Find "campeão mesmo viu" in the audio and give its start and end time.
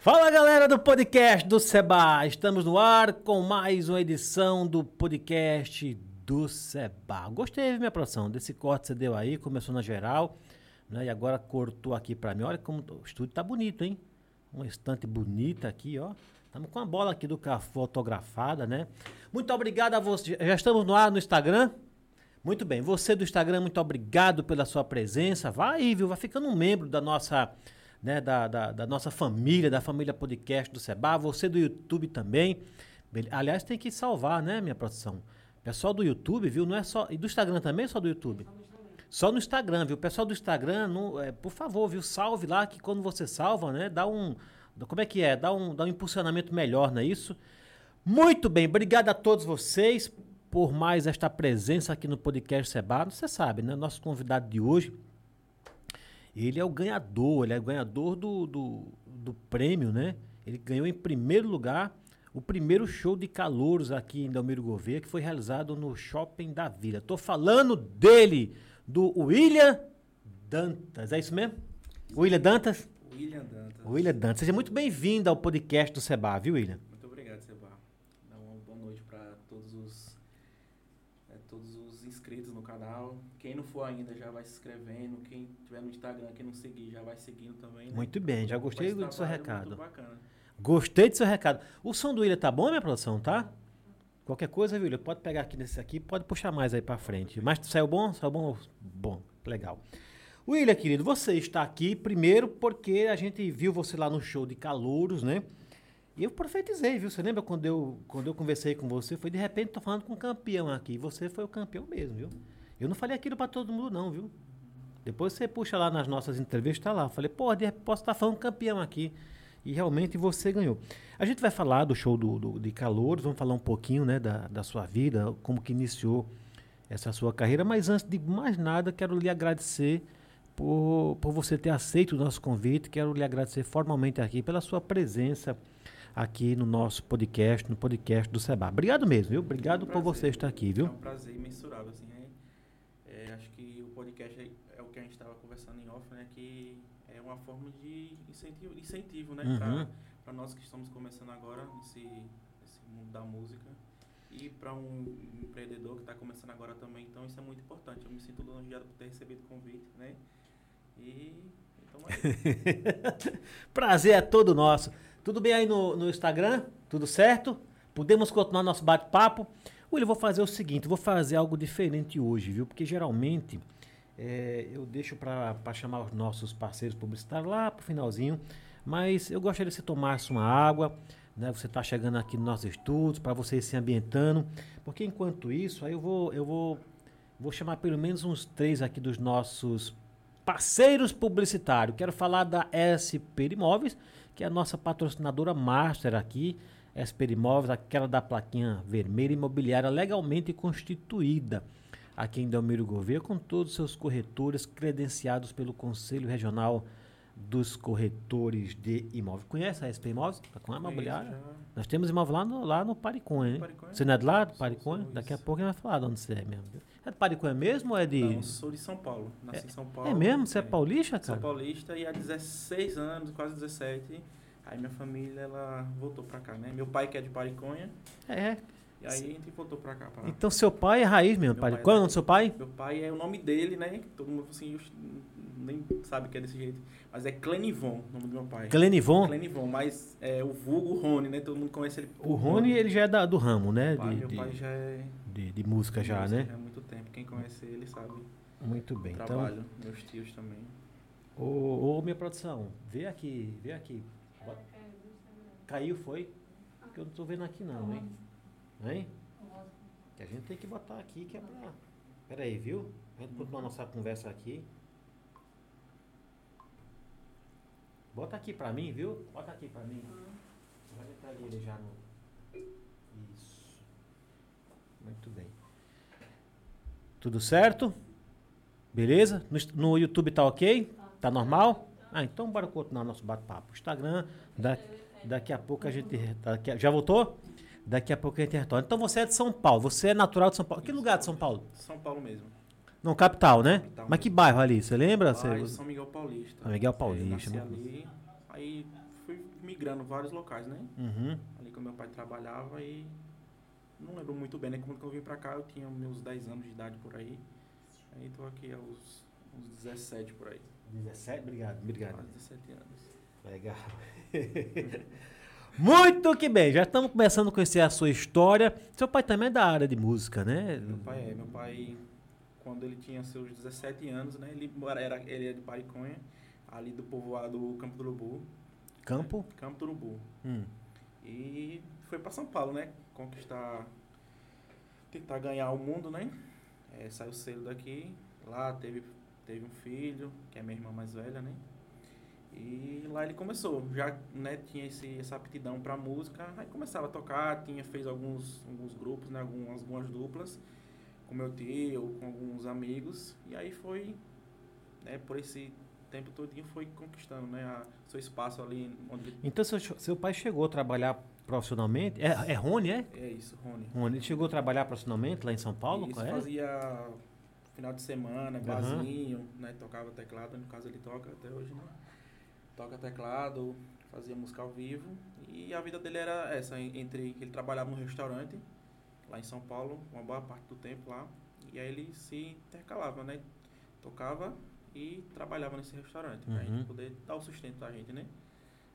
111.48-112.28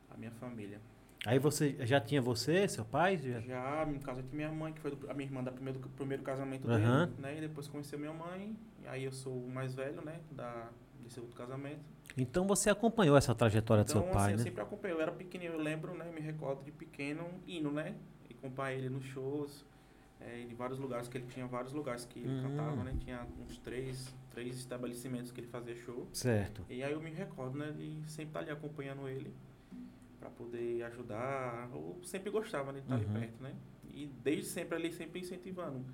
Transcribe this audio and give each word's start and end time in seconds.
A 0.09 0.17
minha 0.17 0.31
família. 0.31 0.81
Aí 1.23 1.37
você 1.37 1.75
já 1.85 2.01
tinha 2.01 2.21
você, 2.23 2.67
seu 2.67 2.85
pai? 2.85 3.17
Já- 3.19 3.39
Já, 3.41 3.85
no 3.85 3.99
caso 3.99 4.21
aqui, 4.21 4.35
minha 4.35 4.51
mãe, 4.51 4.73
que 4.73 4.79
foi 4.79 4.95
do- 4.95 5.11
a 5.11 5.13
minha 5.13 5.27
irmã 5.27 5.43
da 5.43 5.51
primeiro, 5.51 5.77
do 5.77 5.89
primeiro 5.89 6.23
casamento 6.23 6.67
Aham. 6.67 7.05
dele, 7.05 7.21
né? 7.21 7.37
E 7.37 7.41
depois 7.41 7.67
conheceu 7.67 7.99
minha 7.99 8.13
mãe, 8.13 8.57
e 8.83 8.87
aí 8.87 9.03
eu 9.03 9.11
sou 9.11 9.31
o 9.45 9.47
mais 9.51 9.75
velho, 9.75 10.01
né? 10.01 10.19
Da, 10.31 10.69
desse 11.05 11.19
outro 11.19 11.35
casamento. 11.35 11.79
Então 12.17 12.45
você 12.47 12.69
acompanhou 12.69 13.15
essa 13.17 13.33
trajetória 13.33 13.83
do 13.83 13.89
Então, 13.91 14.03
seu 14.03 14.11
pai, 14.11 14.23
assim, 14.23 14.31
eu 14.33 14.37
né? 14.37 14.43
sempre 14.43 14.61
acompanhei. 14.61 14.97
Eu 14.97 15.01
era 15.01 15.11
pequenininho, 15.11 15.57
eu 15.57 15.61
lembro, 15.63 15.93
né? 15.95 16.11
Me 16.13 16.19
recordo 16.21 16.63
de 16.63 16.71
pequeno 16.71 17.27
indo, 17.47 17.71
né? 17.71 17.95
E 18.29 18.33
acompanhar 18.33 18.73
ele 18.73 18.89
nos 18.89 19.03
shows, 19.05 19.65
é, 20.21 20.41
em 20.41 20.53
vários 20.55 20.79
lugares, 20.79 21.07
que 21.07 21.17
ele 21.17 21.27
tinha 21.27 21.45
vários 21.45 21.73
lugares 21.73 22.05
que 22.05 22.19
ele 22.19 22.29
Hum. 22.29 22.41
cantava, 22.43 22.83
né? 22.83 22.95
Tinha 22.99 23.25
uns 23.39 23.57
três, 23.59 24.13
três 24.31 24.57
estabelecimentos 24.57 25.31
que 25.31 25.39
ele 25.41 25.47
fazia 25.47 25.75
show. 25.75 26.07
Certo. 26.13 26.65
E 26.69 26.83
aí 26.83 26.91
eu 26.91 27.01
me 27.01 27.11
recordo, 27.11 27.57
né, 27.57 27.71
de 27.71 28.01
sempre 28.09 28.29
estar 28.29 28.39
ali 28.39 28.51
acompanhando 28.51 29.07
ele 29.07 29.33
para 30.19 30.29
poder 30.29 30.83
ajudar. 30.83 31.69
Eu 31.73 31.99
sempre 32.03 32.29
gostava 32.31 32.71
né, 32.71 32.79
de 32.79 32.85
estar 32.85 32.95
Uhum. 32.95 33.01
ali 33.11 33.19
perto, 33.27 33.43
né? 33.43 33.53
E 33.93 34.07
desde 34.23 34.45
sempre 34.45 34.75
ali, 34.75 34.91
sempre 34.91 35.19
incentivando. 35.21 35.85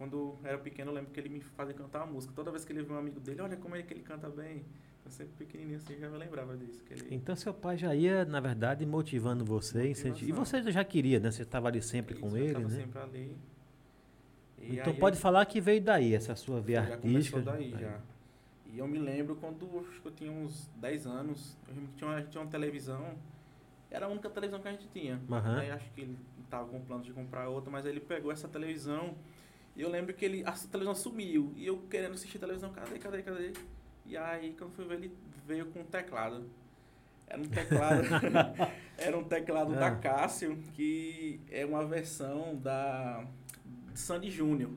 Quando 0.00 0.34
era 0.42 0.56
pequeno, 0.56 0.90
eu 0.90 0.94
lembro 0.94 1.10
que 1.10 1.20
ele 1.20 1.28
me 1.28 1.40
fazia 1.42 1.74
cantar 1.74 1.98
uma 2.04 2.06
música. 2.14 2.32
Toda 2.34 2.50
vez 2.50 2.64
que 2.64 2.72
ele 2.72 2.82
via 2.82 2.94
um 2.94 2.98
amigo 2.98 3.20
dele, 3.20 3.42
olha 3.42 3.54
como 3.58 3.76
é 3.76 3.82
que 3.82 3.92
ele 3.92 4.00
canta 4.02 4.30
bem. 4.30 4.64
Eu 5.04 5.10
sempre 5.10 5.34
pequenininho 5.36 5.76
assim, 5.76 5.98
já 5.98 6.08
me 6.08 6.16
lembrava 6.16 6.56
disso. 6.56 6.82
Ele... 6.90 7.14
Então 7.14 7.36
seu 7.36 7.52
pai 7.52 7.76
já 7.76 7.94
ia, 7.94 8.24
na 8.24 8.40
verdade, 8.40 8.86
motivando 8.86 9.44
você, 9.44 9.90
e 9.90 9.94
você 10.32 10.72
já 10.72 10.82
queria, 10.84 11.20
né? 11.20 11.30
Você 11.30 11.42
estava 11.42 11.68
ali 11.68 11.82
sempre 11.82 12.14
Isso, 12.14 12.22
com 12.22 12.34
ele, 12.34 12.60
né? 12.64 12.70
sempre 12.70 12.98
ali. 12.98 13.36
E 14.58 14.78
Então 14.78 14.94
aí 14.94 14.98
pode 14.98 15.16
eu- 15.16 15.20
falar 15.20 15.44
que 15.44 15.60
veio 15.60 15.82
daí, 15.82 16.14
essa 16.14 16.34
sua 16.34 16.62
via 16.62 16.82
já 16.82 16.94
artística. 16.94 17.40
daí, 17.42 17.70
já. 17.78 18.00
E 18.72 18.78
eu 18.78 18.88
me 18.88 18.98
lembro 18.98 19.36
quando 19.36 19.66
acho 19.86 20.00
que 20.00 20.08
eu 20.08 20.12
tinha 20.12 20.32
uns 20.32 20.66
10 20.76 21.06
anos, 21.06 21.58
eu 21.68 21.74
lembro 21.74 21.90
que 21.90 21.96
tinha, 21.98 22.08
uma- 22.08 22.16
a 22.16 22.20
gente 22.20 22.30
tinha 22.30 22.42
uma 22.42 22.50
televisão, 22.50 23.14
era 23.90 24.06
a 24.06 24.08
única 24.08 24.30
televisão 24.30 24.60
que 24.62 24.68
a 24.68 24.72
gente 24.72 24.88
tinha. 24.88 25.20
Aham. 25.30 25.58
Aí 25.58 25.70
acho 25.70 25.90
que 25.90 26.00
ele 26.00 26.16
tava 26.48 26.66
com 26.68 26.80
plano 26.80 27.02
de 27.02 27.12
comprar 27.12 27.50
outra, 27.50 27.70
mas 27.70 27.84
ele 27.84 28.00
pegou 28.00 28.32
essa 28.32 28.48
televisão 28.48 29.14
e 29.76 29.82
eu 29.82 29.88
lembro 29.88 30.12
que 30.14 30.24
ele, 30.24 30.42
a 30.44 30.52
televisão 30.52 30.94
sumiu. 30.94 31.52
E 31.56 31.66
eu 31.66 31.78
querendo 31.90 32.12
assistir 32.14 32.38
televisão, 32.38 32.70
cadê, 32.72 32.98
cadê, 32.98 33.22
cadê? 33.22 33.52
E 34.06 34.16
aí 34.16 34.54
quando 34.58 34.72
fui 34.72 34.84
ver, 34.84 34.94
ele 34.94 35.12
veio 35.46 35.66
com 35.66 35.80
um 35.80 35.84
teclado. 35.84 36.48
Era 37.26 37.40
um 37.40 37.46
teclado. 37.48 38.02
era 38.98 39.16
um 39.18 39.24
teclado 39.24 39.72
da 39.74 39.86
Ah. 39.88 39.96
Cássio, 39.96 40.58
que 40.74 41.40
é 41.50 41.64
uma 41.64 41.86
versão 41.86 42.56
da 42.56 43.24
Sandy 43.94 44.30
Júnior. 44.30 44.70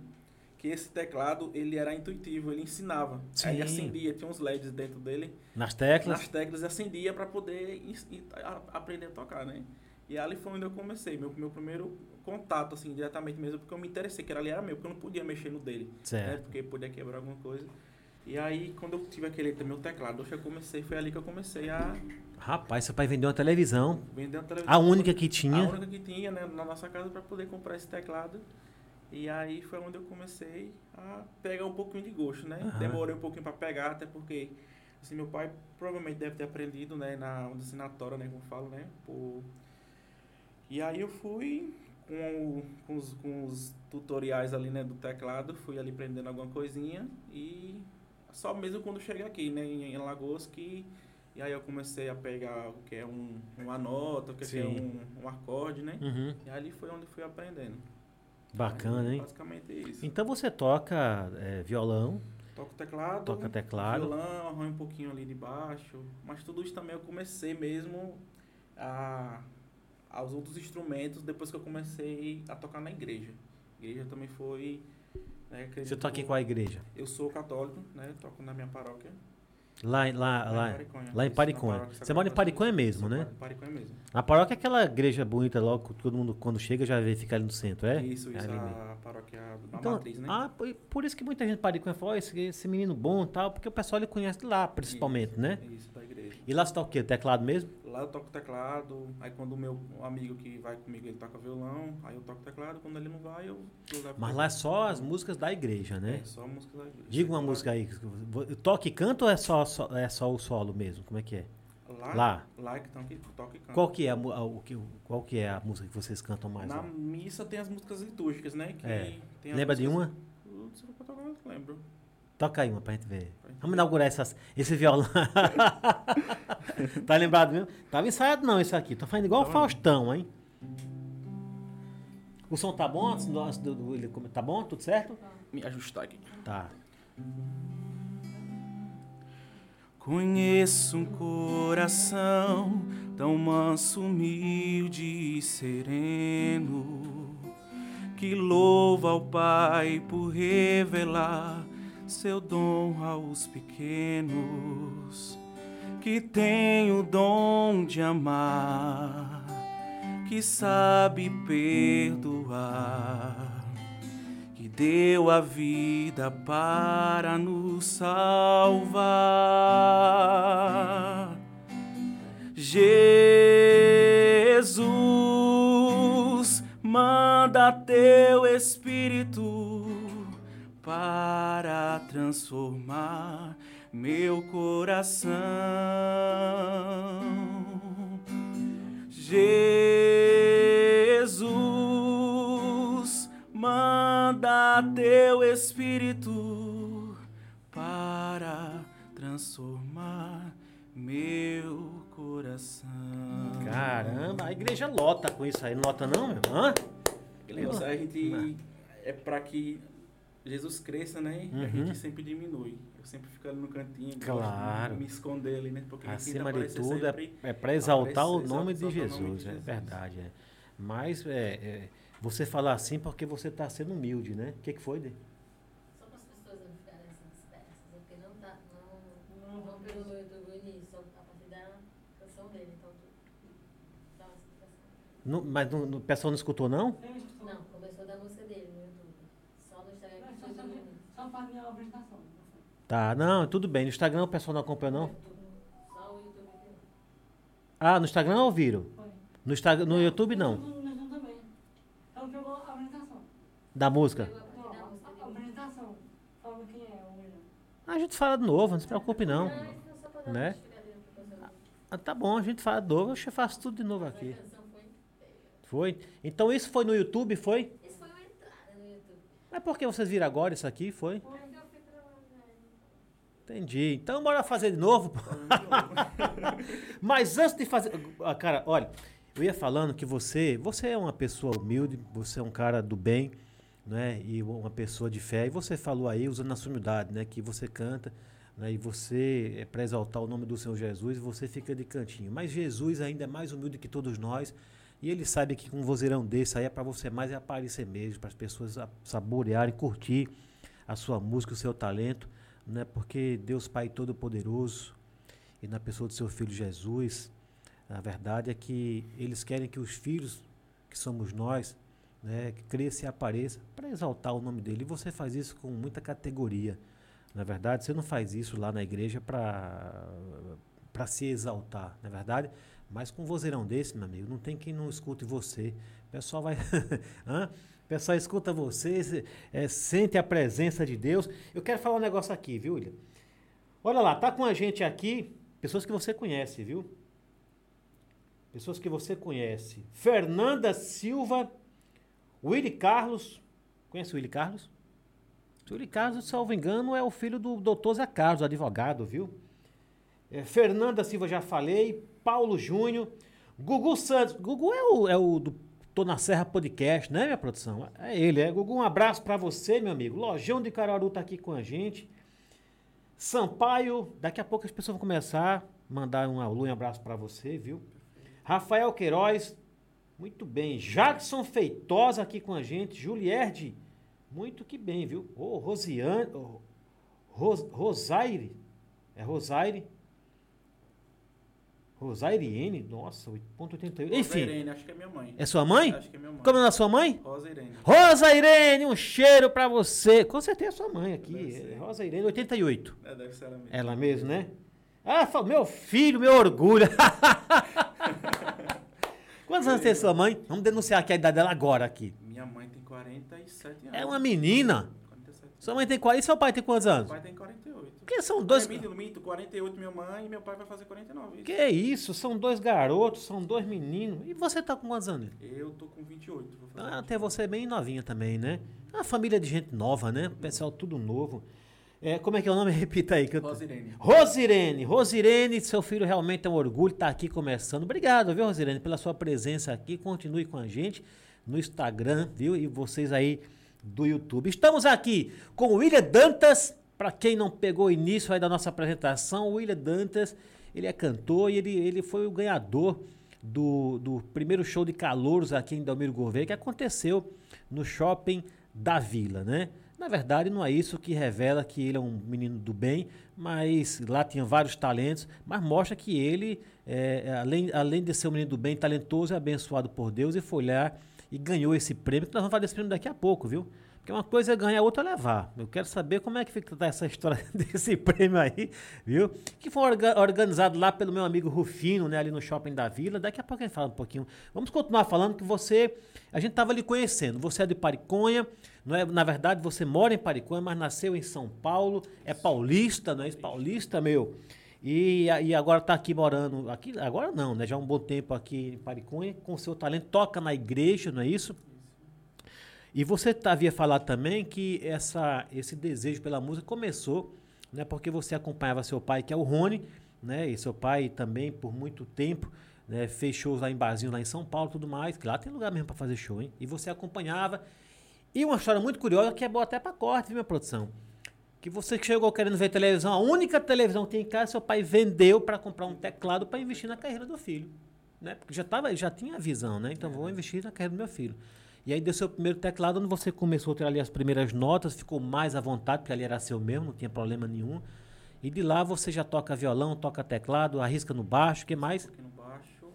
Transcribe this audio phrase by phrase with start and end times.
[0.59, 3.21] Que esse teclado, ele era intuitivo, ele ensinava.
[3.43, 3.61] Aí Sim.
[3.63, 6.19] acendia, tinha uns LEDs dentro dele Nas teclas?
[6.19, 7.81] nas teclas e acendia para poder
[8.71, 9.61] aprender a tocar, né?
[10.13, 13.79] E ali foi onde eu comecei, meu, meu primeiro contato, assim, diretamente mesmo, porque eu
[13.79, 15.91] me interessei, que ali era meu, porque eu não podia mexer no dele, né?
[16.03, 16.43] Certo.
[16.43, 17.67] Porque podia quebrar alguma coisa.
[18.23, 21.67] E aí, quando eu tive aquele meu teclado, eu comecei, foi ali que eu comecei
[21.67, 21.99] a
[22.37, 24.71] Rapaz, seu pai vendeu uma televisão, vender uma televisão.
[24.71, 25.67] a única que A tinha.
[25.67, 28.39] única que tinha, né, na nossa casa para poder comprar esse teclado.
[29.11, 32.59] E aí foi onde eu comecei a pegar um pouquinho de gosto, né?
[32.61, 32.77] Aham.
[32.79, 34.51] Demorei um pouquinho para pegar, até porque
[35.01, 38.85] assim, meu pai provavelmente deve ter aprendido, né, na na tora, né, como falo, né?
[39.07, 39.43] Por...
[40.69, 41.73] E aí eu fui
[42.07, 42.13] com,
[42.59, 47.07] o- com, os, com os tutoriais ali, né, do teclado, fui ali aprendendo alguma coisinha
[47.31, 47.75] e
[48.31, 50.85] só mesmo quando cheguei aqui, né, em, em Alagoas que
[51.35, 54.63] e aí eu comecei a pegar o que é um, uma nota, o que é
[54.65, 55.97] um, um acorde, né?
[55.99, 56.35] Uhum.
[56.45, 57.75] E ali foi onde fui aprendendo.
[58.53, 59.21] Bacana, Aí, hein?
[59.21, 60.05] Basicamente isso.
[60.05, 62.21] Então você toca é, violão,
[62.55, 64.01] Toco teclado, toca teclado.
[64.01, 66.05] violão, arranho um pouquinho ali de baixo.
[66.23, 68.15] Mas tudo isso também eu comecei mesmo
[68.77, 69.41] a,
[70.13, 73.31] aos outros instrumentos depois que eu comecei a tocar na igreja.
[73.81, 74.81] A igreja também foi.
[75.51, 76.79] Né, Você toca em qual igreja?
[76.95, 78.13] Eu sou católico, né?
[78.21, 79.11] Toco na minha paróquia.
[79.83, 81.11] Lá, em- lá, lá, Pariconha.
[81.15, 81.85] lá em Pariconha.
[81.99, 83.25] Você mora em Pariconha mesmo, né?
[83.25, 83.95] pa- Pariconha mesmo.
[84.13, 87.45] A paróquia é aquela igreja bonita logo, todo mundo quando chega já vê ficar ali
[87.45, 88.03] no centro, é?
[88.03, 88.67] Isso, É isso, mesmo.
[88.67, 89.39] a paróquia
[89.71, 90.27] da Então, matriz, né?
[90.29, 90.47] ah,
[90.89, 93.51] por, isso que muita gente de Pariconha fala, "Ó, esse, esse menino bom e tal,
[93.51, 95.59] porque o pessoal ele conhece lá, principalmente, Isso, né?
[95.71, 96.37] Isso, da igreja.
[96.45, 97.01] E lá você toca o quê?
[97.01, 97.71] Teclado mesmo?
[97.93, 101.93] Lá eu toco teclado, aí quando o meu amigo que vai comigo ele toca violão,
[102.03, 103.59] aí eu toco teclado, quando ele não vai, eu,
[104.17, 106.15] Mas lá é só as músicas da igreja, né?
[106.15, 107.07] É, só música da igreja.
[107.07, 107.87] Diga uma Lá- música aí.
[108.63, 111.03] Toque e canto ou é só, só- é só o solo mesmo?
[111.03, 111.45] Como é que é?
[111.87, 112.13] Lá?
[112.15, 112.47] Lá.
[112.57, 113.13] Lá é que toca,
[113.55, 113.73] e canta.
[113.73, 116.67] Qual que é a, o que, qual que é a música que vocês cantam mais?
[116.67, 116.81] Na lá?
[116.81, 118.73] missa tem as músicas litúrgicas, né?
[118.73, 119.19] Que É.
[119.53, 120.61] Lembra de músicas- uma?
[120.65, 120.95] Uh, Se eu
[121.45, 121.77] eu lembro.
[122.37, 123.31] Toca aí uma pra gente ver.
[123.61, 125.07] Vamos inaugurar essas, esse violão.
[127.05, 127.67] tá lembrado mesmo?
[127.89, 128.95] Tava ensaiado não isso aqui.
[128.95, 130.27] Tô fazendo igual o Faustão, hein?
[132.49, 133.07] O som tá bom?
[133.13, 134.63] Antes do- antes do- do- Tá bom?
[134.63, 135.17] Tudo certo?
[135.51, 136.19] Me ajustar aqui.
[136.43, 136.67] Tá.
[139.99, 142.81] Conheço um coração
[143.15, 147.37] tão manso, humilde e sereno,
[148.17, 151.65] que louva ao Pai por revelar
[152.07, 155.37] seu dom aos pequenos,
[156.01, 159.45] que tem o dom de amar,
[160.27, 163.53] que sabe perdoar
[164.63, 169.03] que deu a vida para nos salvar.
[172.55, 173.03] Jesus,
[176.81, 180.02] manda teu Espírito
[180.83, 183.57] para transformar
[183.91, 185.31] meu coração.
[189.09, 189.69] Jesus,
[193.53, 197.15] manda teu Espírito
[197.71, 198.81] para
[199.15, 200.53] transformar
[200.93, 202.89] meu coração.
[203.63, 205.73] Caramba, a igreja lota com isso aí.
[205.75, 206.41] Não lota não, meu?
[207.41, 208.57] Aquele negócio, a gente
[209.05, 209.79] é para que
[210.45, 211.45] Jesus cresça, né?
[211.51, 211.69] E a Uhum.
[211.85, 212.77] gente sempre diminui.
[212.99, 214.95] Eu sempre fico ali no cantinho, Claro.
[214.95, 215.85] me esconder ali, né?
[215.89, 218.87] Porque a gente Acima de tudo, é, sempre- é para exaltar o nome de exaltar
[218.87, 219.21] o Jesus.
[219.21, 219.65] nome de É Jesus.
[219.65, 220.31] verdade, é.
[220.77, 221.89] Mas é, é,
[222.21, 224.53] você falar assim porque você está sendo humilde, né?
[224.57, 225.11] O que, que foi, Dê?
[225.99, 228.57] Só para as pessoas não ficarem assim dispersas, é porque não tá,
[229.39, 231.77] não, não pegou no YouTube o início, só a partir da
[232.19, 233.07] canção dele, então tu
[234.17, 234.75] dá uma explicação.
[235.25, 236.97] Não- mas não- o pessoal não escutou, não?
[237.45, 239.13] Não, começou da música dele no YouTube.
[239.59, 240.75] Só no Instagram que foi tudo no
[241.41, 242.19] minha apresentação.
[242.87, 243.83] Tá, não, tudo bem.
[243.83, 245.07] No Instagram o pessoal não acompanha, não?
[245.07, 246.75] Só o YouTube que não.
[247.79, 248.85] Ah, no Instagram ouviram?
[248.95, 249.05] Foi.
[249.45, 250.53] No, Instagram, no YouTube não?
[250.53, 250.83] Então.
[253.75, 254.23] Da música?
[254.23, 254.29] A
[256.43, 257.31] é o William.
[257.87, 259.49] A gente fala de novo, não se preocupe não.
[259.49, 260.55] Para dar Né?
[261.89, 264.35] Ah, tá bom, a gente fala de novo, eu faço tudo de novo aqui.
[265.63, 265.99] Foi?
[266.23, 267.71] Então isso foi no YouTube, foi?
[267.83, 269.19] Isso foi uma entrada no YouTube.
[269.53, 270.91] Mas por que vocês viram agora isso aqui?
[270.91, 271.21] Foi?
[273.43, 273.99] Entendi.
[274.01, 275.13] Então bora fazer de novo.
[276.99, 277.91] Mas antes de fazer.
[278.21, 278.89] Ah, Cara, olha,
[279.35, 282.95] eu ia falando que você, você é uma pessoa humilde, você é um cara do
[282.95, 283.29] bem,
[283.85, 284.19] né?
[284.25, 285.45] E uma pessoa de fé.
[285.45, 287.23] E você falou aí, usando a sua humildade, né?
[287.23, 288.11] Que você canta,
[288.57, 288.71] né?
[288.71, 292.31] E você é para exaltar o nome do Senhor Jesus, você fica de cantinho.
[292.31, 294.51] Mas Jesus ainda é mais humilde que todos nós.
[295.03, 297.85] E ele sabe que com um vozeirão desse aí é para você mais é aparecer
[297.85, 300.29] mesmo, para as pessoas saborearem, curtir
[300.87, 302.29] a sua música, o seu talento,
[302.65, 302.85] né?
[302.85, 304.95] Porque Deus Pai Todo-Poderoso
[305.61, 307.29] e na pessoa do seu filho Jesus,
[307.89, 310.41] a verdade é que eles querem que os filhos,
[310.89, 311.75] que somos nós,
[312.23, 314.83] né, cresça e apareça para exaltar o nome dele.
[314.83, 316.79] E você faz isso com muita categoria.
[317.35, 320.07] Na verdade, você não faz isso lá na igreja para
[320.93, 322.51] para se exaltar, na verdade,
[322.93, 325.73] mas com um vozeirão desse, meu amigo, não tem quem não escute você.
[326.09, 326.57] O pessoal vai?
[327.83, 331.29] O pessoal escuta você, se- é, sente a presença de Deus.
[331.53, 332.93] Eu quero falar um negócio aqui, viu, William?
[333.83, 336.85] Olha lá, tá com a gente aqui pessoas que você conhece, viu?
[338.51, 339.83] Pessoas que você conhece.
[339.91, 341.51] Fernanda Silva,
[342.43, 343.41] Willy Carlos.
[343.89, 344.69] Conhece o Willy Carlos?
[345.69, 349.29] O Willy Carlos, salvo engano, é o filho do doutor Zé Carlos, advogado, viu?
[350.33, 352.03] É, Fernanda Silva, já falei.
[352.23, 353.07] Paulo Júnior.
[353.57, 354.35] Gugu Santos.
[354.35, 355.55] Gugu é o, é o do
[355.93, 357.87] Tô na Serra Podcast, né, minha produção?
[357.99, 358.51] É ele, é.
[358.51, 360.17] Gugu, um abraço pra você, meu amigo.
[360.17, 362.09] Lojão de Caruaru tá aqui com a gente.
[363.15, 366.99] Sampaio, daqui a pouco as pessoas vão começar a mandar um alô e um abraço
[366.99, 367.79] pra você, viu?
[368.43, 369.55] Rafael Queiroz,
[370.17, 370.79] muito bem.
[370.79, 372.99] Jackson Feitosa aqui com a gente.
[372.99, 373.77] Julierde,
[374.31, 375.29] muito que bem, viu?
[375.35, 376.59] Ô, Rosiane, ô,
[377.29, 378.51] Ros, Rosaire,
[379.15, 379.85] é Rosaire.
[382.03, 383.39] Rosairiene, nossa, 8.88.
[384.09, 385.35] Rosa Enfim, Irene, acho que é minha mãe.
[385.37, 385.91] é sua mãe?
[385.91, 386.41] Acho que é minha mãe.
[386.43, 387.19] Como é a sua mãe?
[387.23, 387.71] Rosa Irene.
[387.83, 390.23] Rosa Irene, um cheiro pra você.
[390.25, 391.33] Com certeza é sua mãe aqui.
[391.33, 391.71] Deve ser.
[391.73, 392.97] É Rosa Irene, 88.
[393.03, 393.69] É, deve ser ela mesmo.
[393.71, 394.47] Ela mesmo, né?
[395.05, 396.87] Ah, meu filho, meu orgulho.
[399.45, 400.39] Quantos anos tem sua mãe?
[400.47, 402.13] Vamos denunciar aqui a idade dela agora aqui.
[402.21, 403.99] Minha mãe tem 47 anos.
[403.99, 404.89] É uma menina.
[405.09, 405.55] 47 anos.
[405.59, 407.09] Sua mãe tem 40 e seu pai tem quantos Meu anos?
[407.09, 407.62] pai tem 48.
[408.05, 408.65] Porque são dois.
[408.65, 411.35] É, minto, minto, 48 minha mãe e meu pai vai fazer 49.
[411.35, 411.43] isso.
[411.43, 412.13] Que isso?
[412.13, 414.19] São dois garotos, são dois meninos.
[414.27, 415.29] E você tá com quantos anos?
[415.41, 416.57] Eu tô com 28.
[416.59, 418.59] Vou fazer Ah, até você é bem novinha também, né?
[418.93, 420.27] Uma família de gente nova, né?
[420.27, 421.43] O pessoal tudo novo.
[422.01, 422.69] É, como é que é o nome?
[422.75, 423.27] Repita aí.
[423.27, 423.41] Que eu...
[423.41, 423.95] Rosirene.
[423.97, 427.83] Rosirene, Rosirene, seu filho realmente é um orgulho estar aqui começando.
[427.83, 429.97] Obrigado, viu, Rosirene, pela sua presença aqui.
[429.97, 431.03] Continue com a gente
[431.47, 432.55] no Instagram, viu?
[432.57, 433.39] E vocês aí
[433.81, 434.49] do YouTube.
[434.49, 436.82] Estamos aqui com o William Dantas.
[437.03, 440.33] Para quem não pegou o início aí da nossa apresentação, o William Dantas,
[440.73, 442.97] ele é cantor e ele, ele foi o ganhador
[443.41, 447.29] do, do primeiro show de calouros aqui em Dalmiro Gouveia, que aconteceu
[447.69, 448.41] no shopping
[448.73, 449.67] da Vila, né?
[449.99, 453.99] Na verdade, não é isso que revela que ele é um menino do bem, mas
[454.07, 458.51] lá tinha vários talentos, mas mostra que ele, é, além, além de ser um menino
[458.51, 460.93] do bem, talentoso, é abençoado por Deus e foi lá
[461.29, 463.67] e ganhou esse prêmio, nós vamos falar desse prêmio daqui a pouco, viu?
[464.03, 465.53] Porque uma coisa é ganhar, outra é levar.
[465.57, 468.69] Eu quero saber como é que fica essa história desse prêmio aí,
[469.05, 469.29] viu?
[469.57, 473.17] Que foi orga organizado lá pelo meu amigo Rufino, né, ali no Shopping da Vila.
[473.17, 474.27] Daqui a pouco a gente fala um pouquinho.
[474.53, 475.95] Vamos continuar falando que você,
[476.33, 477.39] a gente estava lhe conhecendo.
[477.39, 478.45] Você é de Pariconha,
[478.85, 483.15] não é, na verdade você mora em Pariconha, mas nasceu em São Paulo, é paulista,
[483.15, 483.31] não é?
[483.31, 484.35] Paulista, meu.
[484.83, 487.65] E, e agora está aqui morando, aqui agora não, né?
[487.65, 491.21] Já há um bom tempo aqui em Pariconha, com seu talento, toca na igreja, não
[491.21, 491.55] é isso?
[492.93, 497.35] E você havia falado também que essa, esse desejo pela música começou,
[497.71, 499.83] né, porque você acompanhava seu pai, que é o Rony,
[500.21, 502.51] né, e seu pai também por muito tempo
[502.87, 505.51] né, fez shows lá em barzinho, lá em São Paulo tudo mais, que lá tem
[505.51, 506.51] lugar mesmo para fazer show, hein?
[506.59, 507.63] E você acompanhava.
[508.35, 510.89] E uma história muito curiosa que é boa até para corte, viu, minha produção?
[511.61, 514.83] Que você chegou querendo ver televisão, a única televisão que tem em casa, seu pai
[514.83, 517.69] vendeu para comprar um teclado para investir na carreira do filho.
[518.19, 518.35] Né?
[518.35, 519.91] Porque já, tava, já tinha a visão, né?
[519.93, 521.35] Então vou investir na carreira do meu filho.
[521.85, 524.93] E aí deu seu primeiro teclado, onde você começou a ter ali as primeiras notas,
[524.93, 527.81] ficou mais à vontade, porque ali era seu mesmo, não tinha problema nenhum.
[528.41, 532.05] E de lá você já toca violão, toca teclado, arrisca no baixo, o que mais?
[532.05, 532.87] Pouquinho no baixo.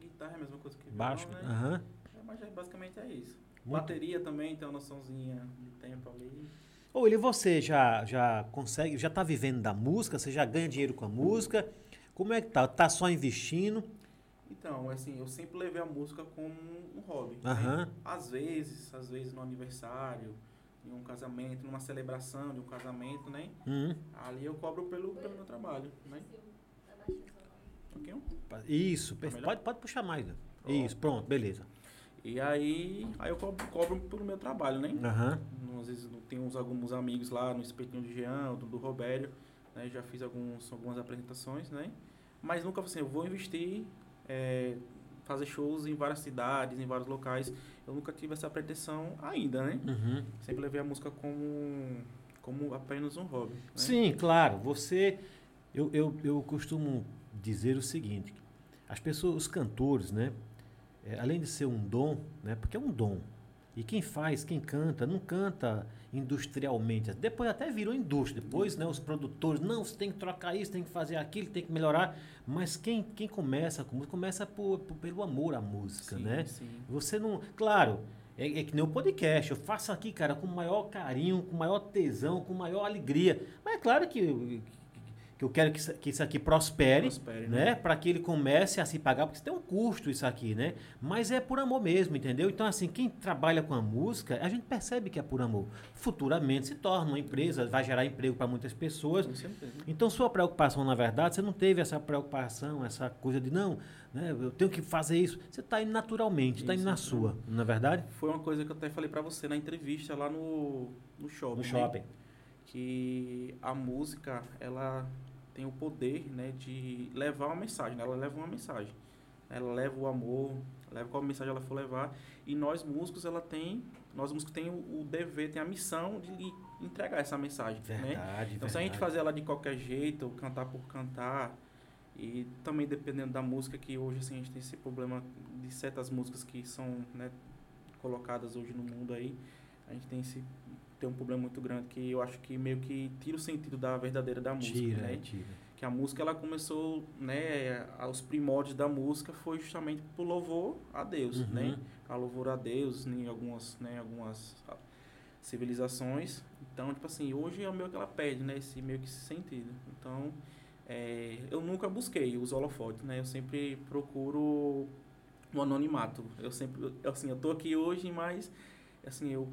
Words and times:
Guitarra 0.00 0.32
é 0.32 0.34
a 0.36 0.38
mesma 0.38 0.58
coisa 0.58 0.76
que 0.76 0.90
Baixo, 0.90 1.28
violão, 1.28 1.48
né? 1.48 1.54
aham. 1.54 1.82
É, 2.16 2.22
mas 2.24 2.42
é, 2.42 2.46
basicamente 2.46 3.00
é 3.00 3.06
isso. 3.06 3.36
Muito. 3.64 3.80
Bateria 3.82 4.20
também 4.20 4.56
tem 4.56 4.66
uma 4.66 4.72
noçãozinha 4.72 5.46
de 5.58 5.70
tempo 5.72 6.10
ali. 6.10 6.48
Ô, 6.94 7.00
William, 7.00 7.18
você 7.18 7.60
já, 7.60 8.04
já 8.04 8.44
consegue, 8.50 8.96
já 8.98 9.10
tá 9.10 9.22
vivendo 9.22 9.60
da 9.60 9.74
música? 9.74 10.18
Você 10.18 10.30
já 10.32 10.44
ganha 10.44 10.68
dinheiro 10.68 10.94
com 10.94 11.04
a 11.04 11.08
música? 11.08 11.68
Como 12.14 12.32
é 12.32 12.40
que 12.40 12.48
tá? 12.50 12.66
Tá 12.66 12.88
só 12.88 13.10
investindo? 13.10 13.84
Então, 14.50 14.88
assim, 14.90 15.18
eu 15.18 15.26
sempre 15.26 15.58
levei 15.58 15.80
a 15.80 15.86
música 15.86 16.24
como 16.24 16.54
um 16.96 17.00
hobby. 17.06 17.36
né? 17.36 17.50
Aham. 17.50 17.88
Às 18.04 18.30
vezes, 18.30 18.92
às 18.94 19.08
vezes 19.08 19.32
no 19.32 19.42
aniversário, 19.42 20.34
em 20.84 20.92
um 20.92 21.02
casamento, 21.02 21.62
numa 21.64 21.80
celebração 21.80 22.52
de 22.54 22.60
um 22.60 22.64
casamento, 22.64 23.28
né? 23.30 23.50
Hum. 23.66 23.94
Ali 24.26 24.44
eu 24.46 24.54
cobro 24.54 24.84
pelo, 24.86 25.14
pelo 25.16 25.34
meu 25.34 25.44
trabalho, 25.44 25.90
né? 26.06 26.22
Isso, 28.66 29.16
Tá 29.16 29.26
melhor? 29.28 29.42
pode, 29.44 29.60
pode 29.62 29.78
puxar 29.80 30.02
mais. 30.02 30.26
Né? 30.26 30.34
Pronto. 30.62 30.76
Isso, 30.76 30.96
pronto, 30.96 31.26
beleza. 31.26 31.66
E 32.24 32.40
aí, 32.40 33.06
aí 33.18 33.30
eu 33.30 33.36
cobro, 33.36 33.66
cobro 33.68 34.00
pelo 34.00 34.24
meu 34.24 34.36
trabalho, 34.36 34.80
né? 34.80 34.94
Aham. 35.02 35.40
Às 35.80 35.86
vezes 35.86 36.10
tenho 36.28 36.42
uns, 36.42 36.56
alguns 36.56 36.92
amigos 36.92 37.30
lá 37.30 37.54
no 37.54 37.62
Espetinho 37.62 38.02
de 38.02 38.12
Jean, 38.12 38.54
do, 38.54 38.66
do 38.66 38.76
Robério, 38.76 39.30
né? 39.74 39.88
Já 39.88 40.02
fiz 40.02 40.22
alguns, 40.22 40.70
algumas 40.72 40.98
apresentações, 40.98 41.70
né? 41.70 41.90
Mas 42.42 42.64
nunca 42.64 42.80
assim, 42.80 42.98
eu 42.98 43.06
vou 43.08 43.26
investir, 43.26 43.84
é, 44.28 44.76
fazer 45.24 45.46
shows 45.46 45.86
em 45.86 45.94
várias 45.94 46.20
cidades, 46.20 46.78
em 46.78 46.86
vários 46.86 47.08
locais. 47.08 47.52
Eu 47.86 47.94
nunca 47.94 48.12
tive 48.12 48.32
essa 48.32 48.48
pretensão 48.50 49.14
ainda, 49.22 49.62
né? 49.62 49.80
Uhum. 49.86 50.24
Sempre 50.40 50.62
levei 50.62 50.80
a 50.80 50.84
música 50.84 51.10
como, 51.10 52.02
como 52.42 52.74
apenas 52.74 53.16
um 53.16 53.24
hobby. 53.24 53.54
Né? 53.54 53.60
Sim, 53.74 54.12
claro. 54.12 54.58
Você. 54.58 55.18
Eu, 55.74 55.90
eu, 55.92 56.14
eu 56.24 56.42
costumo 56.42 57.04
dizer 57.42 57.76
o 57.76 57.82
seguinte: 57.82 58.34
as 58.88 59.00
pessoas, 59.00 59.36
os 59.36 59.48
cantores, 59.48 60.10
né? 60.10 60.32
é, 61.08 61.18
além 61.18 61.40
de 61.40 61.46
ser 61.46 61.64
um 61.64 61.78
dom, 61.78 62.18
né? 62.42 62.54
Porque 62.54 62.76
é 62.76 62.80
um 62.80 62.90
dom. 62.90 63.18
E 63.74 63.82
quem 63.82 64.02
faz, 64.02 64.44
quem 64.44 64.60
canta, 64.60 65.06
não 65.06 65.18
canta 65.18 65.86
industrialmente. 66.12 67.12
Depois 67.12 67.50
até 67.50 67.70
virou 67.70 67.94
indústria. 67.94 68.40
Depois, 68.42 68.76
né, 68.76 68.86
os 68.86 68.98
produtores, 68.98 69.60
não, 69.60 69.84
você 69.84 69.96
tem 69.96 70.10
que 70.10 70.18
trocar 70.18 70.54
isso, 70.56 70.72
tem 70.72 70.82
que 70.82 70.90
fazer 70.90 71.16
aquilo, 71.16 71.48
tem 71.50 71.62
que 71.62 71.72
melhorar. 71.72 72.16
Mas 72.46 72.76
quem, 72.76 73.02
quem 73.02 73.28
começa 73.28 73.84
com 73.84 73.96
música, 73.96 74.10
começa 74.10 74.46
por, 74.46 74.78
por- 74.80 74.96
pelo 74.96 75.22
amor 75.22 75.54
à 75.54 75.60
música, 75.60 76.16
Sim, 76.16 76.22
né? 76.22 76.44
sim. 76.44 76.66
Você 76.88 77.18
não. 77.18 77.40
Claro, 77.56 78.00
é, 78.36 78.60
é 78.60 78.64
que 78.64 78.74
nem 78.74 78.82
o 78.84 78.88
podcast. 78.88 79.50
Eu 79.50 79.56
faço 79.56 79.92
aqui, 79.92 80.12
cara, 80.12 80.34
com 80.34 80.46
o 80.46 80.50
maior 80.50 80.84
carinho, 80.84 81.42
com 81.42 81.54
o 81.54 81.58
maior 81.58 81.78
tesão, 81.80 82.40
com 82.40 82.54
maior 82.54 82.84
alegria. 82.86 83.46
Mas 83.64 83.74
é 83.74 83.78
claro 83.78 84.08
que, 84.08 84.62
que 85.38 85.44
eu 85.44 85.48
quero 85.48 85.70
que 85.70 85.78
isso, 85.78 85.94
que 85.94 86.10
isso 86.10 86.20
aqui 86.20 86.36
prospere, 86.36 87.02
Prospere, 87.02 87.46
né? 87.46 87.66
né? 87.66 87.74
Para 87.76 87.94
que 87.94 88.08
ele 88.08 88.18
comece 88.18 88.80
a 88.80 88.84
se 88.84 88.98
pagar, 88.98 89.24
porque 89.24 89.40
tem 89.40 89.52
um 89.52 89.60
custo 89.60 90.10
isso 90.10 90.26
aqui, 90.26 90.52
né? 90.52 90.74
Mas 91.00 91.30
é 91.30 91.40
por 91.40 91.60
amor 91.60 91.80
mesmo, 91.80 92.16
entendeu? 92.16 92.50
Então, 92.50 92.66
assim, 92.66 92.88
quem 92.88 93.08
trabalha 93.08 93.62
com 93.62 93.72
a 93.72 93.80
música, 93.80 94.36
a 94.42 94.48
gente 94.48 94.62
percebe 94.62 95.08
que 95.08 95.16
é 95.16 95.22
por 95.22 95.40
amor. 95.40 95.68
Futuramente 95.94 96.66
se 96.66 96.74
torna 96.74 97.12
uma 97.12 97.18
empresa, 97.20 97.66
vai 97.66 97.84
gerar 97.84 98.04
emprego 98.04 98.34
para 98.34 98.48
muitas 98.48 98.72
pessoas. 98.72 99.26
Com 99.26 99.34
certeza. 99.34 99.72
Então, 99.86 100.10
sua 100.10 100.28
preocupação, 100.28 100.82
na 100.84 100.96
verdade, 100.96 101.36
você 101.36 101.42
não 101.42 101.52
teve 101.52 101.80
essa 101.80 102.00
preocupação, 102.00 102.84
essa 102.84 103.08
coisa 103.08 103.40
de 103.40 103.48
não, 103.48 103.78
né, 104.12 104.32
eu 104.32 104.50
tenho 104.50 104.68
que 104.68 104.82
fazer 104.82 105.18
isso. 105.18 105.38
Você 105.48 105.60
está 105.60 105.80
indo 105.80 105.92
naturalmente, 105.92 106.62
está 106.62 106.74
indo 106.74 106.82
na 106.82 106.96
sua, 106.96 107.38
não 107.46 107.62
é 107.62 107.64
verdade? 107.64 108.04
Foi 108.14 108.28
uma 108.28 108.40
coisa 108.40 108.64
que 108.64 108.72
eu 108.72 108.76
até 108.76 108.90
falei 108.90 109.08
pra 109.08 109.22
você 109.22 109.46
na 109.46 109.56
entrevista 109.56 110.16
lá 110.16 110.28
no, 110.28 110.90
no 111.16 111.28
shopping. 111.28 111.56
No 111.56 111.62
né? 111.62 111.68
shopping. 111.68 112.02
Que 112.66 113.56
a 113.62 113.72
música, 113.74 114.42
ela 114.60 115.08
tem 115.58 115.66
o 115.66 115.72
poder, 115.72 116.24
né, 116.30 116.52
de 116.56 117.10
levar 117.12 117.46
uma 117.46 117.56
mensagem. 117.56 117.96
né? 117.96 118.04
Ela 118.04 118.14
leva 118.14 118.36
uma 118.38 118.46
mensagem. 118.46 118.92
Ela 119.50 119.72
leva 119.72 119.98
o 119.98 120.06
amor, 120.06 120.52
leva 120.92 121.08
qual 121.08 121.20
mensagem 121.20 121.50
ela 121.50 121.60
for 121.60 121.74
levar. 121.74 122.16
E 122.46 122.54
nós 122.54 122.84
músicos, 122.84 123.24
ela 123.24 123.40
tem, 123.40 123.82
nós 124.14 124.30
músicos 124.32 124.54
tem 124.54 124.70
o, 124.70 125.00
o 125.00 125.04
dever, 125.04 125.50
tem 125.50 125.60
a 125.60 125.64
missão 125.64 126.20
de 126.20 126.30
lhe 126.30 126.54
entregar 126.80 127.18
essa 127.18 127.36
mensagem, 127.36 127.82
né? 127.88 127.96
Verdade, 127.96 128.54
Então, 128.54 128.68
se 128.68 128.78
a 128.78 128.80
gente 128.82 128.92
verdade. 128.92 129.10
fazer 129.10 129.18
ela 129.18 129.32
de 129.32 129.42
qualquer 129.42 129.76
jeito, 129.76 130.30
cantar 130.36 130.66
por 130.66 130.86
cantar, 130.86 131.52
e 132.16 132.46
também 132.62 132.86
dependendo 132.86 133.32
da 133.32 133.42
música, 133.42 133.76
que 133.76 133.98
hoje 133.98 134.18
assim, 134.20 134.34
a 134.34 134.36
gente 134.38 134.52
tem 134.52 134.60
esse 134.60 134.76
problema 134.76 135.24
de 135.60 135.74
certas 135.74 136.08
músicas 136.08 136.44
que 136.44 136.64
são 136.64 137.04
né, 137.14 137.32
colocadas 138.00 138.54
hoje 138.54 138.72
no 138.72 138.84
mundo 138.84 139.12
aí, 139.12 139.36
a 139.88 139.92
gente 139.92 140.06
tem 140.06 140.20
esse 140.20 140.44
tem 140.98 141.08
um 141.08 141.12
problema 141.12 141.42
muito 141.42 141.60
grande 141.60 141.86
que 141.88 142.10
eu 142.10 142.20
acho 142.22 142.38
que 142.40 142.56
meio 142.58 142.78
que 142.78 143.10
tira 143.20 143.36
o 143.36 143.40
sentido 143.40 143.76
da 143.76 143.96
verdadeira 143.96 144.40
da 144.40 144.54
música, 144.54 144.78
Tira, 144.78 145.02
né? 145.02 145.16
tira. 145.22 145.44
Que 145.76 145.84
a 145.84 145.90
música 145.90 146.22
ela 146.22 146.34
começou, 146.34 147.04
né, 147.20 147.86
aos 147.98 148.20
primórdios 148.20 148.74
da 148.74 148.88
música 148.88 149.32
foi 149.32 149.60
justamente 149.60 150.02
por 150.16 150.24
louvor 150.24 150.76
a 150.92 151.04
Deus, 151.04 151.38
Uhum. 151.40 151.46
né? 151.54 151.78
A 152.08 152.16
louvor 152.16 152.48
a 152.48 152.56
Deus 152.56 153.06
em 153.06 153.28
algumas, 153.28 153.78
né, 153.80 153.98
algumas 154.00 154.56
civilizações. 155.42 156.42
Então, 156.72 156.92
tipo 156.92 157.06
assim, 157.06 157.32
hoje 157.32 157.62
é 157.62 157.68
o 157.70 157.74
meio 157.74 157.88
que 157.88 157.96
ela 157.96 158.06
perde, 158.06 158.42
né, 158.42 158.58
esse 158.58 158.80
meio 158.82 158.98
que 158.98 159.06
esse 159.06 159.20
sentido. 159.24 159.70
Então, 159.98 160.32
é, 160.88 161.38
eu 161.50 161.60
nunca 161.60 161.88
busquei 161.88 162.36
os 162.36 162.52
holofotes, 162.52 163.02
né? 163.04 163.18
Eu 163.20 163.24
sempre 163.24 163.76
procuro 163.88 164.86
o 165.54 165.60
anonimato. 165.62 166.24
Eu 166.38 166.50
sempre, 166.50 166.92
assim, 167.04 167.28
eu 167.30 167.36
tô 167.36 167.50
aqui 167.50 167.76
hoje, 167.76 168.10
mas 168.10 168.50
assim, 169.06 169.32
eu 169.32 169.48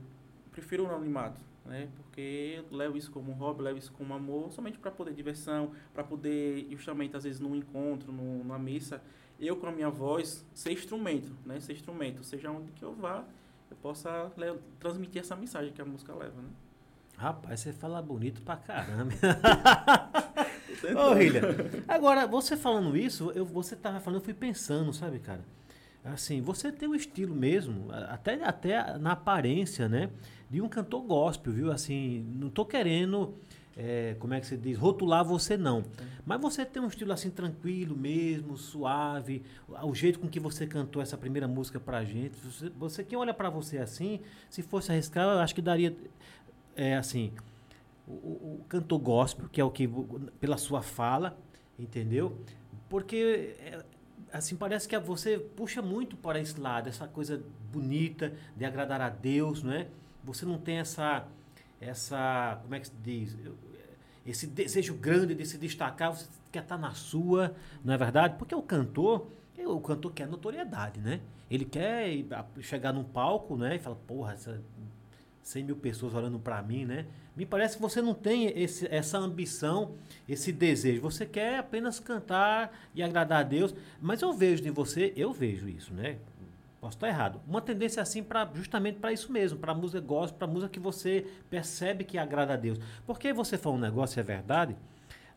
prefiro 0.55 0.85
o 0.85 0.87
anonimato, 0.87 1.41
né? 1.65 1.89
Porque 1.97 2.63
eu 2.71 2.77
levo 2.77 2.97
isso 2.97 3.11
como 3.11 3.29
um 3.29 3.35
hobby, 3.35 3.61
levo 3.61 3.77
isso 3.77 3.91
como 3.91 4.13
amor, 4.13 4.53
somente 4.53 4.79
para 4.79 4.89
poder 4.89 5.13
diversão, 5.13 5.71
para 5.93 6.03
poder 6.03 6.65
justamente 6.71 7.15
às 7.15 7.25
vezes 7.25 7.41
num 7.41 7.55
encontro, 7.55 8.11
num, 8.11 8.37
numa 8.39 8.57
missa, 8.57 9.01
eu 9.37 9.57
com 9.57 9.67
a 9.67 9.71
minha 9.71 9.89
voz 9.89 10.45
ser 10.53 10.71
instrumento, 10.71 11.35
né? 11.45 11.59
Ser 11.59 11.73
instrumento, 11.73 12.23
seja 12.23 12.49
onde 12.49 12.71
que 12.71 12.83
eu 12.83 12.93
vá, 12.93 13.25
eu 13.69 13.75
possa 13.77 14.31
transmitir 14.79 15.21
essa 15.21 15.35
mensagem 15.35 15.73
que 15.73 15.81
a 15.81 15.85
música 15.85 16.15
leva, 16.15 16.41
né? 16.41 16.49
Rapaz, 17.17 17.59
você 17.59 17.73
fala 17.73 18.01
bonito 18.01 18.41
pra 18.41 18.55
caramba. 18.55 19.11
Ô, 21.09 21.13
Rilha, 21.13 21.41
agora, 21.87 22.27
você 22.27 22.55
falando 22.55 22.95
isso, 22.95 23.31
eu, 23.31 23.45
você 23.45 23.75
tava 23.75 23.99
falando, 23.99 24.19
eu 24.19 24.25
fui 24.25 24.33
pensando, 24.33 24.93
sabe, 24.93 25.19
cara? 25.19 25.43
Assim, 26.05 26.39
você 26.39 26.71
tem 26.71 26.87
um 26.87 26.93
estilo 26.95 27.35
mesmo, 27.35 27.87
até, 28.09 28.35
até 28.43 28.97
na 28.99 29.13
aparência, 29.13 29.89
né? 29.89 30.11
De 30.49 30.61
um 30.61 30.69
cantor 30.69 31.01
gospel, 31.01 31.51
viu? 31.51 31.71
Assim, 31.71 32.23
não 32.35 32.47
tô 32.47 32.63
querendo, 32.63 33.33
é, 33.75 34.15
como 34.19 34.35
é 34.35 34.39
que 34.39 34.45
se 34.45 34.55
diz, 34.55 34.77
rotular 34.77 35.25
você 35.25 35.57
não. 35.57 35.83
Mas 36.23 36.39
você 36.39 36.63
tem 36.63 36.79
um 36.81 36.87
estilo 36.87 37.11
assim 37.11 37.31
tranquilo 37.31 37.95
mesmo, 37.97 38.55
suave, 38.55 39.41
o 39.67 39.95
jeito 39.95 40.19
com 40.19 40.27
que 40.27 40.39
você 40.39 40.67
cantou 40.67 41.01
essa 41.01 41.17
primeira 41.17 41.47
música 41.47 41.79
pra 41.79 42.03
gente. 42.05 42.35
Você, 42.37 42.69
você 42.69 43.03
quem 43.03 43.17
olha 43.17 43.33
pra 43.33 43.49
você 43.49 43.79
assim, 43.79 44.19
se 44.47 44.61
fosse 44.61 44.91
arriscar, 44.91 45.23
eu 45.25 45.39
acho 45.39 45.55
que 45.55 45.61
daria, 45.61 45.95
é 46.75 46.95
assim, 46.97 47.31
o, 48.07 48.11
o- 48.11 48.59
o 48.61 48.65
cantor 48.69 48.99
gospel, 48.99 49.49
que 49.49 49.59
é 49.59 49.63
o 49.63 49.71
que, 49.71 49.89
pela 50.39 50.57
sua 50.57 50.83
fala, 50.83 51.35
entendeu? 51.79 52.37
Porque, 52.89 53.55
é, 53.59 53.83
assim, 54.37 54.55
parece 54.55 54.87
que 54.87 54.97
você 54.99 55.37
puxa 55.37 55.81
muito 55.81 56.17
para 56.17 56.39
esse 56.39 56.59
lado, 56.59 56.89
essa 56.89 57.07
coisa 57.07 57.41
bonita 57.71 58.33
de 58.55 58.65
agradar 58.65 59.01
a 59.01 59.09
Deus, 59.09 59.63
não 59.63 59.71
é? 59.71 59.87
Você 60.23 60.45
não 60.45 60.57
tem 60.57 60.77
essa, 60.77 61.25
essa, 61.79 62.59
como 62.61 62.75
é 62.75 62.79
que 62.79 62.87
se 62.87 62.93
diz? 63.01 63.37
Esse 64.25 64.47
desejo 64.47 64.95
grande 64.95 65.35
de 65.35 65.45
se 65.45 65.57
destacar, 65.57 66.13
você 66.13 66.27
quer 66.51 66.63
estar 66.63 66.77
na 66.77 66.93
sua, 66.93 67.55
não 67.83 67.93
é 67.93 67.97
verdade? 67.97 68.35
Porque 68.37 68.53
o 68.53 68.61
cantor, 68.61 69.27
é, 69.57 69.67
o 69.67 69.79
cantor 69.79 70.11
quer 70.11 70.27
notoriedade, 70.27 70.99
né? 70.99 71.21
Ele 71.49 71.63
quer 71.63 72.09
chegar 72.61 72.91
num 72.91 73.03
palco, 73.03 73.55
né? 73.55 73.75
E 73.75 73.79
falar, 73.79 73.97
porra, 74.07 74.33
essa 74.33 74.61
100 75.45 75.63
mil 75.63 75.75
pessoas 75.75 76.15
olhando 76.15 76.39
para 76.39 76.59
mim, 76.63 76.85
né? 76.85 77.05
Me 77.35 77.45
parece 77.45 77.75
que 77.75 77.81
você 77.81 78.01
não 78.01 78.15
tem 78.15 78.47
esse- 78.59 78.87
essa 78.87 79.19
ambição, 79.19 79.93
esse 80.27 80.51
desejo. 80.51 81.01
Você 81.03 81.23
quer 81.23 81.59
apenas 81.59 81.99
cantar 81.99 82.75
e 82.95 83.03
agradar 83.03 83.41
a 83.41 83.43
Deus. 83.43 83.75
Mas 84.01 84.21
eu 84.23 84.33
vejo 84.33 84.67
em 84.67 84.71
você, 84.71 85.13
eu 85.15 85.31
vejo 85.31 85.69
isso, 85.69 85.93
né? 85.93 86.17
Posso 86.81 86.97
estar 86.97 87.07
errado. 87.07 87.39
Uma 87.47 87.61
tendência 87.61 88.01
assim 88.01 88.23
para 88.23 88.49
justamente 88.55 88.97
para 88.97 89.13
isso 89.13 89.31
mesmo, 89.31 89.59
para 89.59 89.73
música 89.75 90.01
gospel, 90.01 90.37
para 90.39 90.47
música 90.47 90.69
que 90.69 90.79
você 90.79 91.27
percebe 91.47 92.03
que 92.03 92.17
agrada 92.17 92.53
a 92.53 92.57
Deus. 92.57 92.79
Porque 93.05 93.31
você 93.31 93.55
falou 93.55 93.77
um 93.77 93.81
negócio, 93.81 94.19
é 94.19 94.23
verdade. 94.23 94.75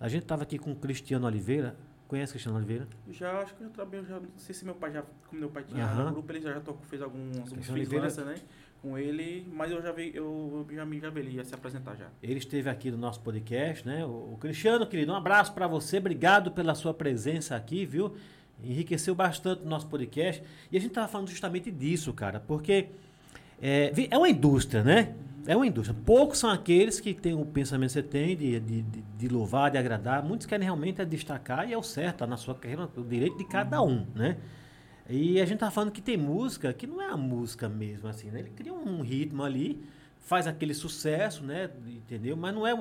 A 0.01 0.09
gente 0.09 0.23
estava 0.23 0.43
aqui 0.45 0.59
com 0.59 0.73
o 0.73 0.77
Cristiano 0.77 1.27
Oliveira. 1.27 1.77
Conhece 2.07 2.33
o 2.33 2.35
Cristiano 2.35 2.57
Oliveira? 2.57 2.89
Já 3.11 3.43
acho 3.43 3.55
que 3.55 3.63
eu 3.63 3.67
já 3.67 3.73
trabalhei, 3.75 4.07
já, 4.07 4.19
não 4.19 4.29
sei 4.39 4.55
se 4.55 4.65
meu 4.65 4.75
pai 4.75 4.91
já, 4.93 5.03
como 5.29 5.41
meu 5.41 5.51
pai 5.51 5.65
tinha 5.65 5.85
no 6.07 6.13
grupo, 6.13 6.33
ele 6.33 6.41
já, 6.41 6.55
já 6.55 6.61
tocou, 6.61 6.81
fez 6.87 7.03
alguns, 7.03 7.37
alguns 7.37 7.53
Cristiano 7.53 7.75
Oliveira- 7.79 8.07
né? 8.25 8.35
Com 8.81 8.97
ele, 8.97 9.45
mas 9.53 9.73
eu 9.73 9.83
já 9.83 9.91
vi, 9.91 10.13
eu 10.15 10.65
já 10.71 10.87
me 10.87 11.01
já 11.01 11.11
vi 11.11 11.21
ele 11.21 11.31
ia 11.33 11.45
se 11.45 11.53
apresentar 11.53 11.97
já. 11.97 12.07
Ele 12.23 12.39
esteve 12.39 12.71
aqui 12.71 12.91
no 12.93 12.97
nosso 12.97 13.21
podcast, 13.21 13.87
né? 13.87 14.05
O, 14.05 14.35
o 14.35 14.39
Cristiano, 14.41 14.87
querido, 14.87 15.13
um 15.13 15.17
abraço 15.17 15.53
para 15.53 15.67
você. 15.67 15.99
Obrigado 15.99 16.53
pela 16.53 16.75
sua 16.77 16.95
presença 16.95 17.57
aqui, 17.57 17.85
viu? 17.85 18.15
Enriqueceu 18.63 19.15
bastante 19.15 19.63
o 19.65 19.69
nosso 19.69 19.89
podcast. 19.89 20.43
E 20.71 20.77
a 20.77 20.81
gente 20.81 20.91
estava 20.91 21.09
falando 21.09 21.29
justamente 21.29 21.73
disso, 21.73 22.13
cara, 22.13 22.39
porque 22.39 22.89
é, 23.61 23.93
é 24.11 24.17
uma 24.17 24.29
indústria, 24.29 24.83
né? 24.85 25.15
É 25.47 25.57
uma 25.57 25.67
indústria. 25.67 25.99
Poucos 26.05 26.39
são 26.39 26.51
aqueles 26.51 27.01
que 27.01 27.15
têm 27.15 27.35
o 27.35 27.45
pensamento 27.45 27.89
que 27.89 27.95
você 27.95 28.03
tem 28.03 28.37
de, 28.37 28.61
de, 28.61 28.83
de, 28.83 29.29
louvar, 29.29 29.71
de 29.71 29.79
agradar. 29.79 30.23
Muitos 30.23 30.47
querem 30.47 30.65
realmente 30.65 31.05
destacar 31.05 31.69
e 31.69 31.73
é 31.73 31.79
o 31.79 31.83
certo, 31.83 32.19
tá 32.19 32.27
na 32.27 32.37
sua 32.37 32.55
carreira, 32.55 32.89
o 32.97 33.03
direito 33.03 33.39
de 33.39 33.45
cada 33.45 33.83
um, 33.83 34.07
né? 34.15 34.37
E 35.09 35.41
a 35.41 35.45
gente 35.47 35.59
tá 35.61 35.71
falando 35.71 35.91
que 35.91 36.03
tem 36.03 36.17
música 36.17 36.73
que 36.73 36.87
não 36.87 37.01
é 37.01 37.07
a 37.07 37.17
música 37.17 37.69
mesmo, 37.69 38.09
assim, 38.09 38.31
né? 38.31 38.41
Ele 38.41 38.51
cria 38.51 38.73
um 38.75 39.01
ritmo 39.01 39.43
ali, 39.43 39.83
faz 40.21 40.47
aquele 40.47 40.75
sucesso, 40.75 41.43
né? 41.43 41.71
Entendeu? 41.87 42.37
Mas 42.37 42.55
não 42.55 42.67
é 42.67 42.75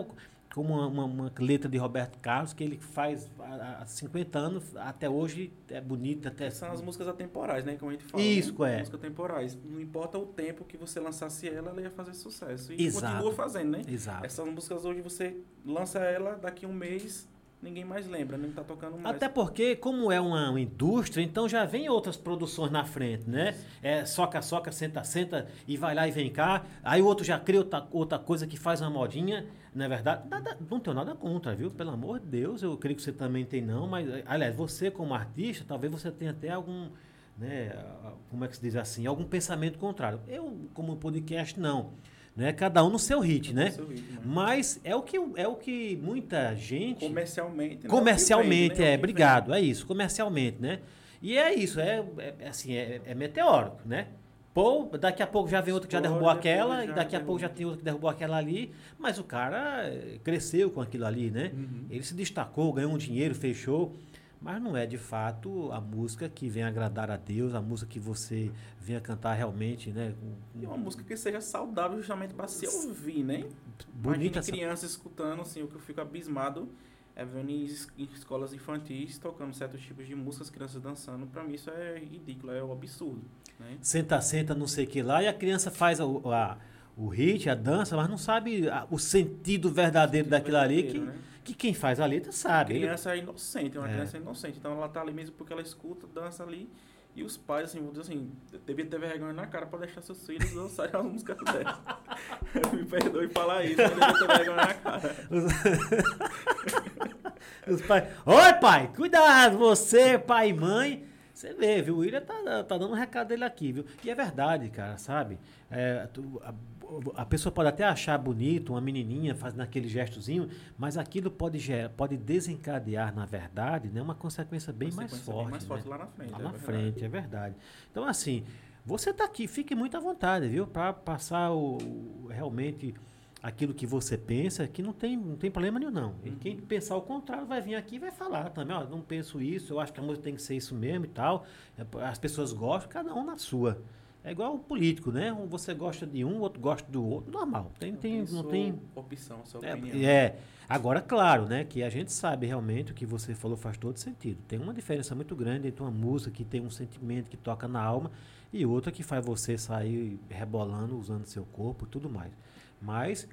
como 0.53 0.73
uma, 0.73 0.87
uma- 0.87 1.05
uma 1.05 1.33
letra 1.39 1.69
de 1.69 1.77
Roberto 1.77 2.17
Carlos 2.19 2.51
que 2.51 2.63
ele 2.63 2.77
faz 2.79 3.29
há, 3.39 3.79
há 3.81 3.85
50 3.85 4.39
anos, 4.39 4.75
até 4.75 5.09
hoje 5.09 5.53
é 5.69 5.79
bonita, 5.79 6.29
até 6.29 6.49
São 6.49 6.71
as 6.71 6.81
músicas 6.81 7.07
atemporais, 7.07 7.63
né? 7.63 7.75
Como 7.75 7.91
a 7.91 7.93
gente 7.93 8.03
fala. 8.05 8.21
Isso, 8.23 8.53
né? 8.61 8.75
é. 8.75 8.79
Músicas 8.79 8.99
temporais. 8.99 9.57
Não 9.63 9.79
importa 9.79 10.17
o 10.17 10.25
tempo 10.25 10.65
que 10.65 10.75
você 10.75 10.99
lançasse 10.99 11.47
ela, 11.47 11.69
ela 11.69 11.81
ia 11.81 11.91
fazer 11.91 12.13
sucesso. 12.13 12.73
E 12.73 12.85
Exato. 12.85 13.13
continua 13.13 13.33
fazendo, 13.35 13.69
né? 13.71 13.81
Exato. 13.87 14.25
Essas 14.25 14.45
músicas 14.47 14.83
hoje 14.83 15.01
você 15.01 15.37
lança 15.65 15.99
ela, 15.99 16.35
daqui 16.35 16.65
a 16.65 16.67
um 16.69 16.73
mês 16.73 17.27
ninguém 17.61 17.83
mais 17.83 18.07
lembra, 18.07 18.37
nem 18.37 18.51
tá 18.51 18.63
tocando 18.63 18.97
mais. 18.97 19.15
Até 19.15 19.27
porque, 19.27 19.75
como 19.75 20.11
é 20.11 20.19
uma, 20.19 20.49
uma 20.49 20.59
indústria, 20.59 21.23
então 21.23 21.47
já 21.49 21.65
vem 21.65 21.89
outras 21.89 22.15
produções 22.15 22.71
na 22.71 22.83
frente, 22.83 23.29
né? 23.29 23.55
É 23.81 24.05
soca, 24.05 24.41
soca, 24.41 24.71
senta, 24.71 25.03
senta 25.03 25.47
e 25.67 25.75
vai 25.77 25.95
lá 25.95 26.07
e 26.07 26.11
vem 26.11 26.29
cá. 26.29 26.65
Aí 26.83 27.01
o 27.01 27.05
outro 27.05 27.25
já 27.25 27.39
cria 27.39 27.59
outra, 27.59 27.87
outra 27.91 28.19
coisa 28.19 28.45
que 28.45 28.57
faz 28.57 28.81
uma 28.81 28.89
modinha, 28.89 29.45
não 29.73 29.85
é 29.85 29.89
verdade? 29.89 30.27
Nada, 30.29 30.57
não 30.69 30.79
tenho 30.79 30.95
nada 30.95 31.15
contra, 31.15 31.55
viu? 31.55 31.69
Pelo 31.71 31.91
amor 31.91 32.19
de 32.19 32.27
Deus, 32.27 32.61
eu 32.61 32.77
creio 32.77 32.95
que 32.95 33.01
você 33.01 33.11
também 33.11 33.45
tem 33.45 33.61
não, 33.61 33.87
mas, 33.87 34.07
aliás, 34.25 34.55
você 34.55 34.89
como 34.91 35.13
artista, 35.13 35.65
talvez 35.67 35.91
você 35.91 36.11
tenha 36.11 36.31
até 36.31 36.49
algum, 36.49 36.89
né, 37.37 37.73
como 38.29 38.43
é 38.45 38.47
que 38.47 38.55
se 38.55 38.61
diz 38.61 38.75
assim, 38.75 39.05
algum 39.05 39.25
pensamento 39.25 39.77
contrário. 39.77 40.19
Eu, 40.27 40.69
como 40.73 40.95
podcast, 40.97 41.59
não. 41.59 41.93
Né? 42.37 42.53
Cada 42.53 42.85
um 42.85 42.89
no 42.91 42.99
seu 42.99 43.19
hit, 43.19 43.51
né? 43.51 43.71
Seu 43.71 43.87
ritmo, 43.87 44.11
né? 44.11 44.21
Mas 44.23 44.79
é 44.83 44.95
o 44.95 45.01
que, 45.01 45.17
é 45.35 45.47
o 45.47 45.55
que 45.55 45.97
muita 46.01 46.53
gente... 46.55 46.99
Comercialmente. 47.05 47.83
né? 47.85 47.89
Comercialmente, 47.89 48.73
O 48.73 48.75
que 48.75 48.75
vende, 48.75 48.81
né? 48.83 48.87
é, 48.89 48.91
que 48.91 48.99
obrigado, 48.99 49.53
é 49.55 49.59
isso, 49.59 49.87
comercialmente, 49.87 50.61
né? 50.61 50.79
E 51.19 51.35
é 51.35 51.51
isso, 51.55 51.79
é, 51.79 52.05
é- 52.19 52.33
é 52.41 52.47
assim, 52.47 52.75
é, 52.75 53.01
é 53.05 53.15
meteórico, 53.15 53.79
né? 53.83 54.07
Pô, 54.53 54.87
daqui 54.99 55.21
a 55.23 55.27
pouco 55.27 55.49
já 55.49 55.61
vem 55.61 55.73
outro 55.73 55.87
que 55.87 55.93
já 55.93 55.99
derrubou 55.99 56.21
depois 56.27 56.37
aquela, 56.39 56.83
e 56.83 56.87
já 56.87 56.93
daqui 56.93 57.15
a 57.15 57.19
pouco 57.19 57.39
já 57.41 57.49
tem 57.49 57.65
outro 57.65 57.79
que 57.79 57.85
derrubou 57.85 58.09
aquela 58.09 58.37
ali, 58.37 58.71
mas 58.99 59.17
o 59.19 59.23
cara 59.23 59.83
cresceu 60.23 60.69
com 60.71 60.81
aquilo 60.81 61.05
ali, 61.05 61.29
né? 61.31 61.51
Uhum. 61.53 61.85
Ele 61.89 62.03
se 62.03 62.13
destacou, 62.15 62.71
ganhou 62.73 62.91
um 62.91 62.97
dinheiro, 62.97 63.33
fechou, 63.35 63.95
mas 64.41 64.61
não 64.61 64.77
é 64.77 64.85
de 64.85 64.97
fato 64.97 65.71
a 65.71 65.81
música 65.81 66.29
que 66.29 66.47
vem 66.49 66.63
agradar 66.63 67.09
a 67.09 67.17
Deus, 67.17 67.53
a 67.55 67.61
música 67.61 67.89
que 67.91 67.99
você 67.99 68.51
venha 68.79 69.01
cantar 69.01 69.33
realmente, 69.33 69.89
né? 69.91 70.13
E 70.59 70.65
uma 70.65 70.77
música 70.77 71.03
que 71.03 71.15
seja 71.17 71.41
saudável 71.41 71.97
justamente 71.97 72.33
para 72.33 72.47
se 72.47 72.67
ouvir, 72.67 73.23
né? 73.23 73.45
Bonita 73.93 74.23
Imagina 74.25 74.39
essa- 74.39 74.51
crianças 74.51 74.89
escutando, 74.91 75.41
assim, 75.41 75.61
o 75.63 75.67
que 75.67 75.75
eu 75.75 75.79
fico 75.79 75.99
abismado 76.01 76.69
é 77.15 77.25
vendo 77.25 77.49
em 77.49 77.63
es- 77.65 77.87
em 77.97 78.07
escolas 78.13 78.53
infantis 78.53 79.17
tocando 79.17 79.53
certos 79.53 79.81
tipos 79.81 80.05
de 80.05 80.13
músicas, 80.15 80.49
crianças 80.51 80.81
dançando. 80.81 81.25
Pra 81.27 81.43
mim 81.43 81.55
isso 81.55 81.69
é 81.71 81.97
ridículo, 81.97 82.53
é 82.53 82.63
um 82.63 82.71
absurdo, 82.71 83.21
né? 83.59 83.77
senta, 83.81 84.21
senta, 84.21 84.53
não 84.53 84.67
sei 84.67 84.85
o 84.85 84.87
que 84.87 85.01
lá, 85.01 85.23
e 85.23 85.27
a 85.27 85.33
criança 85.33 85.71
faz 85.71 85.99
o, 85.99 86.21
a- 86.31 86.57
o 86.95 87.07
hit, 87.07 87.49
a 87.49 87.55
dança, 87.55 87.95
mas 87.97 88.07
não 88.09 88.17
sabe 88.17 88.69
a- 88.69 88.85
o 88.91 88.97
sentido 88.99 89.71
verdadeiro 89.71 90.29
daquilo 90.29 90.57
ali, 90.57 90.83
que, 90.83 90.99
Verdadeiro, 90.99 91.11
né? 91.17 91.23
Que 91.47 91.53
quem 91.55 91.73
faz 91.73 91.99
a 91.99 92.05
letra 92.05 92.31
sabe. 92.31 92.73
Ele- 92.73 92.81
criança 92.85 93.13
é 93.13 93.17
inocente, 93.19 93.77
uma 93.77 93.87
É. 93.89 93.93
criança 93.93 94.17
é 94.17 94.19
inocente. 94.19 94.57
Então 94.59 94.73
ela 94.73 94.89
tá 94.89 95.01
ali 95.01 95.13
mesmo 95.13 95.35
porque 95.35 95.53
ela 95.53 95.61
escuta, 95.61 96.05
dança 96.07 96.43
ali. 96.43 96.69
E 97.15 97.23
os 97.23 97.35
pais, 97.35 97.69
assim, 97.71 97.79
vão 97.79 97.89
dizer 97.89 98.01
assim, 98.01 98.31
devia 98.63 98.85
ter 98.85 98.99
vergonha 98.99 99.33
na 99.33 99.47
cara 99.47 99.65
pra 99.65 99.79
deixar 99.79 100.03
seus 100.03 100.23
filhos 100.23 100.53
dançarem 100.53 100.95
as 100.95 101.03
músicas 101.03 101.37
dela. 101.37 101.81
Me 102.73 102.85
perdoe 102.85 103.27
falar 103.29 103.63
isso, 103.63 103.81
mas 103.81 103.89
devia 103.89 104.13
ter 104.13 104.27
vergonha 104.37 104.55
na 104.57 104.73
cara. 104.75 105.15
Os 107.67 107.81
pais, 107.81 108.05
oi 108.25 108.53
pai, 108.61 108.91
cuidado, 108.95 109.57
você, 109.57 110.17
pai 110.17 110.49
e 110.49 110.53
mãe. 110.53 111.05
Você 111.33 111.53
vê, 111.53 111.81
viu? 111.81 111.95
O 111.95 111.99
William 111.99 112.21
tá, 112.21 112.33
tá 112.63 112.77
dando 112.77 112.89
um 112.89 112.93
recado 112.95 113.27
dele 113.27 113.43
aqui, 113.43 113.71
viu? 113.71 113.85
E 114.03 114.09
é 114.09 114.15
verdade, 114.15 114.69
cara, 114.69 114.97
sabe? 114.97 115.37
É, 115.69 116.07
tu- 116.11 116.41
a, 116.43 116.53
a 117.15 117.25
pessoa 117.25 117.51
pode 117.51 117.69
até 117.69 117.83
achar 117.83 118.17
bonito 118.17 118.73
uma 118.73 118.81
menininha 118.81 119.35
fazendo 119.35 119.61
aquele 119.61 119.87
gestozinho, 119.87 120.49
mas 120.77 120.97
aquilo 120.97 121.29
pode, 121.29 121.59
gerar, 121.59 121.89
pode 121.89 122.15
desencadear, 122.17 123.13
na 123.15 123.25
verdade, 123.25 123.89
né, 123.89 124.01
uma 124.01 124.15
consequência 124.15 124.71
bem 124.71 124.91
mais 124.91 125.11
forte. 125.19 125.41
bem 125.43 125.51
mais 125.51 125.63
né? 125.63 125.67
forte 125.69 125.87
lá 125.87 125.97
na 125.97 126.07
frente. 126.07 126.31
Lá 126.31 126.39
é 126.39 126.43
na 126.43 126.49
verdade. 126.51 126.65
frente, 126.65 127.05
é 127.05 127.07
verdade. 127.07 127.55
Então, 127.91 128.05
assim, 128.05 128.43
você 128.85 129.13
tá 129.13 129.25
aqui, 129.25 129.47
fique 129.47 129.75
muito 129.75 129.97
à 129.97 129.99
vontade, 129.99 130.47
viu? 130.47 130.65
Para 130.65 130.93
passar 130.93 131.51
o, 131.51 131.77
o- 131.77 132.27
realmente 132.29 132.93
aquilo 133.43 133.73
que 133.73 133.85
você 133.85 134.17
pensa, 134.17 134.67
que 134.67 134.81
não 134.81 134.91
tem, 134.93 135.15
não 135.15 135.35
tem 135.35 135.51
problema 135.51 135.79
nenhum, 135.79 135.91
não. 135.91 136.15
E 136.23 136.29
Uhum. 136.29 136.35
quem 136.39 136.57
pensar 136.57 136.95
o 136.95 137.01
contrário 137.01 137.45
vai 137.45 137.61
vir 137.61 137.75
aqui 137.75 137.95
e 137.95 137.99
vai 137.99 138.11
falar 138.11 138.49
também, 138.49 138.75
ó, 138.75 138.83
não 138.85 139.01
penso 139.01 139.41
isso, 139.41 139.73
eu 139.73 139.79
acho 139.79 139.93
que 139.93 139.99
a 139.99 140.03
música 140.03 140.23
tem 140.23 140.35
que 140.35 140.41
ser 140.41 140.55
isso 140.55 140.73
mesmo 140.73 141.05
e 141.05 141.09
tal. 141.09 141.45
As 142.09 142.17
pessoas 142.17 142.51
gostam, 142.53 142.89
cada 142.89 143.13
um 143.13 143.23
na 143.25 143.37
sua. 143.37 143.81
É 144.23 144.31
igual 144.31 144.55
o 144.55 144.59
político, 144.59 145.11
né? 145.11 145.31
Um 145.31 145.47
Você 145.47 145.73
gosta 145.73 146.05
de 146.05 146.25
um, 146.25 146.37
o 146.37 146.39
outro 146.41 146.59
gosta 146.59 146.91
do 146.91 147.05
outro, 147.05 147.31
normal. 147.31 147.71
Tem, 147.79 147.95
tem, 147.95 148.25
não 148.25 148.43
tem 148.43 148.77
opção, 148.95 149.45
sua 149.45 149.65
é, 149.65 149.73
opinião. 149.73 150.09
é. 150.09 150.35
agora 150.67 151.01
claro, 151.01 151.45
né, 151.45 151.63
que 151.63 151.81
a 151.81 151.89
gente 151.89 152.11
sabe 152.11 152.45
realmente 152.45 152.91
o 152.91 152.95
que 152.95 153.05
você 153.05 153.33
falou 153.33 153.55
faz 153.55 153.77
todo 153.77 153.97
sentido. 153.97 154.39
Tem 154.47 154.59
uma 154.59 154.73
diferença 154.73 155.15
muito 155.15 155.35
grande 155.35 155.67
entre 155.67 155.81
uma 155.81 155.91
música 155.91 156.31
que 156.31 156.43
tem 156.43 156.59
um 156.59 156.69
sentimento 156.69 157.29
que 157.29 157.37
toca 157.37 157.67
na 157.67 157.81
alma 157.81 158.11
e 158.51 158.65
outra 158.65 158.91
que 158.91 159.03
faz 159.03 159.25
você 159.25 159.57
sair 159.57 160.19
rebolando 160.29 160.97
usando 160.97 161.25
seu 161.25 161.45
corpo 161.45 161.85
e 161.85 161.87
tudo 161.87 162.09
mais. 162.09 162.31
Mas 162.81 163.27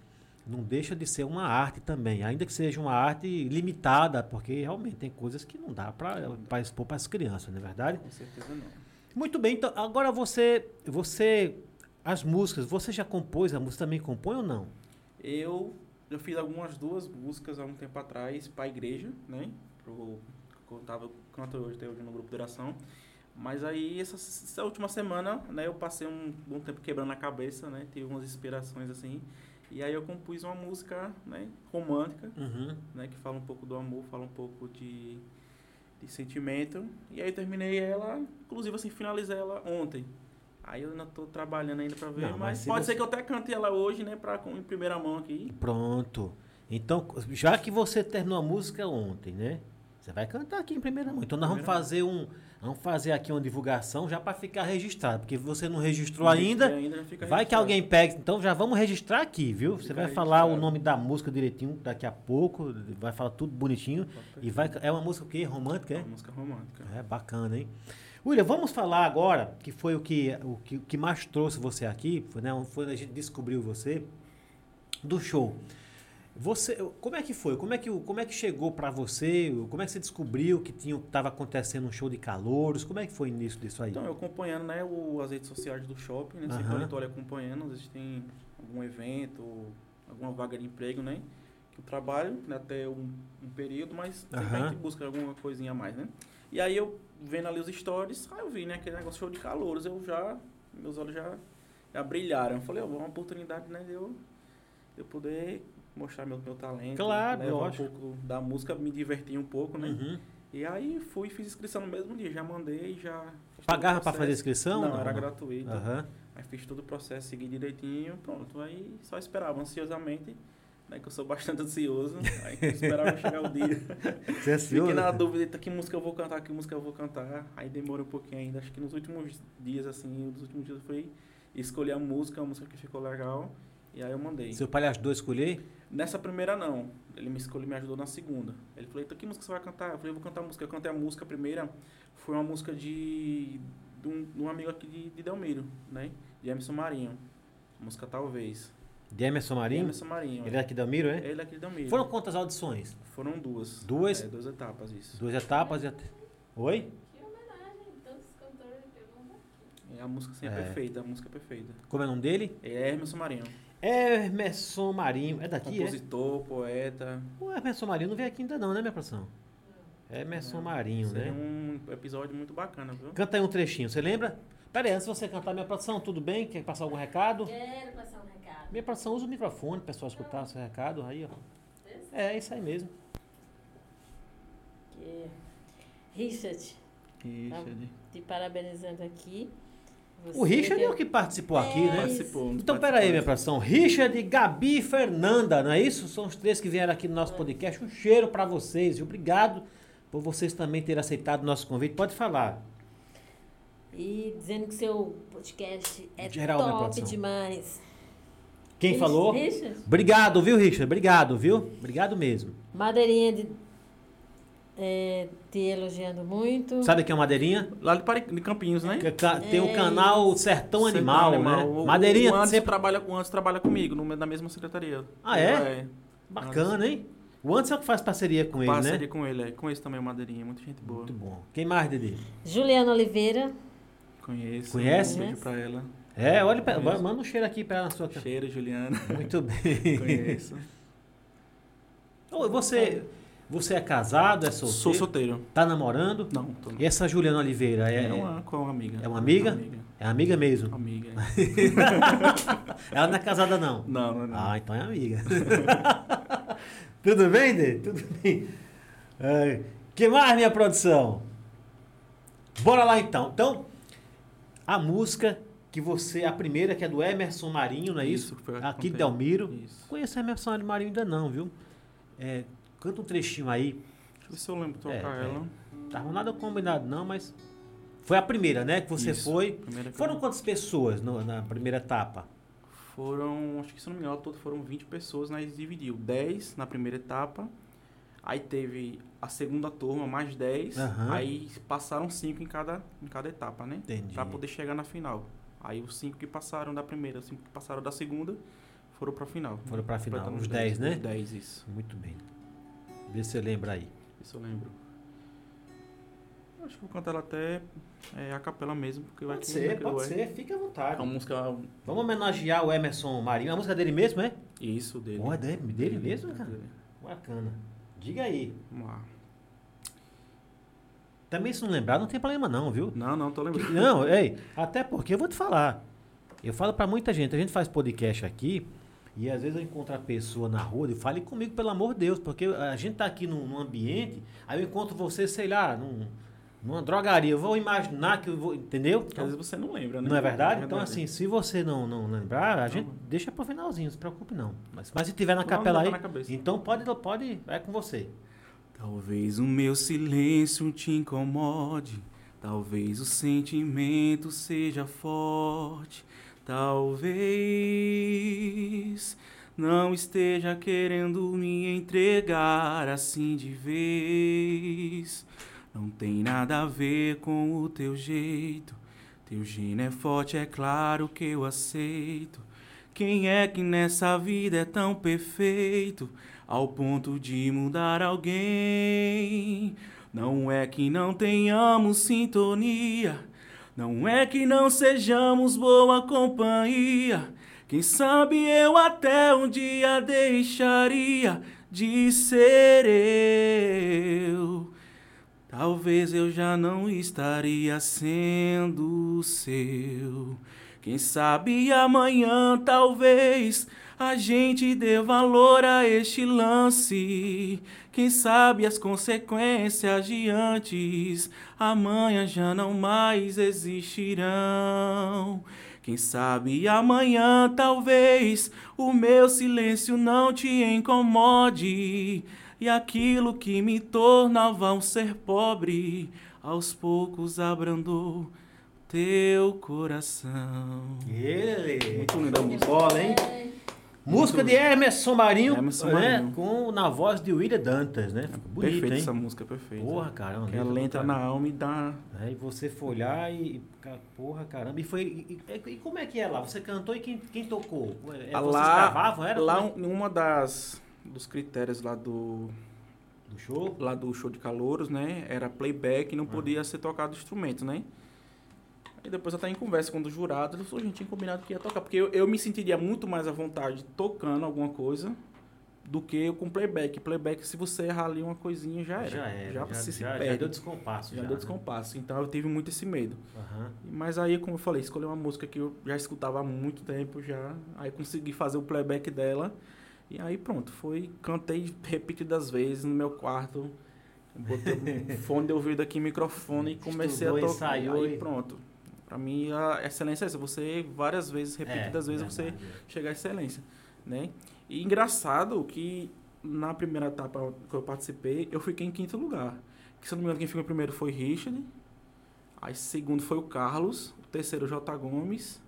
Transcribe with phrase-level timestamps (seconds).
[0.47, 4.97] não deixa de ser uma arte também, ainda que seja uma arte limitada, porque realmente
[4.97, 7.99] tem coisas que não dá para expor para as crianças, não é verdade?
[7.99, 8.84] Com certeza não.
[9.15, 11.55] Muito bem, então agora você, você,
[12.05, 14.67] as músicas, você já compôs a música, também compõe ou não?
[15.23, 15.75] Eu,
[16.11, 19.51] eu fiz algumas duas músicas há um tempo atrás para a igreja, né?
[19.85, 20.19] Pro,
[20.71, 22.75] eu tava, canto hoje, até hoje no grupo de oração.
[23.37, 27.69] Mas aí, essa, essa última semana, né, eu passei um bom tempo quebrando a cabeça,
[27.69, 27.87] né?
[27.93, 29.21] Tive umas inspirações assim.
[29.71, 32.77] E aí eu compus uma música, né, romântica, Uhum.
[32.95, 35.19] né, que fala um pouco do amor, fala um pouco de,
[36.05, 36.85] de sentimento.
[37.11, 40.05] E aí eu terminei ela, inclusive assim, finalizei ela ontem.
[40.63, 43.03] Aí eu ainda tô trabalhando ainda pra ver, Não, mas mas, pode você- ser que
[43.03, 45.53] eu até cante ela hoje, né, pra, com- em primeira mão aqui.
[45.61, 46.33] Pronto.
[46.71, 49.61] Então, já que você terminou a música ontem, né?
[50.01, 51.23] Você vai cantar aqui em primeira mão.
[51.23, 52.27] Então nós vamos fazer um,
[52.65, 56.67] vamos fazer aqui uma divulgação já para ficar registrado, porque você não registrou E ainda.
[56.69, 57.57] ainda Vai que registrado.
[57.57, 59.77] alguém pegue, então já vamos registrar aqui, viu?
[59.77, 60.61] Você Fica vai falar o registrado.
[60.61, 64.07] nome da música direitinho daqui a pouco, vai falar tudo bonitinho
[64.43, 65.45] e vai é uma música o quê?
[65.45, 66.01] Romântica, É é?
[66.01, 66.85] uma música romântica.
[66.97, 67.69] É bacana, hein?
[68.27, 71.85] William, vamos falar agora, que foi o que, o que, o que mais trouxe você
[71.85, 74.03] aqui, foi, né, foi a gente descobriu você,
[75.03, 75.55] do show.
[76.37, 77.57] Você, como é que foi?
[77.57, 79.55] Como é que, como é que chegou pra você?
[79.71, 82.83] Como é que você descobriu que tinha, tava acontecendo um show de calouros?
[82.83, 83.91] Como é que foi o início disso aí?
[83.91, 86.49] Então, eu acompanhando, né, o, as redes sociais do shopping, né?
[86.51, 86.83] Sempre Aham.
[86.83, 88.25] eu tô ali acompanhando, às vezes tem
[88.59, 89.67] algum evento,
[90.09, 91.21] alguma vaga de emprego, né?
[91.71, 93.09] Que eu trabalho né, até um,
[93.41, 96.09] um período, mas sempre a gente busca alguma coisinha a mais, né?
[96.51, 99.39] E aí eu vendo ali os stories, aí eu vi, né, aquele negócio show de
[99.39, 100.37] calouros, eu já,
[100.73, 101.37] meus olhos já,
[101.93, 102.57] já brilharam.
[102.57, 104.17] Eu falei, ó, uma oportunidade, né, de eu,
[104.95, 105.65] de eu poder
[105.97, 106.97] mostrar meu, meu talento.
[106.97, 107.85] Claro, levar lógico.
[107.85, 109.89] um pouco da música, me divertir um pouco, né?
[109.89, 110.19] Uhum.
[110.53, 113.27] E aí fui, fiz inscrição no mesmo dia, já mandei, já...
[113.67, 114.19] Pagava pra processo.
[114.19, 114.83] fazer inscrição?
[114.83, 115.71] Não, era gratuito.
[115.71, 116.07] Aham.
[116.37, 118.61] Aí fiz todo o processo, segui direitinho, pronto.
[118.61, 120.37] Aí só esperava ansiosamente,
[120.89, 120.99] né?
[120.99, 122.19] Que eu sou bastante ansioso.
[122.45, 123.81] Aí esperava chegar o dia.
[124.27, 124.89] Você é ansioso?
[124.89, 127.47] Fiquei na dúvida, que música eu vou cantar, que música eu vou cantar.
[127.57, 128.59] Aí demorou um pouquinho ainda.
[128.59, 131.07] Acho que nos últimos dias, assim, nos últimos dias eu fui
[131.55, 133.51] escolher a música, a música que ficou legal.
[133.95, 134.53] E aí eu mandei.
[134.53, 135.65] Seu pai ajudou a escolher?
[135.95, 136.91] Nessa primeira não.
[137.17, 138.53] Ele me escolheu, me ajudou na segunda.
[138.77, 139.93] Ele falou, eita, que música você vai cantar?
[139.93, 140.65] Eu falei, eu vou cantar a música.
[140.65, 141.71] Eu cantei a música primeira.
[142.17, 143.61] Foi uma música de,
[144.03, 146.11] de, um, de um amigo aqui de, de Delmiro, né?
[146.43, 147.17] De Emerson Marinho.
[147.81, 148.73] A música Talvez.
[149.13, 149.83] De Emerson Marinho?
[149.83, 150.45] Emerson Marinho.
[150.45, 151.19] Ele é aqui da Miro, é?
[151.19, 151.89] Ele é aqui de Delmiro.
[151.89, 152.97] Foram quantas audições?
[153.13, 153.85] Foram duas.
[153.85, 154.21] Duas?
[154.21, 155.17] É, duas etapas, isso.
[155.21, 156.03] Duas etapas e até...
[156.57, 156.91] Oi?
[157.13, 160.55] Que homenagem, tantos cantores que eu não E a música assim, é, É.
[160.55, 161.73] perfeita, a música é perfeita.
[161.89, 162.59] Como é o nome dele?
[162.65, 163.45] É Emerson Marinho.
[163.87, 165.43] Emerson Marinho.
[165.43, 167.23] É daqui, Compositor, poeta.
[167.41, 167.45] é?
[167.45, 169.27] O Emerson Marinho não veio aqui ainda não, né, minha produção?
[170.11, 171.79] Emerson Marinho, Seria né?
[171.89, 173.11] um episódio muito bacana, viu?
[173.13, 174.39] Canta aí um trechinho, você lembra?
[174.73, 176.47] Pera aí, antes de você cantar, minha produção, tudo bem?
[176.47, 177.47] Quer passar algum recado?
[177.47, 178.71] Quero passar um recado.
[178.71, 181.03] Minha produção, usa o microfone, o pessoal escutar o seu recado.
[181.05, 181.89] Aí, ó.
[181.89, 182.09] Esse?
[182.15, 182.89] É, isso aí mesmo.
[184.93, 185.27] Que-
[186.15, 186.77] Richard,
[187.23, 187.89] Richard.
[188.13, 189.51] te parabenizando aqui.
[190.33, 191.97] O Richard é o que participou aqui, É, né?
[191.97, 192.53] Participou.
[192.53, 193.59] Então, pera aí, minha produção.
[193.59, 196.09] Richard, Gabi e Fernanda, não é isso?
[196.09, 197.83] São os três que vieram aqui no nosso podcast.
[197.85, 199.63] Um cheiro pra vocês e obrigado
[200.11, 201.95] por vocês também terem aceitado o nosso convite.
[201.95, 202.63] Pode falar.
[203.93, 207.81] E dizendo que seu podcast é Geral, top demais.
[208.79, 209.31] Quem Rich- falou?
[209.33, 210.85] Richard, Obrigado, viu, Richard?
[210.85, 211.57] Obrigado, viu?
[211.79, 212.53] Obrigado mesmo.
[212.75, 213.49] Madeirinha de,
[214.77, 216.83] é, te elogiando muito.
[216.83, 217.69] Sabe quem é Madeirinha?
[217.81, 218.99] Lá de, Pari- de Campinhos, né?
[218.99, 221.57] Que ca- Tem o É canal Sertão Animal, né?
[221.65, 222.67] O- Madeirinha, o Anderson sempre...
[222.67, 225.05] trabalha, o Anderson trabalha comigo, no, na mesma secretaria.
[225.23, 225.53] Ah, é?
[225.53, 225.87] É.
[226.29, 227.07] Bacana, hein?
[227.43, 229.07] O Anderson é o que faz parceria com ele, Parceria né?
[229.07, 229.51] com ele, é.
[229.51, 231.01] Conheço também o Madeirinha, muita gente boa.
[231.01, 231.43] Muito bom.
[231.53, 232.17] Quem mais, Dede?
[232.45, 233.53] Juliana Oliveira.
[234.23, 234.73] Conheço.
[234.73, 235.17] Conhece?
[235.17, 235.85] Um beijo pra ela.
[236.17, 238.21] É, olha, pra- manda um cheiro aqui pra ela na sua cara.
[238.23, 238.99] Cheiro, Juliana.
[239.15, 239.99] Muito bem.
[239.99, 240.57] Conheço.
[242.51, 243.03] Você,
[243.49, 244.83] você é casado, é solteiro?
[244.83, 245.41] Sou solteiro.
[245.53, 246.29] Tá namorando?
[246.33, 246.71] Não, tô.
[246.79, 248.99] E essa Juliana Oliveira é, É uma, com uma amiga.
[249.03, 249.53] É uma amiga?
[249.53, 249.79] Amiga.
[250.01, 250.75] é amiga mesmo?
[250.75, 251.11] Amiga.
[252.91, 253.85] Ela não é casada, não?
[253.87, 254.39] Não, não, não.
[254.39, 255.23] Ah, então é amiga.
[257.03, 257.75] Tudo bem, Dê?
[257.75, 258.49] Tudo bem.
[259.21, 259.61] É,
[259.95, 261.23] que mais, minha produção?
[262.63, 263.31] Bora lá, então.
[263.33, 263.67] Então,
[264.67, 265.39] a música
[265.71, 266.25] que você...
[266.25, 268.35] A primeira, que é do Emerson Marinho, não é isso?
[268.35, 268.97] Isso, foi Aqui de.
[268.97, 269.53] Delmiro.
[269.65, 269.87] Isso.
[269.87, 271.51] Conheço Emerson Marinho ainda não, viu?
[272.19, 272.45] É,
[272.85, 273.73] canta um trechinho aí.
[273.73, 275.29] Deixa eu ver se eu lembro de tocar É, é.
[275.29, 275.47] ela.
[275.91, 277.35] Tava nada combinado não, mas...
[278.03, 278.81] Foi a primeira, né?
[278.83, 279.59] Que você Isso, foi.
[279.95, 282.27] Foram quantas pessoas no- na primeira etapa?
[282.95, 286.67] Foram, acho que se não me engano, todo foram 20 pessoas, nós dividiu 10 na
[286.67, 287.49] primeira etapa.
[288.23, 290.79] Aí teve a segunda turma, mais 10.
[290.79, 291.13] Aham.
[291.13, 293.77] Aí passaram 5 em cada, em cada etapa, né?
[293.77, 294.15] Entendi.
[294.15, 295.27] Pra poder chegar na final.
[295.61, 298.37] Aí os 5 que passaram da primeira, os 5 que passaram da segunda,
[298.99, 299.59] foram pra final.
[299.65, 300.91] Foram pra final, os 10, né?
[300.91, 301.67] Os 10, isso.
[301.73, 302.17] Muito bem.
[303.15, 303.89] Vê se você lembra aí.
[304.21, 304.69] Isso eu lembro.
[306.65, 307.61] Acho que vou cantar ela até
[308.17, 310.07] é, a capela mesmo, porque vai Pode ser, que pode é.
[310.07, 311.01] ser, fica à É vontade.
[311.03, 311.35] uma música.
[311.87, 313.53] Vamos homenagear o Emerson Marinho.
[313.53, 314.33] A música dele mesmo, é?
[314.61, 315.19] Isso, dele.
[315.19, 316.51] Pô, é dele, dele mesmo, cara?
[316.51, 316.65] Dele.
[317.03, 317.53] Bacana.
[318.01, 318.53] Diga aí.
[318.71, 319.01] Vamos lá.
[321.31, 322.93] Também se não lembrar, não tem problema não, viu?
[322.95, 323.73] Não, não, tô lembrando.
[323.73, 325.85] Não, ei, até porque eu vou te falar.
[326.43, 328.67] Eu falo pra muita gente, a gente faz podcast aqui
[329.17, 332.01] e às vezes eu encontro a pessoa na rua e fale comigo, pelo amor de
[332.01, 335.77] Deus, porque a gente tá aqui num, num ambiente, aí eu encontro você, sei lá,
[335.77, 336.07] num,
[336.63, 337.31] numa drogaria.
[337.31, 339.03] Eu vou imaginar que eu vou, entendeu?
[339.03, 340.09] Porque às vezes você não lembra, né?
[340.09, 340.65] Não é verdade?
[340.65, 344.35] Então, assim, se você não, não lembrar, a gente deixa pro finalzinho, não se preocupe
[344.35, 344.53] não.
[344.73, 346.33] Mas, mas se tiver na Não, capela não aí, tá na cabeça.
[346.33, 348.09] então pode, pode, é com você.
[348.77, 352.03] Talvez o meu silêncio te incomode,
[352.41, 356.05] talvez o sentimento seja forte,
[356.45, 357.25] talvez
[359.57, 365.25] não esteja querendo me entregar assim de vez.
[365.73, 368.75] Não tem nada a ver com o teu jeito,
[369.27, 372.41] teu gene é forte, é claro que eu aceito.
[372.93, 376.09] Quem é que nessa vida é tão perfeito
[376.47, 379.75] ao ponto de mudar alguém?
[380.13, 383.19] Não é que não tenhamos sintonia,
[383.77, 387.29] não é que não sejamos boa companhia.
[387.67, 394.71] Quem sabe eu até um dia deixaria de ser eu.
[395.49, 400.39] Talvez eu já não estaria sendo seu.
[400.81, 403.67] Quem sabe amanhã, talvez,
[404.05, 407.59] a gente dê valor a este lance.
[407.91, 414.25] Quem sabe as consequências de antes, amanhã já não mais existirão.
[415.83, 422.25] Quem sabe amanhã, talvez, o meu silêncio não te incomode.
[422.61, 426.11] E aquilo que me tornava um ser pobre,
[426.43, 428.31] aos poucos abrandou
[428.89, 430.99] teu coração.
[431.09, 432.07] Ele.
[432.15, 432.67] Muito música.
[432.67, 433.15] Bola, hein?
[434.07, 435.93] É, Música de Emerson Marinho, Emerson né?
[436.19, 436.33] Marinho.
[436.33, 438.25] com na voz de William Dantas, né?
[438.31, 439.01] Ficou bonito, perfeita hein?
[439.01, 439.83] essa música, perfeita.
[439.85, 440.47] Porra, caramba.
[440.51, 441.95] Que ela entra na alma e dá.
[442.21, 443.63] É, e você foi olhar e,
[444.15, 446.41] porra, caramba, e foi, e, e- e como é que é lá?
[446.43, 447.97] Você cantou e quem, quem tocou?
[448.13, 449.41] É, Ah, vocês lá, gravavam, era?
[449.41, 452.49] lá um- uma das dos critérios lá do
[453.31, 453.33] é?
[453.35, 453.75] Do show?
[453.81, 457.83] lá do show de calouros, né, era playback e não podia ser tocado instrumento, né?
[459.05, 461.45] Aí depois eu tava em conversa com dos jurados, eu falei, a gente tinha combinado
[461.45, 465.15] que ia tocar, porque eu, eu me sentiria muito mais à vontade tocando alguma coisa
[465.85, 466.99] do que com playback.
[467.01, 469.11] Playback, se você errar ali uma coisinha, já era.
[469.11, 470.39] Já era, Já, já, se já, já perde.
[470.39, 471.11] deu descompasso.
[471.15, 471.37] Já Já, deu né?
[471.37, 471.99] descompasso.
[471.99, 473.15] Então eu tive muito esse medo.
[473.37, 473.71] Aham.
[473.93, 477.21] Mas aí, como eu falei, escolhi uma música que eu já escutava há muito tempo
[477.21, 477.55] já.
[477.77, 479.53] Aí consegui fazer o playback dela.
[480.11, 483.71] E aí pronto, foi, cantei repetidas vezes no meu quarto.
[484.35, 487.55] Botei um fone de ouvido aqui, microfone e comecei Estudou, a tocar.
[487.79, 488.59] ensaiou aí e- pronto.
[489.07, 493.11] Pra mim a excelência é essa, você várias vezes, repetidas É, vezes, você verdade, chegar
[493.11, 493.63] à excelência,
[494.07, 494.31] né?
[494.69, 496.11] E engraçado que
[496.43, 499.57] na primeira etapa que eu participei, eu fiquei em quinto lugar.
[500.01, 501.65] Que, se eu não me engano, quem ficou em primeiro foi Richard.
[502.61, 504.11] Aí segundo foi o Carlos.
[504.11, 504.97] O terceiro o J.
[504.97, 505.63] Gomes.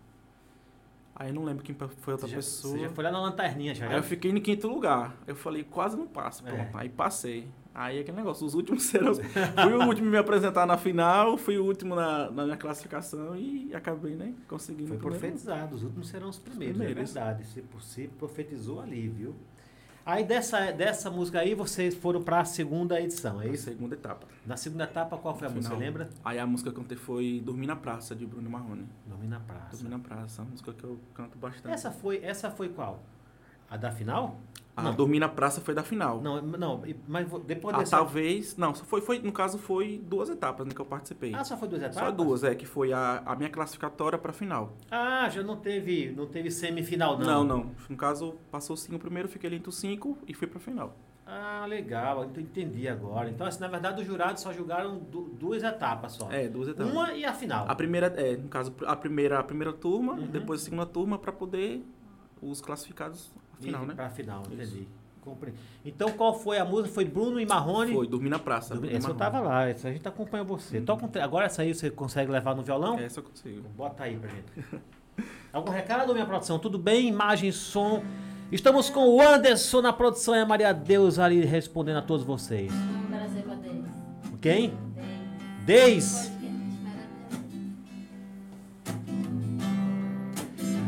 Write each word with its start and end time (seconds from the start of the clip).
Aí 1.18 1.33
não 1.33 1.44
lembro 1.44 1.64
quem 1.64 1.74
foi 1.74 2.12
outra 2.12 2.26
Você 2.26 2.33
já, 2.33 2.37
pessoa. 2.37 2.74
você 2.76 2.83
já 2.85 2.88
foi 2.90 3.02
lá 3.05 3.11
na 3.11 3.20
lanterninha, 3.22 3.74
já. 3.74 3.87
Aí 3.87 3.92
já? 3.92 3.96
eu 3.96 4.02
fiquei 4.02 4.31
em 4.31 4.38
quinto 4.38 4.68
lugar. 4.68 5.16
Eu 5.26 5.35
falei, 5.35 5.64
quase 5.64 5.96
não 5.96 6.07
passo. 6.07 6.42
Pronto. 6.44 6.59
É. 6.61 6.70
Aí 6.74 6.88
passei. 6.90 7.48
Aí 7.74 7.98
aquele 8.00 8.16
negócio, 8.18 8.46
os 8.46 8.55
últimos 8.55 8.83
serão. 8.88 9.12
os- 9.12 9.18
fui 9.62 9.72
o 9.72 9.87
último 9.87 10.09
a 10.09 10.11
me 10.11 10.18
apresentar 10.18 10.66
na 10.66 10.76
final, 10.76 11.38
fui 11.38 11.57
o 11.57 11.64
último 11.64 11.94
na, 11.94 12.31
na 12.31 12.44
minha 12.44 12.57
classificação 12.57 13.35
e 13.35 13.74
acabei, 13.74 14.14
né? 14.14 14.35
Conseguindo. 14.46 14.88
Foi 14.88 14.98
profetizado, 14.98 15.74
os 15.74 15.83
últimos 15.83 16.09
serão 16.09 16.29
os 16.29 16.38
primeiros, 16.38 16.76
primeiros. 16.76 17.16
é 17.16 17.20
verdade. 17.20 17.46
Se 17.46 17.62
possível, 17.62 18.11
profetizou 18.18 18.81
ali, 18.81 19.09
viu? 19.09 19.35
Aí 20.07 20.23
dessa, 20.25 20.71
dessa 20.71 21.11
música 21.11 21.40
aí, 21.40 21.53
vocês 21.53 21.92
foram 21.97 22.23
pra 22.23 22.45
segunda 22.45 23.01
edição, 23.01 23.42
é 23.42 23.47
Na 23.47 23.53
isso? 23.53 23.64
segunda 23.64 23.97
etapa. 23.97 24.25
Na 24.47 24.57
segunda 24.57 24.85
etapa, 24.85 25.19
qual 25.19 25.35
foi 25.37 25.49
a 25.49 25.51
música, 25.51 25.75
Final. 25.75 25.81
lembra? 25.85 26.09
Aí 26.25 26.38
a 26.38 26.47
música 26.47 26.71
que 26.71 26.79
eu 26.79 26.83
cantei 26.83 26.97
foi 26.97 27.42
Dormir 27.45 27.66
na 27.66 27.75
Praça, 27.75 28.14
de 28.14 28.25
Bruno 28.25 28.49
Marrone. 28.49 28.87
Dormir 29.05 29.27
na 29.27 29.40
Praça. 29.40 29.73
Dormir 29.73 29.88
na 29.90 29.99
Praça, 29.99 30.42
uma 30.42 30.51
música 30.53 30.73
que 30.73 30.85
eu 30.85 31.01
canto 31.12 31.37
bastante. 31.37 31.73
Essa 31.75 31.90
foi, 31.90 32.23
essa 32.25 32.53
foi 32.53 32.69
qual? 32.69 33.03
A 33.69 33.77
da 33.77 33.90
final? 33.90 34.38
A 34.76 34.82
não. 34.82 34.94
Dormir 34.94 35.18
na 35.20 35.28
Praça 35.28 35.58
foi 35.60 35.74
da 35.74 35.82
final. 35.82 36.20
Não, 36.20 36.42
não, 36.42 36.82
mas 37.08 37.26
depois 37.46 37.74
Ah, 37.74 37.78
dessa... 37.78 37.96
talvez. 37.96 38.56
Não, 38.58 38.74
só 38.74 38.84
foi, 38.84 39.00
foi, 39.00 39.18
no 39.20 39.32
caso 39.32 39.56
foi 39.58 39.98
duas 40.06 40.28
etapas 40.28 40.66
né, 40.66 40.74
que 40.74 40.80
eu 40.80 40.84
participei. 40.84 41.34
Ah, 41.34 41.42
só 41.42 41.56
foi 41.56 41.66
duas 41.66 41.80
etapas? 41.82 41.98
Só 42.04 42.10
duas, 42.10 42.44
é, 42.44 42.54
que 42.54 42.66
foi 42.66 42.92
a, 42.92 43.22
a 43.24 43.34
minha 43.34 43.48
classificatória 43.48 44.18
pra 44.18 44.34
final. 44.34 44.74
Ah, 44.90 45.28
já 45.30 45.42
não 45.42 45.56
teve, 45.56 46.12
não 46.14 46.26
teve 46.26 46.50
semifinal, 46.50 47.18
não. 47.18 47.24
Não, 47.26 47.44
não. 47.44 47.70
No 47.88 47.96
caso, 47.96 48.34
passou 48.50 48.76
cinco 48.76 48.98
primeiro, 48.98 49.28
fiquei 49.28 49.48
ali 49.48 49.56
entre 49.56 49.70
os 49.70 49.76
cinco 49.78 50.18
e 50.28 50.34
fui 50.34 50.46
pra 50.46 50.60
final. 50.60 50.94
Ah, 51.26 51.64
legal, 51.66 52.24
então 52.26 52.40
entendi 52.42 52.86
agora. 52.86 53.29
Então, 53.31 53.46
assim, 53.46 53.60
na 53.60 53.66
verdade, 53.68 54.00
os 54.02 54.06
jurados 54.06 54.42
só 54.42 54.52
julgaram 54.52 54.98
du- 54.98 55.31
duas 55.40 55.62
etapas 55.64 56.12
só. 56.12 56.31
É, 56.31 56.48
duas 56.48 56.68
etapas. 56.68 56.92
Uma 56.92 57.12
e 57.14 57.24
a 57.24 57.33
final. 57.33 57.64
A 57.66 57.74
primeira, 57.74 58.06
é, 58.16 58.37
no 58.37 58.48
caso, 58.48 58.72
a 58.87 58.94
primeira, 58.94 59.38
a 59.38 59.42
primeira 59.42 59.72
turma, 59.72 60.12
Uhum. 60.12 60.27
depois 60.27 60.60
a 60.60 60.64
segunda 60.64 60.87
turma 60.87 61.18
pra 61.18 61.33
poder 61.33 61.83
os 62.40 62.60
classificados 62.60 63.33
final, 63.61 63.87
né? 63.87 63.94
Pra 63.94 64.09
final, 64.11 64.42
Isso. 64.42 64.54
entendi. 64.54 64.88
Então, 65.85 66.11
qual 66.13 66.38
foi 66.38 66.59
a 66.59 66.65
música? 66.65 66.94
Foi 66.94 67.04
Bruno 67.04 67.40
e 67.40 67.46
Marrone? 67.46 67.92
Foi, 67.92 68.07
Dormir 68.07 68.31
na 68.31 68.38
Praça. 68.38 68.79
Essa 68.90 69.09
eu 69.09 69.15
tava 69.15 69.40
lá, 69.40 69.69
essa 69.69 69.88
a 69.88 69.92
gente 69.92 70.07
acompanha 70.07 70.44
você. 70.44 70.79
Uhum. 70.79 70.85
Toca 70.85 71.04
um 71.04 71.11
Agora 71.23 71.46
essa 71.46 71.63
aí 71.63 71.75
você 71.75 71.90
consegue 71.90 72.31
levar 72.31 72.54
no 72.54 72.63
violão? 72.63 72.98
Essa 72.98 73.21
eu 73.21 73.25
consigo. 73.25 73.69
Bota 73.77 74.04
aí 74.04 74.17
pra 74.17 74.31
gente. 74.31 74.83
Algum 75.52 75.71
recado, 75.73 76.13
minha 76.13 76.27
produção? 76.27 76.59
Tudo 76.59 76.79
bem? 76.79 77.09
Imagem, 77.09 77.50
som. 77.50 78.02
Estamos 78.52 78.88
com 78.88 79.09
o 79.09 79.21
Anderson 79.21 79.83
na 79.83 79.92
produção 79.92 80.37
e 80.37 80.38
a 80.38 80.46
Maria 80.46 80.73
Deus 80.73 81.19
ali 81.19 81.44
respondendo 81.44 81.96
a 81.96 82.02
todos 82.02 82.25
vocês. 82.25 82.71
Para 83.11 83.29
ser 83.29 83.42
para 83.42 83.57
10. 83.57 83.85
Quem? 84.40 84.73
10. 85.65 85.65
Deis. 85.65 86.33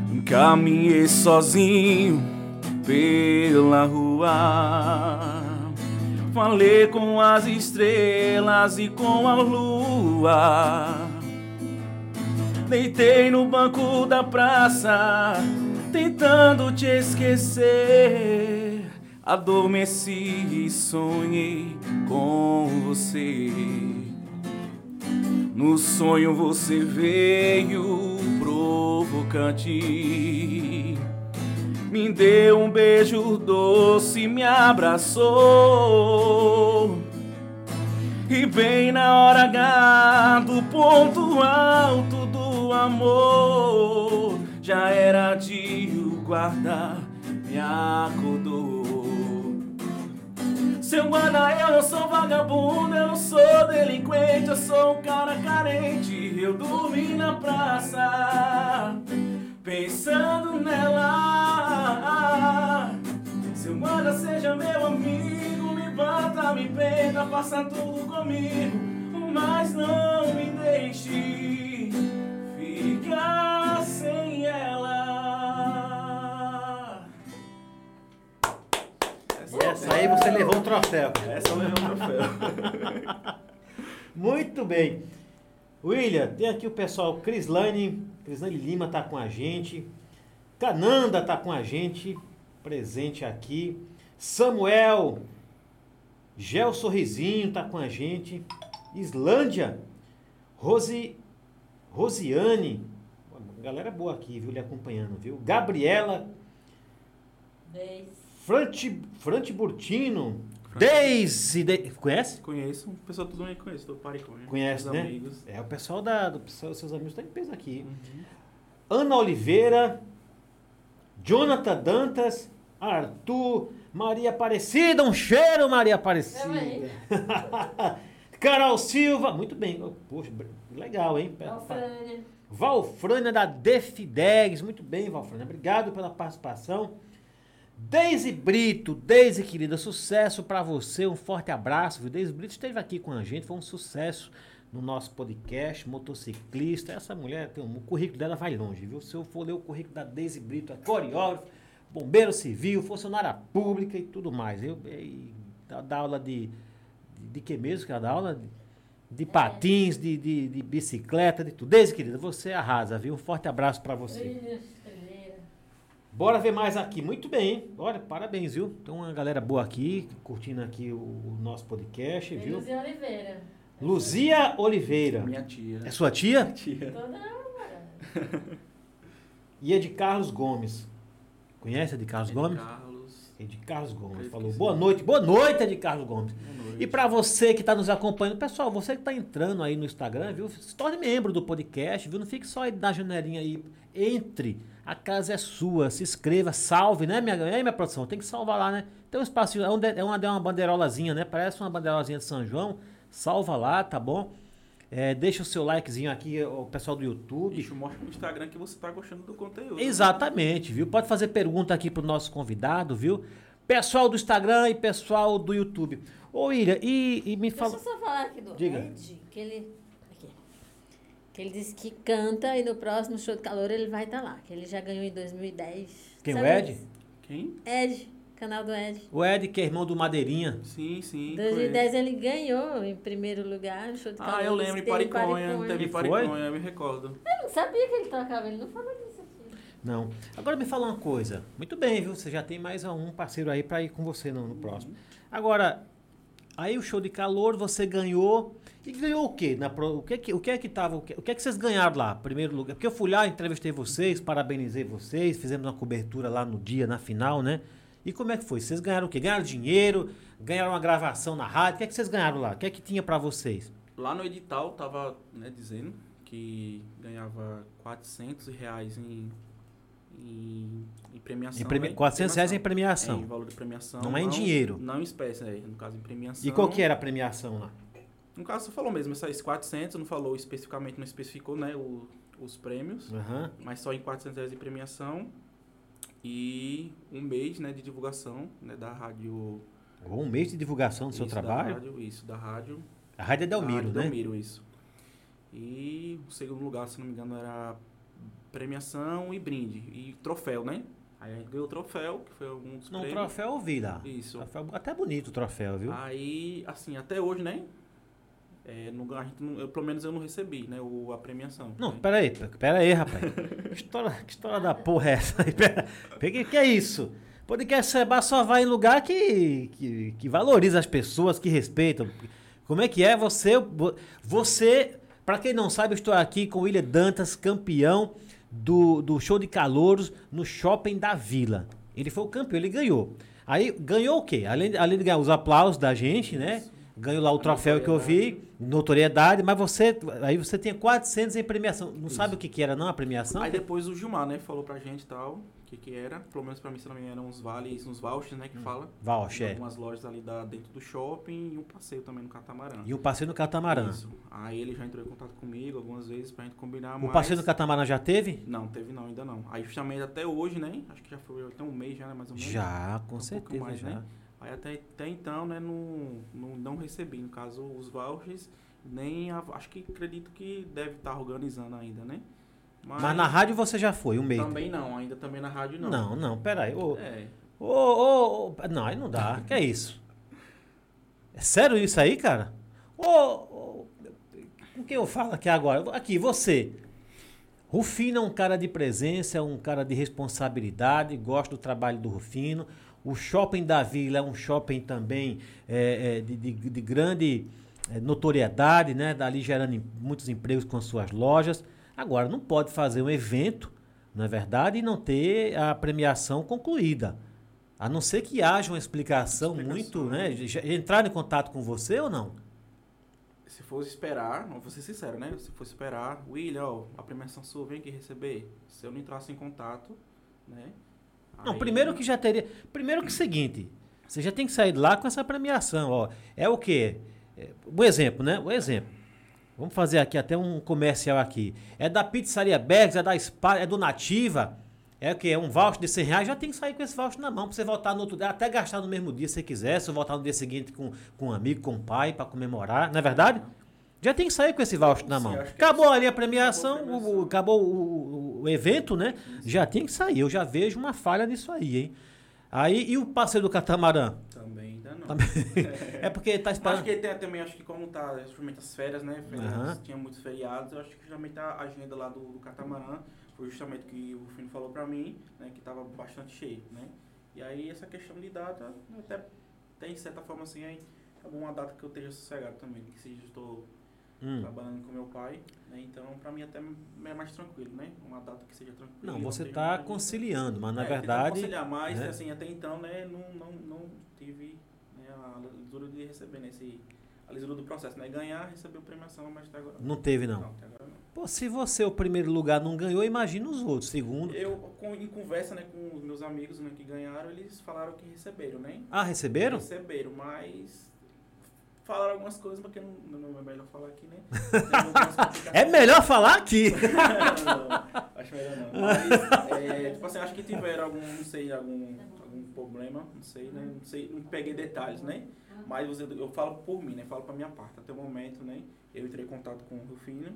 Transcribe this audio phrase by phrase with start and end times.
[0.07, 0.25] Maravilhoso.
[0.25, 2.38] Caminhei sozinho
[2.89, 5.43] pela rua.
[6.33, 11.07] Falei com as estrelas e com a lua.
[12.67, 15.35] Deitei no banco da praça,
[15.93, 18.87] tentando te esquecer.
[19.23, 21.77] Adormeci e sonhei
[22.09, 23.53] com você.
[25.55, 30.78] No sonho você veio provocante.
[31.91, 35.29] Me deu um beijo doce, me abraçou.
[38.29, 46.99] E bem na hora H do ponto alto do amor, já era dia o guarda
[47.49, 48.79] me acordou.
[50.83, 56.39] Seu guarda, eu não sou vagabundo, eu não sou delinquente, eu sou um cara carente.
[56.39, 58.97] Eu dormi na praça,
[59.69, 62.11] pensando nela.
[63.55, 68.79] Seu guarda, seja meu amigo, me bata, me pega, faça tudo comigo,
[69.31, 71.91] mas não me deixe
[72.57, 75.07] ficar sem ela.
[79.61, 81.13] Essa aí você levou um troféu.
[81.29, 82.23] Essa levou um troféu.
[84.17, 85.18] Muito bem.
[85.89, 89.87] William, tem aqui o pessoal Crislane, Crislane Lima tá com a gente.
[90.59, 92.15] Cananda tá com a gente,
[92.63, 93.81] presente aqui.
[94.19, 95.23] Samuel,
[96.37, 98.45] Gel Sorrisinho tá com a gente.
[98.95, 99.81] Islândia,
[100.57, 101.17] Rosi,
[101.91, 102.85] Rosiane,
[103.63, 105.41] galera boa aqui, viu, lhe acompanhando, viu?
[105.43, 106.29] Gabriela.
[108.45, 110.41] Frante, Frante Burtino,
[110.77, 112.41] Deise, De- conhece?
[112.41, 114.47] Conheço, o pessoal todo mundo conhece, do Pariconha.
[114.47, 115.01] Conhece, né?
[115.01, 115.43] amigos.
[115.47, 117.85] É, o pessoal da, do pessoal, seus amigos estão em peso aqui.
[117.87, 118.23] Uhum.
[118.91, 120.03] Ana Oliveira,
[121.23, 122.51] Jonathan Dantas,
[122.81, 126.49] Arthur, Maria Aparecida, um cheiro, Maria Aparecida.
[128.39, 129.83] Carol Silva, muito bem.
[130.09, 130.31] Poxa,
[130.71, 131.37] legal, hein?
[131.45, 132.21] Alfrânia.
[132.51, 135.45] Valfrânia da Defidegs, muito bem, Valfrânia.
[135.45, 136.93] Obrigado pela participação.
[137.81, 142.01] Deise Brito, Deise querida, sucesso pra você, um forte abraço.
[142.01, 142.11] Viu?
[142.11, 144.33] Deise Brito esteve aqui com a gente, foi um sucesso
[144.73, 146.93] no nosso podcast, motociclista.
[146.93, 149.01] Essa mulher, tem um, o currículo dela vai longe, viu?
[149.01, 151.47] Se eu for ler o currículo da Deise Brito, é coreógrafo,
[151.91, 154.63] bombeiro civil, funcionária pública e tudo mais.
[154.63, 155.33] Eu, e
[155.69, 156.49] dá, dá aula de,
[157.15, 158.35] de, de que mesmo que ela dá aula?
[158.35, 158.59] De,
[159.11, 161.71] de patins, de, de, de bicicleta, de tudo.
[161.71, 163.15] Deise, querida, você arrasa, viu?
[163.15, 164.61] Um forte abraço pra você.
[166.19, 167.01] Bora ver mais aqui.
[167.01, 167.71] Muito bem?
[167.79, 168.75] Olha, parabéns, viu?
[168.85, 172.57] Tem uma galera boa aqui, curtindo aqui o, o nosso podcast, viu?
[172.57, 173.43] Luzia Oliveira.
[173.81, 175.21] Luzia Oliveira.
[175.21, 175.81] Minha tia.
[175.85, 176.47] É sua tia?
[176.47, 176.91] tia.
[176.91, 178.59] Toda namorada.
[179.63, 180.89] E é de Carlos Gomes.
[181.61, 182.59] Conhece a de Carlos Gomes?
[182.59, 183.33] Carlos.
[183.39, 184.29] É de Carlos Gomes.
[184.29, 185.03] Falou, boa noite.
[185.05, 186.33] Boa noite, é de Carlos Gomes.
[186.33, 186.83] Boa noite.
[186.83, 190.33] E pra você que tá nos acompanhando, pessoal, você que tá entrando aí no Instagram,
[190.33, 190.49] viu?
[190.49, 192.21] Se torne membro do podcast, viu?
[192.21, 193.65] Não fique só aí na janelinha aí.
[193.95, 194.61] Entre.
[194.89, 195.91] A casa é sua.
[195.91, 198.07] Se inscreva, salve, né, minha, é, minha produção?
[198.07, 198.87] Tem que salvar lá, né?
[199.11, 201.27] Tem um espacinho, é, um é uma, é uma bandeirolazinha, né?
[201.27, 202.79] Parece uma bandeirolazinha de São João.
[203.11, 204.33] Salva lá, tá bom?
[204.91, 207.55] É, deixa o seu likezinho aqui, o pessoal do YouTube.
[207.55, 209.79] Bicho, mostra no Instagram que você tá gostando do conteúdo.
[209.79, 210.87] Exatamente, viu?
[210.87, 213.23] Pode fazer pergunta aqui pro nosso convidado, viu?
[213.67, 216.03] Pessoal do Instagram e pessoal do YouTube.
[216.33, 217.75] Ô, William, e, e me Deixa fala.
[217.75, 218.79] eu só falar aqui do Diga.
[218.79, 219.78] Ed, que ele.
[221.43, 224.39] Ele disse que canta e no próximo show de calor ele vai estar lá.
[224.45, 226.19] Que ele já ganhou em 2010.
[226.23, 226.73] Quem, o Sabe Ed?
[226.73, 226.89] disso?
[227.23, 227.57] Quem?
[227.65, 229.09] Ed, canal do Ed.
[229.13, 230.59] O Ed, que é irmão do Madeirinha.
[230.65, 231.33] Sim, sim.
[231.33, 231.55] Em conheço.
[231.55, 234.35] 2010 ele ganhou em primeiro lugar no show de calor.
[234.35, 235.59] Ah, eu lembro, em Pariconha.
[235.67, 235.89] Teve?
[235.89, 237.19] Pariconha, eu me recordo.
[237.25, 239.57] Eu não sabia que ele tocava, ele não falou disso aqui.
[239.85, 240.11] Não.
[240.37, 241.45] Agora me fala uma coisa.
[241.57, 242.17] Muito bem, viu?
[242.17, 244.95] Você já tem mais um parceiro aí pra ir com você no, no próximo.
[245.31, 245.87] Agora,
[246.57, 248.57] aí o show de calor, você ganhou.
[248.89, 249.55] E ganhou o quê?
[249.55, 250.97] Na o, que, que- o que é que tava.
[250.97, 252.15] O que, o que é que vocês ganharam lá?
[252.15, 252.75] Primeiro lugar.
[252.75, 256.99] Porque eu fui lá, entrevistei vocês, parabenizei vocês, fizemos uma cobertura lá no dia, na
[256.99, 257.61] final, né?
[258.05, 258.61] E como é que foi?
[258.63, 259.21] Vocês ganharam o quê?
[259.21, 260.09] Ganharam dinheiro?
[260.41, 261.75] Ganharam uma gravação na rádio?
[261.75, 262.53] O que é que vocês ganharam lá?
[262.53, 263.71] O que é que tinha pra vocês?
[263.95, 265.93] Lá no edital tava né, dizendo
[266.25, 269.31] que ganhava 400 reais em,
[270.19, 270.85] em,
[271.15, 271.61] em premiação.
[271.61, 271.95] Em premi- né?
[271.95, 273.19] 400 reais em premiação.
[273.19, 274.01] É, em valor de premiação.
[274.01, 274.79] Não é em dinheiro.
[274.81, 276.49] Não em espécie, é, no caso em premiação.
[276.49, 277.71] E qual que era a premiação lá?
[278.39, 282.07] No caso, você falou mesmo, esses 400, não falou especificamente, não especificou né, o-
[282.39, 283.51] os prêmios, Aham.
[283.59, 285.27] mas só em 400 reais de premiação
[286.23, 289.61] e um mês né, de divulgação né, da rádio.
[290.09, 291.75] Ou um mês de divulgação do seu isso, da trabalho.
[291.75, 292.83] rádio, isso, da rádio.
[293.17, 294.03] A rádio é Delmiro, rádio né?
[294.03, 294.63] Delmiro, isso.
[295.53, 297.75] E o segundo lugar, se não me engano, era
[298.53, 299.79] premiação e brinde.
[299.79, 300.85] E troféu, né?
[301.21, 303.19] Aí a gente ganhou o troféu, que foi um dos Não, prêmios.
[303.21, 304.01] troféu eu vi lá.
[304.05, 304.39] Isso.
[304.39, 305.93] Troféu- até bonito o troféu, viu?
[305.93, 307.65] Aí, assim, até hoje, né?
[308.69, 310.79] É, não, a gente não- eu, pelo menos eu não recebi, né?
[310.81, 311.75] O, a premiação.
[311.79, 311.99] Não, né?
[312.01, 313.21] peraí, peraí, rapaz.
[313.69, 315.43] que, história, que história da porra é essa?
[315.43, 315.53] aí?
[315.53, 315.87] Pera,
[316.21, 317.11] que, é isso?
[317.47, 322.07] Podcast Seba só vai em lugar que, que, que valoriza as pessoas, que respeitam.
[322.67, 323.17] Como é que é?
[323.17, 328.15] Você, vo- você para quem não sabe, eu estou aqui com o William Dantas, campeão
[328.51, 331.67] do, do show de calouros no Shopping da Vila.
[331.95, 333.15] Ele foi o campeão, ele ganhou.
[333.47, 334.47] Aí ganhou o quê?
[334.49, 336.65] Além, além de ganhar os aplausos da gente, né?
[336.99, 341.45] Ganhou lá o troféu que eu vi, notoriedade, mas você aí você tinha 400 em
[341.45, 341.93] premiação.
[341.93, 343.41] Não sabe o que, que era não a premiação?
[343.43, 346.19] Aí depois o Gilmar, né, falou pra gente e tal, o que que era.
[346.21, 348.59] Pelo menos pra mim, se não me engano, eram uns vales, uns vouchers, né, que
[348.59, 348.87] fala.
[349.01, 349.51] Em Voucher.
[349.51, 352.83] algumas lojas ali da, dentro do shopping e um passeio também no catamarã.
[352.85, 353.89] E o passeio no catamarã.
[353.91, 354.09] Isso.
[354.31, 357.13] Aí ele já entrou em contato comigo algumas vezes pra gente combinar O mais.
[357.13, 358.43] passeio no catamarã já teve?
[358.47, 359.45] Não, teve não, ainda não.
[359.51, 362.31] Aí justamente até hoje, né, acho que já foi até um mês já, né, mais
[362.31, 362.51] ou menos.
[362.51, 363.89] Já, com Um certeza mais, já.
[363.91, 364.03] né?
[364.41, 368.49] Aí até, até então, né, não, não, não recebi, no caso, os vouchers,
[368.85, 372.21] nem a- acho que acredito que deve estar organizando ainda, né?
[372.87, 374.41] Mas na rádio você já foi, um mês.
[374.41, 375.91] Também não, ainda também na rádio não.
[375.91, 376.75] Não, não, peraí.
[376.75, 377.27] Ô, É.
[377.59, 379.43] ô, ô, ô, não, aí não dá.
[379.47, 380.01] Que é isso?
[381.35, 382.53] É sério isso aí, cara?
[382.97, 383.87] Ô, ô,
[384.75, 385.91] com quem eu falo aqui agora?
[385.91, 386.73] Aqui, você.
[387.69, 392.09] Rufino é um cara de presença, é um cara de responsabilidade, gosto do trabalho do
[392.09, 392.67] Rufino.
[393.11, 395.39] O shopping da Vila é um shopping também
[395.69, 397.47] é, é, de, de- de grande
[397.91, 399.15] é, notoriedade, né?
[399.15, 401.65] Dali gerando muitos empregos com as suas lojas.
[401.97, 403.73] Agora, não pode fazer um evento,
[404.15, 407.17] não é verdade, e não ter a premiação concluída.
[407.79, 410.29] A não ser que haja uma explicação, Explicação, muito, né?
[410.29, 410.47] né?
[410.47, 412.33] Já Entrar em contato com você ou não?
[413.47, 415.33] Se fosse esperar, não vou ser sincero, né?
[415.39, 418.53] Se fosse esperar, William, ó, a premiação sua vem aqui receber.
[418.67, 419.97] Se eu não entrasse em contato,
[420.47, 420.73] né?
[421.45, 422.47] Não, aí- primeiro que já teria.
[422.73, 423.69] Primeiro que é o seguinte,
[424.07, 426.09] você já tem que sair de lá com essa premiação, ó.
[426.37, 426.97] É o quê?
[427.37, 428.39] É, um exemplo, né?
[428.39, 428.89] Um exemplo.
[429.57, 431.53] Vamos fazer aqui até um comercial aqui.
[431.79, 434.57] É da Pizzaria Bergs, é da Spa, é do Nativa.
[435.01, 435.29] É o quê?
[435.29, 437.47] É um voucher de 100 reais, já tem que sair com esse voucher na mão
[437.47, 439.91] pra você voltar no outro dia, até gastar no mesmo dia se você quiser, se
[439.93, 443.03] voltar no dia seguinte com, com um amigo, com um pai, pra comemorar, não é
[443.03, 443.41] verdade?
[444.01, 445.33] Já tem que sair com esse voucher na Sim, mão.
[445.35, 447.23] acho é Acabou ali a premiação, Acabou a o- o- premiação.
[447.25, 449.15] acabou o, o- evento, né?
[449.45, 450.21] Já tem que sair.
[450.21, 451.97] Eu já vejo uma falha nisso aí, hein?
[452.51, 454.17] Aí, e o passeio do catamarã?
[454.31, 455.07] Também ainda não.
[455.09, 455.27] Também.
[456.01, 456.85] É porque tá Acho esperando.
[456.85, 459.23] que tem também, acho que como tá justamente as férias, né?
[459.29, 459.79] Férias, Aham.
[459.83, 463.01] Tinha muitos feriados, eu acho que justamente a agenda lá do, do Catamarã
[463.37, 465.51] foi justamente o que o Rufino falou pra mim, né?
[465.53, 466.89] Que tava bastante cheio, né?
[467.35, 469.25] E aí essa questão de data, até
[469.81, 470.81] tem de certa forma assim, aí
[471.25, 473.67] é uma data que eu esteja sossegado também, que se eu estou
[474.23, 474.41] Hum.
[474.41, 475.41] trabalhando com meu pai,
[475.71, 475.81] né?
[475.81, 477.93] Então pra mim até é mais tranquilo, né?
[478.07, 479.13] Uma data que seja tranquila.
[479.13, 481.37] Não, você tá muito- conciliando, mas na É, verdade.
[481.37, 482.09] conciliar, mas né?
[482.09, 483.81] assim, até então, né, não, não, não
[484.19, 484.59] tive
[484.97, 486.81] né, a lisura de receber, né, esse,
[487.29, 490.41] a lisura do processo, né, ganhar, receber a premiação, mas até agora Não teve, não.
[490.41, 490.99] Não, até agora não.
[491.15, 493.89] Pô, se você, o primeiro lugar, não ganhou, imagina os outros.
[493.91, 494.35] Segundo.
[494.35, 498.59] Eu, em conversa, né, com os meus amigos, né, que ganharam, eles falaram que receberam,
[498.59, 498.83] né?
[498.91, 499.59] Ah, receberam?
[499.59, 500.89] Receberam, mas
[501.89, 504.19] falaram algumas coisas, porque não, não é melhor falar aqui, né?
[505.55, 506.71] É melhor falar aqui.
[507.45, 508.81] não, acho melhor não.
[508.81, 513.51] Mas, é, tipo assim, acho que tiveram algum, não sei, algum, algum problema, não sei,
[513.51, 513.73] né?
[513.75, 515.29] Não sei, não peguei detalhes, né?
[515.67, 517.07] Mas você, eu falo por mim, né?
[517.09, 517.79] Falo pra minha parte.
[517.79, 518.61] Até o momento, né?
[518.95, 520.33] Eu entrei em contato com o Rufino.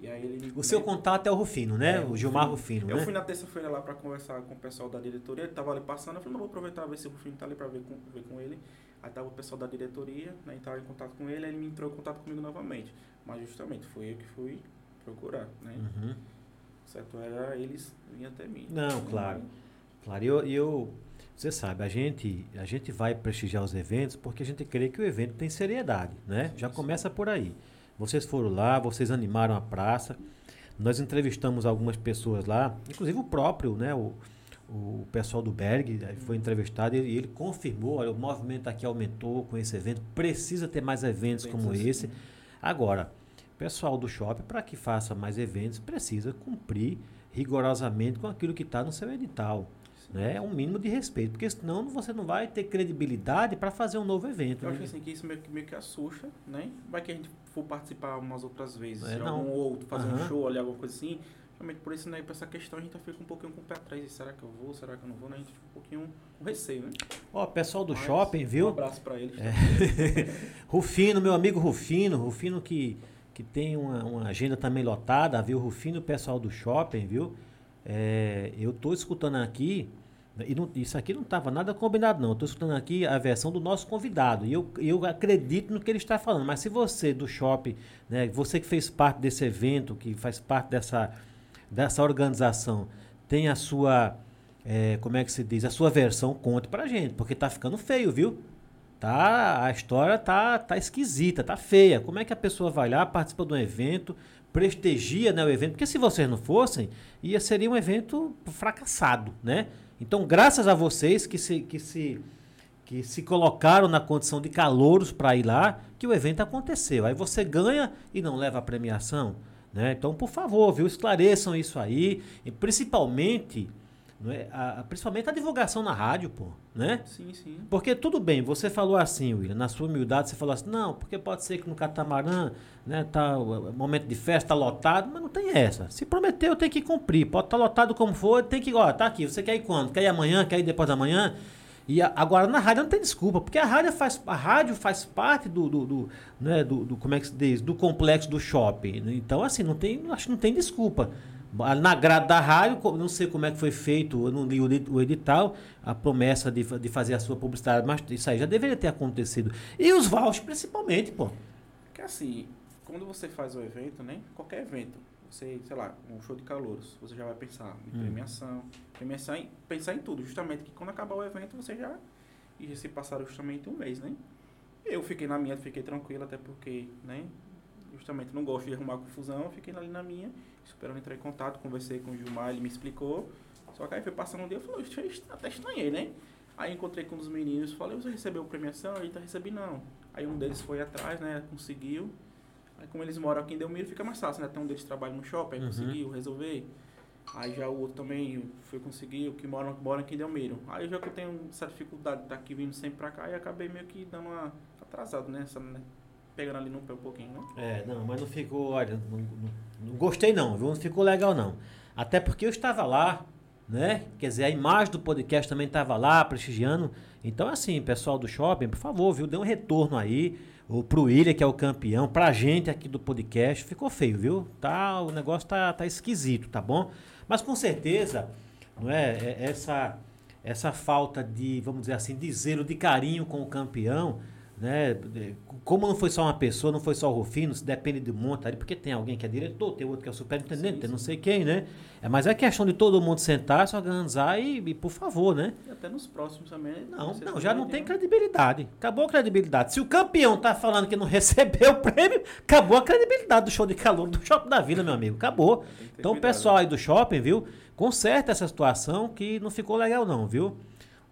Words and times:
E 0.00 0.08
aí 0.08 0.24
ele. 0.24 0.52
O 0.56 0.62
seu 0.62 0.80
né, 0.80 0.84
contato 0.84 1.26
é 1.26 1.30
o 1.30 1.34
Rufino, 1.34 1.76
né? 1.78 1.96
É, 1.96 2.00
o 2.00 2.16
Gilmar 2.16 2.48
Rufino. 2.48 2.80
Rufino, 2.80 2.92
Eu 2.92 2.96
né? 2.96 3.04
fui 3.04 3.12
na 3.12 3.22
terça-feira 3.22 3.68
lá 3.68 3.80
pra 3.80 3.94
conversar 3.94 4.40
com 4.42 4.54
o 4.54 4.56
pessoal 4.56 4.88
da 4.88 4.98
diretoria. 4.98 5.44
Ele 5.44 5.52
tava 5.52 5.70
ali 5.72 5.80
passando. 5.80 6.16
Eu 6.16 6.22
falei, 6.22 6.32
não, 6.32 6.40
vou 6.40 6.48
aproveitar 6.48 6.86
ver 6.86 6.98
se 6.98 7.06
o 7.06 7.10
Rufino 7.10 7.36
tá 7.36 7.46
ali 7.46 7.54
pra 7.54 7.66
ver 7.66 7.82
com, 7.82 7.96
ver 8.12 8.22
com 8.24 8.40
ele. 8.40 8.58
Aí 9.06 9.12
tava 9.12 9.28
o 9.28 9.30
pessoal 9.30 9.56
da 9.58 9.68
diretoria, 9.68 10.34
né? 10.44 10.56
Entraram 10.56 10.82
em 10.82 10.84
contato 10.84 11.12
com 11.16 11.30
ele. 11.30 11.44
Aí 11.46 11.52
ele 11.52 11.58
me 11.60 11.66
entrou 11.66 11.92
em 11.92 11.94
contato 11.94 12.18
comigo 12.24 12.42
novamente. 12.42 12.92
Mas 13.24 13.40
justamente 13.42 13.86
foi 13.86 14.10
eu 14.12 14.16
que 14.16 14.24
fui 14.26 14.58
procurar, 15.04 15.46
né? 15.62 15.74
Uhum. 15.76 16.14
Certo 16.86 17.16
era 17.18 17.56
eles 17.56 17.94
virem 18.10 18.26
até 18.26 18.46
mim. 18.48 18.66
Não, 18.68 19.04
claro. 19.04 19.42
Claro, 20.04 20.24
e 20.24 20.26
eu, 20.26 20.44
eu- 20.46 20.94
você 21.36 21.52
sabe, 21.52 21.84
a 21.84 21.88
gente, 21.88 22.44
a 22.56 22.64
gente 22.64 22.90
vai 22.90 23.14
prestigiar 23.14 23.62
os 23.62 23.74
eventos 23.74 24.16
porque 24.16 24.42
a 24.42 24.46
gente 24.46 24.64
crê 24.64 24.88
que 24.88 25.00
o 25.00 25.04
evento 25.04 25.34
tem 25.34 25.48
seriedade, 25.48 26.16
né? 26.26 26.52
Já 26.56 26.66
Sim, 26.68 26.72
sim. 26.74 26.76
começa 26.80 27.08
por 27.10 27.28
aí. 27.28 27.54
Vocês 27.98 28.24
foram 28.24 28.48
lá, 28.48 28.78
vocês 28.80 29.10
animaram 29.12 29.54
a 29.54 29.60
praça. 29.60 30.16
Nós 30.78 30.98
entrevistamos 30.98 31.64
algumas 31.64 31.96
pessoas 31.96 32.44
lá, 32.44 32.76
inclusive 32.88 33.18
o 33.18 33.24
próprio, 33.24 33.74
né? 33.76 33.94
O, 33.94 34.12
o 34.68 35.06
pessoal 35.12 35.42
do 35.42 35.52
Berg 35.52 36.00
eh, 36.02 36.14
foi 36.20 36.36
entrevistado 36.36 36.96
e 36.96 37.16
ele, 37.16 37.28
confirmou, 37.28 37.96
olha, 37.98 38.10
o 38.10 38.14
movimento 38.14 38.68
aqui 38.68 38.84
aumentou 38.84 39.44
com 39.44 39.56
esse 39.56 39.76
evento, 39.76 40.02
precisa 40.14 40.66
ter 40.66 40.82
mais 40.82 41.04
eventos 41.04 41.46
como 41.46 41.70
assim. 41.70 41.88
esse. 41.88 42.10
Agora, 42.60 43.12
o 43.54 43.58
pessoal 43.58 43.96
do 43.96 44.08
shopping, 44.08 44.42
para 44.42 44.60
que 44.62 44.76
faça 44.76 45.14
mais 45.14 45.38
eventos, 45.38 45.78
precisa 45.78 46.32
cumprir 46.32 46.98
rigorosamente 47.32 48.18
com 48.18 48.26
aquilo 48.26 48.52
que 48.52 48.62
está 48.62 48.82
no 48.82 48.90
seu 48.92 49.10
edital. 49.12 49.66
Né? 50.12 50.36
É 50.36 50.40
um 50.40 50.48
mínimo 50.52 50.78
de 50.78 50.88
respeito, 50.88 51.32
porque 51.32 51.48
senão 51.50 51.88
você 51.88 52.12
não 52.12 52.24
vai 52.24 52.46
ter 52.46 52.64
credibilidade 52.64 53.56
para 53.56 53.70
fazer 53.70 53.98
um 53.98 54.04
novo 54.04 54.26
evento. 54.28 54.64
Eu 54.64 54.70
acho 54.70 54.78
né? 54.78 54.84
assim, 54.84 55.00
que 55.00 55.10
isso 55.10 55.26
meio 55.26 55.40
que, 55.40 55.50
meio 55.50 55.66
que 55.66 55.74
assusta, 55.74 56.28
né? 56.46 56.70
Vai 56.88 57.02
que 57.02 57.10
a 57.12 57.14
gente 57.14 57.28
for 57.46 57.64
participar 57.64 58.16
umas 58.16 58.44
outras 58.44 58.76
vezes, 58.76 59.02
É, 59.08 59.18
não. 59.18 59.38
algum 59.40 59.50
outro, 59.50 59.86
fazer 59.86 60.08
Aham. 60.08 60.24
um 60.24 60.28
show 60.28 60.46
ali, 60.46 60.58
alguma 60.58 60.78
coisa 60.78 60.94
assim. 60.94 61.18
Realmente 61.58 61.80
por 61.80 61.92
isso, 61.94 62.08
né, 62.10 62.20
pra 62.22 62.32
essa 62.32 62.46
questão 62.46 62.78
a 62.78 62.82
gente 62.82 62.92
fica 62.98 63.16
um 63.20 63.24
pouquinho 63.24 63.52
com 63.52 63.60
o 63.60 63.64
pé 63.64 63.74
atrás. 63.74 64.04
E 64.04 64.08
será 64.08 64.32
que 64.32 64.42
eu 64.42 64.50
vou? 64.62 64.74
Será 64.74 64.96
que 64.96 65.04
eu 65.04 65.08
não 65.08 65.16
vou? 65.16 65.28
Né? 65.28 65.36
A 65.36 65.38
gente 65.38 65.52
fica 65.52 65.60
um 65.70 65.72
pouquinho 65.72 66.08
com 66.38 66.44
receio, 66.44 66.82
né? 66.82 66.90
Ó, 67.32 67.46
pessoal 67.46 67.84
do 67.84 67.94
Mas, 67.94 68.02
shopping, 68.04 68.44
Um 68.44 68.48
viu? 68.48 68.68
abraço 68.68 69.00
pra 69.00 69.18
eles. 69.18 69.38
É. 69.38 69.52
Rufino, 70.68 71.20
meu 71.20 71.32
amigo 71.32 71.58
Rufino, 71.58 72.16
Rufino 72.18 72.60
que, 72.60 72.96
que 73.32 73.42
tem 73.42 73.76
uma, 73.76 74.04
uma 74.04 74.28
agenda 74.28 74.56
também 74.56 74.82
lotada, 74.84 75.40
viu? 75.42 75.58
Rufino, 75.58 75.98
o 76.00 76.02
pessoal 76.02 76.38
do 76.38 76.50
shopping, 76.50 77.06
viu? 77.06 77.34
É, 77.84 78.52
eu 78.58 78.72
tô 78.72 78.92
escutando 78.92 79.36
aqui 79.36 79.88
E 80.44 80.54
não- 80.54 80.68
isso 80.74 80.98
aqui 80.98 81.14
não 81.14 81.22
estava 81.22 81.50
nada 81.50 81.72
combinado, 81.72 82.20
não. 82.20 82.32
Estou 82.32 82.44
escutando 82.44 82.72
aqui 82.74 83.06
a 83.06 83.16
versão 83.16 83.50
do 83.50 83.58
nosso 83.58 83.86
convidado. 83.86 84.44
E 84.44 84.52
eu, 84.52 84.68
eu 84.78 85.06
acredito 85.06 85.72
no 85.72 85.80
que 85.80 85.90
ele 85.90 85.96
está 85.96 86.18
falando. 86.18 86.44
Mas 86.44 86.60
se 86.60 86.68
você 86.68 87.14
do 87.14 87.26
shopping, 87.26 87.74
né, 88.10 88.28
você 88.28 88.60
que 88.60 88.66
fez 88.66 88.90
parte 88.90 89.18
desse 89.18 89.46
evento, 89.46 89.94
que 89.94 90.12
faz 90.14 90.38
parte 90.38 90.68
dessa, 90.68 91.10
dessa 91.70 92.02
organização, 92.02 92.88
tem 93.28 93.48
a 93.48 93.54
sua. 93.54 94.16
eh, 94.64 94.98
como 95.00 95.16
é 95.16 95.24
que 95.24 95.32
se 95.32 95.44
diz? 95.44 95.64
A 95.64 95.70
sua 95.70 95.90
versão, 95.90 96.34
conte 96.34 96.68
pra 96.68 96.86
gente. 96.86 97.14
Porque 97.14 97.34
tá 97.34 97.48
ficando 97.50 97.76
feio, 97.78 98.12
viu? 98.12 98.38
Tá, 98.98 99.64
a 99.64 99.70
história 99.70 100.18
tá, 100.18 100.58
tá 100.58 100.76
esquisita, 100.76 101.44
tá 101.44 101.56
feia. 101.56 102.00
Como 102.00 102.18
é 102.18 102.24
que 102.24 102.32
a 102.32 102.36
pessoa 102.36 102.70
vai 102.70 102.88
lá, 102.88 103.04
participa 103.04 103.44
de 103.44 103.52
um 103.52 103.56
evento, 103.56 104.16
prestigia 104.52 105.32
né, 105.32 105.44
o 105.44 105.50
evento? 105.50 105.72
Porque 105.72 105.86
se 105.86 105.98
vocês 105.98 106.28
não 106.28 106.38
fossem, 106.38 106.88
ia 107.22 107.38
seria 107.38 107.70
um 107.70 107.76
evento 107.76 108.34
fracassado, 108.46 109.34
né? 109.42 109.66
Então, 110.00 110.26
graças 110.26 110.66
a 110.66 110.74
vocês 110.74 111.26
que 111.26 111.36
se, 111.38 111.60
que 111.60 111.78
se, 111.78 112.20
que 112.86 113.02
se 113.02 113.22
colocaram 113.22 113.86
na 113.86 114.00
condição 114.00 114.40
de 114.40 114.48
calouros 114.48 115.12
para 115.12 115.36
ir 115.36 115.44
lá, 115.44 115.80
que 115.98 116.06
o 116.06 116.12
evento 116.12 116.40
aconteceu. 116.40 117.04
Aí 117.04 117.14
você 117.14 117.44
ganha 117.44 117.92
e 118.14 118.22
não 118.22 118.36
leva 118.36 118.58
a 118.58 118.62
premiação, 118.62 119.36
né? 119.76 119.92
Então, 119.92 120.14
por 120.14 120.30
favor, 120.30 120.72
viu, 120.72 120.86
esclareçam 120.86 121.54
isso 121.54 121.78
aí, 121.78 122.22
e 122.46 122.50
principalmente, 122.50 123.68
é, 124.26 124.46
a, 124.50 124.82
principalmente 124.88 125.28
a 125.28 125.32
divulgação 125.32 125.82
na 125.82 125.92
rádio, 125.92 126.30
pô, 126.30 126.46
né? 126.74 127.02
Sim, 127.04 127.34
sim. 127.34 127.58
Porque 127.68 127.94
tudo 127.94 128.18
bem, 128.18 128.40
você 128.40 128.70
falou 128.70 128.96
assim, 128.96 129.34
William, 129.34 129.54
na 129.54 129.68
sua 129.68 129.86
humildade, 129.86 130.30
você 130.30 130.34
falou 130.34 130.54
assim, 130.54 130.70
não, 130.70 130.94
porque 130.94 131.18
pode 131.18 131.44
ser 131.44 131.58
que 131.58 131.68
no 131.68 131.74
catamarã, 131.74 132.52
né, 132.86 133.04
tá 133.04 133.38
momento 133.38 134.06
de 134.06 134.14
festa, 134.14 134.48
tá 134.48 134.54
lotado, 134.54 135.10
mas 135.12 135.20
não 135.20 135.28
tem 135.28 135.50
essa. 135.50 135.90
Se 135.90 136.06
prometeu, 136.06 136.56
tem 136.56 136.70
que 136.70 136.80
cumprir. 136.80 137.26
Pode 137.26 137.48
estar 137.48 137.58
lotado 137.58 137.94
como 137.94 138.14
for, 138.14 138.42
tem 138.42 138.62
que, 138.62 138.72
ó, 138.72 138.90
tá 138.94 139.04
aqui, 139.04 139.28
você 139.28 139.42
quer 139.42 139.56
ir 139.56 139.60
quando? 139.60 139.92
Quer 139.92 140.04
ir 140.04 140.06
amanhã, 140.06 140.46
quer 140.46 140.58
ir 140.58 140.62
depois 140.62 140.88
da 140.88 140.96
manhã? 140.96 141.34
E 141.88 142.02
agora 142.02 142.48
na 142.48 142.58
rádio 142.58 142.82
não 142.82 142.90
tem 142.90 143.00
desculpa, 143.00 143.40
porque 143.40 143.58
a 143.58 143.64
rádio 143.64 143.92
faz, 143.92 144.20
a 144.26 144.34
rádio 144.34 144.74
faz 144.74 145.04
parte 145.04 145.48
do, 145.48 145.68
do, 145.68 145.86
do, 145.86 146.08
né, 146.40 146.64
do, 146.64 146.84
do- 146.84 146.96
como 146.96 147.14
é 147.14 147.20
que 147.20 147.28
se 147.28 147.32
diz, 147.32 147.60
do 147.60 147.74
complexo 147.76 148.28
do 148.28 148.40
shopping. 148.40 149.00
né? 149.00 149.14
Então, 149.14 149.42
assim, 149.42 149.62
não 149.62 149.74
tem, 149.76 150.02
acho 150.10 150.24
que 150.24 150.30
não 150.30 150.38
tem 150.38 150.52
desculpa. 150.52 151.10
Na 151.80 151.94
grade 151.94 152.26
da 152.26 152.38
rádio, 152.40 152.78
não 152.98 153.08
sei 153.08 153.28
como 153.28 153.46
é 153.46 153.50
que 153.52 153.56
foi 153.56 153.70
feito, 153.70 154.26
eu 154.26 154.32
não 154.32 154.44
li 154.46 154.60
o 154.60 154.66
edi- 154.66 154.90
o 154.90 155.00
edital, 155.00 155.54
a 155.82 155.94
promessa 155.94 156.50
de, 156.50 156.62
de 156.64 156.88
fazer 156.88 157.14
a 157.14 157.20
sua 157.20 157.36
publicidade, 157.36 157.86
mas 157.86 158.02
isso 158.10 158.28
aí 158.28 158.36
já 158.38 158.46
deveria 158.46 158.76
ter 158.76 158.88
acontecido. 158.88 159.52
E 159.78 159.92
os 159.92 160.06
vouchers, 160.08 160.40
principalmente, 160.40 161.12
pô. 161.12 161.30
Porque 161.86 162.02
assim, 162.02 162.46
quando 162.84 163.06
você 163.06 163.28
faz 163.28 163.54
o 163.54 163.60
evento, 163.60 164.02
né? 164.02 164.18
Qualquer 164.34 164.62
evento, 164.62 164.98
você, 165.30 165.60
sei 165.64 165.76
lá, 165.76 165.94
um 166.10 166.20
show 166.22 166.34
de 166.36 166.42
calouros, 166.42 166.96
você 167.00 167.14
já 167.14 167.24
vai 167.24 167.34
pensar 167.34 167.76
em 167.86 167.96
Hum. 167.96 168.00
premiação, 168.02 168.64
premiação 168.94 169.34
em, 169.34 169.50
pensar 169.68 169.94
em 169.94 169.98
tudo, 169.98 170.24
justamente 170.24 170.62
que 170.64 170.70
quando 170.72 170.90
acabar 170.90 171.14
o 171.14 171.24
evento 171.24 171.56
você 171.56 171.76
já 171.76 171.96
e 172.58 172.66
já 172.68 172.76
se 172.76 172.88
passaram 172.88 173.26
justamente 173.26 173.68
um 173.68 173.72
mês, 173.76 174.00
né? 174.00 174.14
Eu 174.84 175.02
fiquei 175.02 175.26
na 175.26 175.38
minha, 175.38 175.56
fiquei 175.56 175.82
tranquilo, 175.82 176.24
até 176.24 176.36
porque, 176.36 176.88
né? 177.04 177.26
Justamente 177.92 178.32
não 178.32 178.44
gosto 178.44 178.66
de 178.66 178.74
arrumar 178.74 178.98
confusão, 178.98 179.50
fiquei 179.50 179.74
ali 179.74 179.88
na 179.88 180.02
minha, 180.02 180.30
esperando 180.64 180.98
entrar 180.98 181.14
em 181.14 181.18
contato, 181.18 181.58
conversei 181.60 181.98
com 181.98 182.12
o 182.12 182.16
Gilmar, 182.16 182.50
ele 182.50 182.60
me 182.60 182.68
explicou. 182.68 183.30
Só 183.74 183.86
que 183.86 183.94
aí 183.94 184.02
foi 184.02 184.12
passando 184.12 184.44
um 184.44 184.48
dia, 184.48 184.58
eu 184.58 184.60
falei, 184.62 184.84
"Ixi, 184.86 185.22
eu 185.28 185.34
até 185.34 185.48
estranhei, 185.48 185.90
né? 185.90 186.12
Aí 186.56 186.72
encontrei 186.72 187.04
com 187.04 187.16
um 187.16 187.18
dos 187.18 187.28
meninos, 187.28 187.72
falei, 187.74 187.96
você 187.96 188.10
recebeu 188.10 188.44
premiação? 188.44 188.96
Ele 188.96 189.10
tá 189.10 189.20
recebi 189.20 189.50
não. 189.50 189.82
Aí 190.14 190.26
um 190.26 190.38
deles 190.38 190.60
foi 190.62 190.80
atrás, 190.80 191.20
né? 191.20 191.42
Conseguiu. 191.50 192.10
Aí 192.86 192.92
como 192.92 193.02
eles 193.02 193.18
moram 193.18 193.40
aqui 193.42 193.54
em 193.54 193.58
Delmiro, 193.58 193.86
fica 193.88 194.04
mais 194.04 194.20
fácil, 194.20 194.42
né? 194.42 194.48
Tem 194.48 194.62
um 194.62 194.66
deles 194.66 194.84
trabalha 194.84 195.12
no 195.12 195.24
shopping, 195.24 195.58
Uhum. 195.58 195.66
conseguiu 195.66 196.10
resolver. 196.10 196.64
Aí 197.34 197.52
já 197.54 197.68
o 197.68 197.80
outro 197.80 197.96
também 197.96 198.44
foi 198.70 198.78
conseguir, 198.78 199.28
o 199.28 199.32
que 199.32 199.46
mora, 199.48 199.74
mora 199.82 200.00
aqui 200.00 200.14
em 200.14 200.18
Delmiro. 200.18 200.58
Aí 200.68 200.88
já 200.88 200.98
que 200.98 201.08
eu 201.08 201.12
tenho 201.12 201.40
essa 201.50 201.66
dificuldade 201.66 202.18
de 202.18 202.22
estar 202.24 202.36
aqui 202.36 202.54
vindo 202.54 202.72
sempre 202.72 202.98
pra 202.98 203.10
cá, 203.10 203.28
e 203.28 203.34
acabei 203.34 203.68
meio 203.68 203.84
que 203.86 204.04
dando 204.04 204.28
uma 204.28 204.52
atrasado, 204.80 205.30
né? 205.30 205.40
Essa, 205.42 205.58
né? 205.58 205.80
Pegando 206.36 206.58
ali 206.58 206.70
no 206.70 206.78
pé 206.80 206.92
um 206.92 206.98
pouquinho, 206.98 207.32
né? 207.32 207.40
É, 207.56 207.84
não, 207.86 208.04
mas 208.04 208.20
não 208.20 208.28
ficou, 208.28 208.70
olha, 208.70 209.00
não, 209.10 209.18
não- 209.18 209.90
não 209.90 209.96
gostei 209.96 210.32
não, 210.32 210.56
viu? 210.56 210.68
Não 210.68 210.76
ficou 210.76 211.02
legal 211.02 211.34
não. 211.34 211.56
Até 211.96 212.20
porque 212.20 212.44
eu 212.46 212.50
estava 212.50 212.84
lá, 212.84 213.24
né? 213.68 214.04
Quer 214.18 214.28
dizer, 214.28 214.44
a 214.44 214.50
imagem 214.50 214.92
do 214.92 215.00
podcast 215.00 215.48
também 215.48 215.66
estava 215.66 215.96
lá, 215.96 216.24
prestigiando. 216.24 216.90
Então, 217.24 217.48
assim, 217.48 217.80
pessoal 217.82 218.18
do 218.18 218.28
shopping, 218.28 218.68
por 218.68 218.76
favor, 218.78 219.12
viu? 219.12 219.26
Dê 219.26 219.36
um 219.36 219.42
retorno 219.42 219.96
aí. 219.96 220.38
O 220.68 220.82
pro 220.82 221.02
William, 221.04 221.32
que 221.32 221.44
é 221.44 221.46
o 221.46 221.52
campeão, 221.52 222.08
pra 222.08 222.32
gente 222.32 222.68
aqui 222.68 222.88
do 222.88 222.98
podcast, 222.98 223.62
ficou 223.64 223.88
feio, 223.88 224.18
viu? 224.18 224.48
Tá, 224.60 225.00
o 225.00 225.12
negócio 225.12 225.48
tá, 225.48 225.72
tá 225.72 225.86
esquisito, 225.86 226.48
tá 226.48 226.60
bom? 226.60 226.90
Mas 227.28 227.40
com 227.40 227.54
certeza, 227.54 228.28
não 228.80 228.90
é? 228.90 229.12
É- 229.16 229.36
Essa, 229.44 229.96
essa 230.42 230.72
falta 230.72 231.22
de, 231.22 231.60
vamos 231.60 231.82
dizer 231.82 231.92
assim, 231.92 232.16
de 232.16 232.32
zelo, 232.32 232.64
de 232.64 232.74
carinho 232.74 233.24
com 233.24 233.40
o 233.42 233.46
campeão, 233.46 234.18
né? 234.58 234.94
De- 234.94 235.34
Como 235.64 235.86
não 235.86 235.94
foi 235.94 236.10
só 236.10 236.22
uma 236.22 236.34
pessoa, 236.34 236.72
não 236.72 236.80
foi 236.80 236.94
só 236.94 237.10
o 237.10 237.14
Rufino, 237.14 237.54
se 237.54 237.64
depende 237.64 238.00
de 238.00 238.10
um 238.10 238.14
monte 238.14 238.46
ali, 238.46 238.56
porque 238.56 238.74
tem 238.76 238.92
alguém 238.92 239.16
que 239.16 239.26
é 239.26 239.28
diretor, 239.28 239.72
tem 239.72 239.86
outro 239.86 240.02
que 240.02 240.08
é 240.08 240.12
o 240.12 240.14
superintendente, 240.14 240.74
Sim, 240.74 240.80
tem 240.80 240.90
não 240.90 240.98
sei 240.98 241.16
quem, 241.16 241.44
né? 241.44 241.66
É, 242.00 242.08
mas 242.08 242.26
é 242.26 242.34
questão 242.34 242.64
de 242.64 242.72
todo 242.72 243.00
mundo 243.00 243.18
sentar, 243.18 243.66
se 243.66 243.74
organizar 243.76 244.38
e, 244.40 244.58
e, 244.58 244.74
por 244.74 244.90
favor, 244.90 245.34
né? 245.34 245.54
E 245.66 245.70
até 245.70 245.88
nos 245.88 246.06
próximos 246.06 246.48
também. 246.50 246.86
Não, 246.90 247.12
você 247.12 247.24
não, 247.24 247.40
já 247.40 247.52
não 247.52 247.66
tem 247.66 247.82
credibilidade. 247.84 248.68
Acabou 248.78 249.04
a 249.06 249.08
credibilidade. 249.08 249.72
Se 249.74 249.80
o 249.80 249.86
campeão 249.86 250.36
tá 250.36 250.54
falando 250.54 250.86
que 250.86 250.96
não 250.96 251.06
recebeu 251.06 251.72
o 251.72 251.76
prêmio, 251.76 252.22
acabou 252.40 252.76
a 252.76 252.82
credibilidade 252.82 253.46
do 253.46 253.50
show 253.50 253.66
de 253.66 253.74
calor 253.74 254.08
do 254.08 254.24
Shopping 254.24 254.48
da 254.48 254.60
Vila, 254.60 254.82
meu 254.82 254.94
amigo. 254.94 255.16
Acabou. 255.16 255.64
Então, 255.98 256.12
o 256.12 256.20
pessoal 256.20 256.56
aí 256.58 256.66
do 256.66 256.78
shopping, 256.78 257.20
viu? 257.20 257.46
Conserta 257.74 258.32
essa 258.32 258.46
situação 258.48 259.08
que 259.08 259.38
não 259.40 259.50
ficou 259.50 259.76
legal, 259.76 260.06
não, 260.06 260.26
viu? 260.26 260.56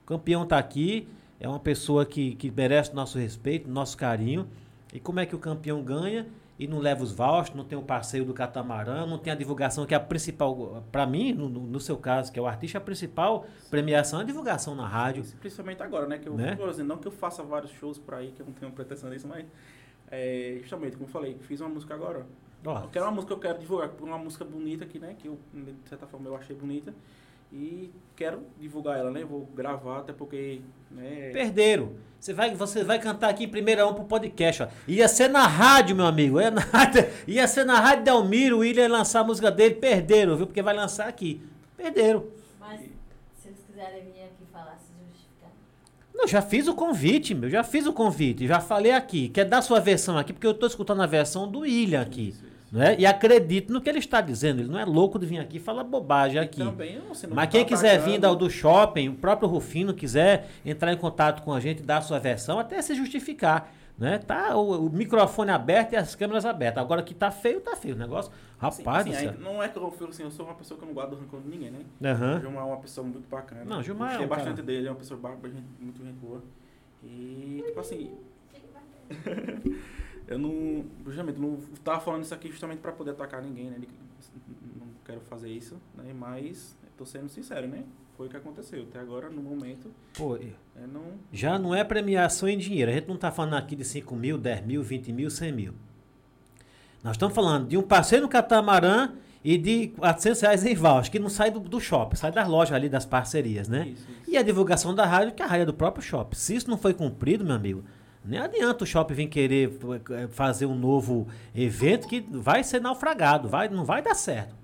O 0.03 0.07
campeão 0.07 0.47
tá 0.47 0.59
aqui, 0.59 1.09
é 1.45 1.49
uma 1.49 1.61
pessoa 1.61 2.07
que, 2.07 2.35
que 2.37 2.51
merece 2.51 2.95
nosso 2.95 3.19
respeito, 3.19 3.69
nosso 3.69 3.97
carinho. 3.99 4.49
E 4.95 4.99
como 4.99 5.21
é 5.21 5.27
que 5.27 5.37
o 5.37 5.39
campeão 5.39 5.83
ganha 5.83 6.27
e 6.59 6.67
não 6.67 6.79
leva 6.79 7.03
os 7.03 7.13
vouchers, 7.13 7.55
não 7.55 7.65
tem 7.65 7.77
o 7.77 7.83
passeio 7.83 8.25
do 8.25 8.33
catamarã, 8.33 9.05
não 9.05 9.19
tem 9.19 9.31
a 9.31 9.37
divulgação 9.37 9.85
que 9.85 9.93
é 9.93 9.97
a 9.97 10.01
principal, 10.01 10.83
para 10.91 11.05
mim, 11.07 11.33
no, 11.35 11.49
no- 11.51 11.81
seu 11.81 11.99
caso, 11.99 12.33
que 12.33 12.39
é 12.39 12.43
o 12.43 12.47
artista, 12.47 12.79
a 12.79 12.81
principal 12.81 13.45
premiação 13.71 14.21
é 14.21 14.23
a 14.23 14.25
divulgação 14.25 14.75
na 14.75 14.87
rádio. 14.89 15.23
Principalmente 15.41 15.83
agora, 15.83 16.07
né? 16.07 16.17
Que 16.19 16.29
eu, 16.29 16.35
Né? 16.35 16.55
por 16.57 16.69
exemplo, 16.69 16.89
não 16.95 16.97
que 16.99 17.09
eu 17.09 17.13
faça 17.13 17.43
vários 17.43 17.73
shows 17.73 17.99
por 17.99 18.15
aí, 18.15 18.31
que 18.35 18.41
eu 18.41 18.47
não 18.47 18.53
tenho 18.55 18.73
pretensão 18.73 19.11
disso, 19.11 19.27
mas 19.29 19.45
é, 20.11 20.57
justamente, 20.63 20.93
como 20.93 21.05
eu 21.05 21.13
falei, 21.13 21.37
fiz 21.43 21.61
uma 21.61 21.69
música 21.69 21.93
agora. 21.93 22.25
Ó, 22.65 22.85
Eu 22.85 22.89
quero 22.89 23.05
uma 23.05 23.11
música 23.13 23.35
que 23.35 23.35
eu 23.35 23.43
quero 23.43 23.59
divulgar, 23.59 23.91
uma 24.01 24.17
música 24.17 24.45
bonita 24.47 24.85
aqui, 24.85 24.99
né? 24.99 25.15
Que 25.19 25.29
eu, 25.29 25.39
de 25.53 25.89
certa 25.91 26.07
forma, 26.07 26.27
eu 26.29 26.37
achei 26.37 26.57
bonita. 26.57 26.95
E 27.55 27.93
quero 28.17 28.43
divulgar 28.59 28.99
ela, 28.99 29.13
né? 29.13 29.25
Vou 29.25 29.47
gravar, 29.55 29.99
até 29.99 30.13
porque. 30.13 30.61
Né, 30.91 31.31
Perderam. 31.33 31.93
Você 32.19 32.33
vai, 32.33 32.53
você 32.55 32.83
vai 32.83 32.99
cantar 32.99 33.29
aqui 33.29 33.45
em 33.45 33.49
primeira 33.49 33.85
mão 33.85 33.95
pro 33.95 34.05
podcast, 34.05 34.65
ó. 34.65 34.69
Ia 34.89 35.07
ser 35.07 35.29
na 35.29 35.47
rádio, 35.47 35.95
meu 35.95 36.07
amigo. 36.07 36.41
Ia, 36.41 36.51
na, 36.51 36.63
ia 37.29 37.47
ser 37.47 37.65
na 37.65 37.79
rádio 37.79 38.05
Delmiro, 38.05 38.57
o 38.57 38.59
William 38.61 38.83
ia 38.83 38.89
lançar 38.89 39.21
a 39.21 39.25
música 39.25 39.53
dele. 39.53 39.77
Perderam, 39.77 40.37
viu? 40.37 40.47
Porque 40.47 40.63
vai 40.63 40.75
lançar 40.75 41.07
aqui. 41.07 41.41
Perderam. 41.77 42.25
Mas 42.59 42.81
se 42.81 43.49
eles 43.49 43.61
quiserem 43.65 44.03
vir 44.03 44.23
aqui 44.25 44.45
falar, 44.53 44.77
se 44.79 44.93
justificar. 45.07 45.53
Não, 46.13 46.27
já 46.27 46.43
fiz 46.43 46.67
o 46.67 46.75
convite, 46.75 47.35
meu. 47.35 47.49
Já 47.49 47.63
fiz 47.63 47.87
o 47.87 47.93
convite. 47.93 48.49
Já 48.49 48.59
falei 48.59 48.91
aqui. 48.91 49.29
Quer 49.29 49.45
dar 49.45 49.63
sua 49.63 49.79
versão 49.79 50.19
aqui? 50.19 50.33
Porque 50.33 50.47
eu 50.47 50.55
tô 50.55 50.67
escutando 50.67 51.03
a 51.03 51.07
versão 51.07 51.47
do 51.49 51.61
William 51.61 52.01
aqui. 52.01 52.31
Isso. 52.31 52.54
Né? 52.75 52.97
E 52.99 53.07
acredito 53.07 53.73
no 53.73 53.81
que 53.81 53.89
ele 53.89 54.01
está 54.01 54.21
dizendo. 54.21 54.59
Ele 54.61 54.69
não 54.69 54.81
é 54.81 54.85
louco 54.85 55.17
de 55.17 55.25
vir 55.27 55.39
aqui 55.39 55.59
e 55.59 55.61
falar 55.61 55.85
bobagem 55.85 56.41
aqui. 56.41 56.59
Também, 56.59 56.99
você 57.09 57.25
não 57.29 57.37
Mas 57.37 57.47
tá 57.47 57.53
quem 57.53 57.65
quiser 57.65 57.91
atacando. 57.93 58.11
vir 58.13 58.19
da- 58.19 58.35
do 58.35 58.51
shopping, 58.51 59.09
o 59.11 59.15
próprio 59.15 59.49
Rufino 59.49 59.95
quiser 59.95 60.49
entrar 60.67 60.93
em 60.93 60.97
contato 60.97 61.43
com 61.45 61.53
a 61.53 61.61
gente, 61.61 61.85
dar 61.85 61.99
a 61.99 62.03
sua 62.03 62.19
versão, 62.19 62.59
até 62.59 62.83
se 62.83 62.93
justificar. 62.97 63.73
Né? 63.97 64.19
Tá 64.19 64.57
o, 64.57 64.87
o 64.87 64.91
microfone 64.91 65.53
aberto 65.53 65.93
e 65.93 65.97
as 65.97 66.17
câmeras 66.17 66.45
abertas. 66.45 66.83
Agora 66.83 67.01
que 67.01 67.15
tá 67.15 67.31
feio, 67.31 67.61
tá 67.61 67.77
feio 67.77 67.95
o 67.95 67.99
negócio. 67.99 68.33
Rapaz 68.59 69.07
assim, 69.07 69.11
do 69.11 69.17
céu. 69.17 69.31
aí 69.31 69.39
não 69.39 69.63
é 69.63 69.69
que 69.69 69.79
eu 69.79 69.91
falo 69.93 70.11
assim, 70.11 70.25
eu 70.25 70.31
sou 70.33 70.45
uma 70.45 70.55
pessoa 70.57 70.77
que 70.77 70.83
eu 70.83 70.89
não 70.89 70.95
guardo 70.95 71.15
rancor 71.15 71.41
de 71.43 71.49
ninguém, 71.49 71.71
né? 71.71 71.79
Aham. 72.11 72.39
O 72.39 72.41
Gilmar 72.41 72.63
é 72.65 72.67
uma 72.67 72.77
pessoa 72.79 73.07
muito 73.07 73.29
bacana. 73.31 73.65
Não, 73.65 73.81
Gilmar 73.85 74.09
é 74.09 74.11
Gostei 74.15 74.27
um 74.27 74.29
bastante 74.31 74.55
cara- 74.57 74.67
dele, 74.67 74.89
é 74.89 74.91
uma 74.91 74.97
pessoa 74.97 75.21
muito 75.79 76.03
gente 76.03 76.17
boa. 76.17 76.43
E, 77.05 77.63
tipo 77.67 77.79
assim, 77.79 78.11
eu 80.27 80.39
não. 80.39 80.85
Justamente, 81.07 81.39
não 81.39 81.59
tava 81.83 82.01
falando 82.01 82.23
isso 82.23 82.35
aqui 82.35 82.49
justamente 82.51 82.79
pra 82.79 82.93
poder 82.93 83.13
atacar 83.13 83.43
ninguém, 83.43 83.71
né? 83.71 83.79
Não 84.77 84.87
quero 85.05 85.21
fazer 85.21 85.49
isso, 85.51 85.77
né? 85.97 86.13
Mas 86.15 86.77
tô 86.97 87.05
sendo 87.05 87.29
sincero, 87.29 87.67
né? 87.67 87.85
Foi 88.17 88.27
o 88.27 88.31
que 88.31 88.37
aconteceu. 88.37 88.83
Até 88.85 89.01
agora, 89.01 89.29
no 89.29 89.43
momento, 89.43 89.91
Pô, 90.17 90.37
é, 90.37 90.53
não. 90.87 91.03
já 91.33 91.59
não 91.59 91.75
é 91.75 91.83
premiação 91.83 92.49
em 92.49 92.57
dinheiro. 92.57 92.91
A 92.91 92.95
gente 92.95 93.09
não 93.09 93.17
tá 93.17 93.31
falando 93.33 93.55
aqui 93.55 93.75
de 93.75 93.85
5 93.85 94.15
mil, 94.15 94.39
10 94.39 94.65
mil, 94.65 94.83
20 94.83 95.13
mil, 95.13 95.31
100 95.31 95.53
mil. 95.53 95.75
Nós 97.03 97.17
estamos 97.17 97.35
falando 97.35 97.69
de 97.69 97.77
um 97.77 97.83
passeio 97.83 98.23
no 98.23 98.29
catamarã 98.29 99.13
e 99.43 99.59
de 99.59 99.89
400 99.89 100.41
reais 100.41 100.65
em 100.65 100.75
voucher, 100.75 101.11
que 101.13 101.19
não 101.19 101.29
sai 101.29 101.51
do, 101.51 101.61
do 101.61 101.79
shopping, 101.79 102.17
sai 102.17 102.33
das 102.33 102.49
lojas 102.49 102.75
ali, 102.75 102.89
das 102.89 103.05
parcerias, 103.05 103.69
né? 103.69 103.89
Isso, 103.89 104.07
isso. 104.11 104.31
E 104.31 104.39
a 104.39 104.43
divulgação 104.43 104.95
da 104.95 105.05
rádio, 105.05 105.35
que 105.35 105.43
a 105.43 105.47
rádio 105.47 105.65
é 105.65 105.67
do 105.67 105.75
próprio 105.75 106.03
shopping. 106.03 106.37
Se 106.37 106.55
isso 106.57 106.71
não 106.71 106.79
foi 106.79 106.95
cumprido, 106.95 107.45
meu 107.45 107.55
amigo, 107.55 107.85
nem 108.25 108.41
adianta 108.41 108.85
o 108.85 108.87
shopping 108.87 109.15
vir 109.15 109.29
querer 109.29 109.79
eh, 110.11 110.29
fazer 110.29 110.67
um 110.67 110.75
novo 110.75 111.29
evento 111.55 112.09
que 112.09 112.21
vai 112.31 112.65
ser 112.65 112.81
naufragado, 112.81 113.49
vai, 113.49 113.69
não 113.69 113.85
vai 113.85 114.01
dar 114.01 114.15
certo. 114.15 114.55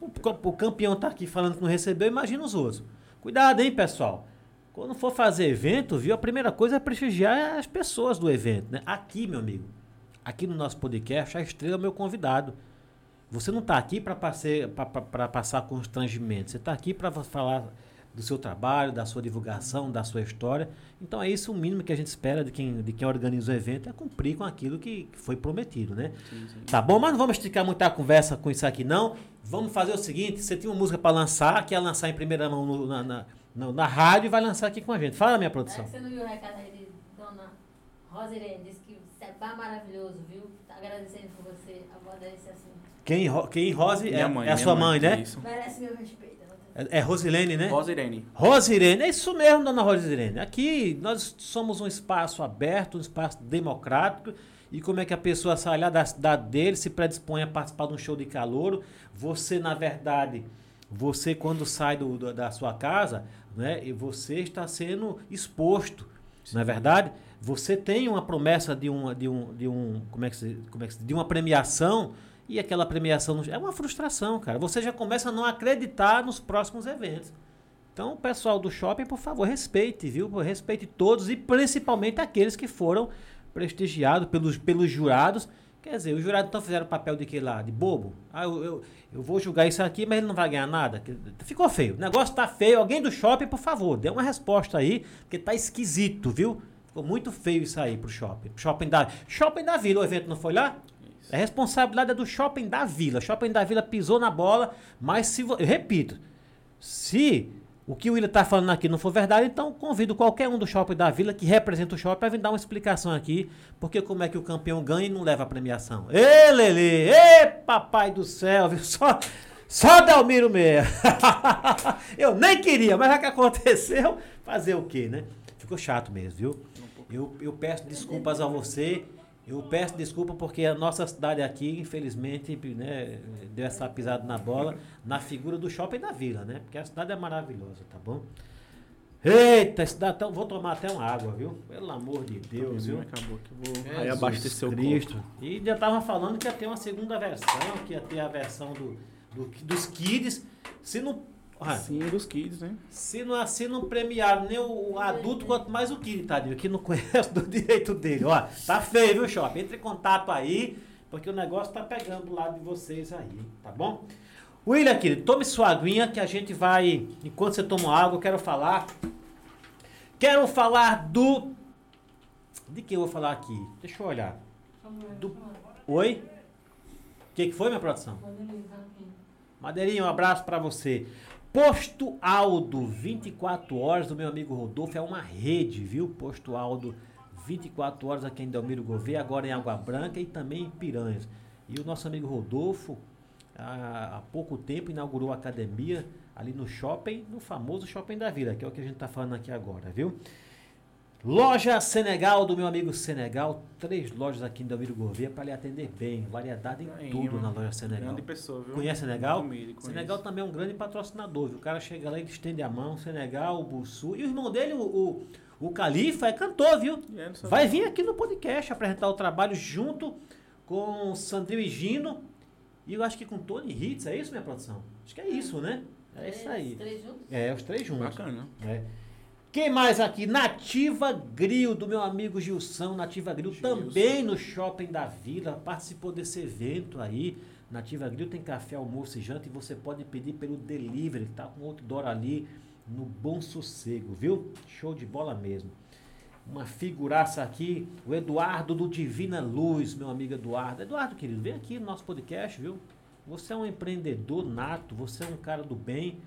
O, 0.00 0.06
o 0.06 0.52
campeão 0.52 0.94
tá 0.94 1.08
aqui 1.08 1.26
falando 1.26 1.56
que 1.56 1.60
não 1.60 1.68
recebeu, 1.68 2.08
imagina 2.08 2.44
os 2.44 2.54
outros. 2.54 2.84
Cuidado, 3.20 3.60
hein, 3.60 3.72
pessoal. 3.72 4.26
Quando 4.72 4.94
for 4.94 5.12
fazer 5.12 5.48
evento, 5.48 5.98
viu? 5.98 6.14
A 6.14 6.18
primeira 6.18 6.52
coisa 6.52 6.76
é 6.76 6.78
prestigiar 6.78 7.58
as 7.58 7.66
pessoas 7.66 8.18
do 8.18 8.30
evento, 8.30 8.70
né? 8.70 8.82
Aqui, 8.86 9.26
meu 9.26 9.40
amigo, 9.40 9.64
aqui 10.24 10.46
no 10.46 10.54
nosso 10.54 10.76
podcast, 10.78 11.36
a 11.36 11.42
estrela 11.42 11.74
é 11.74 11.78
meu 11.78 11.92
convidado. 11.92 12.54
Você 13.30 13.50
não 13.50 13.58
está 13.58 13.76
aqui 13.76 14.00
para 14.00 15.28
passar 15.28 15.62
constrangimento. 15.62 16.50
Você 16.50 16.56
está 16.56 16.72
aqui 16.72 16.94
para 16.94 17.10
falar 17.10 17.72
do 18.14 18.22
seu 18.22 18.36
trabalho, 18.38 18.92
da 18.92 19.06
sua 19.06 19.22
divulgação, 19.22 19.90
da 19.90 20.02
sua 20.04 20.20
história. 20.20 20.68
Então 21.00 21.22
é 21.22 21.28
isso 21.30 21.52
o 21.52 21.54
mínimo 21.54 21.82
que 21.82 21.92
a 21.92 21.96
gente 21.96 22.08
espera 22.08 22.44
de 22.44 22.50
quem, 22.50 22.82
de 22.82 22.92
quem 22.92 23.06
organiza 23.06 23.52
o 23.52 23.54
evento, 23.54 23.88
é 23.88 23.92
cumprir 23.92 24.36
com 24.36 24.44
aquilo 24.44 24.78
que, 24.78 25.04
que 25.12 25.18
foi 25.18 25.36
prometido, 25.36 25.94
né? 25.94 26.12
Sim, 26.28 26.46
sim. 26.48 26.60
Tá 26.66 26.82
bom, 26.82 26.98
mas 26.98 27.12
não 27.12 27.18
vamos 27.18 27.36
esticar 27.36 27.64
muita 27.64 27.88
conversa 27.88 28.36
com 28.36 28.50
isso 28.50 28.66
aqui, 28.66 28.82
não. 28.84 29.16
Vamos 29.44 29.72
fazer 29.72 29.92
o 29.92 29.98
seguinte: 29.98 30.42
você 30.42 30.56
tinha 30.56 30.70
uma 30.70 30.78
música 30.78 30.98
para 30.98 31.10
lançar, 31.12 31.64
quer 31.64 31.78
lançar 31.78 32.08
em 32.08 32.14
primeira 32.14 32.48
mão 32.50 32.66
no- 32.66 32.86
na, 32.86 33.02
na, 33.02 33.26
na, 33.54 33.72
na 33.72 33.86
rádio 33.86 34.26
e 34.26 34.28
vai 34.28 34.40
lançar 34.40 34.66
aqui 34.66 34.80
com 34.80 34.92
a 34.92 34.98
gente. 34.98 35.16
Fala, 35.16 35.38
minha 35.38 35.46
É 35.46 35.50
produção. 35.50 35.84
que 35.84 35.90
você 35.92 36.00
não 36.00 36.10
viu 36.10 36.22
o 36.22 36.26
recado 36.26 36.56
aí 36.58 36.70
de 36.72 36.88
Dona 37.16 37.44
Rosirene, 38.10 38.64
disse 38.64 38.80
que 38.86 38.92
o 38.94 39.00
Seba 39.18 39.52
é 39.52 39.56
maravilhoso, 39.56 40.18
viu? 40.28 40.42
Tá 40.68 40.74
agradecendo 40.76 41.28
por 41.36 41.44
você 41.52 41.82
abordar 41.94 42.28
esse 42.28 42.50
assunto. 42.50 42.70
Quem, 43.04 43.26
quem 43.50 43.72
Rose 43.72 44.12
é, 44.12 44.26
mãe, 44.28 44.48
é 44.48 44.50
a 44.52 44.54
minha 44.54 44.56
sua 44.58 44.74
mãe, 44.76 45.00
né? 45.00 45.20
Isso. 45.20 45.40
Merece 45.40 45.80
meu 45.80 45.96
respeito. 45.96 46.39
É, 46.90 47.00
Rosilene, 47.00 47.56
né? 47.56 47.68
Rosa 47.68 47.92
Irene. 47.92 48.26
Rosirene, 48.32 49.02
é 49.02 49.08
isso 49.08 49.34
mesmo, 49.34 49.64
dona 49.64 49.82
Rosirene. 49.82 50.38
Aqui 50.38 50.98
nós 51.02 51.34
somos 51.38 51.80
um 51.80 51.86
espaço 51.86 52.42
aberto, 52.42 52.96
um 52.96 53.00
espaço 53.00 53.38
democrático. 53.42 54.32
E 54.72 54.80
como 54.80 55.00
é 55.00 55.04
que 55.04 55.12
a 55.12 55.18
pessoa 55.18 55.56
sai 55.56 55.78
lá 55.78 55.90
da 55.90 56.04
cidade 56.04 56.48
dele, 56.48 56.76
se 56.76 56.90
predispõe 56.90 57.42
a 57.42 57.46
participar 57.46 57.86
de 57.88 57.94
um 57.94 57.98
show 57.98 58.14
de 58.14 58.24
calouro. 58.24 58.82
Você, 59.12 59.58
na 59.58 59.74
verdade, 59.74 60.44
você 60.90 61.34
quando 61.34 61.66
sai 61.66 61.96
do- 61.96 62.32
da 62.32 62.50
sua 62.52 62.72
casa, 62.74 63.24
né, 63.56 63.80
e 63.84 63.92
você 63.92 64.36
está 64.40 64.66
sendo 64.68 65.18
exposto, 65.30 66.06
não 66.52 66.60
é 66.60 66.64
verdade? 66.64 67.10
Você 67.40 67.76
tem 67.76 68.06
uma 68.08 68.22
promessa 68.22 68.76
de 68.76 68.88
uma, 68.88 69.14
de 69.14 69.28
um, 69.28 69.52
de 69.54 69.66
um, 69.66 70.02
como 70.10 70.24
é 70.24 70.30
que 70.30 70.36
se, 70.36 70.58
como 70.70 70.84
é 70.84 70.86
que 70.86 70.94
se, 70.94 71.02
de 71.02 71.14
uma 71.14 71.24
premiação 71.24 72.12
e 72.50 72.58
aquela 72.58 72.84
premiação 72.84 73.40
é 73.48 73.56
uma 73.56 73.70
frustração, 73.70 74.40
cara. 74.40 74.58
Você 74.58 74.82
já 74.82 74.92
começa 74.92 75.28
a 75.28 75.32
não 75.32 75.44
acreditar 75.44 76.24
nos 76.24 76.40
próximos 76.40 76.84
eventos. 76.84 77.32
Então, 77.92 78.16
pessoal 78.16 78.58
do 78.58 78.68
shopping, 78.68 79.06
por 79.06 79.18
favor, 79.18 79.46
respeite, 79.46 80.10
viu? 80.10 80.28
Respeite 80.38 80.84
todos 80.84 81.30
e 81.30 81.36
principalmente 81.36 82.20
aqueles 82.20 82.56
que 82.56 82.66
foram 82.66 83.08
prestigiados 83.54 84.28
pelos, 84.28 84.58
pelos 84.58 84.90
jurados. 84.90 85.48
Quer 85.80 85.96
dizer, 85.96 86.12
os 86.12 86.22
jurados 86.22 86.48
então 86.48 86.60
fizeram 86.60 86.86
papel 86.86 87.14
de 87.14 87.24
que 87.24 87.38
lá? 87.38 87.62
De 87.62 87.70
bobo? 87.70 88.14
Ah, 88.32 88.42
eu, 88.42 88.64
eu, 88.64 88.82
eu 89.12 89.22
vou 89.22 89.38
julgar 89.38 89.68
isso 89.68 89.82
aqui, 89.82 90.04
mas 90.04 90.18
ele 90.18 90.26
não 90.26 90.34
vai 90.34 90.48
ganhar 90.48 90.66
nada. 90.66 91.00
Ficou 91.44 91.68
feio. 91.68 91.94
O 91.94 91.98
negócio 91.98 92.34
tá 92.34 92.48
feio. 92.48 92.80
Alguém 92.80 93.00
do 93.00 93.12
shopping, 93.12 93.46
por 93.46 93.60
favor, 93.60 93.96
dê 93.96 94.10
uma 94.10 94.22
resposta 94.22 94.76
aí, 94.76 95.06
porque 95.20 95.38
tá 95.38 95.54
esquisito, 95.54 96.30
viu? 96.30 96.60
Ficou 96.86 97.04
muito 97.04 97.30
feio 97.30 97.62
isso 97.62 97.78
aí 97.80 97.96
pro 97.96 98.08
shopping. 98.08 98.50
Shopping 98.56 98.88
da, 98.88 99.08
shopping 99.28 99.64
da 99.64 99.76
Vila, 99.76 100.00
o 100.00 100.04
evento 100.04 100.28
não 100.28 100.36
foi 100.36 100.52
lá? 100.52 100.76
A 101.32 101.36
responsabilidade 101.36 102.10
é 102.10 102.14
do 102.14 102.26
shopping 102.26 102.68
da 102.68 102.84
Vila. 102.84 103.20
Shopping 103.20 103.52
da 103.52 103.64
Vila 103.64 103.82
pisou 103.82 104.18
na 104.18 104.30
bola, 104.30 104.74
mas 105.00 105.26
se 105.28 105.42
eu 105.42 105.56
repito, 105.56 106.18
se 106.78 107.52
o 107.86 107.96
que 107.96 108.08
o 108.08 108.14
William 108.14 108.28
está 108.28 108.44
falando 108.44 108.70
aqui 108.70 108.88
não 108.88 108.98
for 108.98 109.10
verdade, 109.10 109.46
então 109.46 109.72
convido 109.72 110.14
qualquer 110.14 110.48
um 110.48 110.56
do 110.56 110.66
shopping 110.66 110.94
da 110.94 111.10
Vila 111.10 111.34
que 111.34 111.44
representa 111.44 111.94
o 111.94 111.98
shopping 111.98 112.20
para 112.20 112.28
vir 112.28 112.38
dar 112.38 112.50
uma 112.50 112.56
explicação 112.56 113.12
aqui, 113.12 113.50
porque 113.80 114.00
como 114.00 114.22
é 114.22 114.28
que 114.28 114.38
o 114.38 114.42
campeão 114.42 114.82
ganha 114.82 115.06
e 115.06 115.10
não 115.10 115.22
leva 115.22 115.42
a 115.42 115.46
premiação. 115.46 116.06
Ê, 116.10 116.52
Lele! 116.52 117.10
Ê, 117.10 117.46
papai 117.46 118.10
do 118.10 118.22
céu, 118.22 118.68
viu? 118.68 118.78
Só, 118.78 119.18
só 119.66 120.00
Dalmiro 120.02 120.48
Meia. 120.48 120.84
eu 122.16 122.34
nem 122.34 122.60
queria, 122.60 122.96
mas 122.96 123.08
já 123.08 123.18
que 123.18 123.26
aconteceu, 123.26 124.18
fazer 124.44 124.74
o 124.74 124.82
quê, 124.84 125.08
né? 125.08 125.24
Ficou 125.58 125.76
chato 125.76 126.12
mesmo, 126.12 126.38
viu? 126.38 126.62
Eu, 127.10 127.36
eu 127.40 127.52
peço 127.52 127.84
desculpas 127.86 128.40
a 128.40 128.46
você. 128.46 129.04
Eu 129.50 129.62
peço 129.64 129.96
desculpa 129.96 130.32
porque 130.34 130.64
a 130.64 130.74
nossa 130.74 131.06
cidade 131.06 131.42
aqui, 131.42 131.78
infelizmente, 131.80 132.56
né, 132.76 133.18
deu 133.54 133.66
essa 133.66 133.88
pisada 133.88 134.24
na 134.24 134.38
bola 134.38 134.76
na 135.04 135.18
figura 135.18 135.58
do 135.58 135.68
shopping 135.68 135.98
da 135.98 136.12
vila, 136.12 136.44
né? 136.44 136.60
Porque 136.64 136.78
a 136.78 136.84
cidade 136.84 137.10
é 137.12 137.16
maravilhosa, 137.16 137.84
tá 137.90 137.98
bom? 138.04 138.22
Eita, 139.22 139.84
tão, 140.14 140.32
vou 140.32 140.46
tomar 140.46 140.72
até 140.72 140.90
uma 140.90 141.04
água, 141.04 141.32
viu? 141.32 141.58
Pelo 141.68 141.90
amor 141.90 142.24
de 142.24 142.38
Deus, 142.40 142.86
viu? 142.86 143.00
Acabou 143.00 143.38
que 143.38 143.52
vou 143.52 143.84
aí 143.98 144.04
Jesus 144.04 144.16
abastecer 144.22 144.68
o 144.68 144.72
Cristo. 144.72 145.14
copo. 145.14 145.26
E 145.44 145.62
já 145.62 145.76
tava 145.76 146.00
falando 146.00 146.38
que 146.38 146.46
ia 146.46 146.52
ter 146.54 146.66
uma 146.66 146.76
segunda 146.78 147.18
versão, 147.18 147.46
que 147.86 147.92
ia 147.92 148.00
ter 148.00 148.18
a 148.20 148.28
versão 148.28 148.72
do, 148.72 148.96
do- 149.34 149.50
dos 149.64 149.84
kids. 149.86 150.46
Se 150.82 151.02
não, 151.02 151.20
ah, 151.60 151.76
Sim, 151.76 151.98
dos 151.98 152.24
kids, 152.24 152.60
né? 152.60 152.74
se 152.88 153.22
não, 153.24 153.46
se 153.46 153.68
não 153.68 153.84
premiaram 153.84 154.46
nem 154.46 154.58
o, 154.58 154.98
adulto, 154.98 155.44
quanto 155.44 155.70
mais 155.70 155.90
o 155.90 155.98
kid, 155.98 156.24
tadinho, 156.24 156.56
que 156.56 156.68
não 156.68 156.78
conhece 156.78 157.30
do 157.34 157.42
direito 157.42 157.92
dele. 157.94 158.24
Ó, 158.24 158.42
tá 158.66 158.80
feio, 158.80 159.14
viu, 159.14 159.28
shopping? 159.28 159.60
Entre 159.60 159.76
em 159.76 159.80
contato 159.80 160.30
aí, 160.30 160.78
porque 161.10 161.28
o 161.28 161.32
negócio 161.34 161.72
tá 161.72 161.82
pegando 161.82 162.26
do 162.26 162.34
lado 162.34 162.58
de 162.58 162.64
vocês 162.64 163.12
aí, 163.12 163.40
tá 163.62 163.70
bom? 163.70 164.04
William, 164.66 164.96
querido, 164.98 165.22
tome 165.22 165.44
sua 165.44 165.68
aguinha 165.68 166.08
que 166.08 166.20
a 166.20 166.26
gente 166.26 166.52
vai. 166.52 167.06
Enquanto 167.24 167.54
você 167.54 167.62
toma 167.62 167.94
água, 167.96 168.16
eu 168.16 168.20
quero 168.20 168.38
falar. 168.38 168.86
Quero 170.18 170.46
falar 170.46 171.08
do. 171.08 171.52
De 172.68 172.82
que 172.82 172.94
eu 172.94 173.00
vou 173.00 173.08
falar 173.08 173.32
aqui? 173.32 173.66
Deixa 173.82 174.02
eu 174.02 174.06
olhar. 174.06 174.36
Do- 175.18 175.34
Oi? 175.86 176.22
O 177.32 177.34
que, 177.34 177.46
que 177.46 177.52
foi, 177.52 177.68
minha 177.68 177.80
produção? 177.80 178.18
Madeirinha, 179.60 180.04
um 180.04 180.08
abraço 180.08 180.44
pra 180.44 180.58
você. 180.58 181.06
Posto 181.52 182.16
Aldo, 182.22 182.86
24 182.86 183.76
horas 183.76 184.06
do 184.06 184.14
meu 184.14 184.28
amigo 184.28 184.54
Rodolfo, 184.54 184.96
é 184.96 185.00
uma 185.00 185.20
rede, 185.20 185.82
viu? 185.82 186.08
Posto 186.08 186.56
Aldo, 186.56 186.94
24 187.44 188.06
horas 188.06 188.24
aqui 188.24 188.44
em 188.44 188.48
Delmiro 188.48 188.84
Gouveia, 188.84 189.18
agora 189.18 189.48
em 189.48 189.52
Água 189.52 189.76
Branca 189.76 190.20
e 190.20 190.24
também 190.24 190.62
em 190.62 190.70
Piranhas. 190.70 191.28
E 191.68 191.80
o 191.80 191.84
nosso 191.84 192.06
amigo 192.06 192.28
Rodolfo, 192.28 192.96
há, 193.58 194.18
há 194.18 194.20
pouco 194.30 194.56
tempo, 194.56 194.92
inaugurou 194.92 195.32
a 195.32 195.34
academia 195.34 196.06
ali 196.36 196.52
no 196.52 196.68
shopping, 196.68 197.24
no 197.28 197.40
famoso 197.40 197.84
shopping 197.84 198.16
da 198.16 198.30
Vila, 198.30 198.54
que 198.54 198.64
é 198.64 198.68
o 198.68 198.70
que 198.70 198.80
a 198.80 198.84
gente 198.84 198.96
tá 198.96 199.08
falando 199.08 199.34
aqui 199.34 199.50
agora, 199.50 199.90
viu? 199.90 200.20
Loja 201.22 201.78
Senegal, 201.82 202.46
do 202.46 202.56
meu 202.56 202.66
amigo 202.66 202.94
Senegal, 202.94 203.62
três 203.78 204.10
lojas 204.10 204.42
aqui 204.42 204.62
em 204.62 204.66
Delmiro 204.66 204.94
Gouveia 204.94 205.28
para 205.28 205.44
lhe 205.44 205.52
atender 205.52 205.90
bem, 205.98 206.26
variedade 206.30 206.84
em 206.84 206.90
Aí, 206.98 207.10
tudo 207.10 207.36
uma 207.36 207.42
na 207.42 207.50
loja 207.50 207.72
Senegal. 207.72 208.06
Grande 208.06 208.22
pessoa, 208.22 208.62
viu? 208.62 208.74
Conhece 208.74 209.00
Senegal? 209.00 209.42
Conheço. 209.42 209.82
Senegal 209.82 210.18
também 210.20 210.42
é 210.42 210.46
um 210.46 210.50
grande 210.50 210.72
patrocinador, 210.72 211.48
viu? 211.48 211.58
O 211.58 211.60
cara 211.60 211.78
chega 211.78 212.08
lá 212.08 212.18
e 212.18 212.22
estende 212.22 212.62
a 212.62 212.70
mão, 212.70 212.96
Senegal, 212.96 213.60
o 213.60 213.64
Bussu. 213.64 214.16
E 214.16 214.22
o 214.22 214.28
irmão 214.28 214.50
dele, 214.50 214.72
o, 214.72 214.80
o, 214.80 215.26
o 215.60 215.70
Califa, 215.72 216.26
é 216.26 216.32
cantor, 216.32 216.80
viu? 216.80 217.02
É. 217.14 217.30
Vai 217.48 217.68
vir 217.68 217.84
aqui 217.84 218.02
no 218.02 218.14
podcast 218.14 218.72
apresentar 218.72 219.06
o 219.06 219.12
trabalho 219.12 219.54
junto 219.54 220.16
com 220.64 221.14
Sandrinho 221.14 221.60
e 221.60 221.68
Gino. 221.68 222.24
E 222.86 222.94
eu 222.94 223.04
acho 223.04 223.18
que 223.18 223.26
com 223.26 223.36
Tony 223.36 223.72
Hitz, 223.74 224.06
é 224.06 224.16
isso, 224.16 224.30
minha 224.30 224.42
produção? 224.42 224.82
Acho 225.04 225.14
que 225.14 225.20
é 225.20 225.28
isso, 225.28 225.60
né? 225.60 225.82
É 226.16 226.30
isso 226.30 226.40
Os 226.40 226.46
aí. 226.46 226.76
Três 226.76 227.02
juntos? 227.02 227.20
É, 227.30 227.52
os 227.52 227.62
três 227.62 227.86
juntos. 227.86 228.16
Bacana. 228.16 228.48
É. 228.62 228.82
Quem 229.52 229.68
mais 229.68 229.98
aqui? 229.98 230.26
Nativa 230.26 231.12
Grill, 231.12 231.74
do 231.74 231.88
meu 231.88 232.00
amigo 232.00 232.40
Gilson. 232.40 232.94
Nativa 232.94 233.34
Grill 233.34 233.52
Gilson. 233.52 233.82
também 233.82 234.22
no 234.22 234.38
Shopping 234.38 234.86
da 234.86 235.06
Vila. 235.06 235.60
Participou 235.64 236.12
desse 236.12 236.38
evento 236.40 237.00
aí. 237.00 237.36
Nativa 237.68 238.08
Grill 238.08 238.28
tem 238.28 238.40
café, 238.40 238.76
almoço 238.76 239.18
e 239.18 239.20
janta. 239.20 239.48
E 239.48 239.50
você 239.50 239.74
pode 239.74 240.04
pedir 240.04 240.34
pelo 240.34 240.56
delivery. 240.56 241.26
Tá 241.34 241.46
com 241.46 241.66
outdoor 241.66 242.06
ali 242.06 242.46
no 242.86 243.04
Bom 243.04 243.40
Sossego, 243.40 244.14
viu? 244.14 244.52
Show 244.68 244.94
de 244.94 245.04
bola 245.04 245.34
mesmo. 245.34 245.68
Uma 246.46 246.64
figuraça 246.64 247.42
aqui. 247.42 247.88
O 248.06 248.14
Eduardo 248.14 248.72
do 248.72 248.88
Divina 248.88 249.40
Luz, 249.40 249.96
meu 249.96 250.10
amigo 250.10 250.32
Eduardo. 250.32 250.82
Eduardo, 250.82 251.16
querido, 251.16 251.42
vem 251.42 251.54
aqui 251.54 251.76
no 251.76 251.86
nosso 251.86 252.04
podcast, 252.04 252.60
viu? 252.60 252.78
Você 253.26 253.52
é 253.52 253.56
um 253.56 253.66
empreendedor 253.66 254.46
nato. 254.46 254.94
Você 254.94 255.24
é 255.24 255.26
um 255.26 255.36
cara 255.36 255.64
do 255.64 255.74
bem. 255.74 256.18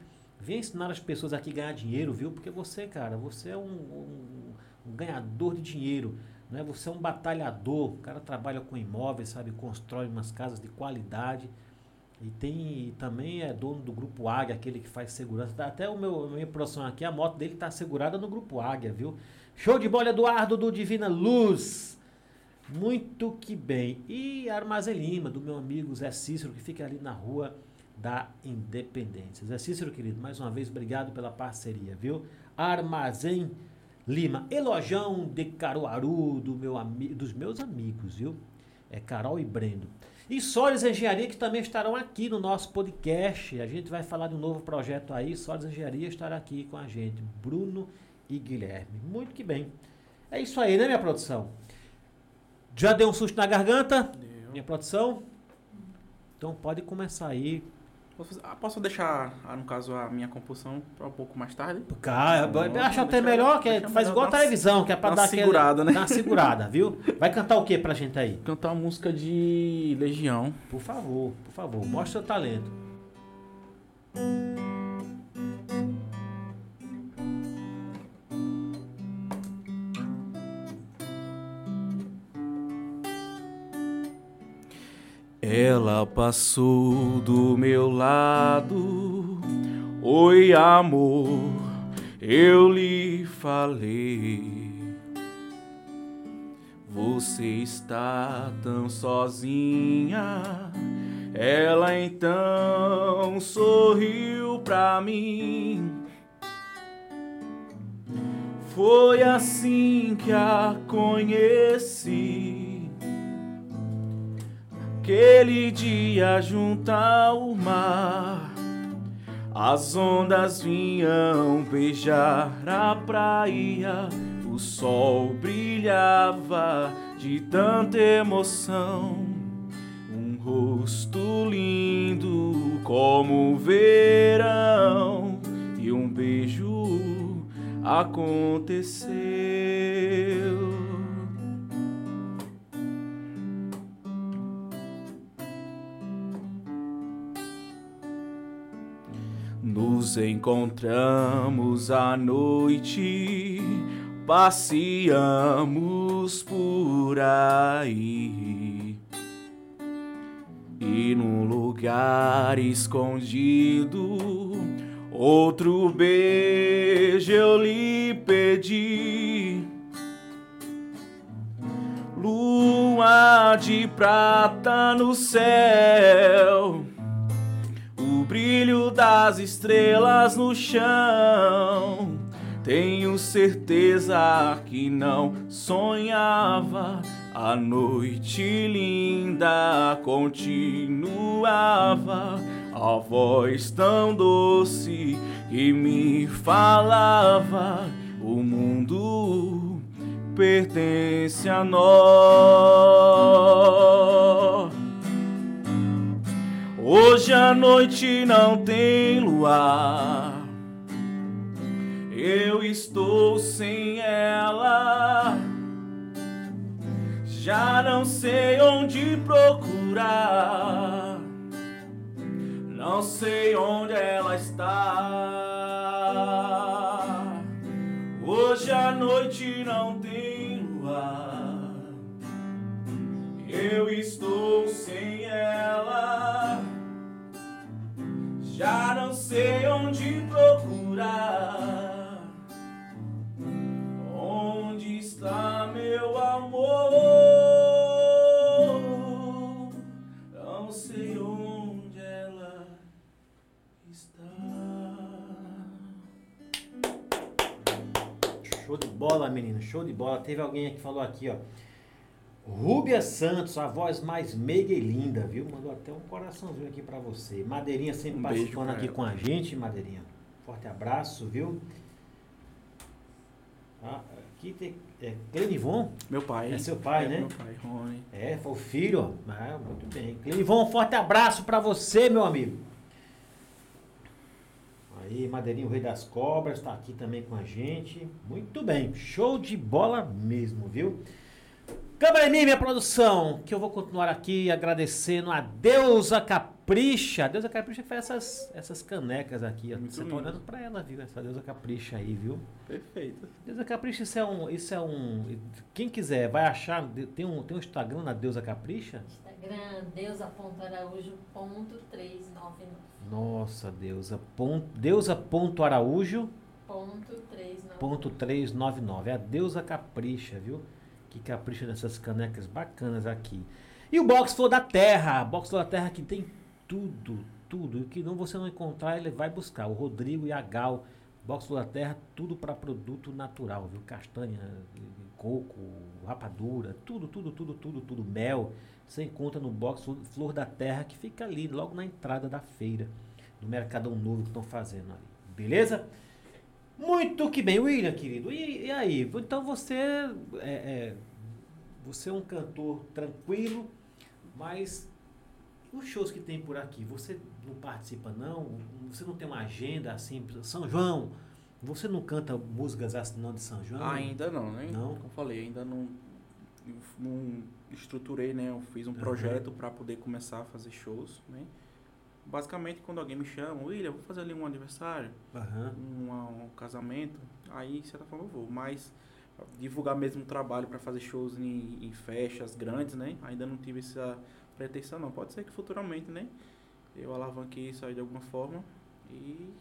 Vem 0.44 0.60
ensinar 0.60 0.92
as 0.92 1.00
pessoas 1.00 1.34
aqui 1.34 1.52
a 1.52 1.54
ganhar 1.54 1.74
dinheiro, 1.74 2.14
viu? 2.14 2.32
Porque 2.32 2.50
você, 2.50 2.88
cara, 2.88 3.18
você 3.18 3.50
é 3.50 3.58
um, 3.58 3.62
um- 3.64 4.54
um 4.86 4.92
ganhador 4.96 5.56
de 5.56 5.62
dinheiro. 5.62 6.18
Né? 6.52 6.64
Você 6.64 6.90
é 6.90 6.92
um 6.92 6.98
batalhador. 6.98 7.94
O 7.94 7.98
cara 7.98 8.20
trabalha 8.20 8.62
com 8.62 8.76
imóveis, 8.78 9.30
sabe? 9.30 9.52
Constrói 9.52 10.08
umas 10.08 10.32
casas 10.32 10.60
de 10.60 10.68
qualidade. 10.68 11.50
E 12.22 12.30
tem 12.30 12.88
e 12.90 12.92
também 12.98 13.42
é 13.42 13.54
dono 13.54 13.82
do 13.82 13.92
Grupo 13.92 14.28
Águia, 14.30 14.56
aquele 14.56 14.80
que 14.80 14.88
faz 14.88 15.12
segurança. 15.12 15.66
Até 15.66 15.90
o 15.90 15.98
meu, 15.98 16.30
minha 16.30 16.48
produção 16.48 16.86
aqui, 16.86 17.04
a 17.04 17.12
moto 17.12 17.38
dele 17.38 17.56
está 17.56 17.70
segurada 17.72 18.18
no 18.18 18.28
Grupo 18.30 18.60
Águia, 18.62 18.94
viu? 18.94 19.18
Show 19.56 19.78
de 19.78 19.90
bola, 19.90 20.10
Eduardo, 20.10 20.56
do 20.56 20.72
Divina 20.72 21.08
Luz. 21.08 22.00
Muito 22.70 23.34
que 23.42 23.56
bem. 23.56 24.04
E 24.08 24.50
Armazém 24.50 24.94
Lima, 24.98 25.30
do 25.30 25.42
meu 25.42 25.58
amigo 25.58 25.94
Zé 25.96 26.12
Cícero, 26.12 26.54
que 26.54 26.62
fica 26.62 26.86
ali 26.86 26.98
na 27.02 27.12
rua 27.12 27.56
da 28.04 28.28
Independência. 28.44 29.48
Zé 29.48 29.58
Cícero, 29.58 29.90
querido, 29.90 30.22
mais 30.22 30.38
uma 30.38 30.52
vez, 30.52 30.70
obrigado 30.70 31.14
pela 31.14 31.32
parceria, 31.32 31.96
viu? 31.96 32.26
Armazém 32.58 33.50
Lima, 34.06 34.46
Elojão 34.52 35.26
de 35.34 35.46
Caruaru, 35.46 36.42
do 36.42 36.54
meu 36.54 36.76
dos 37.16 37.32
meus 37.32 37.62
amigos, 37.62 38.16
viu? 38.16 38.36
É 38.92 39.00
Carol 39.00 39.40
e 39.40 39.46
Brendo. 39.46 39.88
E 40.30 40.42
Solis 40.42 40.84
Engenharia, 40.84 41.28
que 41.28 41.38
também 41.38 41.62
estarão 41.62 41.96
aqui 41.96 42.28
no 42.28 42.42
nosso 42.42 42.74
podcast. 42.74 43.62
A 43.62 43.68
gente 43.68 43.90
vai 43.90 44.04
falar 44.04 44.28
de 44.28 44.36
um 44.36 44.40
novo 44.40 44.60
projeto 44.60 45.14
aí. 45.14 45.38
Solis 45.38 45.64
Engenharia 45.64 46.10
estará 46.10 46.36
aqui 46.36 46.66
com 46.66 46.76
a 46.76 46.86
gente. 46.86 47.24
Bruno 47.42 47.88
e 48.30 48.38
Guilherme. 48.38 49.00
Muito 49.10 49.34
que 49.34 49.46
bem. 49.46 49.72
É 50.30 50.42
isso 50.42 50.60
aí, 50.60 50.78
né, 50.78 50.88
minha 50.88 51.00
produção? 51.00 51.50
Já 52.76 52.92
deu 52.92 53.08
um 53.08 53.14
susto 53.14 53.38
na 53.38 53.46
garganta? 53.46 54.04
Deu. 54.04 54.52
Minha 54.52 54.64
produção? 54.64 55.24
Então 56.38 56.54
pode 56.54 56.82
começar 56.82 57.28
aí. 57.28 57.64
Posso, 58.16 58.40
ah, 58.44 58.56
posso 58.56 58.80
deixar, 58.80 59.34
ah, 59.44 59.56
no 59.56 59.64
caso, 59.64 59.96
a 59.96 60.08
minha 60.08 60.28
compulsão 60.28 60.84
para 60.96 61.08
um 61.08 61.12
pouco 61.12 61.38
mais 61.38 61.56
tarde? 61.56 61.82
Cara, 62.00 62.48
eu 62.54 62.82
acho 62.82 63.02
até 63.02 63.20
melhor, 63.20 63.60
que 63.60 63.68
é- 63.68 63.82
faz 63.82 63.94
melhor 63.94 64.12
igual 64.12 64.26
a 64.28 64.30
televisão, 64.32 64.86
que 64.86 64.92
é 64.92 64.96
pra 64.96 65.10
dar 65.10 65.16
uma 65.16 65.26
aquele- 65.26 65.42
segurada, 65.42 65.84
né? 65.84 65.94
Dar 65.94 66.00
uma 66.02 66.08
segurada, 66.08 66.68
viu? 66.70 66.98
Vai 67.20 67.34
cantar 67.34 67.58
o 67.58 67.64
que 67.66 67.76
pra 67.76 67.96
gente 67.96 68.18
aí? 68.20 68.38
Cantar 68.46 68.70
uma 68.72 68.82
música 68.82 69.12
de 69.12 69.98
Legião. 70.00 70.54
Por 70.70 70.80
favor, 70.80 71.34
por 71.44 71.52
favor, 71.54 71.84
mostre 71.88 72.12
seu 72.12 72.24
talento. 72.24 72.72
Ela 85.56 86.04
passou 86.04 87.20
do 87.20 87.56
meu 87.56 87.88
lado. 87.88 89.40
Oi, 90.02 90.52
amor, 90.52 91.52
eu 92.20 92.70
lhe 92.70 93.24
falei. 93.24 94.74
Você 96.90 97.46
está 97.46 98.52
tão 98.64 98.90
sozinha. 98.90 100.42
Ela 101.36 102.00
então 102.00 103.40
sorriu 103.40 104.58
pra 104.58 105.00
mim. 105.02 106.02
Foi 108.74 109.22
assim 109.22 110.18
que 110.18 110.32
a 110.32 110.76
conheci. 110.88 112.73
Aquele 115.04 115.70
dia 115.70 116.40
junto 116.40 116.90
ao 116.90 117.54
mar, 117.54 118.54
as 119.54 119.98
ondas 119.98 120.62
vinham 120.62 121.62
beijar 121.70 122.50
a 122.66 122.96
praia, 122.96 124.08
o 124.50 124.58
sol 124.58 125.34
brilhava 125.34 126.90
de 127.18 127.42
tanta 127.42 127.98
emoção. 127.98 129.18
Um 130.10 130.38
rosto 130.42 131.50
lindo 131.50 132.80
como 132.86 133.56
o 133.56 133.58
verão, 133.58 135.38
e 135.78 135.92
um 135.92 136.08
beijo 136.08 137.46
aconteceu. 137.84 139.12
Nos 149.74 150.18
encontramos 150.18 151.90
à 151.90 152.16
noite, 152.16 153.60
passeamos 154.28 154.84
por 156.44 157.20
aí. 157.20 158.96
E 160.80 161.16
num 161.16 161.46
lugar 161.46 162.60
escondido, 162.60 164.20
outro 165.12 165.90
beijo 165.90 167.32
eu 167.32 167.58
lhe 167.58 168.14
pedi. 168.28 169.64
Lua 172.16 173.56
de 173.56 173.88
prata 173.88 174.94
no 174.94 175.16
céu 175.16 176.83
o 178.24 178.26
brilho 178.26 178.90
das 178.90 179.38
estrelas 179.38 180.38
no 180.38 180.56
chão. 180.56 182.18
Tenho 182.64 183.18
certeza 183.20 184.62
que 184.66 184.90
não 184.90 185.34
sonhava. 185.50 187.02
A 187.36 187.54
noite 187.58 188.42
linda 188.70 190.00
continuava. 190.06 191.20
A 192.74 192.98
voz 192.98 193.70
tão 193.72 194.16
doce 194.16 195.18
que 195.50 195.74
me 195.74 196.26
falava. 196.26 197.84
O 198.22 198.42
mundo 198.42 199.82
pertence 200.34 201.50
a 201.50 201.62
nós. 201.66 201.84
Hoje 206.96 207.34
a 207.34 207.56
noite 207.56 208.24
não 208.24 208.64
tem 208.64 209.20
luar. 209.20 210.46
Eu 212.12 212.64
estou 212.64 213.40
sem 213.40 214.00
ela. 214.00 215.36
Já 217.26 217.82
não 217.82 218.06
sei 218.06 218.62
onde 218.62 219.18
procurar. 219.26 221.20
Não 222.70 223.02
sei 223.02 223.56
onde 223.56 223.94
ela 223.94 224.36
está. 224.36 224.70
Hoje 228.24 228.70
a 228.70 228.92
noite 228.92 229.64
não 229.66 230.00
tem 230.00 230.62
luar. 230.62 231.74
Eu 233.50 233.90
estou 233.90 234.68
sem 234.68 235.24
ela. 235.26 236.73
Já 238.56 238.94
não 238.94 239.12
sei 239.12 239.66
onde 239.66 240.22
procurar. 240.30 242.22
Onde 244.16 245.00
está 245.00 245.72
meu 245.74 246.16
amor? 246.20 246.92
Não 250.32 250.72
sei 250.72 251.18
onde 251.18 252.00
ela 252.00 252.68
está. 253.90 254.24
Show 258.68 258.78
de 258.78 258.88
bola, 258.88 259.32
menino, 259.32 259.60
show 259.64 259.84
de 259.84 259.94
bola. 259.94 260.20
Teve 260.20 260.42
alguém 260.42 260.76
que 260.76 260.80
falou 260.80 261.02
aqui, 261.02 261.28
ó. 261.28 261.38
Rúbia 262.46 263.02
Santos, 263.02 263.58
a 263.58 263.68
voz 263.68 264.02
mais 264.02 264.36
meiga 264.36 264.74
e 264.74 264.80
linda, 264.80 265.22
viu? 265.22 265.46
Mandou 265.50 265.72
até 265.72 265.92
um 265.92 266.00
coraçãozinho 266.02 266.68
aqui 266.68 266.82
pra 266.82 267.00
você. 267.00 267.44
Madeirinha 267.44 267.94
sempre 267.94 268.20
Um 268.20 268.24
participando 268.24 268.70
aqui 268.70 268.86
ela. 268.88 268.94
com 268.96 269.04
a 269.04 269.16
gente, 269.16 269.56
Madeirinha. 269.56 270.02
Forte 270.46 270.68
abraço, 270.68 271.26
viu? 271.28 271.62
Ah, 273.82 274.02
aqui 274.36 274.54
tem. 274.54 274.76
É, 275.02 275.16
Clenivon? 275.32 275.92
Meu 276.10 276.22
pai. 276.22 276.52
É 276.54 276.58
seu 276.58 276.76
pai, 276.76 277.08
né? 277.08 277.20
Meu 277.20 277.30
pai, 277.30 277.56
Rony. 277.64 278.04
É, 278.12 278.38
foi 278.38 278.52
o 278.52 278.56
filho. 278.56 279.16
Ah, 279.28 279.58
muito 279.66 279.86
bem. 279.94 280.16
Clenivon, 280.16 280.64
um 280.64 280.72
forte 280.72 280.96
abraço 280.96 281.46
pra 281.46 281.62
você, 281.62 282.10
meu 282.10 282.26
amigo. 282.26 282.58
Aí, 285.02 285.28
Madeirinho, 285.28 285.68
o 285.68 285.70
Rei 285.70 285.82
das 285.82 286.04
Cobras, 286.04 286.62
tá 286.62 286.74
aqui 286.74 286.94
também 286.94 287.24
com 287.24 287.36
a 287.36 287.44
gente. 287.44 288.08
Muito 288.30 288.64
bem, 288.64 288.94
show 288.94 289.38
de 289.38 289.56
bola 289.58 290.04
mesmo, 290.06 290.68
viu? 290.68 291.00
Câmara 292.04 292.28
em 292.28 292.32
mim, 292.32 292.44
minha 292.44 292.58
produção, 292.58 293.40
que 293.46 293.54
eu 293.54 293.60
vou 293.60 293.70
continuar 293.70 294.10
aqui 294.10 294.52
agradecendo 294.52 295.32
a 295.32 295.40
Deusa 295.40 296.20
Capricha. 296.20 297.24
A 297.24 297.28
Deusa 297.30 297.48
Capricha 297.48 297.82
que 297.82 297.88
faz 297.88 298.10
essas, 298.10 298.52
essas 298.54 298.82
canecas 298.82 299.42
aqui. 299.42 299.74
Muito 299.74 299.94
Você 299.94 300.02
tá 300.02 300.04
lindo. 300.04 300.18
olhando 300.18 300.42
pra 300.42 300.62
ela, 300.62 300.84
viu? 300.84 301.00
Essa 301.00 301.24
Deusa 301.24 301.42
Capricha 301.42 301.96
aí, 301.96 302.14
viu? 302.14 302.38
Perfeito. 302.68 303.26
Deusa 303.46 303.64
Capricha, 303.64 304.04
isso 304.04 304.20
é 304.20 304.26
um. 304.26 304.50
Isso 304.50 304.74
é 304.74 304.82
um. 304.82 305.40
Quem 305.74 305.88
quiser 305.88 306.28
vai 306.28 306.44
achar. 306.44 306.86
Tem 307.16 307.24
um, 307.24 307.42
tem 307.42 307.56
um 307.56 307.60
Instagram 307.62 308.04
na 308.04 308.12
Deusa 308.12 308.42
Capricha? 308.42 309.02
Instagram, 309.08 309.86
deusa.araújo.399. 309.96 312.66
Nossa, 313.10 313.72
Deusa. 313.72 314.20
Ponto, 314.36 314.68
Deusa.araújo. 314.78 316.30
Ponto 316.68 317.16
399. 317.32 317.80
Ponto 317.80 318.10
399. 318.10 319.10
É 319.10 319.14
a 319.14 319.18
Deusa 319.18 319.64
Capricha, 319.64 320.38
viu? 320.38 320.62
Que 321.14 321.20
capricha 321.20 321.68
nessas 321.68 322.00
canecas 322.00 322.48
bacanas 322.48 323.06
aqui. 323.06 323.46
E 323.92 324.00
o 324.00 324.04
Box 324.04 324.34
Flow 324.34 324.50
da 324.50 324.60
Terra. 324.60 325.24
Box 325.24 325.50
Flow 325.50 325.64
da 325.64 325.70
Terra 325.70 325.90
que 325.92 326.02
tem 326.02 326.26
tudo, 326.68 327.20
tudo. 327.48 327.78
E 327.78 327.82
o 327.84 327.86
que 327.86 328.02
não 328.02 328.16
você 328.16 328.38
não 328.38 328.48
encontrar, 328.48 328.98
ele 328.98 329.12
vai 329.12 329.30
buscar. 329.30 329.68
O 329.68 329.74
Rodrigo 329.74 330.26
e 330.26 330.32
a 330.32 330.42
Gal 330.42 330.84
Box 331.26 331.46
Flor 331.46 331.64
da 331.64 331.66
Terra, 331.66 331.98
tudo 332.16 332.36
para 332.36 332.54
produto 332.54 333.12
natural, 333.12 333.68
viu? 333.72 333.82
Castanha, 333.86 334.40
coco, 335.16 335.56
rapadura, 336.06 336.76
tudo, 336.86 337.08
tudo, 337.08 337.32
tudo, 337.32 337.54
tudo, 337.54 337.82
tudo, 337.82 338.04
mel. 338.04 338.52
Você 338.86 339.04
encontra 339.04 339.40
no 339.40 339.50
Box 339.50 339.86
Flor 340.12 340.34
da 340.34 340.46
Terra, 340.46 340.84
que 340.84 340.98
fica 340.98 341.24
ali, 341.24 341.48
logo 341.48 341.74
na 341.74 341.86
entrada 341.86 342.28
da 342.28 342.40
feira, 342.40 342.90
do 343.40 343.48
Mercadão 343.48 343.96
Novo 343.96 344.24
que 344.24 344.30
estão 344.30 344.44
fazendo 344.44 344.92
ali. 344.92 345.02
Beleza? 345.36 345.88
Muito 346.86 347.30
que 347.30 347.42
bem, 347.42 347.60
William, 347.60 347.94
querido. 347.94 348.32
E, 348.32 348.66
e 348.66 348.72
aí? 348.72 349.02
Então 349.02 349.44
você 349.44 349.74
é, 349.74 350.14
é, 350.42 350.98
você 351.86 352.10
é 352.10 352.14
um 352.14 352.22
cantor 352.22 352.84
tranquilo, 352.94 353.70
mas 354.36 354.90
os 355.72 355.88
shows 355.88 356.12
que 356.12 356.20
tem 356.20 356.42
por 356.42 356.58
aqui, 356.58 356.84
você 356.84 357.20
não 357.46 357.56
participa 357.56 358.12
não? 358.12 358.60
Você 358.92 359.04
não 359.04 359.16
tem 359.16 359.28
uma 359.28 359.40
agenda 359.40 359.94
assim, 359.94 360.26
São 360.44 360.68
João? 360.68 361.12
Você 361.62 361.88
não 361.88 362.02
canta 362.02 362.38
músicas 362.38 362.94
assim 362.94 363.20
não 363.20 363.34
de 363.34 363.42
São 363.42 363.64
João? 363.64 363.84
Ainda 363.90 364.30
não, 364.30 364.52
né? 364.52 364.70
Não? 364.72 364.96
Como 364.96 365.06
eu 365.06 365.10
falei, 365.10 365.46
ainda 365.46 365.64
não, 365.64 365.88
não 367.00 367.44
estruturei, 367.72 368.34
né? 368.34 368.50
Eu 368.50 368.62
fiz 368.74 368.88
um 368.88 368.94
projeto 368.94 369.52
para 369.52 369.72
poder 369.72 369.98
começar 369.98 370.42
a 370.42 370.46
fazer 370.46 370.72
shows, 370.72 371.24
né? 371.30 371.42
Basicamente, 372.26 372.82
quando 372.82 373.00
alguém 373.00 373.16
me 373.16 373.26
chama, 373.26 373.62
William, 373.64 373.92
vou 373.92 374.02
fazer 374.04 374.22
ali 374.22 374.34
um 374.34 374.46
aniversário, 374.46 375.12
Uhum. 375.34 375.70
um, 376.10 376.46
um 376.46 376.50
casamento, 376.56 377.20
aí, 377.52 377.82
de 377.82 377.88
certa 377.88 378.06
forma, 378.06 378.26
eu 378.26 378.30
vou. 378.30 378.50
Mas 378.50 378.92
divulgar 379.60 379.96
mesmo 379.96 380.22
o 380.22 380.26
trabalho 380.26 380.68
para 380.68 380.80
fazer 380.80 381.00
shows 381.00 381.38
em, 381.38 381.78
em 381.82 381.92
festas 381.92 382.56
grandes, 382.56 382.96
né? 382.96 383.18
Ainda 383.24 383.46
não 383.46 383.58
tive 383.58 383.80
essa 383.80 384.18
pretensão, 384.58 385.00
não. 385.00 385.12
Pode 385.12 385.34
ser 385.34 385.44
que 385.44 385.52
futuramente, 385.52 386.10
né? 386.10 386.28
Eu 386.96 387.14
alavanquei 387.14 387.70
isso 387.70 387.86
aí 387.86 387.94
de 387.94 388.00
alguma 388.00 388.22
forma 388.22 388.64
e 389.12 389.52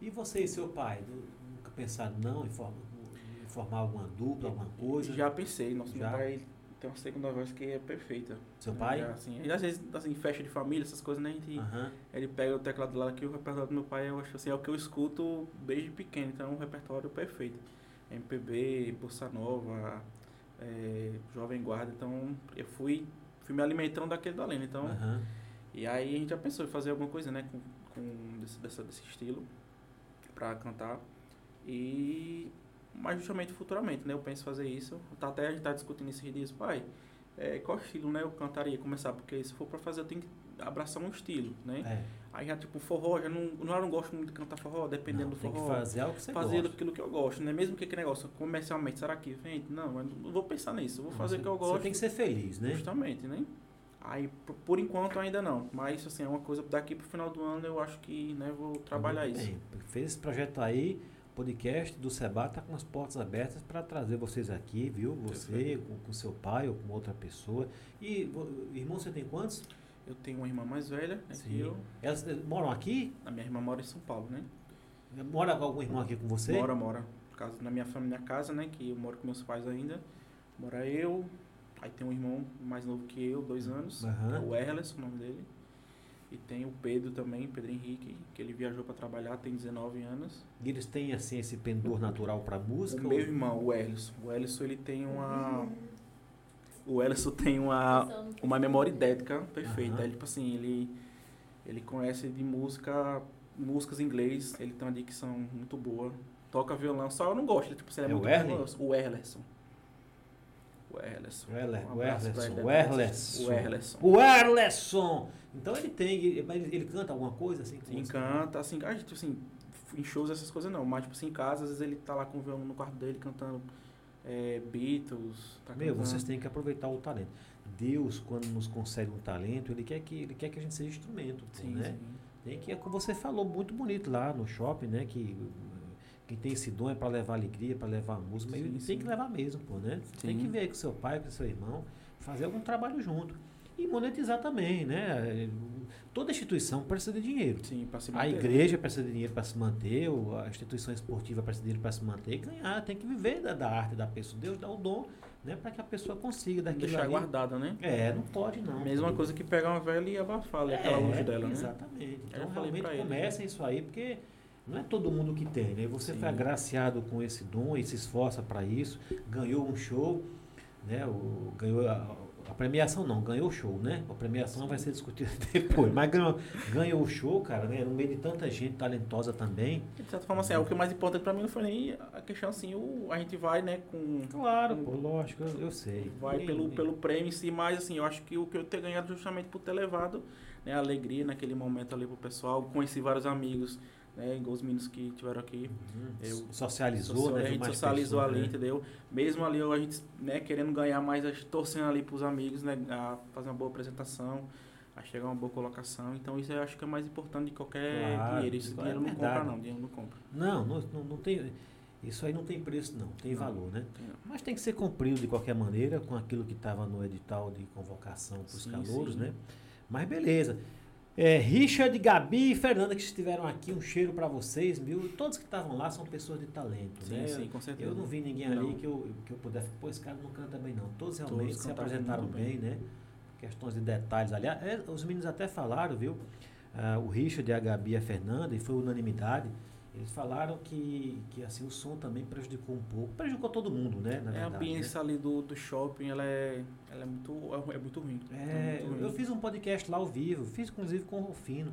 E 0.00 0.10
você 0.10 0.44
e 0.44 0.48
seu 0.48 0.68
pai, 0.68 1.02
nu- 1.08 1.24
nunca 1.56 1.70
pensaram 1.74 2.16
não 2.18 2.44
em, 2.46 2.50
forma- 2.50 2.76
em 3.42 3.46
formar 3.48 3.78
alguma 3.78 4.06
dupla, 4.06 4.50
alguma 4.50 4.66
coisa? 4.78 5.12
já 5.14 5.30
pensei. 5.30 5.74
Nosso 5.74 5.98
Já? 5.98 6.10
pai 6.10 6.40
tem 6.80 6.88
uma 6.88 6.96
segunda 6.96 7.30
voz 7.30 7.52
que 7.52 7.64
é 7.64 7.78
perfeita. 7.78 8.38
Seu 8.60 8.74
pai? 8.74 9.00
Já, 9.00 9.10
assim, 9.10 9.40
e 9.42 9.50
às 9.50 9.60
vezes, 9.60 9.80
assim, 9.92 10.14
festa 10.14 10.42
de 10.42 10.48
família, 10.48 10.84
essas 10.84 11.00
coisas, 11.00 11.22
né? 11.22 11.30
A 11.30 11.32
gente. 11.32 11.58
Ele 12.14 12.28
pega 12.28 12.54
o 12.54 12.58
teclado 12.58 12.96
lá 12.96 13.10
que 13.12 13.26
o 13.26 13.32
repertório 13.32 13.68
do 13.68 13.74
meu 13.74 13.84
pai, 13.84 14.08
eu 14.08 14.18
acho 14.20 14.36
assim, 14.36 14.50
é 14.50 14.54
o 14.54 14.58
que 14.58 14.68
eu 14.68 14.74
escuto 14.74 15.48
desde 15.66 15.90
pequeno, 15.90 16.32
então 16.34 16.48
é 16.48 16.50
um 16.50 16.58
repertório 16.58 17.10
perfeito. 17.10 17.58
MPB, 18.10 18.96
Bossa 19.00 19.28
Nova, 19.28 20.02
é, 20.60 21.12
Jovem 21.34 21.62
Guarda, 21.62 21.92
então 21.94 22.36
eu 22.56 22.64
fui, 22.64 23.06
fui 23.42 23.54
me 23.54 23.62
alimentando 23.62 24.08
daquele 24.08 24.36
da 24.36 24.46
lenda. 24.46 24.64
Então. 24.64 24.86
E 25.74 25.86
aí 25.86 26.14
a 26.14 26.18
gente 26.18 26.30
já 26.30 26.36
pensou 26.36 26.64
em 26.64 26.68
fazer 26.68 26.90
alguma 26.90 27.08
coisa, 27.08 27.30
né, 27.30 27.46
com, 27.52 27.60
com 27.94 28.40
desse, 28.40 28.58
dessa, 28.58 28.82
desse 28.82 29.02
estilo 29.02 29.44
pra 30.34 30.54
cantar. 30.54 30.98
E 31.66 32.50
mas 33.00 33.18
justamente 33.18 33.52
futuramente, 33.52 34.06
né? 34.06 34.14
Eu 34.14 34.18
penso 34.18 34.44
fazer 34.44 34.68
isso. 34.68 35.00
Tá 35.18 35.28
até 35.28 35.46
a 35.48 35.50
gente 35.50 35.62
tá 35.62 35.72
discutindo 35.72 36.08
esses 36.10 36.32
dias, 36.32 36.50
pai. 36.52 36.82
É, 37.36 37.58
qual 37.60 37.78
estilo, 37.78 38.10
né? 38.10 38.22
Eu 38.22 38.30
cantaria 38.32 38.76
começar, 38.78 39.12
porque 39.12 39.42
se 39.44 39.52
for 39.54 39.66
pra 39.66 39.78
fazer, 39.78 40.00
eu 40.00 40.04
tenho 40.04 40.20
que 40.22 40.28
abraçar 40.60 41.00
um 41.02 41.08
estilo, 41.08 41.54
né? 41.64 41.82
É. 41.86 42.18
Aí 42.32 42.46
já 42.46 42.56
tipo 42.56 42.78
forró, 42.80 43.20
já 43.20 43.28
não, 43.28 43.40
eu 43.42 43.64
não 43.64 43.88
gosto 43.88 44.14
muito 44.14 44.28
de 44.28 44.32
cantar 44.34 44.56
forró, 44.58 44.86
dependendo 44.88 45.30
Não, 45.30 45.30
do 45.30 45.36
tem 45.40 45.50
que 45.52 45.58
forró. 45.58 45.74
fazer 45.74 46.00
algo 46.00 46.14
que 46.16 46.22
você 46.22 46.32
fazer 46.32 46.56
gosta. 46.62 46.74
aquilo 46.74 46.92
que 46.92 47.00
eu 47.00 47.08
gosto, 47.08 47.42
né? 47.42 47.52
Mesmo 47.52 47.76
que 47.76 47.84
aquele 47.84 48.02
negócio 48.02 48.28
comercialmente, 48.30 48.98
será 48.98 49.16
que 49.16 49.32
vende? 49.34 49.66
Não, 49.72 49.98
eu 49.98 50.04
não 50.04 50.32
vou 50.32 50.42
pensar 50.42 50.74
nisso, 50.74 50.98
eu 51.00 51.04
vou 51.04 51.12
fazer 51.12 51.36
o 51.36 51.38
Você- 51.38 51.42
que 51.42 51.48
eu 51.48 51.56
Você 51.58 51.70
gosto. 51.70 51.82
tem 51.82 51.92
que 51.92 51.98
ser 51.98 52.10
feliz, 52.10 52.58
né? 52.58 52.72
Justamente, 52.72 53.26
né? 53.26 53.44
Aí, 54.00 54.28
por, 54.46 54.54
por 54.56 54.78
enquanto, 54.80 55.18
ainda 55.18 55.40
não. 55.42 55.68
Mas, 55.72 56.06
assim, 56.06 56.22
é 56.24 56.28
uma 56.28 56.38
coisa 56.40 56.62
daqui 56.62 56.94
pro 56.94 57.06
final 57.06 57.30
do 57.30 57.42
ano 57.42 57.66
eu 57.66 57.80
acho 57.80 57.98
que, 58.00 58.34
né, 58.34 58.52
vou 58.56 58.72
trabalhar 58.78 59.26
isso. 59.26 59.44
bem. 59.44 59.58
Fez 59.86 60.06
esse 60.06 60.18
projeto 60.18 60.60
aí, 60.60 61.00
podcast 61.38 61.96
do 62.00 62.10
Seba 62.10 62.48
tá 62.48 62.60
com 62.60 62.74
as 62.74 62.82
portas 62.82 63.16
abertas 63.16 63.62
para 63.62 63.80
trazer 63.80 64.16
vocês 64.16 64.50
aqui, 64.50 64.90
viu? 64.90 65.14
Você 65.28 65.80
com, 65.86 65.96
com 65.98 66.12
seu 66.12 66.32
pai 66.32 66.68
ou 66.68 66.74
com 66.74 66.92
outra 66.92 67.14
pessoa. 67.14 67.68
E 68.02 68.28
irmão, 68.74 68.98
você 68.98 69.12
tem 69.12 69.24
quantos? 69.24 69.62
Eu 70.04 70.16
tenho 70.16 70.38
uma 70.38 70.48
irmã 70.48 70.64
mais 70.64 70.88
velha, 70.88 71.14
né, 71.14 71.36
que 71.46 71.60
eu. 71.60 71.76
Elas 72.02 72.26
eh, 72.26 72.34
moram 72.34 72.72
aqui? 72.72 73.14
A 73.24 73.30
minha 73.30 73.44
irmã 73.44 73.60
mora 73.60 73.80
em 73.80 73.84
São 73.84 74.00
Paulo, 74.00 74.26
né? 74.28 74.42
Mora 75.30 75.54
algum 75.56 75.80
irmão 75.80 76.00
aqui 76.00 76.16
com 76.16 76.26
você? 76.26 76.54
Mora, 76.54 76.74
mora. 76.74 77.04
Casa, 77.36 77.62
na 77.62 77.70
minha 77.70 77.84
família, 77.84 78.18
casa, 78.18 78.52
né? 78.52 78.68
Que 78.72 78.90
eu 78.90 78.96
moro 78.96 79.16
com 79.18 79.26
meus 79.28 79.40
pais 79.40 79.64
ainda. 79.68 80.00
Mora 80.58 80.84
eu. 80.88 81.24
Aí 81.80 81.90
tem 81.90 82.04
um 82.04 82.10
irmão 82.10 82.44
mais 82.60 82.84
novo 82.84 83.04
que 83.04 83.24
eu, 83.24 83.42
dois 83.42 83.68
anos. 83.68 84.00
Que 84.00 84.34
é 84.34 84.40
o 84.40 84.56
Erles, 84.56 84.92
o 84.92 85.00
nome 85.00 85.18
dele. 85.18 85.46
E 86.30 86.36
tem 86.36 86.66
o 86.66 86.70
Pedro 86.82 87.10
também, 87.10 87.46
Pedro 87.46 87.70
Henrique, 87.70 88.14
que 88.34 88.42
ele 88.42 88.52
viajou 88.52 88.84
para 88.84 88.94
trabalhar, 88.94 89.36
tem 89.38 89.54
19 89.54 90.02
anos. 90.02 90.44
E 90.62 90.68
eles 90.68 90.84
têm 90.84 91.12
assim 91.14 91.38
esse 91.38 91.56
pendor 91.56 91.98
natural 91.98 92.40
para 92.40 92.58
música? 92.58 93.00
O 93.00 93.04
ou- 93.06 93.10
meu 93.10 93.20
irmão, 93.20 93.64
o 93.64 93.72
Erlis. 93.72 94.12
O 94.22 94.30
Erlis, 94.30 94.60
ele 94.60 94.76
tem 94.76 95.06
uma. 95.06 95.66
O 96.86 97.02
Erlis 97.02 97.24
tem 97.42 97.58
uma, 97.58 98.04
uma 98.42 98.58
memória 98.58 98.90
idética 98.90 99.40
perfeita. 99.54 99.94
Aham. 99.96 100.02
Ele, 100.04 100.12
tipo 100.12 100.24
assim, 100.24 100.54
ele, 100.54 100.90
ele 101.66 101.80
conhece 101.80 102.28
de 102.28 102.44
música, 102.44 103.22
músicas 103.58 103.98
em 104.00 104.04
inglês, 104.04 104.54
ele 104.60 104.72
tem 104.72 104.86
uma 104.86 104.94
dicção 104.94 105.30
muito 105.52 105.76
boa. 105.76 106.12
Toca 106.50 106.74
violão, 106.76 107.10
só 107.10 107.28
eu 107.30 107.34
não 107.34 107.44
gosto, 107.44 107.68
ele, 107.68 107.74
tipo, 107.76 107.90
ele 107.98 108.06
é, 108.06 108.10
É 108.10 108.14
o 108.14 108.18
muito. 108.18 108.26
O 108.26 108.30
Erlerson. 108.30 108.76
O 108.80 108.94
Erlerson. 108.94 109.40
O 109.40 109.40
Erle- 109.40 109.42
Um 110.87 110.87
o 110.87 110.87
abraço 110.87 110.87
pra 110.87 110.87
Erlerson, 110.87 110.87
ele, 110.87 110.87
o 110.87 110.87
deve 110.87 110.87
Erlerson. 111.00 111.46
O 111.50 111.56
Erlerson. 113.50 113.98
O 114.02 114.20
Erlerson! 114.20 115.30
Então 115.54 115.76
ele 115.76 115.88
tem, 115.88 116.16
ele, 116.24 116.40
ele 116.72 116.84
canta 116.86 117.12
alguma 117.12 117.32
coisa 117.32 117.62
assim? 117.62 117.78
Sim, 117.86 118.04
canta, 118.04 118.58
assim, 118.60 118.78
a 118.84 118.94
gente, 118.94 119.12
assim, 119.12 119.38
em 119.96 120.04
shows 120.04 120.30
essas 120.30 120.50
coisas 120.50 120.70
não, 120.70 120.84
mas, 120.84 121.02
tipo 121.04 121.14
assim, 121.16 121.28
em 121.28 121.32
casa, 121.32 121.64
às 121.64 121.70
vezes 121.70 121.82
ele 121.82 121.96
tá 121.96 122.14
lá 122.14 122.24
com 122.26 122.38
o 122.38 122.40
violão 122.42 122.64
no 122.64 122.74
quarto 122.74 122.94
dele 122.96 123.18
cantando 123.18 123.60
é, 124.24 124.60
Beatles, 124.70 125.60
tá 125.64 125.74
Meu, 125.74 125.88
cantando. 125.88 126.06
vocês 126.06 126.22
têm 126.22 126.38
que 126.38 126.46
aproveitar 126.46 126.88
o 126.88 126.98
talento. 126.98 127.30
Deus, 127.78 128.18
quando 128.20 128.46
nos 128.46 128.66
concede 128.66 129.10
um 129.10 129.18
talento, 129.18 129.72
ele 129.72 129.84
quer 129.84 130.00
que, 130.00 130.22
ele 130.22 130.34
quer 130.34 130.48
que 130.48 130.58
a 130.58 130.62
gente 130.62 130.74
seja 130.74 130.90
instrumento, 130.90 131.44
pô, 131.44 131.60
Sim, 131.60 131.74
né? 131.74 131.92
sim. 131.92 131.98
Tem 132.44 132.58
que, 132.58 132.72
é 132.72 132.76
como 132.76 132.98
você 133.00 133.14
falou, 133.14 133.44
muito 133.44 133.74
bonito 133.74 134.10
lá 134.10 134.32
no 134.32 134.46
shopping, 134.46 134.86
né? 134.86 135.04
Que 135.06 135.36
quem 136.28 136.36
tem 136.36 136.52
esse 136.52 136.70
dom 136.70 136.90
é 136.90 136.94
para 136.94 137.08
levar 137.08 137.34
alegria, 137.34 137.74
para 137.74 137.88
levar 137.88 138.20
música, 138.20 138.52
mas 138.52 138.60
Sim, 138.60 138.68
ele 138.68 138.80
sim. 138.80 138.86
tem 138.86 138.98
que 138.98 139.06
levar 139.06 139.28
mesmo, 139.28 139.60
pô, 139.62 139.74
né? 139.78 140.00
Você 140.14 140.26
Tem 140.26 140.36
Sim. 140.36 140.42
que 140.44 140.48
ver 140.48 140.68
com 140.68 140.74
seu 140.74 140.92
pai, 140.92 141.18
com 141.18 141.30
seu 141.30 141.46
irmão, 141.46 141.84
fazer 142.20 142.44
algum 142.44 142.60
trabalho 142.60 143.00
junto. 143.00 143.34
E 143.78 143.86
monetizar 143.86 144.40
também, 144.40 144.84
né? 144.84 145.48
Toda 146.12 146.30
instituição 146.32 146.82
precisa 146.82 147.12
de 147.12 147.22
dinheiro. 147.22 147.64
Sim, 147.64 147.86
pra 147.90 148.00
se 148.00 148.10
A 148.10 148.14
manter, 148.14 148.32
né? 148.32 148.38
igreja 148.38 148.76
precisa 148.76 149.04
de 149.04 149.12
dinheiro 149.12 149.32
para 149.32 149.42
se 149.44 149.56
manter, 149.56 150.08
a 150.44 150.48
instituição 150.48 150.92
esportiva 150.92 151.42
precisa 151.42 151.62
de 151.62 151.66
dinheiro 151.68 151.80
para 151.80 151.92
se 151.92 152.04
manter 152.04 152.34
e 152.34 152.38
ganhar. 152.38 152.84
Tem 152.84 152.96
que 152.96 153.06
viver 153.06 153.40
da, 153.40 153.54
da 153.54 153.70
arte 153.70 153.94
da 153.94 154.06
pessoa. 154.06 154.40
Deus 154.40 154.58
dá 154.58 154.68
o 154.68 154.76
dom 154.76 155.06
né, 155.44 155.56
para 155.56 155.70
que 155.70 155.80
a 155.80 155.84
pessoa 155.84 156.16
consiga 156.16 156.60
daquilo 156.60 156.86
deixar 156.86 157.02
ali. 157.02 157.10
guardada, 157.10 157.56
né? 157.58 157.76
É, 157.80 158.12
não 158.12 158.22
pode 158.22 158.60
não. 158.60 158.80
Mesma 158.80 159.10
pô. 159.10 159.16
coisa 159.18 159.32
que 159.32 159.44
pegar 159.44 159.70
uma 159.70 159.80
velha 159.80 160.10
e 160.10 160.18
abafar 160.18 160.62
ali, 160.62 160.74
aquela 160.74 160.98
É, 160.98 161.00
luz 161.00 161.24
dela, 161.24 161.46
né? 161.46 161.52
Exatamente. 161.52 162.20
Então 162.26 162.48
realmente 162.50 162.86
ele, 162.88 162.98
começa 163.02 163.44
isso 163.44 163.64
aí, 163.64 163.80
porque 163.80 164.18
não 164.68 164.78
é 164.78 164.82
todo 164.82 165.10
mundo 165.10 165.34
que 165.34 165.44
tem, 165.44 165.74
né? 165.74 165.86
Você 165.86 166.12
Sim. 166.12 166.18
foi 166.18 166.28
agraciado 166.28 167.02
com 167.02 167.22
esse 167.22 167.44
dom 167.44 167.76
e 167.76 167.84
se 167.84 167.96
esforça 167.96 168.42
para 168.42 168.62
isso, 168.62 169.00
ganhou 169.28 169.66
um 169.66 169.76
show, 169.76 170.22
né? 170.86 171.06
O, 171.06 171.52
ganhou 171.56 171.88
a, 171.88 172.16
a 172.48 172.54
premiação 172.54 173.06
não, 173.06 173.20
ganhou 173.20 173.48
o 173.48 173.50
show, 173.52 173.78
né? 173.78 174.02
A 174.08 174.14
premiação 174.14 174.66
vai 174.66 174.78
ser 174.78 174.90
discutida 174.90 175.30
depois, 175.52 175.92
mas 175.92 176.10
ganhou, 176.10 176.38
ganhou 176.72 177.02
o 177.02 177.06
show, 177.06 177.40
cara, 177.42 177.66
né? 177.66 177.84
No 177.84 177.90
meio 177.90 178.08
de 178.10 178.16
tanta 178.16 178.48
gente 178.50 178.74
talentosa 178.74 179.32
também. 179.32 179.82
De 179.96 180.04
certa 180.04 180.26
forma, 180.26 180.40
assim, 180.40 180.54
é, 180.54 180.58
o 180.58 180.64
que 180.64 180.72
é 180.72 180.76
mais 180.76 180.92
importante 180.92 181.22
pra 181.22 181.32
mim 181.32 181.42
não 181.42 181.48
foi 181.48 181.62
nem 181.62 181.96
a 182.12 182.20
questão, 182.20 182.48
assim, 182.50 182.74
o, 182.74 183.08
a 183.10 183.18
gente 183.18 183.36
vai, 183.36 183.62
né, 183.62 183.80
com... 183.90 184.20
Claro, 184.30 184.76
pô, 184.76 184.92
lógico, 184.92 185.42
eu, 185.44 185.60
eu 185.60 185.70
sei. 185.70 186.10
Vai 186.20 186.42
E- 186.42 186.46
pelo, 186.46 186.68
pelo 186.70 186.92
prêmio 186.94 187.28
em 187.28 187.32
si, 187.32 187.50
mas, 187.50 187.78
assim, 187.78 187.98
eu 187.98 188.04
acho 188.04 188.22
que 188.22 188.36
o 188.36 188.46
que 188.46 188.56
eu 188.56 188.64
ter 188.64 188.80
ganhado 188.80 189.08
justamente 189.14 189.46
por 189.46 189.60
ter 189.60 189.72
levado, 189.72 190.22
né, 190.64 190.72
a 190.74 190.78
alegria 190.78 191.24
naquele 191.24 191.54
momento 191.54 191.94
ali 191.94 192.06
pro 192.06 192.16
pessoal. 192.16 192.62
Conheci 192.62 193.00
vários 193.00 193.26
amigos, 193.26 193.78
né, 194.18 194.36
igual 194.36 194.54
os 194.54 194.62
meninos 194.62 194.88
que 194.88 195.10
tiveram 195.12 195.40
aqui. 195.40 195.70
Uhum. 195.94 196.08
Eu- 196.20 196.46
socializou, 196.50 197.16
Socia- 197.16 197.32
né? 197.36 197.42
a 197.46 197.50
gente 197.50 197.66
socializou 197.66 198.18
pessoas, 198.18 198.34
ali, 198.36 198.40
né? 198.40 198.46
entendeu? 198.48 198.82
Mesmo 199.10 199.44
ali, 199.44 199.62
a 199.62 199.78
gente, 199.78 200.02
né, 200.20 200.40
querendo 200.40 200.72
ganhar 200.72 201.00
mais, 201.00 201.24
a 201.24 201.30
gente 201.30 201.46
torcendo 201.46 201.84
ali 201.88 202.02
pros 202.02 202.22
amigos, 202.22 202.62
né, 202.64 202.76
a 202.90 203.16
fazer 203.32 203.48
uma 203.48 203.54
boa 203.54 203.70
apresentação, 203.70 204.42
a 204.96 205.02
chegar 205.02 205.26
a 205.26 205.28
uma 205.28 205.36
boa 205.36 205.50
colocação. 205.52 206.14
Então, 206.16 206.36
isso 206.38 206.52
eu 206.52 206.60
acho 206.60 206.76
que 206.76 206.82
é 206.82 206.86
mais 206.86 207.06
importante 207.06 207.46
de 207.46 207.52
qualquer 207.52 208.16
Claro, 208.16 208.34
dinheiro. 208.36 208.56
Isso 208.56 208.74
claro, 208.74 208.88
é 208.90 208.92
dinheiro 208.92 209.00
não 209.00 209.20
verdade. 209.20 209.38
compra, 209.38 209.52
não. 209.52 209.58
Dinheiro 209.60 209.80
não 209.82 209.88
compra. 209.88 210.18
Não, 210.32 210.66
não, 210.66 210.80
não, 210.92 211.04
não 211.04 211.16
tem. 211.16 211.52
Isso 212.02 212.26
aí 212.26 212.32
não 212.32 212.44
tem 212.44 212.60
preço, 212.60 212.96
não, 212.96 213.08
tem 213.22 213.32
Não. 213.32 213.38
valor, 213.40 213.70
né? 213.72 213.84
Tem. 213.94 214.06
Mas 214.24 214.40
tem 214.42 214.54
que 214.54 214.60
ser 214.60 214.72
cumprido 214.72 215.20
de 215.20 215.26
qualquer 215.26 215.54
maneira 215.54 215.98
com 216.00 216.14
aquilo 216.16 216.44
que 216.44 216.52
estava 216.52 216.86
no 216.86 217.04
edital 217.04 217.50
de 217.50 217.64
convocação 217.74 218.38
para 218.44 218.56
os 218.56 218.66
calouros, 218.66 219.14
sim. 219.14 219.20
né? 219.20 219.32
Mas 219.90 220.08
beleza. 220.08 220.58
É, 221.20 221.36
Richard, 221.36 221.98
Gabi 221.98 222.52
e 222.52 222.54
Fernanda 222.54 222.94
que 222.94 223.02
estiveram 223.02 223.44
aqui, 223.44 223.72
um 223.72 223.80
cheiro 223.80 224.12
para 224.12 224.28
vocês, 224.28 224.78
viu? 224.78 225.08
Todos 225.16 225.36
que 225.36 225.42
estavam 225.42 225.76
lá 225.76 225.90
são 225.90 226.06
pessoas 226.06 226.38
de 226.38 226.46
talento, 226.46 227.02
Sim, 227.02 227.16
né? 227.16 227.26
sim, 227.26 227.48
com 227.48 227.60
certeza. 227.60 227.90
Eu 227.90 227.96
não 227.96 228.04
vi 228.04 228.20
ninguém 228.20 228.48
Não. 228.48 228.62
ali 228.68 228.74
que 228.76 228.86
eu, 228.86 229.10
que 229.26 229.32
eu 229.32 229.38
pudesse. 229.38 229.68
Pô, 229.80 229.88
esse 229.88 230.00
cara 230.00 230.16
não 230.22 230.30
canta 230.30 230.56
bem, 230.56 230.72
não. 230.74 230.88
Todos 230.96 231.18
realmente 231.18 231.48
Todos 231.48 231.62
se 231.62 231.70
apresentaram 231.72 232.24
bem, 232.24 232.56
bem. 232.56 232.58
né? 232.58 232.78
Questões 233.40 233.74
de 233.74 233.80
detalhes. 233.80 234.32
Aliás, 234.32 234.62
é, 234.62 234.80
os 234.88 235.02
meninos 235.02 235.26
até 235.26 235.48
falaram, 235.48 235.96
viu? 235.96 236.16
Ah, 236.72 237.00
o 237.00 237.08
Richard, 237.08 237.52
a 237.52 237.58
Gabi 237.58 237.90
e 237.90 237.96
a 237.96 238.00
Fernanda, 238.00 238.54
e 238.54 238.60
foi 238.60 238.76
unanimidade, 238.76 239.48
Eles 239.98 240.10
falaram 240.12 240.58
que, 240.58 241.20
que 241.30 241.42
assim, 241.42 241.66
o 241.66 241.70
som 241.70 241.96
também 241.96 242.24
prejudicou 242.24 242.76
um 242.76 242.82
pouco. 242.82 243.12
Prejudicou 243.14 243.50
todo 243.50 243.68
mundo, 243.70 243.98
né? 244.00 244.20
Na 244.24 244.30
É, 244.32 244.36
a 244.38 244.48
verdade, 244.48 244.54
ambiência 244.54 245.00
ali 245.00 245.18
do, 245.18 245.42
do 245.42 245.56
shopping, 245.56 246.08
ela 246.08 246.24
é, 246.24 246.62
ela 246.90 247.02
é 247.02 247.04
muito, 247.04 247.32
é, 247.72 247.74
é 247.74 247.78
muito 247.78 247.98
ruim. 248.00 248.20
É, 248.32 248.36
É 248.80 248.84
muito 248.86 249.00
eu 249.02 249.08
ruim. 249.08 249.16
fiz 249.16 249.28
um 249.28 249.38
podcast 249.38 249.90
lá 249.90 249.98
ao 249.98 250.06
vivo, 250.06 250.44
fiz 250.44 250.68
inclusive 250.70 251.02
com 251.04 251.18
o 251.18 251.24
Rufino, 251.24 251.72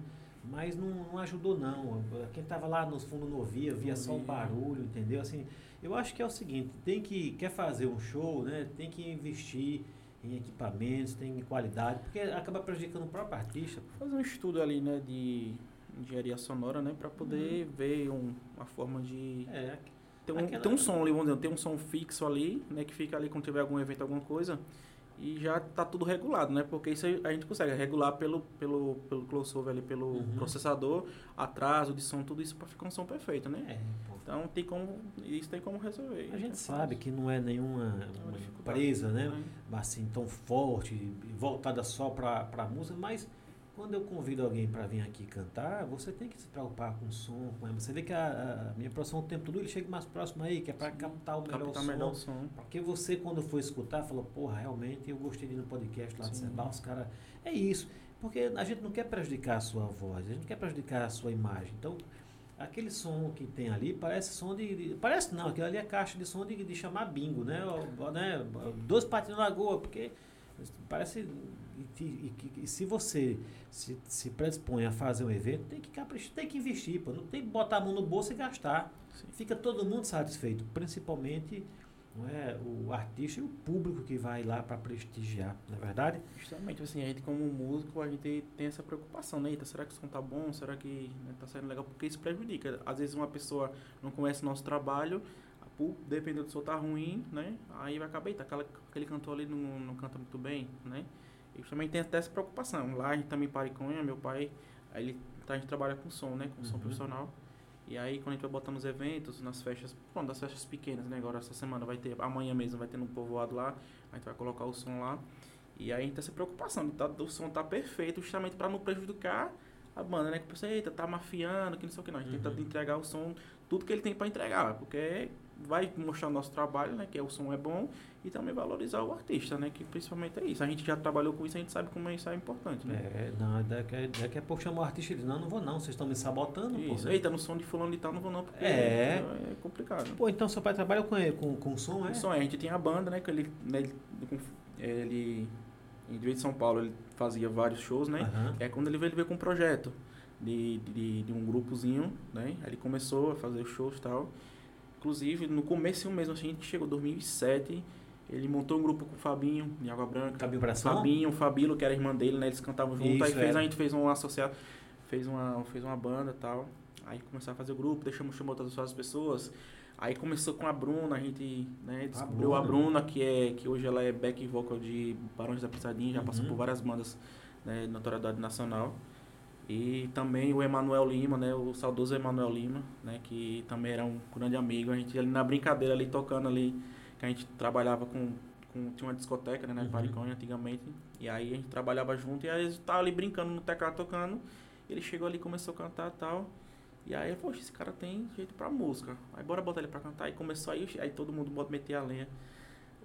mas 0.50 0.76
não, 0.76 0.88
não 0.90 1.20
ajudou 1.20 1.56
não. 1.58 2.04
Quem 2.34 2.42
estava 2.42 2.66
lá 2.68 2.84
no 2.86 3.00
fundo 3.00 3.28
não 3.28 3.38
ouvia, 3.38 3.74
via 3.76 3.94
Não 3.94 3.96
só 3.96 4.16
via. 4.16 4.24
barulho, 4.24 4.82
entendeu? 4.84 5.22
Assim, 5.22 5.46
eu 5.84 5.94
acho 5.94 6.16
que 6.16 6.22
é 6.22 6.26
o 6.26 6.30
seguinte, 6.30 6.72
tem 6.84 7.02
que 7.02 7.32
quer 7.34 7.52
fazer 7.52 7.86
um 7.86 8.00
show, 8.00 8.44
né? 8.44 8.68
Tem 8.76 8.90
que 8.90 9.08
investir 9.08 9.82
em 10.24 10.38
equipamentos, 10.38 11.14
tem 11.14 11.38
em 11.38 11.42
qualidade, 11.44 12.00
porque 12.00 12.20
acaba 12.20 12.60
prejudicando 12.60 13.04
o 13.04 13.08
próprio 13.08 13.38
artista. 13.38 13.80
Fazer 14.00 14.16
um 14.16 14.22
estudo 14.22 14.60
ali, 14.60 14.82
né, 14.82 15.00
de 15.06 15.54
engenharia 16.00 16.38
sonora, 16.38 16.82
né, 16.82 16.94
para 16.98 17.10
poder 17.10 17.66
ver 17.78 18.10
um, 18.10 18.34
uma 18.56 18.66
forma 18.66 19.02
de 19.02 19.48
É, 19.52 19.78
ter 20.26 20.32
um, 20.34 20.40
Aquela- 20.40 20.62
ter 20.64 20.70
um 20.70 20.78
som 20.78 21.02
ali, 21.02 21.12
vamos 21.12 21.28
dizer, 21.28 21.38
ter 21.40 21.48
um 21.48 21.58
som 21.58 21.78
fixo 21.78 22.26
ali, 22.26 22.64
né, 22.70 22.84
que 22.84 22.94
fica 22.94 23.16
ali 23.18 23.30
quando 23.30 23.44
tiver 23.44 23.62
algum 23.62 23.80
evento, 23.80 24.02
alguma 24.02 24.22
coisa, 24.22 24.60
e 25.18 25.38
já 25.40 25.60
tá 25.62 25.86
tudo 25.86 26.04
regulado, 26.04 26.52
né, 26.52 26.64
porque 26.64 26.90
isso 26.90 27.06
a 27.24 27.32
gente 27.32 27.46
consegue 27.46 27.74
regular 27.74 28.14
pelo 28.18 28.42
pelo 28.60 28.96
pelo 29.10 29.26
crossover 29.26 29.72
ali, 29.72 29.82
pelo 29.82 30.08
Uhum. 30.08 30.36
processador, 30.36 31.06
atraso 31.38 31.94
de 31.94 32.02
som, 32.02 32.22
tudo 32.24 32.42
isso 32.42 32.56
para 32.56 32.68
ficar 32.68 32.88
um 32.88 32.92
som 32.92 33.06
perfeito, 33.06 33.48
né? 33.48 33.64
é, 33.70 34.10
pô. 34.10 34.16
Então 34.22 34.48
tem 34.48 34.64
como 34.66 35.00
isso 35.24 35.48
tem 35.50 35.62
como 35.62 35.78
resolver. 35.78 36.30
A 36.34 36.38
gente 36.38 36.52
É 36.54 36.56
sabe 36.56 36.80
fácil. 36.96 36.98
que 36.98 37.12
não 37.12 37.30
é 37.32 37.40
nenhuma 37.40 37.94
uma 38.24 38.32
dificuldade. 38.34 38.80
empresa, 38.80 39.10
né? 39.12 39.30
Né? 39.30 39.44
assim 39.72 40.10
tão 40.14 40.28
forte, 40.28 40.96
voltada 41.38 41.84
só 41.84 42.10
para 42.10 42.50
a 42.58 42.66
música, 42.66 42.98
mas 42.98 43.30
quando 43.76 43.94
eu 43.94 44.02
convido 44.02 44.44
alguém 44.44 44.68
para 44.68 44.88
vir 44.88 45.02
aqui 45.02 45.26
cantar, 45.26 45.86
você 45.86 46.12
tem 46.12 46.30
que 46.30 46.40
se 46.40 46.48
preocupar 46.48 46.96
com 46.98 47.06
o 47.08 47.12
som, 47.12 47.54
com 47.60 47.68
você 47.74 47.92
vê 47.92 48.02
que 48.02 48.14
a, 48.14 48.72
a 48.72 48.78
minha 48.78 48.90
produção 48.90 49.20
o 49.20 49.24
tempo 49.24 49.46
todo 49.46 49.60
ele 49.60 49.68
chega 49.68 49.90
mais 49.90 50.06
próximo 50.06 50.44
aí, 50.44 50.62
que 50.62 50.72
é 50.72 50.74
para 50.74 50.92
captar 50.92 51.38
o 51.38 51.42
melhor 51.42 51.60
Captar 51.60 51.82
som. 51.84 51.88
melhor 51.88 52.16
som. 52.16 52.48
Porque 52.56 52.80
você, 52.80 53.16
quando 53.18 53.42
for 53.42 53.60
escutar, 53.60 54.04
falou, 54.04 54.24
porra, 54.24 54.58
realmente 54.60 55.10
eu 55.10 55.18
gostei 55.18 55.48
de 55.48 55.54
ir 55.56 55.58
no 55.58 55.64
podcast 55.64 56.20
lá 56.20 56.28
de 56.30 56.38
Sim. 56.38 56.46
Sebal, 56.48 56.70
os 56.70 56.80
caras. 56.80 57.08
É 57.44 57.52
isso. 57.52 57.88
Porque 58.22 58.52
a 58.56 58.64
gente 58.64 58.82
não 58.82 58.92
quer 58.92 59.04
prejudicar 59.06 59.58
a 59.58 59.62
sua 59.62 59.86
voz, 59.86 60.26
a 60.26 60.30
gente 60.30 60.40
não 60.40 60.46
quer 60.46 60.56
prejudicar 60.58 61.02
a 61.02 61.10
sua 61.10 61.32
imagem. 61.32 61.74
Então, 61.78 61.98
aquele 62.58 62.90
som 62.90 63.32
que 63.36 63.46
tem 63.46 63.70
ali 63.70 63.94
parece 63.94 64.34
som 64.34 64.56
de. 64.56 64.74
de- 64.76 64.96
parece 64.96 65.36
não, 65.36 65.50
aquilo 65.50 65.68
ali 65.68 65.78
é 65.78 65.84
caixa 65.84 66.18
de 66.18 66.26
som 66.26 66.46
de, 66.46 66.64
de 66.64 66.76
chamar 66.76 67.06
bingo, 67.06 67.44
né? 67.44 67.62
Né? 68.14 68.46
Dois 68.88 69.04
patins 69.04 69.32
na 69.36 69.44
lagoa, 69.50 69.80
porque 69.80 70.12
parece. 70.90 71.28
E, 71.78 72.04
e- 72.04 72.34
e- 72.64 72.68
se 72.68 72.86
você 72.86 73.38
se, 73.70 73.98
se 74.08 74.30
predispõe 74.30 74.86
a 74.86 74.92
fazer 74.92 75.24
um 75.26 75.32
evento, 75.32 75.66
tem 75.66 75.80
que 75.82 75.90
caprichar, 75.90 76.32
tem 76.34 76.48
que 76.48 76.58
investir, 76.58 77.02
pô. 77.02 77.12
Não 77.12 77.26
tem 77.28 77.42
que 77.42 77.48
botar 77.48 77.78
a 77.78 77.82
mão 77.82 77.94
no 77.94 78.06
bolso 78.06 78.32
e 78.32 78.36
gastar. 78.36 78.92
Sim. 79.14 79.28
Fica 79.32 79.56
todo 79.56 79.86
mundo 79.86 80.06
satisfeito, 80.06 80.64
principalmente 80.74 81.66
não 82.16 82.30
é, 82.30 82.58
o 82.66 82.94
artista 82.94 83.42
e 83.42 83.44
o 83.44 83.48
público 83.48 84.02
que 84.04 84.18
vai 84.18 84.42
lá 84.42 84.64
para 84.64 84.78
prestigiar, 84.78 85.54
não 85.68 85.76
é 85.76 85.80
verdade? 85.82 86.22
Justamente, 86.38 86.82
assim, 86.82 87.04
a 87.04 87.08
gente 87.08 87.22
como 87.22 87.44
músico, 87.46 88.02
a 88.02 88.08
gente 88.10 88.42
tem 88.56 88.68
essa 88.68 88.82
preocupação, 88.82 89.40
né? 89.42 89.50
Eita, 89.50 89.66
será 89.66 89.84
que 89.86 89.92
o 89.92 89.96
som 89.96 90.08
tá 90.08 90.22
bom? 90.22 90.52
Será 90.54 90.78
que 90.78 91.12
né, 91.26 91.34
tá 91.40 91.46
saindo 91.46 91.68
legal? 91.68 91.84
Porque 91.84 92.06
isso 92.06 92.20
prejudica. 92.20 92.80
Às 92.86 93.00
vezes 93.00 93.16
uma 93.16 93.28
pessoa 93.28 93.74
não 94.02 94.12
conhece 94.12 94.44
o 94.44 94.46
nosso 94.46 94.64
trabalho, 94.64 95.22
dependendo 96.08 96.46
do 96.46 96.52
som 96.52 96.62
tá 96.62 96.76
ruim, 96.76 97.26
né? 97.34 97.54
Aí 97.80 98.00
vai 98.00 98.08
acabar, 98.08 98.30
eita, 98.30 98.44
aquela, 98.44 98.66
aquele 98.90 99.06
cantor 99.06 99.34
ali 99.34 99.46
não, 99.46 99.78
não 99.80 99.96
canta 99.96 100.18
muito 100.18 100.38
bem, 100.38 100.70
né? 100.86 101.04
E 101.58 101.62
também 101.64 101.88
tem 101.90 102.02
até 102.02 102.18
essa 102.18 102.30
preocupação. 102.30 102.96
Lá 102.96 103.10
a 103.10 103.16
gente 103.16 103.28
também 103.28 103.48
para 103.48 103.68
Iconha, 103.68 104.04
meu 104.04 104.18
pai, 104.18 104.52
ele, 104.94 105.18
tá, 105.46 105.54
a 105.54 105.58
gente 105.58 105.68
trabalha 105.68 105.96
com 105.96 106.10
som, 106.10 106.32
né? 106.36 106.50
Com 106.56 106.64
som 106.64 106.76
Uhum. 106.76 106.80
profissional. 106.82 107.34
E 107.88 107.98
aí 107.98 108.18
quando 108.18 108.30
a 108.30 108.32
gente 108.34 108.42
vai 108.42 108.50
botar 108.52 108.72
nos 108.72 108.84
eventos, 108.84 109.42
nas 109.42 109.62
festas, 109.62 109.96
pronto, 110.12 110.28
das 110.28 110.40
festas 110.40 110.66
pequenas, 110.66 111.06
né? 111.06 111.18
Agora 111.18 111.38
essa 111.38 111.54
semana 111.54 111.86
vai 111.86 111.98
ter, 111.98 112.16
amanhã 112.20 112.54
mesmo 112.54 112.80
vai 112.80 112.88
ter 112.88 112.98
no 112.98 113.06
povoado 113.06 113.54
lá, 113.56 113.76
a 114.12 114.16
gente 114.16 114.26
vai 114.26 114.34
colocar 114.34 114.66
o 114.66 114.74
som 114.74 115.00
lá. 115.00 115.20
E 115.78 115.92
aí 115.94 116.00
a 116.02 116.04
gente 116.04 116.14
tem 116.14 116.20
essa 116.20 116.32
preocupação, 116.32 116.90
tá, 116.90 117.06
do 117.08 117.28
som 117.30 117.50
tá 117.50 117.64
perfeito, 117.64 118.22
justamente 118.22 118.56
para 118.56 118.68
não 118.70 118.80
prejudicar 118.80 119.54
a 119.96 120.02
banda, 120.04 120.32
né? 120.32 120.40
Que 120.40 120.50
você, 120.58 120.68
eita, 120.68 120.90
tá 120.90 121.06
mafiando, 121.06 121.78
que 121.78 121.86
não 121.86 121.92
sei 121.92 122.02
o 122.02 122.04
que 122.04 122.12
não. 122.12 122.20
A 122.20 122.24
gente 122.24 122.36
Uhum. 122.38 122.42
tenta 122.42 122.60
entregar 122.62 122.98
o 122.98 123.04
som, 123.04 123.36
tudo 123.70 123.86
que 123.86 123.94
ele 123.94 124.02
tem 124.02 124.16
para 124.16 124.28
entregar, 124.28 124.74
porque 124.76 125.30
vai 125.66 125.92
mostrar 125.98 126.28
o 126.28 126.32
nosso 126.32 126.52
trabalho, 126.52 126.94
né? 126.94 127.08
Que 127.10 127.18
é, 127.18 127.22
o 127.24 127.30
som 127.30 127.52
é 127.52 127.58
bom 127.58 127.90
e 128.24 128.30
também 128.30 128.54
valorizar 128.54 129.02
o 129.04 129.12
artista, 129.14 129.58
né? 129.58 129.70
Que 129.74 129.84
principalmente 129.84 130.40
é 130.40 130.46
isso. 130.46 130.64
A 130.64 130.68
gente 130.68 130.84
já 130.86 130.96
trabalhou 130.96 131.34
com 131.34 131.46
isso, 131.46 131.58
a 131.58 131.60
gente 131.60 131.72
sabe 131.72 131.90
como 131.90 132.10
isso 132.10 132.30
é 132.30 132.36
importante, 132.36 132.88
né? 132.88 132.96
É, 132.96 133.32
não, 133.40 133.62
daqui, 133.64 134.08
daqui 134.20 134.38
a 134.38 134.42
pouco 134.42 134.62
chamou 134.64 134.82
o 134.82 134.86
artista 134.86 135.14
e 135.14 135.16
diz, 135.16 135.26
não, 135.26 135.40
não 135.40 135.48
vou 135.50 135.62
não, 135.62 135.74
vocês 135.80 135.90
estão 135.90 136.08
me 136.08 136.16
sabotando, 136.16 136.78
pô. 136.80 136.94
Isso. 136.96 137.06
né? 137.08 137.14
Eita, 137.14 137.30
no 137.30 137.38
som 137.38 137.56
de 137.58 137.64
fulano 137.64 137.92
de 137.92 137.98
tal 137.98 138.12
não 138.14 138.22
vou 138.22 138.32
não, 138.32 138.44
porque 138.44 138.64
É. 138.64 139.24
é 139.52 139.56
complicado. 139.62 140.16
Pô, 140.16 140.28
então 140.30 140.48
seu 140.50 140.62
pai 140.62 140.74
trabalha 140.74 141.04
com, 141.04 141.16
com, 141.34 141.56
com 141.56 141.78
som, 141.78 142.08
é? 142.08 142.12
O 142.12 142.16
som, 142.16 142.34
é, 142.34 142.38
a 142.38 142.42
gente 142.42 142.58
tinha 142.58 142.74
a 142.74 142.78
banda, 142.78 143.12
né? 143.12 143.20
Que 143.20 143.30
ele, 143.32 143.52
né, 143.64 143.80
ele, 143.80 144.40
ele, 144.80 145.48
em 146.10 146.18
de 146.18 146.40
São 146.40 146.54
Paulo, 146.54 146.82
ele 146.82 146.94
fazia 147.16 147.48
vários 147.50 147.80
shows, 147.80 148.08
né? 148.08 148.22
Aham. 148.22 148.56
É 148.60 148.70
quando 148.70 148.88
ele 148.88 148.98
veio, 148.98 149.10
ele 149.10 149.16
veio 149.16 149.28
com 149.28 149.34
um 149.36 149.38
projeto 149.38 149.92
de, 150.42 150.80
de, 150.80 151.24
de 151.24 151.34
um 151.34 151.46
grupozinho, 151.46 152.12
né? 152.34 152.56
Aí 152.62 152.68
ele 152.68 152.78
começou 152.78 153.32
a 153.32 153.36
fazer 153.36 153.66
shows 153.66 153.98
e 153.98 154.02
tal. 154.02 154.30
Inclusive, 155.06 155.46
no 155.46 155.62
começo 155.62 156.10
mesmo, 156.10 156.34
assim, 156.34 156.48
a 156.48 156.50
gente 156.50 156.66
chegou 156.66 156.88
em 156.88 156.90
2007, 156.90 157.84
ele 158.28 158.48
montou 158.48 158.80
um 158.80 158.82
grupo 158.82 159.06
com 159.06 159.16
o 159.16 159.20
Fabinho, 159.20 159.72
em 159.84 159.88
Água 159.88 160.08
Branca. 160.08 160.36
Cabinho 160.36 160.60
pra 160.60 160.74
som? 160.74 160.96
Fabinho, 160.96 161.32
Fabilo, 161.32 161.78
que 161.78 161.86
era 161.86 161.94
irmã 161.94 162.16
dele, 162.16 162.40
né? 162.40 162.48
Eles 162.48 162.60
cantavam 162.60 162.98
junto. 162.98 163.08
Isso, 163.08 163.24
aí 163.24 163.32
fez, 163.32 163.56
é. 163.56 163.60
a 163.60 163.62
gente 163.62 163.76
fez 163.76 163.94
um 163.94 164.10
associado, 164.10 164.56
fez 165.08 165.28
uma, 165.28 165.64
fez 165.66 165.84
uma 165.84 165.96
banda 165.96 166.32
e 166.32 166.42
tal. 166.42 166.68
Aí 167.06 167.20
começou 167.30 167.52
a 167.52 167.56
fazer 167.56 167.72
o 167.74 167.76
grupo, 167.76 168.04
deixamos 168.04 168.36
chamou 168.36 168.56
outras 168.60 168.94
pessoas. 168.94 169.54
Aí 169.96 170.16
começou 170.16 170.56
com 170.56 170.66
a 170.66 170.74
Bruna, 170.74 171.18
a 171.18 171.20
gente 171.20 171.68
né, 171.86 172.08
descobriu 172.08 172.56
a 172.56 172.62
Bruna. 172.62 172.82
Bruna, 172.84 173.02
que, 173.04 173.22
é, 173.22 173.54
que 173.54 173.70
hoje 173.70 173.86
ela 173.86 174.02
é 174.02 174.12
back 174.12 174.46
vocal 174.48 174.80
de 174.80 175.16
Barões 175.38 175.62
da 175.62 175.70
Pisadinha, 175.70 176.16
já 176.16 176.24
passou 176.24 176.42
Uhum. 176.46 176.50
por 176.50 176.58
várias 176.58 176.82
bandas 176.82 177.16
né, 177.64 177.86
de 177.86 177.92
notoriedade 177.92 178.42
nacional. 178.42 178.96
E 179.68 180.10
também 180.14 180.54
o 180.54 180.62
Emanuel 180.62 181.06
Lima, 181.08 181.38
né, 181.38 181.54
o 181.56 181.74
saudoso 181.74 182.14
Emanuel 182.14 182.50
Lima, 182.50 182.84
né, 183.04 183.20
que 183.24 183.66
também 183.68 183.94
era 183.94 184.06
um 184.06 184.20
grande 184.36 184.56
amigo. 184.56 184.92
A 184.92 184.96
gente 184.96 185.18
ali 185.18 185.28
na 185.28 185.44
brincadeira 185.44 185.94
ali 185.94 186.06
tocando 186.06 186.48
ali, 186.48 186.80
que 187.18 187.26
a 187.26 187.30
gente 187.30 187.46
trabalhava 187.58 188.06
com, 188.06 188.32
com 188.72 188.92
tinha 188.92 189.08
uma 189.08 189.14
discoteca, 189.14 189.66
né, 189.66 189.74
na 189.74 189.82
Uhum. 189.84 189.90
Pariconha 189.90 190.34
antigamente. 190.34 190.84
E 191.20 191.28
aí 191.28 191.54
a 191.54 191.56
gente 191.56 191.68
trabalhava 191.68 192.16
junto 192.16 192.46
e 192.46 192.50
aí 192.50 192.66
a 192.66 192.70
gente 192.70 192.80
tava 192.82 193.00
ali 193.00 193.12
brincando 193.12 193.52
no 193.52 193.62
teclado 193.62 193.96
tocando. 193.96 194.40
Ele 194.88 195.02
chegou 195.02 195.28
ali, 195.28 195.40
começou 195.40 195.74
a 195.74 195.78
cantar 195.78 196.10
e 196.10 196.20
tal. 196.20 196.50
E 197.08 197.16
aí, 197.16 197.36
poxa, 197.36 197.60
esse 197.60 197.72
cara 197.72 197.92
tem 197.92 198.28
jeito 198.36 198.54
pra 198.54 198.70
música. 198.70 199.18
Aí 199.34 199.44
bora 199.44 199.62
botar 199.62 199.80
ele 199.82 199.88
pra 199.88 200.00
cantar. 200.00 200.30
E 200.30 200.34
começou 200.34 200.74
aí, 200.74 200.88
aí 201.00 201.10
todo 201.10 201.32
mundo 201.34 201.50
bota 201.52 201.72
meter 201.72 201.96
a 201.96 202.04
lenha. 202.04 202.28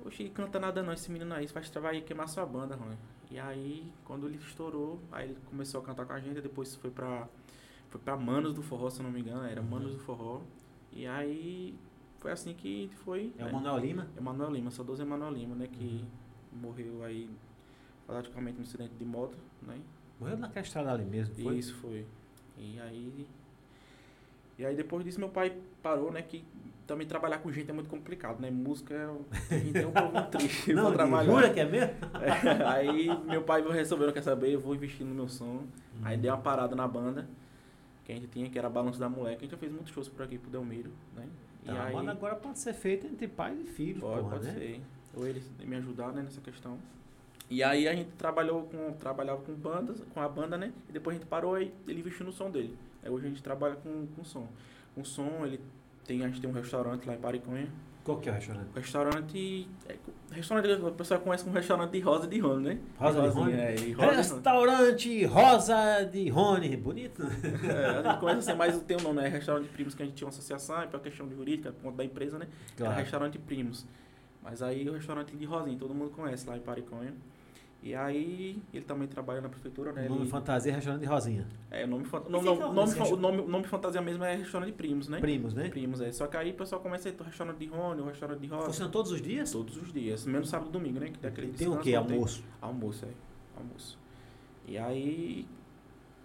Ele 0.06 0.30
canta 0.30 0.58
nada 0.58 0.82
não, 0.82 0.92
esse 0.92 1.10
menino 1.10 1.32
aí, 1.34 1.46
vai, 1.46 1.62
vai 1.62 2.00
queimar 2.00 2.28
sua 2.28 2.46
banda, 2.46 2.74
Rony. 2.76 2.96
E 3.30 3.38
aí, 3.38 3.92
quando 4.04 4.26
ele 4.26 4.38
estourou, 4.38 4.98
aí 5.12 5.30
ele 5.30 5.38
começou 5.46 5.80
a 5.80 5.84
cantar 5.84 6.04
com 6.06 6.12
a 6.12 6.20
gente, 6.20 6.40
depois 6.40 6.74
foi 6.74 6.90
pra, 6.90 7.28
foi 7.88 8.00
pra 8.00 8.16
Manos 8.16 8.54
do 8.54 8.62
Forró, 8.62 8.90
se 8.90 9.00
eu 9.00 9.04
não 9.04 9.10
me 9.10 9.20
engano, 9.20 9.44
era 9.44 9.60
Uhum. 9.60 9.68
Manos 9.68 9.92
do 9.92 9.98
Forró. 9.98 10.40
E 10.92 11.06
aí, 11.06 11.78
foi 12.18 12.32
assim 12.32 12.54
que 12.54 12.90
foi... 13.04 13.32
É 13.38 13.42
o 13.42 13.46
né? 13.46 13.52
Manuel 13.52 13.78
Lima? 13.78 14.08
Emanuel 14.16 14.50
Lima, 14.50 14.70
saudoso 14.70 15.02
Emanuel 15.02 15.32
Lima, 15.32 15.54
né, 15.54 15.68
que 15.68 16.04
morreu 16.52 17.04
aí, 17.04 17.30
praticamente 18.06 18.58
num 18.58 18.64
acidente 18.64 18.94
de 18.94 19.04
moto, 19.04 19.38
né. 19.62 19.78
Morreu 20.18 20.36
naquela 20.36 20.64
estrada 20.64 20.92
ali 20.92 21.04
mesmo, 21.04 21.34
foi? 21.34 21.56
Isso 21.56 21.74
foi. 21.76 22.06
E 22.58 22.78
aí. 22.80 23.26
E 24.58 24.66
aí 24.66 24.76
depois 24.76 25.02
disso 25.02 25.18
meu 25.18 25.30
pai 25.30 25.56
parou, 25.82 26.12
né? 26.12 26.20
Que 26.20 26.44
também 26.90 27.06
trabalhar 27.06 27.38
com 27.38 27.52
gente 27.52 27.70
é 27.70 27.72
muito 27.72 27.88
complicado, 27.88 28.40
né? 28.40 28.50
Música 28.50 28.94
é 28.94 29.06
um- 29.08 29.24
a 29.50 29.54
gente 29.58 29.72
tem 29.72 29.86
um 29.86 29.92
muito 29.92 30.28
triste 30.36 30.72
Não, 30.74 30.86
pra 30.86 30.94
trabalhar. 30.94 31.30
jura 31.32 31.50
que 31.50 31.60
é 31.60 31.64
mesmo? 31.64 31.94
É, 32.20 32.66
aí 32.66 33.08
meu 33.26 33.42
pai 33.42 33.62
resolveu, 33.70 34.06
não 34.08 34.14
quer 34.14 34.22
saber, 34.22 34.52
eu 34.52 34.60
vou 34.60 34.74
investir 34.74 35.06
no 35.06 35.14
meu 35.14 35.28
som. 35.28 35.62
Aí 36.02 36.16
Uhum. 36.16 36.22
deu 36.22 36.32
uma 36.34 36.40
parada 36.40 36.74
na 36.74 36.88
banda 36.88 37.28
que 38.04 38.12
a 38.12 38.14
gente 38.16 38.26
tinha, 38.28 38.50
que 38.50 38.58
era 38.58 38.68
Balanço 38.68 38.98
da 38.98 39.08
Moleque. 39.08 39.38
A 39.38 39.40
gente 39.42 39.50
já 39.52 39.56
fez 39.56 39.70
muitos 39.70 39.92
shows 39.92 40.08
por 40.08 40.22
aqui 40.24 40.36
pro 40.38 40.50
Delmiro, 40.50 40.90
né? 41.14 41.26
E 41.62 41.66
Tá, 41.66 41.84
aí, 41.84 41.94
mas 41.94 42.08
agora 42.08 42.34
pode 42.34 42.58
ser 42.58 42.72
feito 42.72 43.06
entre 43.06 43.28
pais 43.28 43.58
e 43.60 43.64
filhos, 43.64 44.00
Pode, 44.00 44.20
porra, 44.22 44.30
pode 44.36 44.44
né? 44.46 44.52
ser. 44.54 44.80
Ou 45.14 45.26
eles 45.26 45.48
me 45.62 45.76
ajudar 45.76 46.12
né, 46.12 46.22
nessa 46.22 46.40
questão. 46.40 46.78
E 47.48 47.62
aí 47.62 47.86
a 47.86 47.94
gente 47.94 48.10
trabalhou 48.12 48.62
com, 48.64 48.92
trabalhava 48.94 49.40
com 49.42 49.52
bandas, 49.54 50.00
com 50.14 50.20
a 50.20 50.28
banda, 50.28 50.56
né? 50.56 50.72
E 50.88 50.92
depois 50.92 51.16
a 51.16 51.18
gente 51.20 51.28
parou 51.28 51.60
e 51.60 51.72
ele 51.86 52.00
investiu 52.00 52.24
no 52.26 52.32
som 52.32 52.50
dele. 52.50 52.76
Aí 53.02 53.10
hoje 53.10 53.26
a 53.26 53.28
gente 53.28 53.42
trabalha 53.42 53.76
com, 53.76 54.06
com 54.16 54.24
som. 54.24 54.48
O 54.96 55.04
som, 55.04 55.44
ele 55.44 55.60
tem, 56.10 56.24
a 56.24 56.26
gente 56.28 56.40
tem 56.40 56.50
um 56.50 56.52
restaurante 56.52 57.06
lá 57.06 57.14
em 57.14 57.18
Pariconha. 57.18 57.68
Qual 58.02 58.18
que 58.18 58.28
é 58.28 58.32
o 58.32 58.34
restaurante? 58.34 58.66
Restaurante. 58.74 59.68
É, 59.88 59.96
restaurante 60.32 60.86
a 60.86 60.90
pessoa 60.90 61.20
conhece 61.20 61.44
como 61.44 61.54
restaurante 61.54 61.92
de 61.92 62.00
Rosa 62.00 62.26
de 62.26 62.38
Rony, 62.40 62.64
né? 62.64 62.78
Rosa 62.98 63.20
de 63.20 63.28
Rosinha, 63.28 63.44
Rony? 63.44 63.52
É, 63.60 63.92
Rosa 63.92 64.10
de. 64.10 64.16
Restaurante 64.16 65.24
Rosa 65.26 66.04
de 66.10 66.28
Rony. 66.30 66.76
Bonito, 66.76 67.22
né? 67.22 67.30
É, 67.62 67.86
a 67.98 68.02
gente 68.02 68.18
conhece 68.20 68.50
assim, 68.50 68.58
mas 68.58 68.80
tem 68.82 68.96
o 68.96 69.02
nome, 69.02 69.20
né? 69.22 69.28
Restaurante 69.28 69.68
Primos, 69.68 69.94
que 69.94 70.02
a 70.02 70.06
gente 70.06 70.14
tinha 70.16 70.26
uma 70.26 70.30
associação, 70.30 70.80
é 70.82 70.86
pra 70.86 70.98
questão 70.98 71.28
de 71.28 71.34
jurídica, 71.36 71.70
por 71.72 71.82
conta 71.82 71.98
da 71.98 72.04
empresa, 72.04 72.38
né? 72.38 72.46
Era 72.76 72.86
Claro. 72.86 72.94
restaurante 73.00 73.38
Primos. 73.38 73.86
Mas 74.42 74.62
aí 74.62 74.88
o 74.88 74.94
restaurante 74.94 75.36
de 75.36 75.44
Rosinha, 75.44 75.78
todo 75.78 75.94
mundo 75.94 76.10
conhece 76.10 76.48
lá 76.48 76.56
em 76.56 76.60
Pariconha. 76.60 77.14
E 77.82 77.94
aí, 77.94 78.62
ele 78.74 78.84
também 78.84 79.08
trabalha 79.08 79.40
na 79.40 79.48
prefeitura, 79.48 79.90
né? 79.90 80.04
O 80.04 80.10
nome 80.10 80.20
Ele- 80.22 80.30
fantasia 80.30 80.70
é 80.70 80.74
restaurante 80.74 81.00
de 81.00 81.06
Rosinha. 81.08 81.46
É, 81.70 81.84
o 81.84 81.88
nome, 81.88 82.04
fan- 82.04 82.20
nome, 82.28 82.46
esse 82.48 82.58
fa- 82.58 82.66
o 82.66 82.74
resta- 82.74 83.16
nome, 83.16 83.38
o 83.40 83.48
nome 83.48 83.64
fantasia 83.64 84.02
mesmo 84.02 84.22
é 84.22 84.36
restaurante 84.36 84.68
de 84.70 84.74
primos, 84.76 85.08
né? 85.08 85.18
Primos, 85.18 85.54
né? 85.54 85.68
Primos, 85.70 86.00
é. 86.02 86.12
Só 86.12 86.26
que 86.26 86.36
aí 86.36 86.50
o 86.50 86.54
pessoal 86.54 86.82
começa 86.82 87.08
a 87.08 87.12
ir 87.12 87.16
restaurante 87.22 87.56
de 87.56 87.66
Rony, 87.66 88.02
o 88.02 88.04
restaurante 88.04 88.40
de 88.40 88.46
Rosa. 88.48 88.66
Funciona 88.66 88.90
todos 88.92 89.12
os 89.12 89.22
dias? 89.22 89.50
Todos 89.50 89.76
os 89.78 89.90
dias, 89.92 90.26
menos 90.26 90.50
sábado 90.50 90.68
e 90.68 90.72
domingo, 90.72 91.00
né? 91.00 91.08
Que 91.08 91.18
tem 91.18 91.30
aquele 91.30 91.52
Tem 91.54 91.68
o 91.68 91.78
quê? 91.78 91.84
tem. 91.92 91.96
Almoço? 91.96 92.44
Almoço, 92.60 93.06
é. 93.06 93.08
Almoço. 93.58 93.98
E 94.68 94.76
aí. 94.76 95.46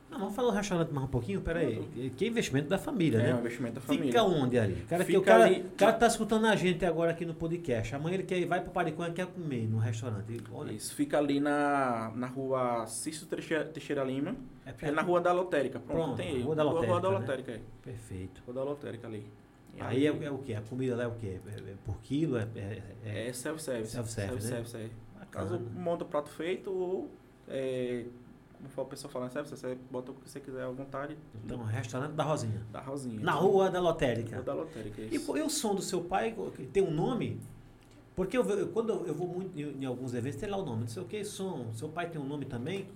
Não, 0.09 0.19
vamos 0.19 0.35
falar 0.35 0.51
do 0.51 0.55
restaurante 0.55 0.91
mais 0.93 1.07
um 1.07 1.09
pouquinho? 1.09 1.41
Pera 1.41 1.59
aí. 1.59 2.11
Que 2.15 2.27
investimento 2.27 2.69
da 2.69 2.77
família, 2.77 3.17
É, 3.19 3.33
né? 3.33 3.39
investimento 3.39 3.75
da 3.75 3.81
família. 3.81 4.05
Fica 4.07 4.23
onde 4.23 4.57
ali? 4.57 4.73
O 4.83 4.85
cara, 4.87 5.03
que, 5.03 5.11
o 5.17 5.19
Fica 5.19 5.31
cara, 5.31 5.45
ali- 5.45 5.65
cara 5.75 5.93
tá 5.93 6.07
escutando 6.07 6.45
a 6.45 6.55
gente 6.55 6.85
agora 6.85 7.11
aqui 7.11 7.25
no 7.25 7.33
podcast. 7.33 7.95
Amanhã 7.95 8.13
ele 8.15 8.23
quer 8.23 8.37
ir, 8.39 8.45
vai 8.45 8.61
pro 8.61 8.71
Pariconha 8.71 9.09
e 9.09 9.13
quer 9.13 9.25
comer 9.25 9.67
no 9.67 9.77
restaurante. 9.77 10.41
Olha, 10.53 10.71
Isso, 10.71 10.95
fica 10.95 11.17
ali 11.17 11.39
na, 11.41 12.11
na 12.15 12.27
rua 12.27 12.85
Cício 12.87 13.27
Teixeira, 13.27 14.03
Lima. 14.05 14.35
é 14.65 14.73
É 14.87 14.91
na 14.91 15.01
rua 15.01 15.19
da 15.19 15.33
Lotérica. 15.33 15.79
Pronto, 15.79 15.97
Pronto, 16.03 16.17
tem 16.17 16.35
aí. 16.35 16.41
Rua 16.43 16.55
da 16.55 16.63
Lotérica, 16.63 16.91
Rua 16.91 17.01
da 17.01 17.09
né? 17.11 17.17
Lotérica, 17.19 17.51
é. 17.51 17.59
Perfeito. 17.83 18.41
Rua 18.45 18.53
da 18.55 18.63
Lotérica 18.63 19.07
ali. 19.07 19.25
E 19.75 19.81
Aí 19.81 20.07
é, 20.07 20.09
é 20.23 20.31
o 20.31 20.37
quê? 20.37 20.53
A 20.53 20.61
comida 20.61 20.95
lá 20.95 21.03
é 21.03 21.07
o 21.07 21.15
quê? 21.15 21.39
É, 21.45 21.59
é 21.59 21.73
por 21.83 21.97
quilo? 22.01 22.37
É, 22.37 22.47
é, 22.55 22.81
é- 23.03 23.27
É 23.27 23.33
self-service. 23.33 23.91
Self-service, 23.91 24.47
né? 24.47 24.55
Self-service, 24.55 24.77
é. 24.77 25.25
Caso 25.29 25.57
bacana. 25.57 25.71
monta 25.81 26.03
o 26.05 26.07
prato 26.07 26.29
feito 26.29 26.71
ou. 26.71 27.11
O 28.75 28.85
pessoal 28.85 29.11
falando, 29.11 29.31
sabe? 29.31 29.49
Você 29.49 29.77
bota 29.91 30.11
o 30.11 30.15
que 30.15 30.29
você 30.29 30.39
quiser 30.39 30.63
à 30.63 30.69
vontade 30.69 31.17
Então, 31.43 31.63
restaurante 31.63 32.11
da 32.13 32.23
Rosinha. 32.23 32.61
da 32.71 32.79
Rosinha. 32.81 33.19
Na 33.21 33.31
rua 33.33 33.69
da 33.69 33.79
Lotérica. 33.79 34.35
Rua 34.37 34.43
da 34.45 34.53
Lotérica, 34.53 35.01
é 35.01 35.05
E, 35.05 35.15
isso. 35.15 35.25
co- 35.25 35.37
e 35.37 35.41
o 35.41 35.49
som 35.49 35.75
do 35.75 35.81
seu 35.81 36.01
pai 36.03 36.35
tem 36.73 36.83
um 36.83 36.91
nome? 36.91 37.39
Porque 38.15 38.37
eu, 38.37 38.43
eu- 38.49 38.67
quando 38.69 38.89
eu 38.91 39.07
eu 39.07 39.13
vou 39.13 39.27
muito 39.27 39.57
em, 39.59 39.81
em 39.81 39.85
alguns 39.85 40.13
eventos, 40.13 40.39
tem 40.39 40.49
lá 40.49 40.57
o 40.57 40.65
nome. 40.65 40.81
Não 40.81 40.87
sei 40.87 41.03
o 41.03 41.05
que, 41.05 41.23
som. 41.25 41.71
Seu 41.73 41.89
pai 41.89 42.09
tem 42.09 42.19
um 42.21 42.25
nome 42.25 42.45
também? 42.45 42.87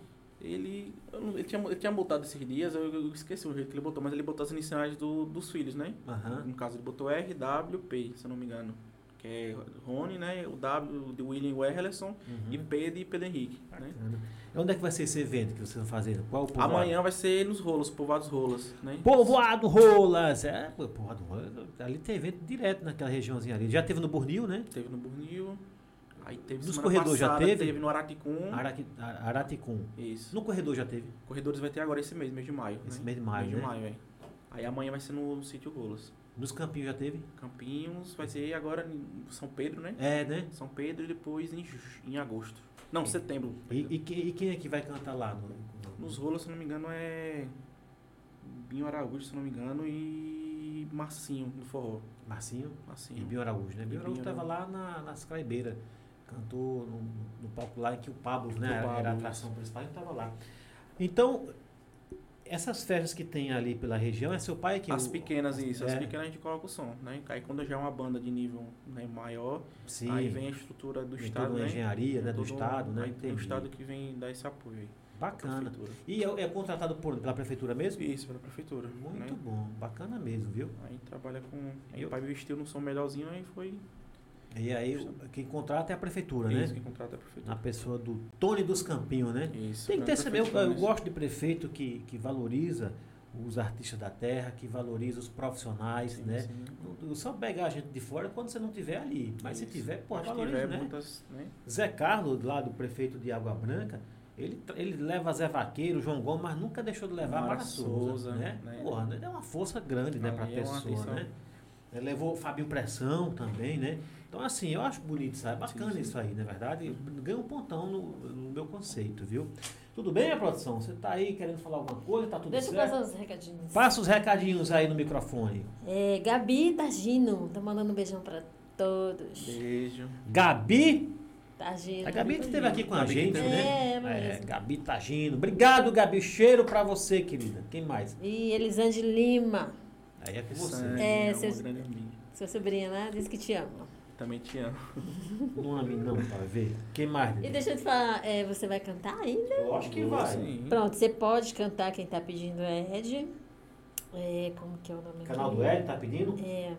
Ele, 0.41 0.93
eu 1.11 1.19
não- 1.19 1.33
ele, 1.33 1.43
tinha, 1.43 1.61
ele 1.61 1.75
tinha 1.75 1.91
botado 1.91 2.23
esses 2.23 2.47
dias, 2.47 2.73
eu, 2.73 2.93
eu 2.93 3.09
esqueci 3.09 3.45
o 3.45 3.53
jeito 3.53 3.67
que 3.67 3.73
ele 3.73 3.81
botou, 3.81 4.01
mas 4.01 4.13
ele 4.13 4.23
botou 4.23 4.43
as 4.45 4.51
iniciais 4.51 4.95
do, 4.95 5.25
dos 5.25 5.51
filhos, 5.51 5.75
né? 5.75 5.93
Aham. 6.07 6.43
No 6.45 6.53
caso, 6.53 6.77
ele 6.77 6.83
botou 6.83 7.09
RWP, 7.09 8.13
se 8.15 8.23
eu 8.25 8.29
não 8.29 8.37
me 8.37 8.45
engano. 8.45 8.73
Que 9.19 9.27
é 9.27 9.55
Rony, 9.85 10.17
né? 10.17 10.47
O 10.47 10.55
W 10.55 11.13
de 11.13 11.21
William 11.21 11.53
Werlerson 11.55 12.15
e 12.49 12.57
Uhum. 12.57 12.63
P 12.65 12.89
de 12.89 13.03
Pedro 13.05 13.27
Henrique. 13.27 13.61
Né? 13.79 13.91
E 14.55 14.57
onde 14.57 14.71
é 14.71 14.75
que 14.75 14.81
vai 14.81 14.91
ser 14.91 15.03
esse 15.03 15.19
evento 15.19 15.49
que 15.49 15.59
vocês 15.59 15.69
estão 15.71 15.85
fazendo? 15.85 16.23
Qual 16.29 16.43
o 16.45 16.47
povoado? 16.47 16.73
Amanhã 16.73 17.01
vai 17.01 17.11
ser 17.11 17.45
nos 17.45 17.59
rolos, 17.59 17.89
povoados 17.89 18.27
rolas, 18.29 18.73
né? 18.81 18.97
Povoado 19.03 19.67
Rolas. 19.67 20.45
É, 20.45 20.69
Povoado 20.75 21.23
Rolas. 21.25 21.51
Ali 21.79 21.97
tem 21.97 22.15
evento 22.15 22.39
direto 22.45 22.83
naquela 22.85 23.09
regiãozinha 23.09 23.55
ali. 23.55 23.69
Já 23.69 23.83
teve 23.83 23.99
no 23.99 24.07
Burnil, 24.07 24.47
né? 24.47 24.63
Teve 24.73 24.87
no 24.87 24.97
Burnil, 24.97 25.57
aí 26.25 26.37
teve 26.37 26.65
Nos 26.65 26.77
corredores 26.77 27.19
já 27.19 27.27
passada, 27.27 27.45
teve? 27.45 27.73
no 27.73 27.89
Araticum. 27.89 28.53
Araqui, 28.53 28.85
Ar- 28.97 29.27
Araticum. 29.27 29.81
Isso. 29.97 30.33
No 30.33 30.41
corredor 30.41 30.73
já 30.75 30.85
teve. 30.85 31.05
Corredores 31.27 31.59
vai 31.59 31.69
ter 31.69 31.81
agora 31.81 31.99
esse 31.99 32.15
mês, 32.15 32.31
mês 32.31 32.45
de 32.45 32.53
maio. 32.53 32.79
Esse 32.87 32.99
né? 32.99 33.05
mês 33.05 33.17
de 33.17 33.23
maio, 33.23 33.47
mês 33.49 33.57
né? 33.57 33.61
de 33.61 33.67
maio, 33.67 33.85
é. 33.87 33.93
Aí 34.51 34.65
amanhã 34.65 34.91
vai 34.91 34.99
ser 35.01 35.11
no 35.13 35.43
sítio 35.43 35.69
Rolas. 35.71 36.11
Nos 36.39 36.51
campinhos 36.51 36.87
já 36.87 36.93
teve? 36.93 37.21
Campinhos 37.37 38.13
vai 38.15 38.27
ser 38.27 38.53
agora 38.53 38.87
em 38.89 39.29
São 39.29 39.47
Pedro, 39.49 39.81
né? 39.81 39.93
É, 39.99 40.23
né? 40.23 40.47
São 40.51 40.67
Pedro 40.67 41.03
e 41.03 41.07
depois 41.07 41.53
em, 41.53 41.65
em 42.07 42.17
agosto. 42.17 42.61
Não, 42.91 43.05
setembro. 43.05 43.53
E, 43.69 43.85
e, 43.89 43.99
que- 43.99 44.13
e 44.13 44.31
quem 44.31 44.49
é 44.49 44.55
que 44.55 44.69
vai 44.69 44.81
cantar 44.81 45.13
lá? 45.13 45.33
No, 45.35 45.47
no- 45.49 46.05
Nos 46.05 46.17
rolos, 46.17 46.43
se 46.43 46.49
não 46.49 46.55
me 46.55 46.63
engano, 46.65 46.87
é 46.89 47.45
Binho 48.69 48.87
Araújo, 48.87 49.21
se 49.25 49.35
não 49.35 49.43
me 49.43 49.49
engano, 49.49 49.85
e 49.85 50.87
Marcinho 50.91 51.51
no 51.57 51.65
forró. 51.65 51.99
Marcinho 52.27 52.71
e 52.83 52.87
Marcinho. 52.87 53.25
Binho 53.25 53.41
Araújo, 53.41 53.75
né? 53.77 53.83
E 53.83 53.85
Binho 53.85 54.01
Araújo 54.01 54.19
estava 54.21 54.41
lá 54.43 54.65
na, 54.67 55.01
nas 55.01 55.25
Craibeiras. 55.25 55.75
Cantou 56.27 56.85
no, 56.87 57.01
no 57.41 57.49
palco 57.55 57.79
lá 57.81 57.95
em 57.95 57.97
que 57.99 58.09
o 58.09 58.13
Pablo, 58.13 58.51
né? 58.59 58.79
O 58.79 58.83
Pablo, 58.83 58.99
era 58.99 59.09
a 59.09 59.13
atração 59.13 59.51
principal, 59.53 59.81
ele 59.83 59.91
estava 59.91 60.11
lá. 60.11 60.31
Então, 60.99 61.47
essas 62.49 62.83
festas 62.83 63.13
que 63.13 63.23
tem 63.23 63.51
ali 63.51 63.75
pela 63.75 63.95
região, 63.97 64.33
é 64.33 64.39
seu 64.39 64.55
pai 64.55 64.79
que... 64.79 64.91
As 64.91 65.05
o- 65.07 65.11
pequenas, 65.11 65.57
isso. 65.59 65.85
As 65.85 65.93
é. 65.93 65.97
pequenas 65.97 66.25
a 66.27 66.29
gente 66.29 66.39
coloca 66.39 66.65
o 66.65 66.69
som, 66.69 66.93
né? 67.03 67.21
Aí 67.29 67.41
quando 67.41 67.63
já 67.65 67.75
é 67.75 67.77
uma 67.77 67.91
banda 67.91 68.19
de 68.19 68.29
nível 68.31 68.65
né, 68.87 69.07
maior, 69.13 69.61
Sim, 69.87 70.09
aí 70.11 70.27
vem 70.29 70.47
a 70.47 70.51
estrutura 70.51 71.03
do 71.05 71.15
tem 71.15 71.25
Estado, 71.25 71.53
né? 71.53 71.65
engenharia 71.65 72.21
né, 72.21 72.31
do 72.33 72.37
Todo- 72.43 72.51
Estado, 72.53 72.91
né? 72.91 73.03
Aí 73.05 73.13
tem 73.13 73.31
o. 73.31 73.35
Estado 73.35 73.69
que 73.69 73.83
vem 73.83 74.17
dar 74.17 74.29
esse 74.31 74.45
apoio 74.45 74.77
aí. 74.79 74.87
Bacana. 75.19 75.69
E 76.07 76.23
é, 76.23 76.27
é 76.43 76.47
contratado 76.47 76.95
por, 76.95 77.17
pela 77.17 77.33
prefeitura 77.33 77.75
mesmo? 77.75 78.01
Isso, 78.01 78.25
pela 78.25 78.39
prefeitura. 78.39 78.87
Muito 78.87 79.19
né? 79.19 79.39
bom, 79.43 79.67
bacana 79.77 80.17
mesmo, 80.17 80.49
viu? 80.49 80.69
Aí 80.85 80.97
trabalha 81.05 81.41
com. 81.51 81.57
Aí 81.91 82.01
Eu- 82.01 82.07
o 82.07 82.11
pai 82.11 82.21
investiu 82.21 82.55
no 82.55 82.65
som 82.65 82.79
melhorzinho 82.79 83.27
aí 83.29 83.43
foi. 83.53 83.73
E 84.55 84.73
aí, 84.73 85.07
quem 85.31 85.45
contrata 85.45 85.93
é 85.93 85.95
a 85.95 85.97
prefeitura, 85.97 86.51
Isso, 86.51 86.73
né? 86.73 86.73
quem 86.73 86.83
contrata 86.83 87.13
é 87.13 87.17
a 87.17 87.19
prefeitura. 87.19 87.55
Na 87.55 87.61
pessoa 87.61 87.97
do 87.97 88.19
Tony 88.39 88.63
dos 88.63 88.81
Campinhos, 88.81 89.33
né? 89.33 89.49
Isso. 89.53 89.87
Tem 89.87 89.99
que 89.99 90.05
ter 90.05 90.13
grande 90.17 90.21
esse 90.21 90.29
meu. 90.29 90.45
Eu 90.45 90.75
gosto 90.75 91.03
de 91.03 91.11
prefeito 91.11 91.69
que, 91.69 92.03
que 92.07 92.17
valoriza 92.17 92.91
os 93.45 93.59
artistas 93.59 93.99
da 93.99 94.09
terra, 94.09 94.51
que 94.51 94.67
valoriza 94.67 95.19
os 95.19 95.29
profissionais, 95.29 96.13
Sim, 96.13 96.23
né? 96.23 96.39
sim. 96.39 97.15
Só 97.15 97.31
pegar 97.33 97.67
a 97.67 97.69
gente 97.69 97.87
de 97.87 97.99
fora 97.99 98.27
quando 98.29 98.49
você 98.49 98.59
não 98.59 98.69
tiver 98.69 98.97
ali. 98.97 99.35
Mas 99.41 99.57
se 99.57 99.65
Isso. 99.65 99.73
tiver, 99.73 99.97
pô, 100.07 100.19
se 100.19 100.25
valoriza, 100.25 100.67
né? 100.67 100.77
muitas, 100.77 101.23
né? 101.29 101.45
Zé 101.69 101.87
Carlos, 101.87 102.43
lá 102.43 102.59
do 102.59 102.71
prefeito 102.71 103.17
de 103.17 103.31
Água 103.31 103.53
Branca, 103.53 104.01
ele, 104.37 104.61
ele 104.75 104.95
leva 104.97 105.31
Zé 105.31 105.47
Vaqueiro, 105.47 106.01
João 106.01 106.21
Gomes, 106.21 106.41
mas 106.41 106.57
nunca 106.57 106.81
deixou 106.81 107.07
de 107.07 107.13
levar 107.13 107.41
Mara 107.41 107.47
Mara 107.47 107.59
Souza, 107.61 108.31
Souza, 108.31 108.35
né? 108.35 108.59
né? 108.63 108.79
Porra, 108.81 109.05
né? 109.05 109.19
é 109.21 109.29
uma 109.29 109.41
força 109.41 109.79
grande, 109.79 110.17
né, 110.17 110.31
pra 110.31 110.49
é 110.49 110.55
pessoa, 110.55 110.77
atenção. 110.79 111.15
Né? 111.91 111.99
Levou 112.01 112.35
Fabinho 112.35 112.67
Pressão 112.67 113.31
também, 113.31 113.77
né? 113.77 113.97
Então, 114.27 114.41
assim, 114.41 114.69
eu 114.69 114.81
acho 114.81 115.01
bonito, 115.01 115.37
sabe? 115.37 115.59
Bacana 115.59 115.87
Sim, 115.91 115.95
sim. 115.95 116.01
isso 116.01 116.17
aí, 116.19 116.33
na 116.35 116.43
verdade. 116.43 116.95
Ganha 117.23 117.37
um 117.37 117.43
pontão 117.43 117.87
no, 117.87 118.01
no 118.29 118.51
meu 118.51 118.65
conceito, 118.67 119.25
viu? 119.25 119.47
Tudo 119.95 120.11
bem, 120.11 120.25
minha 120.25 120.37
produção? 120.37 120.79
Você 120.79 120.93
tá 120.93 121.11
aí 121.13 121.33
querendo 121.33 121.57
falar 121.57 121.77
alguma 121.77 121.99
coisa? 122.01 122.27
Tá 122.27 122.37
tudo 122.39 122.51
Deixa 122.51 122.67
eu 122.67 122.73
certo? 122.73 122.91
passar 122.91 123.01
os 123.03 123.13
recadinhos. 123.13 123.73
Passa 123.73 123.99
os 124.01 124.07
recadinhos 124.07 124.71
aí 124.71 124.87
no 124.87 124.93
microfone. 124.95 125.65
É, 125.87 126.19
Gabi 126.23 126.73
Targino, 126.73 127.49
tá 127.51 127.59
mandando 127.59 127.91
um 127.91 127.95
beijão 127.95 128.21
pra 128.21 128.43
todos. 128.77 129.45
Beijo. 129.45 130.07
Gabi, 130.27 131.09
Targino. 131.57 132.07
a 132.07 132.11
Gabi 132.11 132.35
que 132.35 132.45
esteve 132.45 132.67
aqui 132.67 132.83
com 132.85 132.93
a 132.93 132.99
Gabi 132.99 133.13
gente, 133.13 133.33
né? 133.33 133.61
É, 133.61 133.93
ela 133.95 134.09
É. 134.11 134.39
Gabi 134.45 134.77
Tagino. 134.77 135.35
Obrigado, 135.37 135.91
Gabi. 135.91 136.21
Cheiro 136.21 136.63
pra 136.63 136.83
você, 136.83 137.21
querida. 137.21 137.63
Quem 137.71 137.81
mais? 137.83 138.15
E 138.21 138.51
Elisande 138.51 139.01
Lima, 139.01 139.73
Aí 140.27 140.37
é 140.37 140.41
com 140.41 140.53
você. 140.55 140.85
É, 140.99 141.25
uma 141.29 141.33
seus- 141.35 141.61
grande 141.61 141.81
amiga. 141.81 142.01
sua 142.33 142.47
sobrinha, 142.47 142.89
né? 142.89 143.09
Diz 143.13 143.27
que 143.27 143.37
te 143.37 143.53
ama. 143.53 143.87
Também 144.17 144.39
te 144.39 144.57
amo. 144.57 144.75
Nome 145.55 145.95
não, 146.03 146.15
pra 146.17 146.39
ver. 146.39 146.75
Quem 146.93 147.07
mais? 147.07 147.37
E 147.43 147.49
deixa 147.49 147.71
eu 147.71 147.77
te 147.77 147.83
falar, 147.83 148.25
é, 148.25 148.43
você 148.43 148.67
vai 148.67 148.79
cantar 148.79 149.17
ainda? 149.19 149.53
Eu 149.55 149.75
acho 149.75 149.89
que 149.89 150.03
vai. 150.03 150.27
sim. 150.27 150.65
Pronto, 150.67 150.93
você 150.95 151.07
pode 151.09 151.53
cantar, 151.53 151.91
quem 151.93 152.05
tá 152.05 152.19
pedindo 152.19 152.61
é 152.61 152.97
Ed. 152.97 153.27
É, 154.13 154.51
como 154.59 154.77
que 154.79 154.91
é 154.91 154.95
o 154.95 155.01
nome 155.01 155.23
Canal 155.23 155.47
aqui? 155.47 155.55
do 155.57 155.63
Ed 155.63 155.83
tá 155.85 155.93
pedindo? 155.95 156.35
É, 156.43 156.73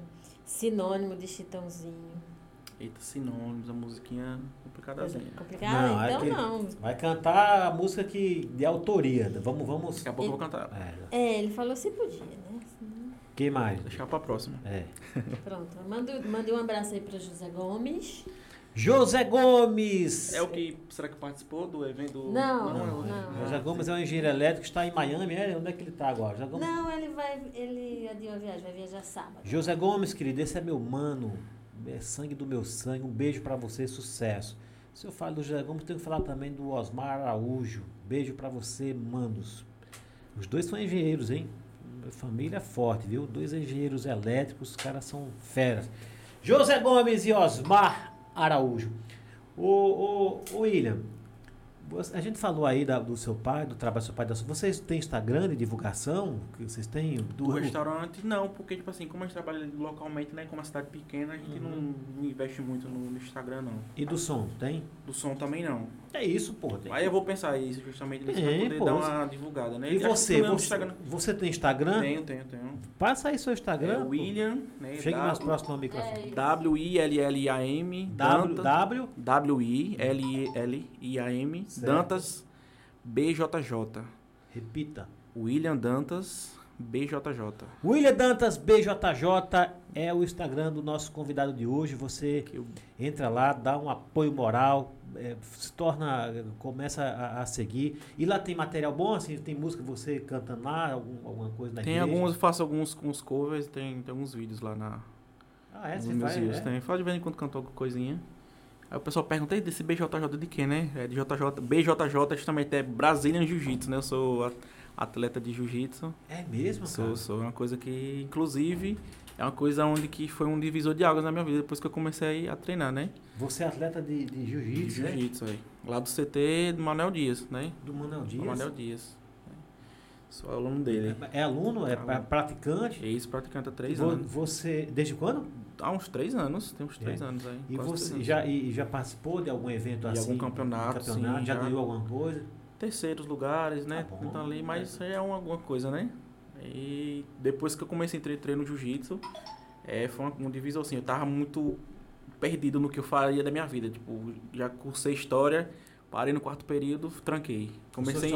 sinônimo 0.44 1.16
de 1.16 1.26
Chitãozinho. 1.26 2.10
Eita, 2.78 2.98
sinônimos, 3.00 3.68
a 3.70 3.72
musiquinha 3.72 4.38
complicadazinha. 4.64 5.30
Complicado? 5.36 5.88
Não, 5.88 6.02
é 6.02 6.08
então 6.08 6.20
que- 6.22 6.30
não. 6.30 6.62
Vai 6.80 6.96
cantar 6.96 7.66
a 7.68 7.74
música 7.74 8.02
que, 8.04 8.46
de 8.54 8.64
autoria. 8.66 9.30
Vamos, 9.42 9.66
vamos. 9.66 9.96
Daqui 9.96 10.08
a 10.08 10.12
pouco 10.12 10.32
eu 10.32 10.38
vou 10.38 10.38
cantar. 10.38 10.70
É. 11.10 11.16
É, 11.16 11.38
ele 11.38 11.52
falou 11.52 11.76
se 11.76 11.90
podia, 11.90 12.20
né? 12.20 12.49
Quem 13.40 13.50
mais? 13.50 13.80
Deixar 13.80 14.06
pra 14.06 14.20
próxima. 14.20 14.58
É. 14.66 14.84
Pronto, 15.42 15.74
manda, 15.88 16.20
manda 16.20 16.52
um 16.52 16.58
abraço 16.58 16.92
aí 16.92 17.00
pro 17.00 17.18
José 17.18 17.48
Gomes. 17.48 18.22
José 18.74 19.24
Gomes! 19.24 20.34
É 20.34 20.42
o 20.42 20.48
que. 20.48 20.76
Será 20.90 21.08
que 21.08 21.16
participou 21.16 21.66
do 21.66 21.86
evento? 21.88 22.30
Não, 22.30 22.68
é 22.68 22.92
o- 22.92 23.02
não. 23.02 23.42
José 23.42 23.58
Gomes 23.60 23.88
é 23.88 23.94
um 23.94 23.98
engenheiro 23.98 24.28
elétrico 24.28 24.60
que 24.60 24.66
está 24.68 24.84
em 24.86 24.92
Miami. 24.92 25.34
É? 25.36 25.56
Onde 25.56 25.68
é 25.70 25.72
que 25.72 25.82
ele 25.84 25.88
está 25.88 26.08
agora? 26.10 26.36
José 26.36 26.50
Gomes, 26.50 26.66
Não, 26.68 26.90
ele 26.92 27.08
vai, 27.14 27.42
ele 27.54 28.08
adiou 28.10 28.34
a 28.34 28.36
viagem, 28.36 28.60
vai 28.60 28.72
viajar 28.74 29.02
sábado. 29.02 29.40
José 29.42 29.74
Gomes, 29.74 30.12
querido, 30.12 30.38
esse 30.42 30.58
é 30.58 30.60
meu 30.60 30.78
mano. 30.78 31.32
É 31.86 31.98
sangue 31.98 32.34
do 32.34 32.44
meu 32.44 32.62
sangue. 32.62 33.04
Um 33.06 33.10
beijo 33.10 33.40
pra 33.40 33.56
você, 33.56 33.88
sucesso. 33.88 34.54
Se 34.92 35.06
eu 35.06 35.12
falo 35.12 35.36
do 35.36 35.42
José 35.42 35.62
Gomes, 35.62 35.84
tenho 35.84 35.98
que 35.98 36.04
falar 36.04 36.20
também 36.20 36.52
do 36.52 36.68
Osmar 36.72 37.20
Araújo. 37.22 37.84
Beijo 38.06 38.34
pra 38.34 38.50
você, 38.50 38.92
manos. 38.92 39.64
Os 40.38 40.46
dois 40.46 40.66
são 40.66 40.78
engenheiros, 40.78 41.30
hein? 41.30 41.48
Família 42.10 42.56
é 42.56 42.60
forte, 42.60 43.06
viu? 43.06 43.26
Dois 43.26 43.52
engenheiros 43.52 44.06
elétricos, 44.06 44.70
os 44.70 44.76
caras 44.76 45.04
são 45.04 45.28
feras. 45.38 45.88
José 46.42 46.78
Gomes 46.80 47.26
e 47.26 47.32
Osmar 47.32 48.14
Araújo. 48.34 48.90
Ô, 49.56 49.66
ô, 49.66 50.40
ô 50.52 50.58
William, 50.60 50.98
a 52.12 52.20
gente 52.20 52.38
falou 52.38 52.66
aí 52.66 52.84
da- 52.84 52.98
do 52.98 53.16
seu 53.16 53.34
pai, 53.34 53.66
do 53.66 53.74
trabalho 53.74 54.02
do 54.02 54.06
seu 54.06 54.14
pai. 54.14 54.26
Da 54.26 54.34
sua, 54.34 54.46
vocês 54.46 54.78
têm 54.80 54.98
Instagram 54.98 55.48
de 55.48 55.56
divulgação? 55.56 56.38
Que 56.56 56.62
vocês 56.64 56.86
têm? 56.86 57.16
Do 57.36 57.50
restaurante, 57.50 58.24
não, 58.26 58.48
porque, 58.48 58.76
tipo 58.76 58.90
assim, 58.90 59.06
como 59.06 59.24
a 59.24 59.26
gente 59.26 59.34
trabalha 59.34 59.68
localmente, 59.76 60.34
né, 60.34 60.44
como 60.44 60.58
uma 60.60 60.64
cidade 60.64 60.88
pequena, 60.88 61.34
a 61.34 61.36
gente 61.36 61.58
Uhum. 61.60 61.70
não, 61.70 61.94
não 62.22 62.24
investe 62.30 62.60
muito 62.62 62.88
no, 62.88 63.10
no 63.10 63.16
Instagram, 63.18 63.62
não. 63.62 63.72
E 63.96 64.04
do 64.06 64.16
som, 64.18 64.48
tem? 64.58 64.82
Do 65.06 65.12
som 65.12 65.34
também, 65.34 65.62
não. 65.64 65.86
É 66.12 66.24
isso, 66.24 66.54
pô. 66.54 66.76
Tem. 66.76 66.90
Aí 66.92 67.04
eu 67.04 67.10
vou 67.10 67.24
pensar 67.24 67.56
isso 67.56 67.80
justamente 67.84 68.24
nisso 68.24 68.40
Tem, 68.40 68.58
pra 68.60 68.64
poder 68.68 68.78
pô. 68.78 68.84
dar 68.84 68.94
uma 68.94 69.24
divulgada, 69.26 69.78
né? 69.78 69.92
E 69.92 69.96
Acho 69.98 70.08
você, 70.08 70.36
no 70.38 70.42
meu 70.48 70.58
você, 70.58 70.76
você 71.06 71.34
tem 71.34 71.48
Instagram? 71.50 72.00
Tenho, 72.00 72.22
tenho, 72.22 72.44
tenho. 72.46 72.78
Passa 72.98 73.28
aí 73.28 73.38
seu 73.38 73.52
É 73.52 73.54
Instagram. 73.54 74.02
pô. 74.02 74.08
William, 74.10 74.58
né? 74.80 74.96
Chegue 74.96 75.16
mais 75.16 75.38
W- 75.38 75.46
próximo 75.46 75.72
ao 75.72 75.78
microfone. 75.78 76.30
É, 76.32 76.34
W-I-L-L-I-A-M. 80.50 81.66
Dantas- 81.86 82.46
BJJ. 83.04 84.02
repita. 84.52 85.08
William 85.36 85.76
Dantas 85.76 86.58
BJJ. 86.78 87.66
William 87.84 88.14
Dantas 88.14 88.56
BJJ 88.56 89.70
é 89.94 90.12
o 90.12 90.24
Instagram 90.24 90.72
do 90.72 90.82
nosso 90.82 91.12
convidado 91.12 91.52
de 91.52 91.66
hoje. 91.66 91.94
Você 91.94 92.44
entra 92.98 93.28
lá, 93.28 93.52
dá 93.52 93.78
um 93.78 93.88
apoio 93.88 94.32
moral, 94.32 94.94
é, 95.14 95.36
se 95.42 95.72
torna, 95.72 96.32
começa 96.58 97.02
a, 97.04 97.40
a 97.42 97.46
seguir. 97.46 98.00
E 98.18 98.24
lá 98.26 98.38
tem 98.38 98.54
material 98.54 98.92
bom, 98.92 99.14
assim, 99.14 99.36
tem 99.38 99.54
música 99.54 99.82
você 99.82 100.18
cantando 100.20 100.64
lá, 100.64 100.92
algum- 100.92 101.26
alguma 101.26 101.50
coisa 101.50 101.74
na 101.76 101.82
Tem 101.82 101.96
igreja? 101.96 102.12
alguns, 102.12 102.34
eu 102.34 102.40
faço 102.40 102.62
alguns, 102.62 102.96
alguns 102.96 103.20
covers, 103.22 103.66
tem, 103.68 104.02
tem 104.02 104.10
alguns 104.12 104.34
vídeos 104.34 104.60
lá 104.60 104.74
na, 104.74 105.00
Ah, 105.72 105.90
é? 105.90 105.98
Você 106.00 106.08
meus 106.08 106.22
faz? 106.22 106.36
vídeos. 106.36 106.56
é? 106.58 106.60
Tem. 106.60 106.80
Fala 106.80 106.98
de 106.98 107.04
vez 107.04 107.16
em 107.16 107.20
quando 107.20 107.36
canto 107.36 107.56
alguma 107.58 107.74
coisinha. 107.74 108.20
Aí 108.90 108.96
o 108.96 109.00
pessoal 109.00 109.24
pergunta, 109.24 109.54
"Ei, 109.54 109.60
desse 109.60 109.82
BJJ 109.82 110.36
de 110.38 110.46
quê, 110.46 110.66
né? 110.66 110.90
É 110.96 111.06
de 111.06 111.14
JJ. 111.14 111.60
BJJ 111.62 112.36
justamente 112.36 112.74
é 112.74 112.82
Brazilian 112.82 113.46
Jiu-Jitsu, 113.46 113.88
né? 113.90 113.96
Eu 113.98 114.02
sou 114.02 114.52
atleta 114.96 115.40
de 115.40 115.52
Jiu-Jitsu. 115.52 116.12
É 116.28 116.42
mesmo, 116.50 116.84
cara? 116.86 116.92
Sou, 117.08 117.16
sou. 117.16 117.38
É 117.40 117.42
uma 117.42 117.52
coisa 117.52 117.76
que, 117.76 118.22
inclusive, 118.24 118.98
é 119.38 119.44
uma 119.44 119.52
coisa 119.52 119.84
onde 119.86 120.08
que 120.08 120.26
foi 120.28 120.46
um 120.48 120.58
divisor 120.58 120.92
de 120.94 121.04
águas 121.04 121.22
na 121.24 121.30
minha 121.30 121.44
vida, 121.44 121.58
depois 121.58 121.78
que 121.78 121.86
eu 121.86 121.90
comecei 121.90 122.48
a 122.48 122.56
treinar, 122.56 122.90
né? 122.92 123.10
Você 123.38 123.62
é 123.62 123.68
atleta 123.68 124.02
de, 124.02 124.24
de 124.24 124.44
jiu-jitsu, 124.46 125.02
né? 125.02 125.12
Jiu-Jitsu, 125.12 125.44
aí. 125.44 125.58
Lá 125.86 126.00
do 126.00 126.10
CT 126.10 126.72
do 126.76 126.82
Manuel 126.82 127.10
Dias, 127.12 127.48
né? 127.48 127.70
Do 127.86 127.94
Manuel 127.94 128.24
Dias. 128.24 128.44
Manuel 128.44 128.70
Dias. 128.70 129.16
né? 129.46 129.52
Sou 130.28 130.50
aluno 130.52 130.82
dele. 130.82 131.14
É 131.32 131.42
aluno, 131.44 131.86
é 131.86 131.94
pra- 131.96 132.14
Aluno. 132.16 132.28
praticante? 132.28 133.04
Ex-praticante 133.06 133.68
há 133.68 133.72
três 133.72 133.98
Vo- 133.98 134.10
anos. 134.10 134.26
Você, 134.32 134.88
desde 134.92 135.14
quando? 135.14 135.46
Há 135.82 135.90
uns 135.90 136.08
três 136.08 136.34
anos, 136.34 136.72
tem 136.72 136.86
uns 136.86 136.98
três 136.98 137.20
É. 137.20 137.24
anos 137.24 137.46
aí. 137.46 137.58
E 137.68 137.76
você 137.76 138.22
já, 138.22 138.44
e 138.46 138.70
já 138.72 138.84
participou 138.86 139.40
de 139.40 139.50
algum 139.50 139.70
evento 139.70 140.00
De 140.00 140.06
assim? 140.08 140.20
algum 140.32 140.38
campeonato, 140.38 140.98
campeonato? 141.00 141.40
sim, 141.40 141.46
já, 141.46 141.54
já. 141.54 141.60
ganhou 141.62 141.80
alguma 141.80 142.00
coisa? 142.00 142.44
Terceiros 142.78 143.26
lugares, 143.26 143.86
né? 143.86 144.04
Tá 144.08 144.16
então 144.22 144.44
ali, 144.44 144.62
mas 144.62 144.90
isso 144.90 145.02
aí 145.02 145.12
é 145.12 145.20
uma, 145.20 145.34
alguma 145.34 145.58
coisa, 145.58 145.90
né? 145.90 146.10
E 146.62 147.24
depois 147.38 147.74
que 147.74 147.82
eu 147.82 147.86
comecei 147.86 148.18
a 148.20 148.22
tre- 148.22 148.36
treino 148.36 148.64
jiu-jitsu, 148.66 149.18
é, 149.84 150.08
foi 150.08 150.26
uma, 150.26 150.34
um 150.46 150.50
divisor 150.50 150.82
assim. 150.82 150.96
Eu 150.96 151.02
tava 151.02 151.24
muito 151.26 151.78
perdido 152.38 152.78
no 152.80 152.88
que 152.88 152.98
eu 152.98 153.02
faria 153.04 153.42
da 153.42 153.50
minha 153.50 153.66
vida. 153.66 153.88
Tipo, 153.90 154.32
já 154.52 154.68
cursei 154.68 155.12
história, 155.14 155.70
parei 156.10 156.32
no 156.32 156.40
quarto 156.40 156.64
período, 156.64 157.10
tranquei. 157.24 157.70
Comecei 157.94 158.14
Comecei 158.14 158.30
em? 158.30 158.32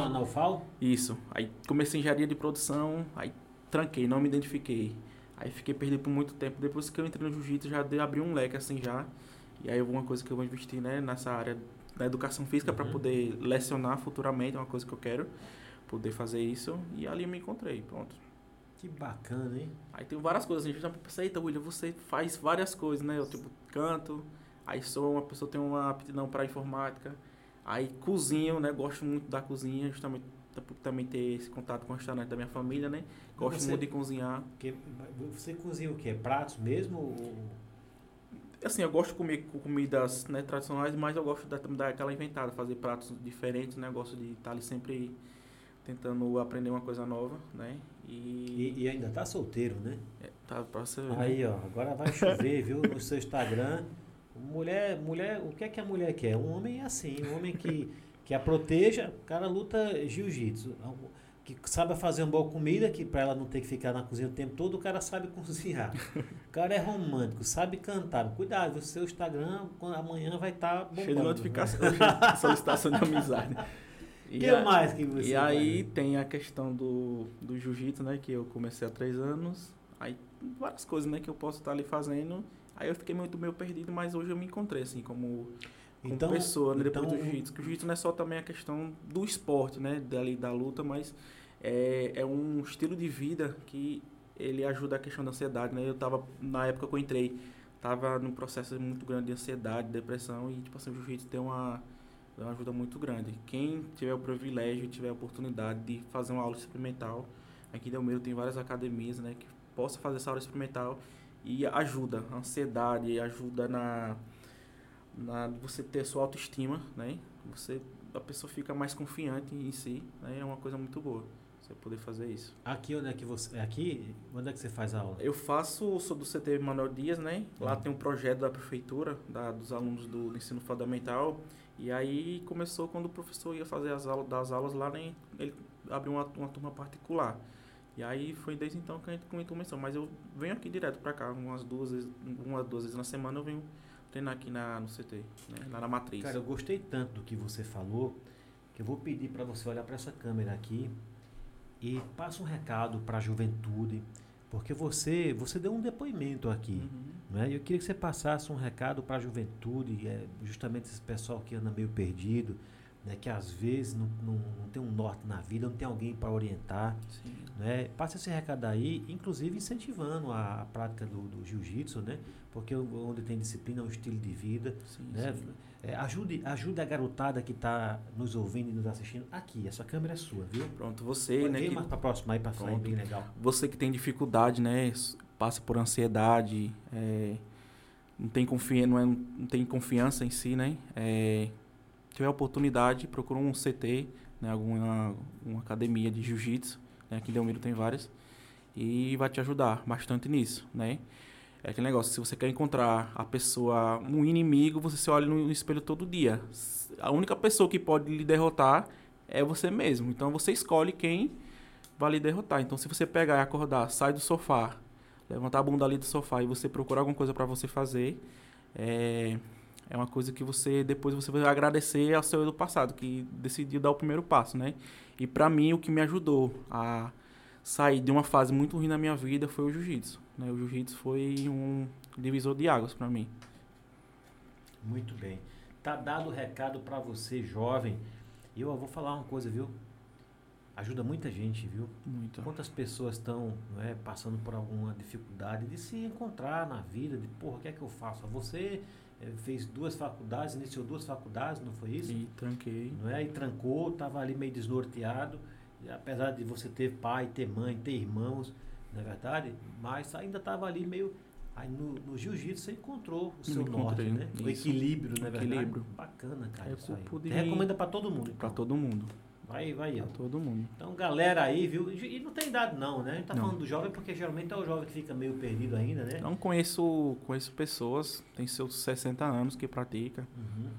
Isso. 0.81 1.17
Aí 1.31 1.51
comecei 1.67 2.01
engenharia 2.01 2.27
de 2.27 2.35
produção, 2.35 3.05
aí 3.17 3.33
tranquei, 3.71 4.07
não 4.07 4.21
me 4.21 4.29
identifiquei. 4.29 4.95
Aí 5.37 5.51
fiquei 5.51 5.75
perdido 5.75 6.01
por 6.03 6.11
muito 6.11 6.35
tempo. 6.35 6.61
Depois 6.61 6.89
que 6.91 7.01
eu 7.01 7.07
entrei 7.07 7.29
no 7.29 7.35
jiu-jitsu, 7.35 7.69
já 7.69 7.83
dei, 7.83 7.99
abri 7.99 8.21
um 8.21 8.33
leque 8.35 8.57
assim 8.57 8.79
já. 8.83 9.05
E 9.63 9.71
aí 9.71 9.81
uma 9.83 10.03
coisa 10.03 10.23
que 10.23 10.31
eu 10.31 10.37
vou 10.37 10.45
investir, 10.45 10.81
né, 10.81 11.01
nessa 11.01 11.31
área 11.33 11.57
da 11.97 12.05
educação 12.07 12.45
física 12.47 12.73
para 12.73 12.85
Uhum. 12.85 12.93
poder 12.93 13.37
lecionar 13.41 13.99
futuramente, 13.99 14.57
é 14.57 14.61
uma 14.61 14.67
coisa 14.67 14.85
que 14.87 14.93
eu 14.93 14.99
quero 14.99 15.27
poder 15.89 16.11
fazer 16.13 16.41
isso. 16.41 16.79
E 16.97 17.07
ali 17.07 17.25
eu 17.25 17.29
me 17.29 17.39
encontrei, 17.39 17.83
pronto. 17.83 18.15
Que 18.79 18.89
bacana, 18.89 19.59
hein? 19.59 19.71
Aí 19.93 20.05
tem 20.05 20.19
várias 20.21 20.45
coisas, 20.45 20.67
assim, 20.67 20.75
eu 20.75 20.81
já 20.81 20.91
pensei, 20.91 21.27
eita, 21.27 21.41
William, 21.41 21.61
você 21.61 21.93
faz 21.93 22.37
várias 22.37 22.75
coisas, 22.75 23.05
né? 23.05 23.19
Eu 23.19 23.27
tipo 23.27 23.49
canto, 23.69 24.23
aí 24.67 24.83
sou 24.83 25.13
uma 25.13 25.23
pessoa 25.23 25.49
que 25.49 25.53
tem 25.57 25.61
uma 25.61 25.89
aptidão 25.91 26.29
para 26.29 26.45
informática, 26.45 27.15
aí 27.65 27.89
cozinho, 28.01 28.61
né? 28.61 28.71
Gosto 28.73 29.05
muito 29.05 29.29
da 29.31 29.41
cozinha, 29.41 29.89
justamente 29.91 30.25
por 30.67 30.75
também 30.83 31.07
ter 31.07 31.35
esse 31.37 31.49
contato 31.49 31.85
com 31.87 31.93
o 31.93 31.97
restaurante 31.97 32.29
da 32.29 32.37
minha 32.37 32.49
família, 32.49 32.89
né? 32.89 33.03
Gosto 33.37 33.61
Você- 33.61 33.69
muito 33.69 33.81
de 33.81 33.87
cozinhar. 33.89 34.43
Porque 34.51 34.75
você 35.33 35.55
cozinha 35.55 35.91
o 35.91 35.95
quê? 35.97 36.15
Pratos 36.15 36.57
mesmo? 36.59 36.99
ou- 36.99 37.35
Assim, 38.65 38.81
eu 38.81 38.91
gosto 38.91 39.11
de 39.11 39.17
comer 39.17 39.45
com 39.53 39.59
comidas 39.59 40.27
né, 40.27 40.41
tradicionais, 40.41 40.95
mas 40.95 41.15
eu 41.17 41.23
gosto 41.23 41.47
da, 41.47 41.59
dar 41.59 41.89
aquela 41.89 42.11
inventada, 42.13 42.51
fazer 42.53 42.77
pratos 42.77 43.13
diferentes, 43.23 43.77
né? 43.77 43.89
Eu 43.89 43.93
gosto 43.93 44.17
de 44.17 44.33
estar 44.33 44.53
ali 44.53 44.63
sempre 44.63 45.11
tentando 45.85 46.39
aprender 46.39 46.71
uma 46.71 46.81
coisa 46.81 47.05
nova, 47.05 47.37
né? 47.53 47.77
E, 48.09 48.73
E, 48.79 48.83
e 48.85 48.89
ainda 48.89 49.11
tá 49.11 49.27
solteiro, 49.27 49.75
né? 49.85 49.99
é, 50.23 50.31
tá 50.49 50.63
pra 50.63 50.81
você 50.87 51.03
ver, 51.03 51.09
né? 51.11 51.17
Aí, 51.19 51.45
ó, 51.45 51.57
agora 51.57 51.95
vai 51.95 52.11
chover, 52.11 52.63
viu? 52.63 52.81
No 52.81 52.99
seu 53.01 53.19
Instagram. 53.19 53.85
Mulher, 54.35 54.99
mulher, 54.99 55.41
o 55.43 55.51
que 55.51 55.63
é 55.65 55.69
que 55.69 55.79
a 55.79 55.85
mulher 55.85 56.15
quer? 56.15 56.35
Um 56.37 56.51
homem 56.53 56.81
é 56.81 56.85
assim, 56.85 57.17
um 57.27 57.37
homem 57.37 57.53
que, 57.53 57.93
que 58.25 58.33
a 58.33 58.41
proteja, 58.41 59.13
o 59.23 59.25
cara 59.27 59.47
luta 59.47 60.09
jiu-jitsu. 60.09 60.75
Que 61.45 61.57
sabe 61.67 61.95
fazer 61.95 62.23
uma 62.23 62.31
boa 62.31 62.51
comida, 62.51 62.89
que 62.89 63.05
pra 63.05 63.21
ela 63.21 63.35
não 63.35 63.45
ter 63.45 63.61
que 63.61 63.67
ficar 63.67 63.93
na 63.93 64.03
cozinha 64.03 64.29
o 64.29 64.33
tempo 64.33 64.55
todo, 64.55 64.77
o 64.77 64.79
cara 64.79 65.01
sabe 65.01 65.29
cozinhar. 65.29 65.93
O 66.49 66.53
cara 66.55 66.73
é 66.73 66.79
romântico, 66.79 67.43
sabe 67.43 67.79
cantar. 67.79 68.31
Cuidado, 68.37 68.77
o 68.79 68.81
seu 68.81 69.03
Instagram 69.03 69.67
amanhã 69.81 70.39
vai 70.39 70.51
estar 70.51 70.85
bombando. 70.85 71.03
Cheio 71.03 71.17
de 71.17 71.23
né? 71.23 71.29
notificação, 71.29 71.81
de 71.91 71.99
solicitação 72.41 72.93
de 72.93 73.05
amizade. 73.05 73.57
O 74.27 74.39
que 74.39 74.61
mais 74.63 74.93
que 74.93 75.05
você 75.05 75.31
E 75.31 75.37
aí 75.37 75.83
tem 75.83 76.17
a 76.17 76.25
questão 76.25 76.73
do, 76.73 77.27
do 77.43 77.59
jiu-jitsu, 77.59 78.05
né? 78.05 78.19
Que 78.23 78.33
eu 78.33 78.45
comecei 78.45 78.87
há 78.87 78.91
três 78.91 79.17
anos. 79.19 79.73
Aí 79.99 80.17
várias 80.59 80.85
coisas, 80.85 81.11
né? 81.11 81.19
Que 81.19 81.29
eu 81.29 81.35
posso 81.35 81.59
estar 81.59 81.73
ali 81.73 81.83
fazendo. 81.83 82.45
Aí 82.77 82.89
eu 82.89 82.95
fiquei 82.95 83.15
muito 83.15 83.37
meio 83.39 83.53
perdido, 83.53 83.93
mas 83.93 84.15
hoje 84.15 84.31
eu 84.31 84.37
me 84.37 84.47
encontrei, 84.47 84.83
assim, 84.83 85.01
como 85.01 85.49
Então, 86.05 86.31
pessoa, 86.31 86.75
né? 86.75 86.85
Depois 86.85 87.07
então, 87.07 87.19
do 87.19 87.25
jiu-jitsu. 87.25 87.53
Que 87.53 87.61
o 87.61 87.63
jiu-jitsu 87.63 87.87
não 87.87 87.93
é 87.93 87.97
só 87.97 88.13
também 88.13 88.39
a 88.39 88.43
questão 88.43 88.93
do 89.03 89.25
esporte, 89.25 89.81
né? 89.81 90.01
Dali 90.01 90.37
da 90.37 90.53
luta, 90.53 90.85
mas 90.85 91.15
é, 91.63 92.13
é 92.15 92.25
um 92.27 92.61
estilo 92.61 92.95
de 92.95 93.09
vida 93.09 93.57
que 93.67 94.03
ele 94.39 94.65
ajuda 94.65 94.97
a 94.97 94.99
questão 94.99 95.25
da 95.25 95.31
ansiedade, 95.31 95.75
né? 95.75 95.89
Eu 95.89 95.95
tava, 95.95 96.27
na 96.41 96.67
época 96.67 96.87
que 96.87 96.95
eu 96.95 96.99
entrei, 96.99 97.39
tava 97.81 98.19
num 98.19 98.33
processo 98.33 98.79
muito 98.79 99.07
grande 99.07 99.27
de 99.27 99.33
ansiedade, 99.33 99.89
depressão 99.89 100.51
e, 100.51 100.61
tipo 100.61 100.77
assim, 100.77 100.91
o 100.91 100.95
jiu-jitsu 100.95 101.29
tem 101.29 101.41
uma, 101.41 101.83
uma 102.37 102.51
ajuda 102.51 102.73
muito 102.73 102.99
grande. 102.99 103.33
Quem 103.47 103.85
tiver 103.97 104.13
o 104.13 104.19
privilégio, 104.19 104.89
tiver 104.89 105.09
a 105.09 105.13
oportunidade 105.13 105.81
de 105.81 106.03
fazer 106.11 106.33
uma 106.33 106.43
aula 106.43 106.57
experimental, 106.57 107.27
aqui 107.73 107.89
em 107.89 107.93
Delmeiro 107.93 108.21
tem 108.21 108.35
várias 108.35 108.59
academias, 108.59 109.19
né, 109.19 109.35
que 109.39 109.47
possa 109.75 109.99
fazer 109.99 110.17
essa 110.17 110.31
aula 110.31 110.39
experimental 110.39 110.99
e 111.45 111.67
ajuda 111.67 112.25
a 112.31 112.37
ansiedade, 112.37 113.21
ajuda 113.21 113.69
na, 113.69 114.17
na 115.17 115.49
você 115.49 115.83
ter 115.83 116.05
sua 116.05 116.23
autoestima, 116.23 116.81
né? 116.97 117.19
Você 117.55 117.81
a 118.13 118.21
pessoa 118.21 118.51
fica 118.51 118.73
mais 118.75 118.95
confiante 118.95 119.55
em 119.55 119.73
si, 119.73 120.03
né? 120.23 120.39
É 120.41 120.45
uma 120.45 120.57
coisa 120.57 120.79
muito 120.79 121.01
boa 121.01 121.25
você 121.61 121.75
poder 121.75 121.97
fazer 121.97 122.27
isso. 122.27 122.55
Aqui 122.65 122.95
onde 122.95 123.09
é 123.09 123.13
que 123.13 123.25
você. 123.25 123.59
Aqui, 123.59 124.15
onde 124.35 124.49
é 124.51 124.53
que 124.53 124.59
você 124.59 124.69
faz 124.69 124.95
a 124.95 125.01
aula? 125.01 125.17
Eu 125.19 125.33
faço, 125.33 125.99
sou 125.99 126.17
do 126.17 126.25
CT 126.25 126.59
Manuel 126.59 126.89
Dias, 126.89 127.19
né? 127.19 127.47
Lá 127.59 127.75
Uhum. 127.75 127.81
tem 127.81 127.93
um 127.93 127.97
projeto 127.97 128.41
da 128.41 128.51
prefeitura, 128.51 129.19
da, 129.29 129.51
dos 129.51 129.73
alunos 129.73 130.07
do, 130.07 130.31
do 130.31 130.37
ensino 130.37 130.61
fundamental. 130.61 131.41
E 131.79 131.91
aí 131.91 132.43
começou 132.47 132.87
quando 132.87 133.07
o 133.07 133.09
professor 133.09 133.55
ia 133.57 133.65
fazer 133.65 133.93
as 133.93 134.07
aulas, 134.07 134.29
das 134.29 134.53
aulas 134.53 134.75
lá, 134.75 134.91
né? 134.91 135.13
ele 135.39 135.55
abriu 135.91 136.13
uma, 136.13 136.25
uma 136.25 136.49
turma 136.49 136.71
particular. 136.71 137.37
E 137.97 138.03
aí 138.03 138.35
foi 138.35 138.55
desde 138.57 138.77
então 138.79 138.99
que 139.01 139.11
a 139.11 139.13
gente 139.13 139.25
começou. 139.47 139.79
Mas 139.79 139.97
eu 139.97 140.09
venho 140.37 140.53
aqui 140.53 140.69
direto 140.69 140.99
pra 140.99 141.13
cá, 141.13 141.33
umas 141.33 141.65
duas 141.65 141.91
vezes, 141.91 142.09
uma, 142.45 142.63
duas 142.63 142.85
vezes 142.85 142.97
na 142.97 143.05
semana 143.05 143.39
eu 143.39 143.45
venho 143.45 143.63
treinar 144.15 144.35
aqui 144.35 144.49
na, 144.49 144.79
no 144.79 144.87
CT, 144.87 145.17
né? 145.49 145.67
Lá 145.73 145.81
na 145.81 145.89
matriz. 145.89 146.23
Cara, 146.23 146.37
eu 146.37 146.43
gostei 146.43 146.79
tanto 146.79 147.15
do 147.15 147.23
que 147.23 147.35
você 147.35 147.65
falou 147.65 148.17
que 148.73 148.81
eu 148.81 148.87
vou 148.87 148.97
pedir 148.97 149.29
para 149.29 149.43
você 149.45 149.69
olhar 149.69 149.83
para 149.83 149.97
essa 149.97 150.13
câmera 150.13 150.53
aqui 150.53 150.89
e 151.83 152.01
passa 152.17 152.41
um 152.41 152.47
recado 152.47 152.99
para 153.01 153.19
a 153.19 153.21
juventude, 153.21 154.01
porque 154.51 154.73
você 154.73 155.33
você 155.33 155.59
deu 155.59 155.75
um 155.75 155.81
depoimento 155.81 156.49
aqui, 156.49 156.81
Uhum. 156.81 157.39
né? 157.39 157.47
Eu 157.53 157.59
queria 157.61 157.79
que 157.79 157.85
você 157.85 157.93
passasse 157.95 158.53
um 158.53 158.57
recado 158.57 159.03
para 159.03 159.17
a 159.17 159.21
juventude, 159.21 160.07
é, 160.07 160.25
justamente 160.45 160.85
esse 160.85 161.01
pessoal 161.01 161.41
que 161.45 161.55
anda 161.57 161.71
meio 161.77 161.89
perdido, 161.89 162.57
né? 163.05 163.17
Que 163.21 163.29
às 163.29 163.51
vezes 163.51 163.95
não, 163.95 164.09
não, 164.23 164.33
não 164.35 164.69
tem 164.73 164.81
um 164.83 164.91
norte 164.91 165.27
na 165.27 165.41
vida, 165.41 165.69
não 165.69 165.75
tem 165.77 165.87
alguém 165.87 166.15
para 166.15 166.31
orientar, 166.31 166.97
Sim. 167.23 167.35
né? 167.59 167.89
Passa 167.97 168.17
esse 168.17 168.31
recado 168.31 168.65
aí, 168.65 169.05
inclusive 169.09 169.57
incentivando 169.57 170.31
a, 170.33 170.63
a 170.63 170.65
prática 170.67 171.05
do, 171.07 171.23
do 171.23 171.45
jiu-jitsu, 171.45 172.01
né? 172.03 172.19
Porque 172.53 172.75
onde 172.75 173.23
tem 173.23 173.39
disciplina 173.39 173.81
é 173.81 173.85
um 173.85 173.89
estilo 173.89 174.17
de 174.17 174.33
vida, 174.33 174.77
Sim, 174.87 175.03
né? 175.13 175.33
sim. 175.33 175.49
É, 175.87 175.95
ajude, 175.97 176.41
ajude 176.47 176.81
a 176.81 176.85
garotada 176.87 177.43
que 177.43 177.53
está 177.53 178.01
nos 178.17 178.35
ouvindo 178.35 178.71
e 178.71 178.73
nos 178.73 178.87
assistindo 178.87 179.27
aqui. 179.31 179.69
Essa 179.69 179.85
câmera 179.85 180.15
é 180.15 180.17
sua, 180.17 180.45
viu? 180.47 180.67
Pronto, 180.79 181.05
você, 181.05 181.41
Pode 181.41 181.53
né? 181.53 181.61
que- 181.61 181.71
mais 181.71 181.87
para 181.87 181.99
próxima 181.99 182.33
aí 182.33 182.41
para 182.41 182.53
Pronto. 182.53 182.79
bem 182.81 182.95
legal. 182.95 183.27
você 183.39 183.69
que 183.69 183.77
tem 183.77 183.93
dificuldade, 183.93 184.63
né, 184.63 184.91
passa 185.39 185.61
por 185.61 185.77
ansiedade, 185.77 186.73
é, 186.91 187.37
não 188.19 188.29
tem 188.31 188.47
confiança, 188.47 188.87
não, 188.87 188.99
é- 188.99 189.05
não 189.05 189.47
tem 189.47 189.63
confiança 189.67 190.25
em 190.25 190.31
si, 190.31 190.57
né, 190.57 190.79
é, 190.97 191.51
tiver 192.15 192.29
oportunidade, 192.29 193.07
procura 193.07 193.39
um 193.39 193.53
CT, 193.53 194.09
né, 194.41 194.51
alguma 194.51 195.15
uma 195.45 195.61
academia 195.61 196.11
de 196.11 196.23
jiu-jitsu, 196.23 196.81
né, 197.11 197.19
aqui 197.19 197.31
em 197.31 197.35
Delmiro 197.35 197.59
tem 197.59 197.75
várias, 197.75 198.11
e 198.75 199.15
vai 199.19 199.29
te 199.29 199.41
ajudar 199.41 199.83
bastante 199.87 200.29
nisso, 200.29 200.67
né. 200.73 200.99
É 201.63 201.71
aquele 201.71 201.87
negócio, 201.87 202.13
se 202.13 202.21
você 202.21 202.37
quer 202.37 202.49
encontrar 202.49 203.11
a 203.15 203.25
pessoa, 203.25 203.99
um 203.99 204.23
inimigo, 204.25 204.79
você 204.79 204.99
se 204.99 205.11
olha 205.11 205.27
no 205.27 205.51
espelho 205.51 205.81
todo 205.81 206.05
dia. 206.05 206.39
A 207.01 207.11
única 207.11 207.35
pessoa 207.35 207.67
que 207.71 207.79
pode 207.79 208.15
lhe 208.15 208.23
derrotar 208.23 208.87
é 209.27 209.43
você 209.43 209.71
mesmo. 209.71 210.11
Então 210.11 210.31
você 210.31 210.53
escolhe 210.53 210.93
quem 210.93 211.33
vai 211.99 212.13
lhe 212.13 212.21
derrotar. 212.21 212.61
Então, 212.61 212.77
se 212.77 212.87
você 212.89 213.07
pegar 213.07 213.39
e 213.39 213.41
acordar, 213.41 213.89
sai 213.91 214.13
do 214.13 214.21
sofá, 214.21 214.77
levantar 215.29 215.61
a 215.61 215.63
bunda 215.63 215.87
ali 215.87 215.97
do 215.97 216.05
sofá 216.05 216.43
e 216.43 216.47
você 216.47 216.69
procurar 216.69 217.01
alguma 217.01 217.15
coisa 217.15 217.33
para 217.33 217.47
você 217.47 217.67
fazer, 217.67 218.21
é, 218.75 219.39
é 219.91 219.97
uma 219.97 220.07
coisa 220.07 220.33
que 220.33 220.43
você 220.43 220.83
depois 220.83 221.15
você 221.15 221.31
vai 221.31 221.45
agradecer 221.45 222.15
ao 222.15 222.23
seu 222.23 222.41
eu 222.41 222.47
do 222.47 222.53
passado 222.53 222.95
que 222.95 223.27
decidiu 223.33 223.81
dar 223.81 223.91
o 223.91 223.95
primeiro 223.95 224.23
passo, 224.23 224.57
né? 224.57 224.75
E 225.19 225.27
para 225.27 225.49
mim 225.49 225.73
o 225.73 225.79
que 225.79 225.91
me 225.91 226.01
ajudou 226.01 226.53
a 226.71 227.11
sair 227.63 228.01
de 228.01 228.11
uma 228.11 228.25
fase 228.25 228.53
muito 228.53 228.77
ruim 228.77 228.89
na 228.89 228.99
minha 228.99 229.17
vida 229.17 229.49
foi 229.49 229.65
o 229.65 229.71
jiu-jitsu, 229.71 230.21
né? 230.37 230.51
O 230.51 230.57
jiu-jitsu 230.57 230.97
foi 230.97 231.49
um 231.49 231.87
divisor 232.17 232.55
de 232.55 232.69
águas 232.69 232.95
para 232.95 233.09
mim. 233.09 233.27
Muito 234.83 235.15
bem. 235.15 235.41
Tá 235.83 235.97
dado 235.97 236.29
o 236.29 236.33
recado 236.33 236.81
para 236.81 236.99
você, 236.99 237.43
jovem. 237.43 237.99
E 238.57 238.61
eu 238.61 238.77
vou 238.77 238.89
falar 238.89 239.15
uma 239.15 239.25
coisa, 239.25 239.51
viu? 239.51 239.69
Ajuda 240.77 241.03
muita 241.03 241.31
gente, 241.31 241.67
viu? 241.67 241.89
Muito. 242.05 242.43
Quantas 242.43 242.69
pessoas 242.69 243.17
estão 243.17 243.55
é, 243.81 243.95
passando 244.05 244.39
por 244.43 244.55
alguma 244.55 244.93
dificuldade 244.95 245.67
de 245.67 245.79
se 245.79 245.97
encontrar 245.97 246.67
na 246.67 246.81
vida, 246.81 247.17
de 247.17 247.29
porra, 247.29 247.57
o 247.57 247.61
que 247.61 247.69
é 247.69 247.73
que 247.73 247.83
eu 247.83 247.89
faço? 247.89 248.27
Você 248.29 248.83
fez 249.39 249.65
duas 249.67 249.95
faculdades, 249.95 250.55
iniciou 250.55 250.85
duas 250.85 251.05
faculdades, 251.05 251.63
não 251.65 251.73
foi 251.73 251.91
isso? 251.91 252.13
E 252.13 252.27
tranquei. 252.37 252.93
Não 253.03 253.11
é? 253.11 253.23
E 253.23 253.29
trancou, 253.29 253.91
estava 253.91 254.19
ali 254.21 254.35
meio 254.35 254.53
desnorteado. 254.53 255.39
E 255.85 255.89
apesar 255.91 256.31
de 256.33 256.45
você 256.45 256.69
ter 256.69 256.93
pai, 256.93 257.27
ter 257.35 257.49
mãe, 257.49 257.77
ter 257.77 257.93
irmãos, 257.93 258.53
não 258.93 259.01
é 259.01 259.05
verdade? 259.05 259.55
Mas 259.83 260.15
ainda 260.15 260.39
estava 260.39 260.67
ali 260.67 260.87
meio. 260.87 261.15
Aí 261.57 261.69
no, 261.71 261.93
no 262.07 262.19
jiu-jitsu 262.19 262.65
você 262.65 262.73
encontrou 262.73 263.33
o 263.41 263.45
seu 263.45 263.65
norte, 263.65 264.03
né? 264.03 264.29
O 264.43 264.49
isso. 264.49 264.67
equilíbrio, 264.69 265.15
não 265.21 265.27
é 265.27 265.31
verdade? 265.31 265.53
Equilíbrio. 265.53 265.87
Bacana, 265.97 266.49
cara. 266.53 266.71
É 266.71 266.73
isso 266.73 266.93
aí. 266.93 267.21
de- 267.21 267.29
Recomenda 267.29 267.75
para 267.75 267.87
todo 267.87 268.11
mundo. 268.11 268.33
Para 268.33 268.49
então. 268.49 268.51
todo 268.51 268.75
mundo. 268.77 269.07
Vai, 269.47 269.73
vai. 269.73 269.93
Pra 269.93 270.07
todo 270.07 270.41
mundo. 270.41 270.69
Então, 270.77 270.95
galera 270.95 271.43
aí, 271.43 271.67
viu? 271.67 271.91
E 271.93 272.19
não 272.21 272.33
tem 272.33 272.49
idade 272.49 272.77
não, 272.79 273.03
né? 273.03 273.13
A 273.13 273.15
gente 273.17 273.27
tá 273.27 273.35
Não. 273.35 273.43
falando 273.43 273.59
do 273.59 273.67
jovem 273.67 273.91
porque 273.91 274.15
geralmente 274.15 274.53
é 274.53 274.57
o 274.57 274.65
jovem 274.65 274.85
que 274.87 274.93
fica 274.93 275.13
meio 275.15 275.35
perdido 275.35 275.77
ainda, 275.77 276.05
né? 276.05 276.19
Não 276.21 276.35
conheço, 276.35 277.17
conheço 277.27 277.53
pessoas, 277.53 278.25
tem 278.35 278.47
seus 278.47 278.75
60 278.77 279.25
anos 279.25 279.55
que 279.55 279.69
pratica. 279.69 280.27
Uhum. 280.37 280.71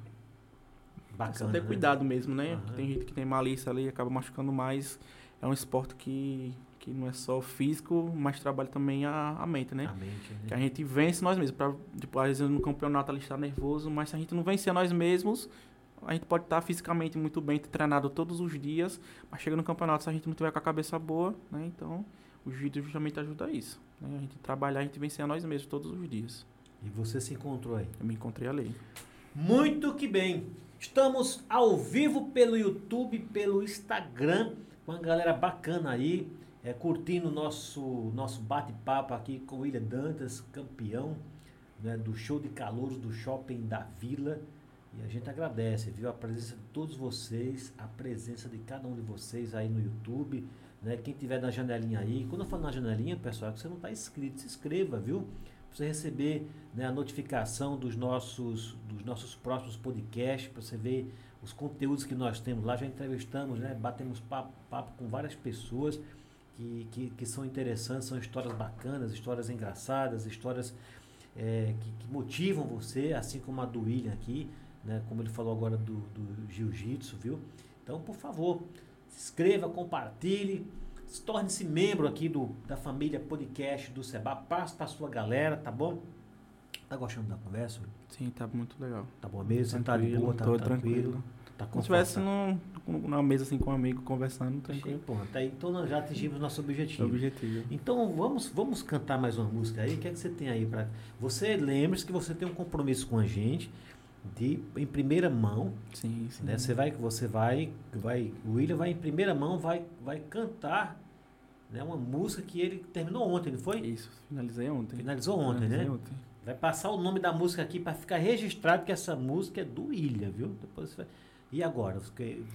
Bacana, 1.17 1.37
só 1.37 1.47
ter 1.47 1.61
né? 1.61 1.67
cuidado 1.67 2.03
mesmo, 2.03 2.35
né? 2.35 2.53
Aham. 2.53 2.75
Tem 2.75 2.87
gente 2.87 3.05
que 3.05 3.13
tem 3.13 3.23
malícia 3.23 3.71
ali 3.71 3.85
e 3.85 3.87
acaba 3.87 4.09
machucando 4.09 4.51
mais. 4.51 4.99
É 5.41 5.47
um 5.47 5.53
esporte 5.53 5.95
que, 5.95 6.53
que 6.79 6.91
não 6.91 7.07
é 7.07 7.13
só 7.13 7.39
físico, 7.41 8.11
mas 8.15 8.39
trabalha 8.39 8.67
também 8.69 9.05
a, 9.05 9.37
a 9.39 9.45
mente, 9.45 9.73
né? 9.75 9.85
A 9.85 9.93
mente, 9.93 10.33
né? 10.33 10.39
Que 10.47 10.53
a 10.53 10.57
gente 10.57 10.83
vence 10.83 11.23
nós 11.23 11.37
mesmos. 11.37 11.55
Pra, 11.55 11.73
tipo, 11.99 12.19
às 12.19 12.27
vezes 12.39 12.49
no 12.49 12.59
campeonato 12.59 13.11
ali 13.11 13.19
está 13.19 13.37
nervoso, 13.37 13.89
mas 13.89 14.09
se 14.09 14.15
a 14.15 14.19
gente 14.19 14.33
não 14.35 14.43
vencer 14.43 14.73
nós 14.73 14.91
mesmos, 14.91 15.49
a 16.05 16.13
gente 16.13 16.25
pode 16.25 16.43
estar 16.43 16.61
fisicamente 16.61 17.17
muito 17.17 17.41
bem, 17.41 17.59
treinado 17.59 18.09
todos 18.09 18.39
os 18.39 18.59
dias, 18.59 18.99
mas 19.29 19.41
chega 19.41 19.55
no 19.55 19.63
campeonato, 19.63 20.03
se 20.03 20.09
a 20.09 20.13
gente 20.13 20.27
não 20.27 20.35
tiver 20.35 20.51
com 20.51 20.59
a 20.59 20.61
cabeça 20.61 20.97
boa, 20.99 21.35
né? 21.51 21.65
Então, 21.65 22.05
o 22.45 22.51
jiu-jitsu 22.51 22.83
justamente 22.83 23.19
ajuda 23.19 23.45
a 23.45 23.51
isso. 23.51 23.81
Né? 23.99 24.09
A 24.15 24.21
gente 24.21 24.37
trabalhar, 24.37 24.81
a 24.81 24.83
gente 24.83 24.99
vencer 24.99 25.25
a 25.25 25.27
nós 25.27 25.43
mesmos 25.43 25.67
todos 25.67 25.91
os 25.91 26.09
dias. 26.09 26.45
E 26.83 26.89
você 26.89 27.19
se 27.19 27.33
encontrou 27.33 27.75
aí. 27.75 27.87
Eu 27.99 28.05
me 28.05 28.13
encontrei 28.13 28.47
ali. 28.47 28.75
Muito 29.33 29.93
que 29.95 30.07
bem. 30.07 30.45
Estamos 30.79 31.43
ao 31.49 31.77
vivo 31.77 32.29
pelo 32.29 32.55
YouTube, 32.55 33.19
pelo 33.33 33.63
Instagram, 33.63 34.53
com 34.85 34.91
uma 34.91 35.01
galera 35.01 35.33
bacana 35.33 35.89
aí, 35.89 36.31
é, 36.63 36.73
curtindo 36.73 37.29
o 37.29 37.31
nosso, 37.31 38.11
nosso 38.13 38.41
bate-papo 38.41 39.13
aqui 39.13 39.39
com 39.39 39.57
o 39.57 39.59
William 39.61 39.81
Dantas, 39.81 40.41
campeão 40.51 41.17
né, 41.81 41.97
do 41.97 42.13
show 42.15 42.39
de 42.39 42.49
calouros 42.49 42.97
do 42.97 43.11
Shopping 43.11 43.65
da 43.67 43.87
Vila. 43.99 44.39
E 44.99 45.03
a 45.03 45.07
gente 45.07 45.29
agradece, 45.29 45.91
viu? 45.91 46.09
A 46.09 46.13
presença 46.13 46.55
de 46.55 46.61
todos 46.73 46.95
vocês, 46.95 47.73
a 47.77 47.87
presença 47.87 48.47
de 48.47 48.57
cada 48.59 48.87
um 48.87 48.95
de 48.95 49.01
vocês 49.01 49.53
aí 49.53 49.67
no 49.67 49.81
YouTube, 49.81 50.47
né? 50.81 50.97
Quem 50.97 51.13
tiver 51.13 51.41
na 51.41 51.51
janelinha 51.51 51.99
aí, 51.99 52.25
quando 52.29 52.41
eu 52.41 52.47
falo 52.47 52.63
na 52.63 52.71
janelinha, 52.71 53.15
pessoal, 53.15 53.51
é 53.51 53.53
que 53.53 53.59
você 53.59 53.67
não 53.67 53.75
está 53.75 53.91
inscrito, 53.91 54.39
se 54.39 54.45
inscreva, 54.45 54.99
viu? 54.99 55.21
Pra 55.69 55.77
você 55.77 55.87
receber 55.87 56.49
né, 56.73 56.85
a 56.85 56.91
notificação 56.91 57.77
dos 57.77 57.95
nossos, 57.95 58.77
dos 58.87 59.03
nossos 59.03 59.35
próximos 59.35 59.75
podcasts, 59.75 60.51
para 60.51 60.61
você 60.61 60.77
ver 60.77 61.13
os 61.41 61.51
conteúdos 61.51 62.05
que 62.05 62.15
nós 62.15 62.39
temos 62.39 62.63
lá. 62.63 62.75
Já 62.77 62.85
entrevistamos, 62.85 63.59
né? 63.59 63.75
Batemos 63.79 64.19
papo, 64.19 64.53
papo 64.69 64.91
com 64.97 65.07
várias 65.07 65.35
pessoas 65.35 65.99
que, 66.55 66.87
que, 66.91 67.09
que 67.09 67.25
são 67.25 67.45
interessantes, 67.45 68.07
são 68.07 68.17
histórias 68.17 68.53
bacanas, 68.53 69.11
histórias 69.11 69.49
engraçadas, 69.49 70.25
histórias 70.25 70.73
é, 71.35 71.73
que, 71.81 71.91
que 71.91 72.07
motivam 72.07 72.63
você, 72.63 73.13
assim 73.13 73.39
como 73.39 73.61
a 73.61 73.65
do 73.65 73.81
William 73.81 74.13
aqui, 74.13 74.49
né? 74.85 75.01
Como 75.09 75.21
ele 75.21 75.29
falou 75.29 75.53
agora 75.53 75.75
do, 75.75 75.95
do 76.13 76.51
jiu-jitsu, 76.51 77.17
viu? 77.17 77.39
Então, 77.83 77.99
por 77.99 78.15
favor, 78.15 78.61
se 79.09 79.17
inscreva, 79.17 79.69
compartilhe, 79.69 80.65
se 81.07 81.21
torne-se 81.21 81.63
membro 81.63 82.07
aqui 82.07 82.29
do, 82.29 82.49
da 82.67 82.77
família 82.77 83.19
podcast 83.19 83.91
do 83.91 84.03
Seba. 84.03 84.35
Passe 84.35 84.75
para 84.75 84.87
sua 84.87 85.09
galera, 85.09 85.57
tá 85.57 85.71
bom? 85.71 85.99
Tá 86.87 86.95
gostando 86.95 87.27
da 87.27 87.35
conversa? 87.35 87.81
Sim, 88.09 88.29
tá 88.29 88.47
muito 88.47 88.75
legal. 88.79 89.05
Tá 89.19 89.27
bom 89.27 89.43
mesmo? 89.43 89.77
Você 89.77 89.83
tá 89.83 89.97
de 89.97 90.17
boa, 90.17 90.33
tá 90.33 90.45
tô 90.45 90.57
tranquilo? 90.57 91.23
Tá 91.57 91.65
Como 91.65 91.81
se 91.81 91.89
estivesse 91.89 92.19
numa 92.85 93.23
mesa 93.23 93.43
assim 93.43 93.57
com 93.57 93.71
um 93.71 93.73
amigo 93.73 94.01
conversando, 94.01 94.59
tranquilo. 94.61 94.99
pô, 95.05 95.15
tá 95.31 95.39
aí. 95.39 95.47
Então 95.47 95.71
nós 95.71 95.89
já 95.89 95.99
atingimos 95.99 96.37
nosso 96.37 96.59
objetivo. 96.59 97.05
Objetivo. 97.05 97.65
Então 97.71 98.13
vamos, 98.13 98.47
vamos 98.49 98.83
cantar 98.83 99.17
mais 99.17 99.37
uma 99.37 99.47
música 99.47 99.81
aí. 99.81 99.95
O 99.95 99.97
que 99.97 100.07
é 100.09 100.11
que 100.11 100.19
você 100.19 100.27
tem 100.27 100.49
aí 100.49 100.65
para? 100.65 100.89
Você 101.19 101.55
lembre-se 101.55 102.05
que 102.05 102.11
você 102.11 102.33
tem 102.33 102.45
um 102.45 102.53
compromisso 102.53 103.07
com 103.07 103.17
a 103.17 103.25
gente 103.25 103.71
de 104.35 104.59
em 104.75 104.85
primeira 104.85 105.29
mão, 105.29 105.73
Sim, 105.93 106.27
sim. 106.29 106.43
né? 106.43 106.57
Você 106.57 106.73
vai, 106.73 106.91
você 106.91 107.27
vai, 107.27 107.69
vai, 107.93 108.31
o 108.45 108.53
William 108.53 108.75
vai 108.75 108.91
em 108.91 108.95
primeira 108.95 109.33
mão, 109.35 109.57
vai, 109.57 109.83
vai 110.03 110.19
cantar, 110.19 110.99
né? 111.71 111.83
Uma 111.83 111.97
música 111.97 112.41
que 112.41 112.59
ele 112.59 112.79
terminou 112.91 113.27
ontem, 113.29 113.51
não 113.51 113.59
foi? 113.59 113.79
Isso, 113.81 114.09
finalizei 114.27 114.69
ontem. 114.69 114.95
Finalizou 114.97 115.39
ontem, 115.39 115.61
Finalizei 115.67 115.85
né? 115.85 115.91
ontem. 115.91 116.13
Vai 116.45 116.53
passar 116.55 116.91
o 116.91 116.97
nome 116.97 117.19
da 117.19 117.33
música 117.33 117.61
aqui 117.63 117.79
para 117.79 117.93
ficar 117.93 118.17
registrado 118.17 118.85
que 118.85 118.91
essa 118.91 119.15
música 119.15 119.61
é 119.61 119.63
do 119.63 119.87
William, 119.87 120.29
viu? 120.29 120.49
Depois 120.61 120.89
você 120.89 120.97
vai... 120.97 121.07
E 121.51 121.63
agora? 121.63 121.99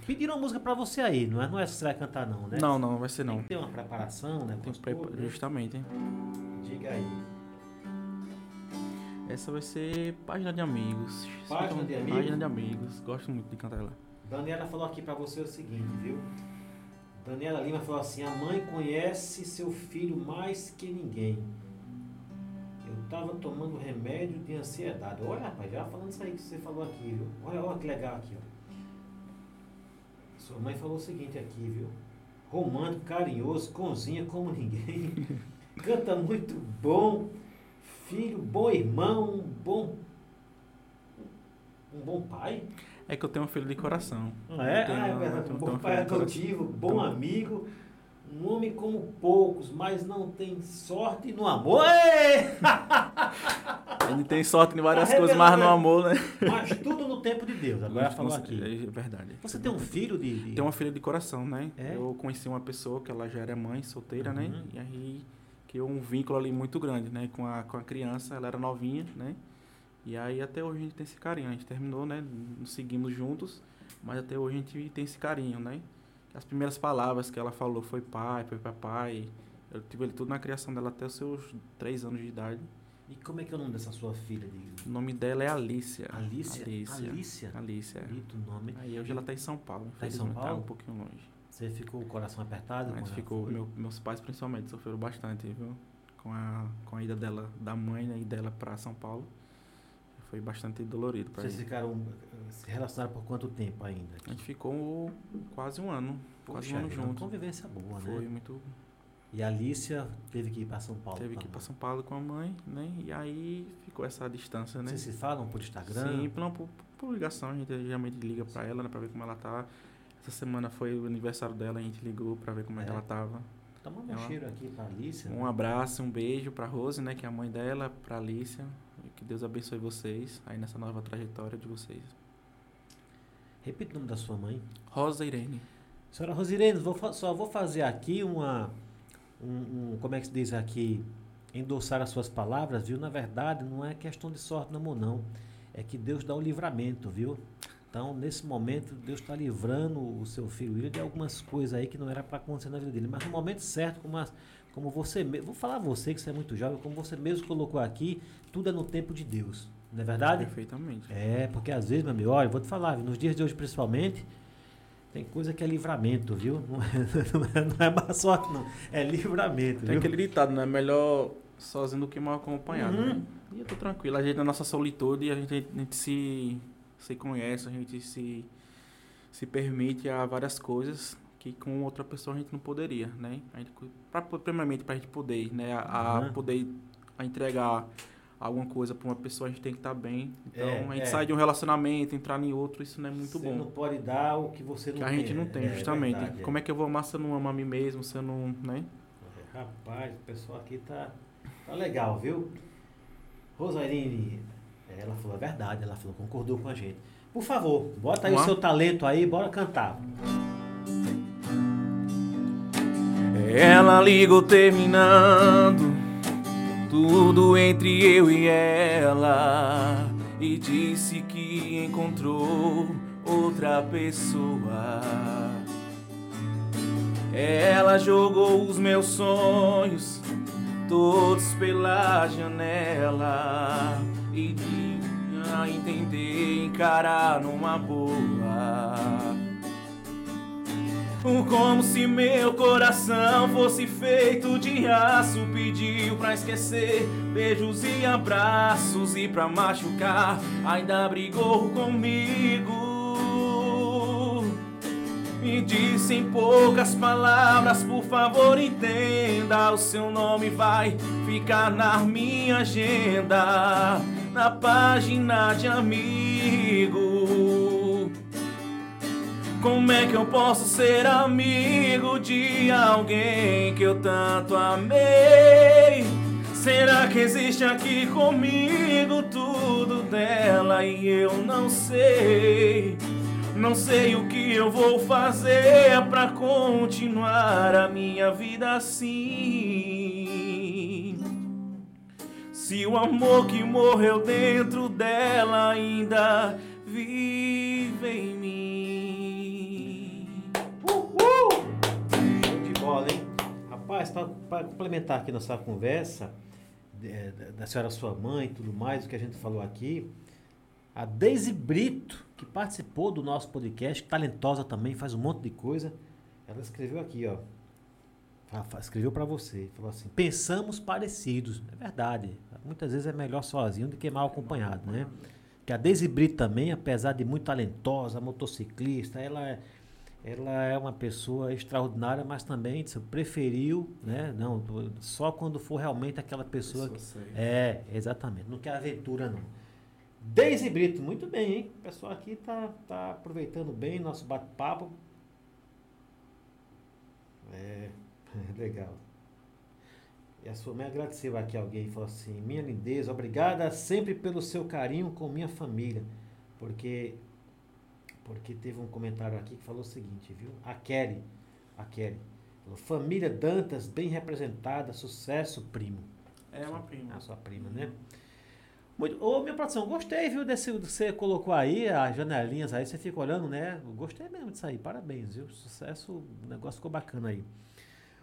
Pediram 0.06 0.34
uma 0.34 0.40
música 0.42 0.60
para 0.60 0.74
você 0.74 1.00
aí, 1.00 1.26
não 1.26 1.42
é? 1.42 1.48
Não 1.48 1.58
é 1.58 1.62
essa 1.62 1.72
que 1.72 1.78
você 1.78 1.84
vai 1.86 1.94
cantar 1.94 2.26
não, 2.26 2.46
né? 2.48 2.58
Não, 2.60 2.78
não, 2.78 2.98
vai 2.98 3.08
ser 3.08 3.24
Tem 3.24 3.34
não. 3.34 3.42
que 3.42 3.48
ter 3.48 3.56
uma 3.56 3.68
preparação, 3.68 4.44
né? 4.44 4.58
Tem 4.62 4.72
que 4.72 4.78
preparar, 4.78 5.16
justamente. 5.18 5.76
hein? 5.76 5.84
Diga 6.64 6.90
aí. 6.90 7.06
Essa 9.30 9.52
vai 9.52 9.62
ser 9.62 10.14
página 10.26 10.52
de 10.52 10.60
amigos. 10.60 11.28
Página 11.48 11.84
de 11.84 11.94
amigos? 11.94 12.16
Página 12.16 12.36
de 12.36 12.44
amigos. 12.44 13.00
Gosto 13.00 13.30
muito 13.30 13.48
de 13.48 13.56
cantar 13.56 13.78
ela. 13.78 13.92
Daniela 14.28 14.66
falou 14.66 14.86
aqui 14.86 15.00
pra 15.00 15.14
você 15.14 15.40
o 15.40 15.46
seguinte, 15.46 15.86
viu? 16.02 16.18
Daniela 17.24 17.60
Lima 17.60 17.78
falou 17.78 18.00
assim: 18.00 18.24
a 18.24 18.30
mãe 18.34 18.66
conhece 18.66 19.44
seu 19.44 19.70
filho 19.70 20.16
mais 20.16 20.70
que 20.70 20.90
ninguém. 20.90 21.38
Eu 22.84 23.08
tava 23.08 23.36
tomando 23.36 23.78
remédio 23.78 24.36
de 24.40 24.56
ansiedade. 24.56 25.22
Olha, 25.22 25.42
rapaz, 25.42 25.70
já 25.70 25.84
falando 25.84 26.10
isso 26.10 26.22
aí 26.24 26.32
que 26.32 26.42
você 26.42 26.58
falou 26.58 26.82
aqui, 26.82 27.12
viu? 27.12 27.28
Olha, 27.44 27.62
olha 27.62 27.78
que 27.78 27.86
legal 27.86 28.16
aqui, 28.16 28.36
ó. 28.36 28.50
Sua 30.38 30.58
mãe 30.58 30.74
falou 30.74 30.96
o 30.96 31.00
seguinte 31.00 31.38
aqui, 31.38 31.68
viu? 31.68 31.88
Romântico, 32.48 33.04
carinhoso, 33.04 33.70
cozinha 33.70 34.24
como 34.24 34.50
ninguém. 34.50 35.14
Canta 35.84 36.16
muito 36.16 36.54
bom. 36.82 37.28
Filho, 38.10 38.38
bom 38.38 38.70
irmão, 38.70 39.34
um 39.34 39.42
bom. 39.64 39.94
Um 41.94 42.00
bom 42.00 42.22
pai. 42.22 42.62
É 43.08 43.16
que 43.16 43.24
eu 43.24 43.28
tenho 43.28 43.44
um 43.44 43.48
filho 43.48 43.66
de 43.66 43.74
coração. 43.76 44.32
Ah, 44.50 44.68
é? 44.68 44.82
Eu 44.82 44.86
tenho- 44.86 45.00
ah, 45.02 45.06
é 45.08 45.16
verdade. 45.16 45.52
Um 45.52 45.56
bom 45.56 45.70
um 45.74 45.78
pai 45.78 45.96
coração. 45.96 46.16
adotivo, 46.16 46.64
bom 46.64 46.88
Então- 46.92 47.04
amigo, 47.04 47.68
um 48.32 48.48
homem 48.52 48.72
como 48.72 49.12
poucos, 49.20 49.70
mas 49.72 50.04
não 50.06 50.28
tem 50.30 50.60
sorte 50.62 51.32
no 51.32 51.46
amor. 51.46 51.84
Ele 54.10 54.24
tem 54.24 54.42
sorte 54.42 54.76
em 54.76 54.80
várias 54.82 55.08
Tá 55.08 55.16
coisas, 55.16 55.36
mas 55.36 55.56
no 55.58 55.68
amor, 55.68 56.12
né? 56.12 56.20
Mas 56.48 56.70
tudo 56.78 57.06
no 57.06 57.20
tempo 57.20 57.46
de 57.46 57.54
Deus. 57.54 57.80
Agora 57.82 58.10
falou 58.10 58.34
aqui. 58.34 58.60
É 58.60 58.90
verdade. 58.90 59.36
Você 59.42 59.58
tem 59.58 59.70
um 59.70 59.78
filho 59.78 60.18
de. 60.18 60.36
de- 60.46 60.54
Tem 60.56 60.62
uma 60.64 60.72
filha 60.72 60.90
de 60.90 60.98
coração, 60.98 61.46
né? 61.46 61.70
É? 61.76 61.94
Eu 61.94 62.14
conheci 62.18 62.48
uma 62.48 62.58
pessoa 62.60 63.00
que 63.00 63.10
ela 63.10 63.28
já 63.28 63.38
era 63.40 63.54
mãe, 63.54 63.82
solteira, 63.84 64.32
né? 64.32 64.50
Uhum. 64.52 64.62
E 64.72 64.78
aí 64.78 65.24
criou 65.70 65.88
um 65.88 66.00
vínculo 66.00 66.36
ali 66.36 66.50
muito 66.50 66.80
grande, 66.80 67.08
né? 67.10 67.30
Com 67.32 67.46
a, 67.46 67.62
com 67.62 67.76
a 67.76 67.82
criança, 67.82 68.34
ela 68.34 68.48
era 68.48 68.58
novinha, 68.58 69.06
né? 69.14 69.36
E 70.04 70.16
aí 70.16 70.42
até 70.42 70.64
hoje 70.64 70.78
a 70.78 70.82
gente 70.82 70.94
tem 70.96 71.04
esse 71.04 71.14
carinho. 71.16 71.48
A 71.48 71.52
gente 71.52 71.64
terminou, 71.64 72.04
né? 72.04 72.24
Nos 72.58 72.72
seguimos 72.72 73.14
juntos, 73.14 73.62
mas 74.02 74.18
até 74.18 74.36
hoje 74.36 74.56
a 74.56 74.58
gente 74.58 74.90
tem 74.90 75.04
esse 75.04 75.16
carinho, 75.16 75.60
né? 75.60 75.80
As 76.34 76.44
primeiras 76.44 76.76
palavras 76.76 77.30
que 77.30 77.38
ela 77.38 77.52
falou 77.52 77.82
foi 77.82 78.00
pai, 78.00 78.44
foi 78.44 78.58
papai. 78.58 79.28
Eu 79.70 79.80
tive 79.88 80.04
ele 80.04 80.12
tudo 80.12 80.28
na 80.30 80.40
criação 80.40 80.74
dela 80.74 80.88
até 80.88 81.06
os 81.06 81.14
seus 81.14 81.54
três 81.78 82.04
anos 82.04 82.20
de 82.20 82.26
idade. 82.26 82.60
E 83.08 83.14
como 83.24 83.40
é 83.40 83.44
que 83.44 83.52
é 83.52 83.56
o 83.56 83.58
nome 83.58 83.72
dessa 83.72 83.92
sua 83.92 84.12
filha? 84.12 84.48
De... 84.48 84.88
O 84.88 84.92
nome 84.92 85.12
dela 85.12 85.44
é 85.44 85.48
Alicia. 85.48 86.08
Alicia? 86.12 86.64
Alicia. 86.64 87.10
Alicia? 87.10 87.52
Alicia. 87.54 88.00
Bonito 88.02 88.36
nome. 88.38 88.74
Aí 88.80 88.98
hoje 88.98 89.12
ela 89.12 89.22
tá 89.22 89.32
em 89.32 89.36
São 89.36 89.56
Paulo. 89.56 89.86
Tá 90.00 90.06
em 90.08 90.10
São 90.10 90.26
infelizmente, 90.26 90.34
Tá 90.34 90.40
Paulo? 90.48 90.60
um 90.62 90.66
pouquinho 90.66 90.98
longe. 90.98 91.29
Você 91.60 91.70
ficou 91.70 92.00
o 92.00 92.06
coração 92.06 92.42
apertado? 92.42 92.92
Mas 92.98 93.10
ficou, 93.10 93.44
foi? 93.44 93.52
meu- 93.52 93.68
meus 93.76 93.98
pais 93.98 94.20
principalmente 94.20 94.70
sofreram 94.70 94.98
bastante, 94.98 95.46
viu? 95.46 95.76
Com 96.22 96.32
a, 96.32 96.66
com 96.86 96.96
a 96.96 97.02
ida 97.04 97.14
dela, 97.14 97.50
da 97.60 97.76
mãe 97.76 98.06
né, 98.06 98.18
e 98.18 98.24
dela 98.24 98.50
pra 98.50 98.76
São 98.76 98.94
Paulo. 98.94 99.24
foi 100.30 100.40
bastante 100.40 100.82
dolorido 100.84 101.30
para 101.30 101.42
Vocês 101.42 101.54
ele. 101.54 101.64
ficaram 101.64 101.92
eh, 101.92 102.50
se 102.50 102.70
relacionaram 102.70 103.12
por 103.12 103.24
quanto 103.24 103.48
tempo 103.48 103.84
ainda? 103.84 104.16
A 104.26 104.30
gente 104.30 104.42
ficou 104.44 105.10
quase 105.54 105.80
um 105.80 105.90
ano, 105.90 106.18
quase 106.46 106.68
um 106.68 106.70
Poxa, 106.72 106.76
ano 106.78 106.86
uma 106.86 107.06
junto. 107.08 107.20
convivência 107.24 107.68
boa, 107.68 107.98
Foi 108.00 108.20
né? 108.20 108.28
muito. 108.28 108.60
E 109.32 109.42
a 109.42 109.48
Alicia 109.48 110.08
teve 110.30 110.50
que 110.50 110.60
ir 110.60 110.66
para 110.66 110.78
São 110.80 110.94
Paulo. 110.96 111.18
Teve 111.18 111.36
que 111.36 111.46
ir 111.46 111.50
mãe. 111.50 111.60
São 111.60 111.74
Paulo 111.74 112.02
com 112.04 112.14
a 112.14 112.20
mãe, 112.20 112.54
né? 112.66 112.92
E 113.04 113.12
aí 113.12 113.66
ficou 113.84 114.04
essa 114.04 114.28
distância, 114.30 114.80
né? 114.82 114.88
Vocês 114.90 115.00
se 115.00 115.12
falam 115.12 115.46
por 115.48 115.60
Instagram? 115.60 116.20
Sim, 116.20 116.28
por, 116.30 116.50
por, 116.52 116.68
por 116.98 117.12
ligação, 117.12 117.50
a 117.50 117.54
gente 117.54 117.68
geralmente 117.84 118.14
liga 118.24 118.44
pra 118.44 118.64
ela, 118.64 118.82
né? 118.84 118.88
Pra 118.88 119.00
ver 119.00 119.08
como 119.08 119.22
ela 119.24 119.34
tá. 119.36 119.66
Essa 120.22 120.30
semana 120.30 120.68
foi 120.70 120.98
o 120.98 121.06
aniversário 121.06 121.54
dela, 121.54 121.78
a 121.78 121.82
gente 121.82 122.00
ligou 122.04 122.36
pra 122.36 122.52
ver 122.52 122.64
como 122.64 122.80
é, 122.80 122.84
que 122.84 122.90
É. 122.90 122.92
ela 122.92 123.02
tava. 123.02 123.40
Toma 123.82 124.00
um 124.02 124.18
cheiro 124.26 124.46
aqui 124.46 124.68
pra 124.68 124.84
Alicia. 124.84 125.30
Um 125.30 125.46
abraço, 125.46 126.02
um 126.02 126.10
beijo 126.10 126.52
pra 126.52 126.66
Rose, 126.66 127.00
né? 127.00 127.14
Que 127.14 127.24
é 127.24 127.28
a 127.28 127.32
mãe 127.32 127.50
dela, 127.50 127.90
pra 128.04 128.18
Alicia. 128.18 128.64
E 129.04 129.08
que 129.16 129.24
Deus 129.24 129.42
abençoe 129.42 129.78
vocês 129.78 130.42
aí 130.44 130.58
nessa 130.58 130.78
nova 130.78 131.00
trajetória 131.00 131.56
de 131.56 131.66
vocês. 131.66 132.02
Repita 133.62 133.92
o 133.92 133.94
nome 133.96 134.08
da 134.08 134.16
sua 134.16 134.36
mãe. 134.36 134.60
Rosa 134.90 135.24
Irene. 135.24 135.60
Senhora 136.10 136.34
Rosirene, 136.34 136.78
vou, 136.78 136.94
fa- 136.94 137.12
só 137.12 137.32
vou 137.32 137.48
fazer 137.50 137.82
aqui 137.82 138.22
uma. 138.24 138.70
Um, 139.42 139.92
um- 139.94 139.98
como 140.00 140.14
é 140.14 140.20
que 140.20 140.26
se 140.26 140.32
diz 140.32 140.52
aqui? 140.52 141.02
Endossar 141.54 142.02
as 142.02 142.10
suas 142.10 142.28
palavras, 142.28 142.86
viu? 142.88 142.98
Na 142.98 143.08
verdade, 143.08 143.64
não 143.64 143.84
é 143.84 143.94
questão 143.94 144.30
de 144.30 144.38
sorte, 144.38 144.72
não, 144.72 144.80
amor, 144.80 144.96
não. 144.96 145.22
É 145.72 145.82
que 145.82 145.96
Deus 145.96 146.24
dá 146.24 146.34
o 146.34 146.40
livramento, 146.40 147.08
viu? 147.10 147.38
Então, 147.90 148.14
nesse 148.14 148.46
momento, 148.46 148.94
Deus 148.94 149.18
está 149.20 149.34
livrando 149.34 149.98
o 150.20 150.24
seu 150.24 150.48
filho 150.48 150.74
William 150.74 150.90
de 150.90 151.00
algumas 151.00 151.40
coisas 151.40 151.74
aí 151.74 151.88
que 151.88 151.98
não 151.98 152.08
era 152.08 152.22
para 152.22 152.36
acontecer 152.36 152.68
na 152.68 152.78
vida 152.78 152.92
dele. 152.92 153.08
Mas 153.10 153.24
no 153.24 153.32
momento 153.32 153.58
certo, 153.60 154.00
como, 154.00 154.16
as- 154.16 154.32
como 154.72 154.90
você 154.90 155.24
mesmo. 155.24 155.46
Vou 155.46 155.54
falar 155.56 155.78
você 155.80 156.14
que 156.14 156.20
você 156.20 156.30
é 156.30 156.32
muito 156.32 156.56
jovem, 156.56 156.78
como 156.78 156.94
você 156.94 157.16
mesmo 157.16 157.46
colocou 157.48 157.80
aqui, 157.80 158.22
tudo 158.52 158.68
é 158.68 158.72
no 158.72 158.84
tempo 158.84 159.12
de 159.12 159.24
Deus. 159.24 159.68
Não 159.92 160.02
é 160.02 160.04
verdade? 160.04 160.44
Perfeitamente. 160.44 161.12
É, 161.12 161.48
porque 161.52 161.72
às 161.72 161.88
vezes, 161.88 162.04
meu 162.04 162.12
amigo, 162.12 162.30
olha, 162.30 162.48
vou 162.48 162.60
te 162.60 162.68
falar, 162.68 162.96
nos 162.96 163.18
dias 163.18 163.34
de 163.34 163.42
hoje 163.42 163.54
principalmente, 163.54 164.24
tem 165.12 165.24
coisa 165.24 165.52
que 165.52 165.64
é 165.64 165.66
livramento, 165.66 166.36
viu? 166.36 166.62
Não 166.70 166.80
é, 166.80 166.86
não 167.34 167.44
é, 167.44 167.64
não 167.64 167.86
é 167.86 167.90
má 167.90 168.14
sorte, 168.14 168.52
não. 168.52 168.64
É 168.92 169.02
livramento, 169.02 169.80
Tem 169.80 169.88
viu? 169.90 169.98
aquele 169.98 170.16
ditado, 170.16 170.52
né? 170.52 170.64
Melhor 170.64 171.32
sozinho 171.58 172.02
do 172.02 172.06
que 172.06 172.20
mal 172.20 172.36
acompanhado, 172.36 172.96
Uhum. 172.96 173.06
né? 173.14 173.22
E 173.52 173.58
eu 173.58 173.64
tô 173.64 173.74
tranquilo. 173.74 174.16
A 174.16 174.22
gente, 174.22 174.36
na 174.36 174.44
nossa 174.44 174.62
solitude, 174.62 175.28
a 175.28 175.34
gente, 175.34 175.66
a 175.74 175.78
gente 175.80 175.96
se, 175.96 176.56
se 177.00 177.16
conhece, 177.16 177.66
a 177.68 177.70
gente 177.72 178.00
se, 178.00 178.44
se 179.32 179.46
permite 179.46 180.08
a 180.08 180.24
várias 180.26 180.58
coisas 180.58 181.16
que 181.38 181.52
com 181.54 181.82
outra 181.82 182.04
pessoa 182.04 182.36
a 182.36 182.38
gente 182.38 182.52
não 182.52 182.58
poderia, 182.60 183.06
né? 183.18 183.40
A 183.54 183.58
gente, 183.58 183.72
pra, 184.12 184.20
primeiramente, 184.22 184.84
pra 184.84 184.94
gente 184.94 185.08
poder, 185.08 185.52
né? 185.52 185.72
A, 185.72 185.80
a 185.80 186.20
Uhum. 186.20 186.32
poder 186.32 186.66
a 187.18 187.24
entregar 187.24 187.88
alguma 188.38 188.66
coisa 188.66 188.94
pra 188.94 189.08
uma 189.08 189.16
pessoa, 189.16 189.48
a 189.48 189.50
gente 189.50 189.60
tem 189.62 189.72
que 189.72 189.78
estar 189.78 189.92
bem. 189.94 190.34
Então, 190.46 190.66
É, 190.68 190.86
a 190.88 190.94
gente 190.94 191.02
é. 191.02 191.06
sai 191.06 191.26
de 191.26 191.32
um 191.32 191.36
relacionamento, 191.36 192.14
entrar 192.14 192.42
em 192.42 192.52
outro, 192.52 192.82
isso 192.82 193.00
não 193.00 193.08
é 193.08 193.12
muito 193.12 193.38
você 193.38 193.50
bom. 193.50 193.56
não 193.56 193.70
pode 193.70 193.98
dar 193.98 194.36
o 194.36 194.50
que 194.50 194.62
você 194.62 194.90
não 194.90 194.98
Que 194.98 195.04
tem. 195.04 195.12
a 195.14 195.16
gente 195.18 195.34
não 195.34 195.46
tem, 195.46 195.64
é, 195.64 195.68
justamente. 195.74 196.16
verdade, 196.18 196.42
Como 196.42 196.56
é 196.58 196.60
que 196.60 196.70
eu 196.70 196.74
vou 196.74 196.86
amar 196.86 197.04
se 197.04 197.14
eu 197.16 197.20
não 197.20 197.34
amo 197.34 197.48
a 197.48 197.52
mim 197.52 197.64
mesmo, 197.64 198.02
se 198.04 198.16
eu 198.16 198.22
não, 198.22 198.54
né? 198.62 198.84
Rapaz, 199.52 200.12
o 200.14 200.18
pessoal 200.24 200.60
aqui 200.60 200.78
tá, 200.78 201.10
tá 201.66 201.74
legal, 201.74 202.18
viu? 202.18 202.50
Rosaline, 203.58 204.40
ela 204.98 205.14
falou 205.16 205.36
a 205.36 205.38
verdade, 205.38 205.84
ela 205.84 205.94
falou, 205.96 206.14
concordou 206.14 206.58
com 206.58 206.68
a 206.68 206.74
gente. 206.74 206.96
Por 207.32 207.42
favor, 207.42 207.92
bota 207.96 208.26
aí 208.28 208.34
o 208.34 208.38
seu 208.40 208.56
talento 208.56 209.06
aí, 209.06 209.24
bora 209.24 209.48
cantar. 209.48 209.98
Ela 213.48 214.00
ligou 214.00 214.42
terminando 214.42 215.94
tudo 216.88 217.56
entre 217.56 218.04
eu 218.04 218.30
e 218.30 218.46
ela 218.46 220.08
e 220.40 220.56
disse 220.58 221.20
que 221.22 221.84
encontrou 221.84 222.88
outra 223.24 223.82
pessoa. 223.82 225.00
Ela 227.32 227.96
jogou 227.98 228.62
os 228.68 228.76
meus 228.76 229.06
sonhos 229.06 230.20
todos 230.88 231.54
pela 231.54 232.26
janela 232.26 234.00
e 234.32 234.54
tinha 234.54 235.60
a 235.60 235.68
entender 235.68 236.66
encarar 236.66 237.40
numa 237.40 237.78
boa. 237.78 239.30
Como 241.22 241.82
se 241.82 242.06
meu 242.06 242.54
coração 242.54 243.46
fosse 243.50 243.86
feito 243.86 244.58
de 244.58 244.86
aço 244.86 245.40
Pediu 245.52 246.16
pra 246.16 246.32
esquecer 246.32 247.06
beijos 247.34 247.84
e 247.84 248.06
abraços 248.06 249.14
E 249.14 249.28
pra 249.28 249.46
machucar 249.46 250.40
ainda 250.64 251.06
brigou 251.10 251.68
comigo 251.70 252.72
Me 255.42 255.60
disse 255.60 256.14
em 256.14 256.30
poucas 256.30 256.94
palavras 256.94 257.82
Por 257.82 258.02
favor 258.04 258.58
entenda 258.58 259.72
O 259.72 259.76
seu 259.76 260.10
nome 260.10 260.48
vai 260.48 260.96
ficar 261.26 261.70
na 261.70 261.98
minha 261.98 262.58
agenda 262.58 264.00
Na 264.32 264.50
página 264.50 265.52
de 265.54 265.66
amigo 265.66 267.10
como 269.62 269.92
é 269.92 270.06
que 270.06 270.14
eu 270.14 270.24
posso 270.24 270.64
ser 270.64 271.06
amigo 271.06 272.18
de 272.18 272.70
alguém 272.70 273.74
que 273.74 273.82
eu 273.82 274.00
tanto 274.00 274.56
amei? 274.56 276.02
Será 276.54 277.06
que 277.08 277.18
existe 277.18 277.62
aqui 277.62 278.06
comigo 278.06 279.22
tudo 279.24 280.02
dela 280.04 280.82
e 280.82 281.06
eu 281.06 281.44
não 281.44 281.68
sei? 281.68 282.96
Não 283.54 283.74
sei 283.74 284.14
o 284.14 284.28
que 284.28 284.54
eu 284.54 284.70
vou 284.70 284.98
fazer 284.98 286.00
pra 286.08 286.28
continuar 286.28 287.74
a 287.74 287.86
minha 287.86 288.30
vida 288.30 288.72
assim. 288.72 289.99
Se 292.70 292.86
o 292.86 292.96
amor 292.96 293.48
que 293.48 293.64
morreu 293.64 294.24
dentro 294.24 294.88
dela 294.88 295.70
ainda 295.70 296.56
vive 296.86 298.08
em 298.08 298.36
mim. 298.36 300.22
Show 302.44 302.60
de 302.62 302.72
bola, 302.80 303.10
hein? 303.10 303.26
Rapaz, 303.68 304.12
para 304.12 304.62
complementar 304.62 305.18
aqui 305.18 305.32
nossa 305.32 305.58
conversa, 305.58 306.32
é, 307.02 307.32
da 307.58 307.66
senhora 307.66 307.90
sua 307.90 308.14
mãe 308.14 308.46
e 308.46 308.50
tudo 308.50 308.72
mais, 308.72 309.04
o 309.04 309.08
que 309.08 309.16
a 309.16 309.18
gente 309.18 309.36
falou 309.36 309.60
aqui, 309.60 310.08
a 310.94 311.04
Deise 311.04 311.52
Brito, 311.52 312.24
que 312.36 312.46
participou 312.46 313.10
do 313.10 313.20
nosso 313.20 313.48
podcast, 313.48 314.00
talentosa 314.04 314.62
também, 314.62 314.94
faz 314.94 315.12
um 315.12 315.18
monte 315.18 315.40
de 315.40 315.50
coisa, 315.50 315.92
ela 316.46 316.60
escreveu 316.60 317.00
aqui, 317.00 317.26
ó. 317.26 317.38
Escreveu 318.80 319.12
para 319.12 319.24
você, 319.24 319.68
falou 319.74 319.90
assim: 319.90 320.08
pensamos 320.08 320.80
parecidos. 320.80 321.62
É 321.72 321.76
verdade. 321.76 322.36
Muitas 322.64 322.92
vezes 322.92 323.06
é 323.06 323.12
melhor 323.12 323.42
sozinho 323.42 323.88
do 323.88 323.96
que 323.96 324.10
mal 324.10 324.26
acompanhado, 324.26 324.90
né? 324.90 325.06
Que 325.64 325.72
a 325.72 325.76
Deise 325.76 326.08
Brito 326.08 326.34
também, 326.36 326.72
apesar 326.72 327.12
de 327.12 327.24
muito 327.24 327.44
talentosa, 327.44 328.20
motociclista, 328.20 329.20
ela 329.20 329.48
é, 329.48 329.60
ela 330.24 330.50
é 330.64 330.76
uma 330.76 330.92
pessoa 330.92 331.52
extraordinária, 331.54 332.24
mas 332.24 332.42
também 332.42 332.84
preferiu, 333.10 333.88
né? 334.02 334.34
Não, 334.36 334.62
só 335.00 335.30
quando 335.30 335.58
for 335.60 335.76
realmente 335.76 336.18
aquela 336.18 336.44
pessoa. 336.44 336.88
que- 336.88 336.98
é, 337.36 337.84
exatamente. 337.92 338.48
Não 338.50 338.58
quer 338.58 338.74
aventura, 338.74 339.30
não. 339.30 339.40
Deise 340.22 340.68
Brito, 340.68 341.00
muito 341.00 341.26
bem, 341.26 341.52
hein? 341.54 341.72
O 341.78 341.82
pessoal 341.82 342.12
aqui 342.12 342.36
tá, 342.36 342.68
tá 342.88 343.12
aproveitando 343.12 343.72
bem 343.72 343.98
nosso 343.98 344.24
bate-papo. 344.26 344.90
É, 347.52 347.88
legal. 348.58 348.94
E 350.42 350.48
a 350.48 350.54
sua 350.54 350.72
mãe 350.72 350.86
agradeceu 350.86 351.36
aqui 351.36 351.56
alguém 351.56 351.86
e 351.86 351.90
falou 351.90 352.06
assim: 352.06 352.40
Minha 352.40 352.62
lindeza, 352.62 353.12
obrigada 353.12 353.70
sempre 353.70 354.14
pelo 354.14 354.40
seu 354.40 354.64
carinho 354.64 355.10
com 355.10 355.28
minha 355.28 355.48
família. 355.48 356.02
Porque 356.58 357.14
porque 358.24 358.54
teve 358.54 358.78
um 358.78 358.86
comentário 358.86 359.36
aqui 359.36 359.56
que 359.56 359.62
falou 359.62 359.80
o 359.80 359.84
seguinte, 359.84 360.32
viu? 360.32 360.50
A 360.64 360.72
Kelly, 360.72 361.20
a 361.76 361.84
Kelly, 361.84 362.16
falou, 362.62 362.76
família 362.76 363.28
Dantas 363.28 363.88
bem 363.88 364.08
representada, 364.08 364.92
sucesso, 364.92 365.62
primo. 365.72 365.98
É 366.52 366.64
uma 366.64 366.80
prima. 366.80 367.16
A 367.16 367.20
sua 367.20 367.36
prima, 367.36 367.68
né? 367.70 367.90
Muito, 368.96 369.20
ô, 369.24 369.42
minha 369.42 369.54
produção, 369.54 369.86
gostei, 369.86 370.28
viu, 370.28 370.44
desse 370.44 370.70
que 370.70 370.78
você 370.78 371.12
colocou 371.12 371.52
aí, 371.54 371.88
as 371.88 372.14
janelinhas 372.14 372.72
aí, 372.72 372.86
você 372.86 372.98
fica 372.98 373.18
olhando, 373.18 373.48
né? 373.48 373.80
Gostei 373.96 374.28
mesmo 374.28 374.50
disso 374.50 374.66
aí, 374.66 374.78
parabéns, 374.78 375.34
viu? 375.34 375.48
Sucesso, 375.48 376.12
o 376.12 376.46
negócio 376.46 376.76
ficou 376.78 376.90
bacana 376.90 377.30
aí. 377.30 377.42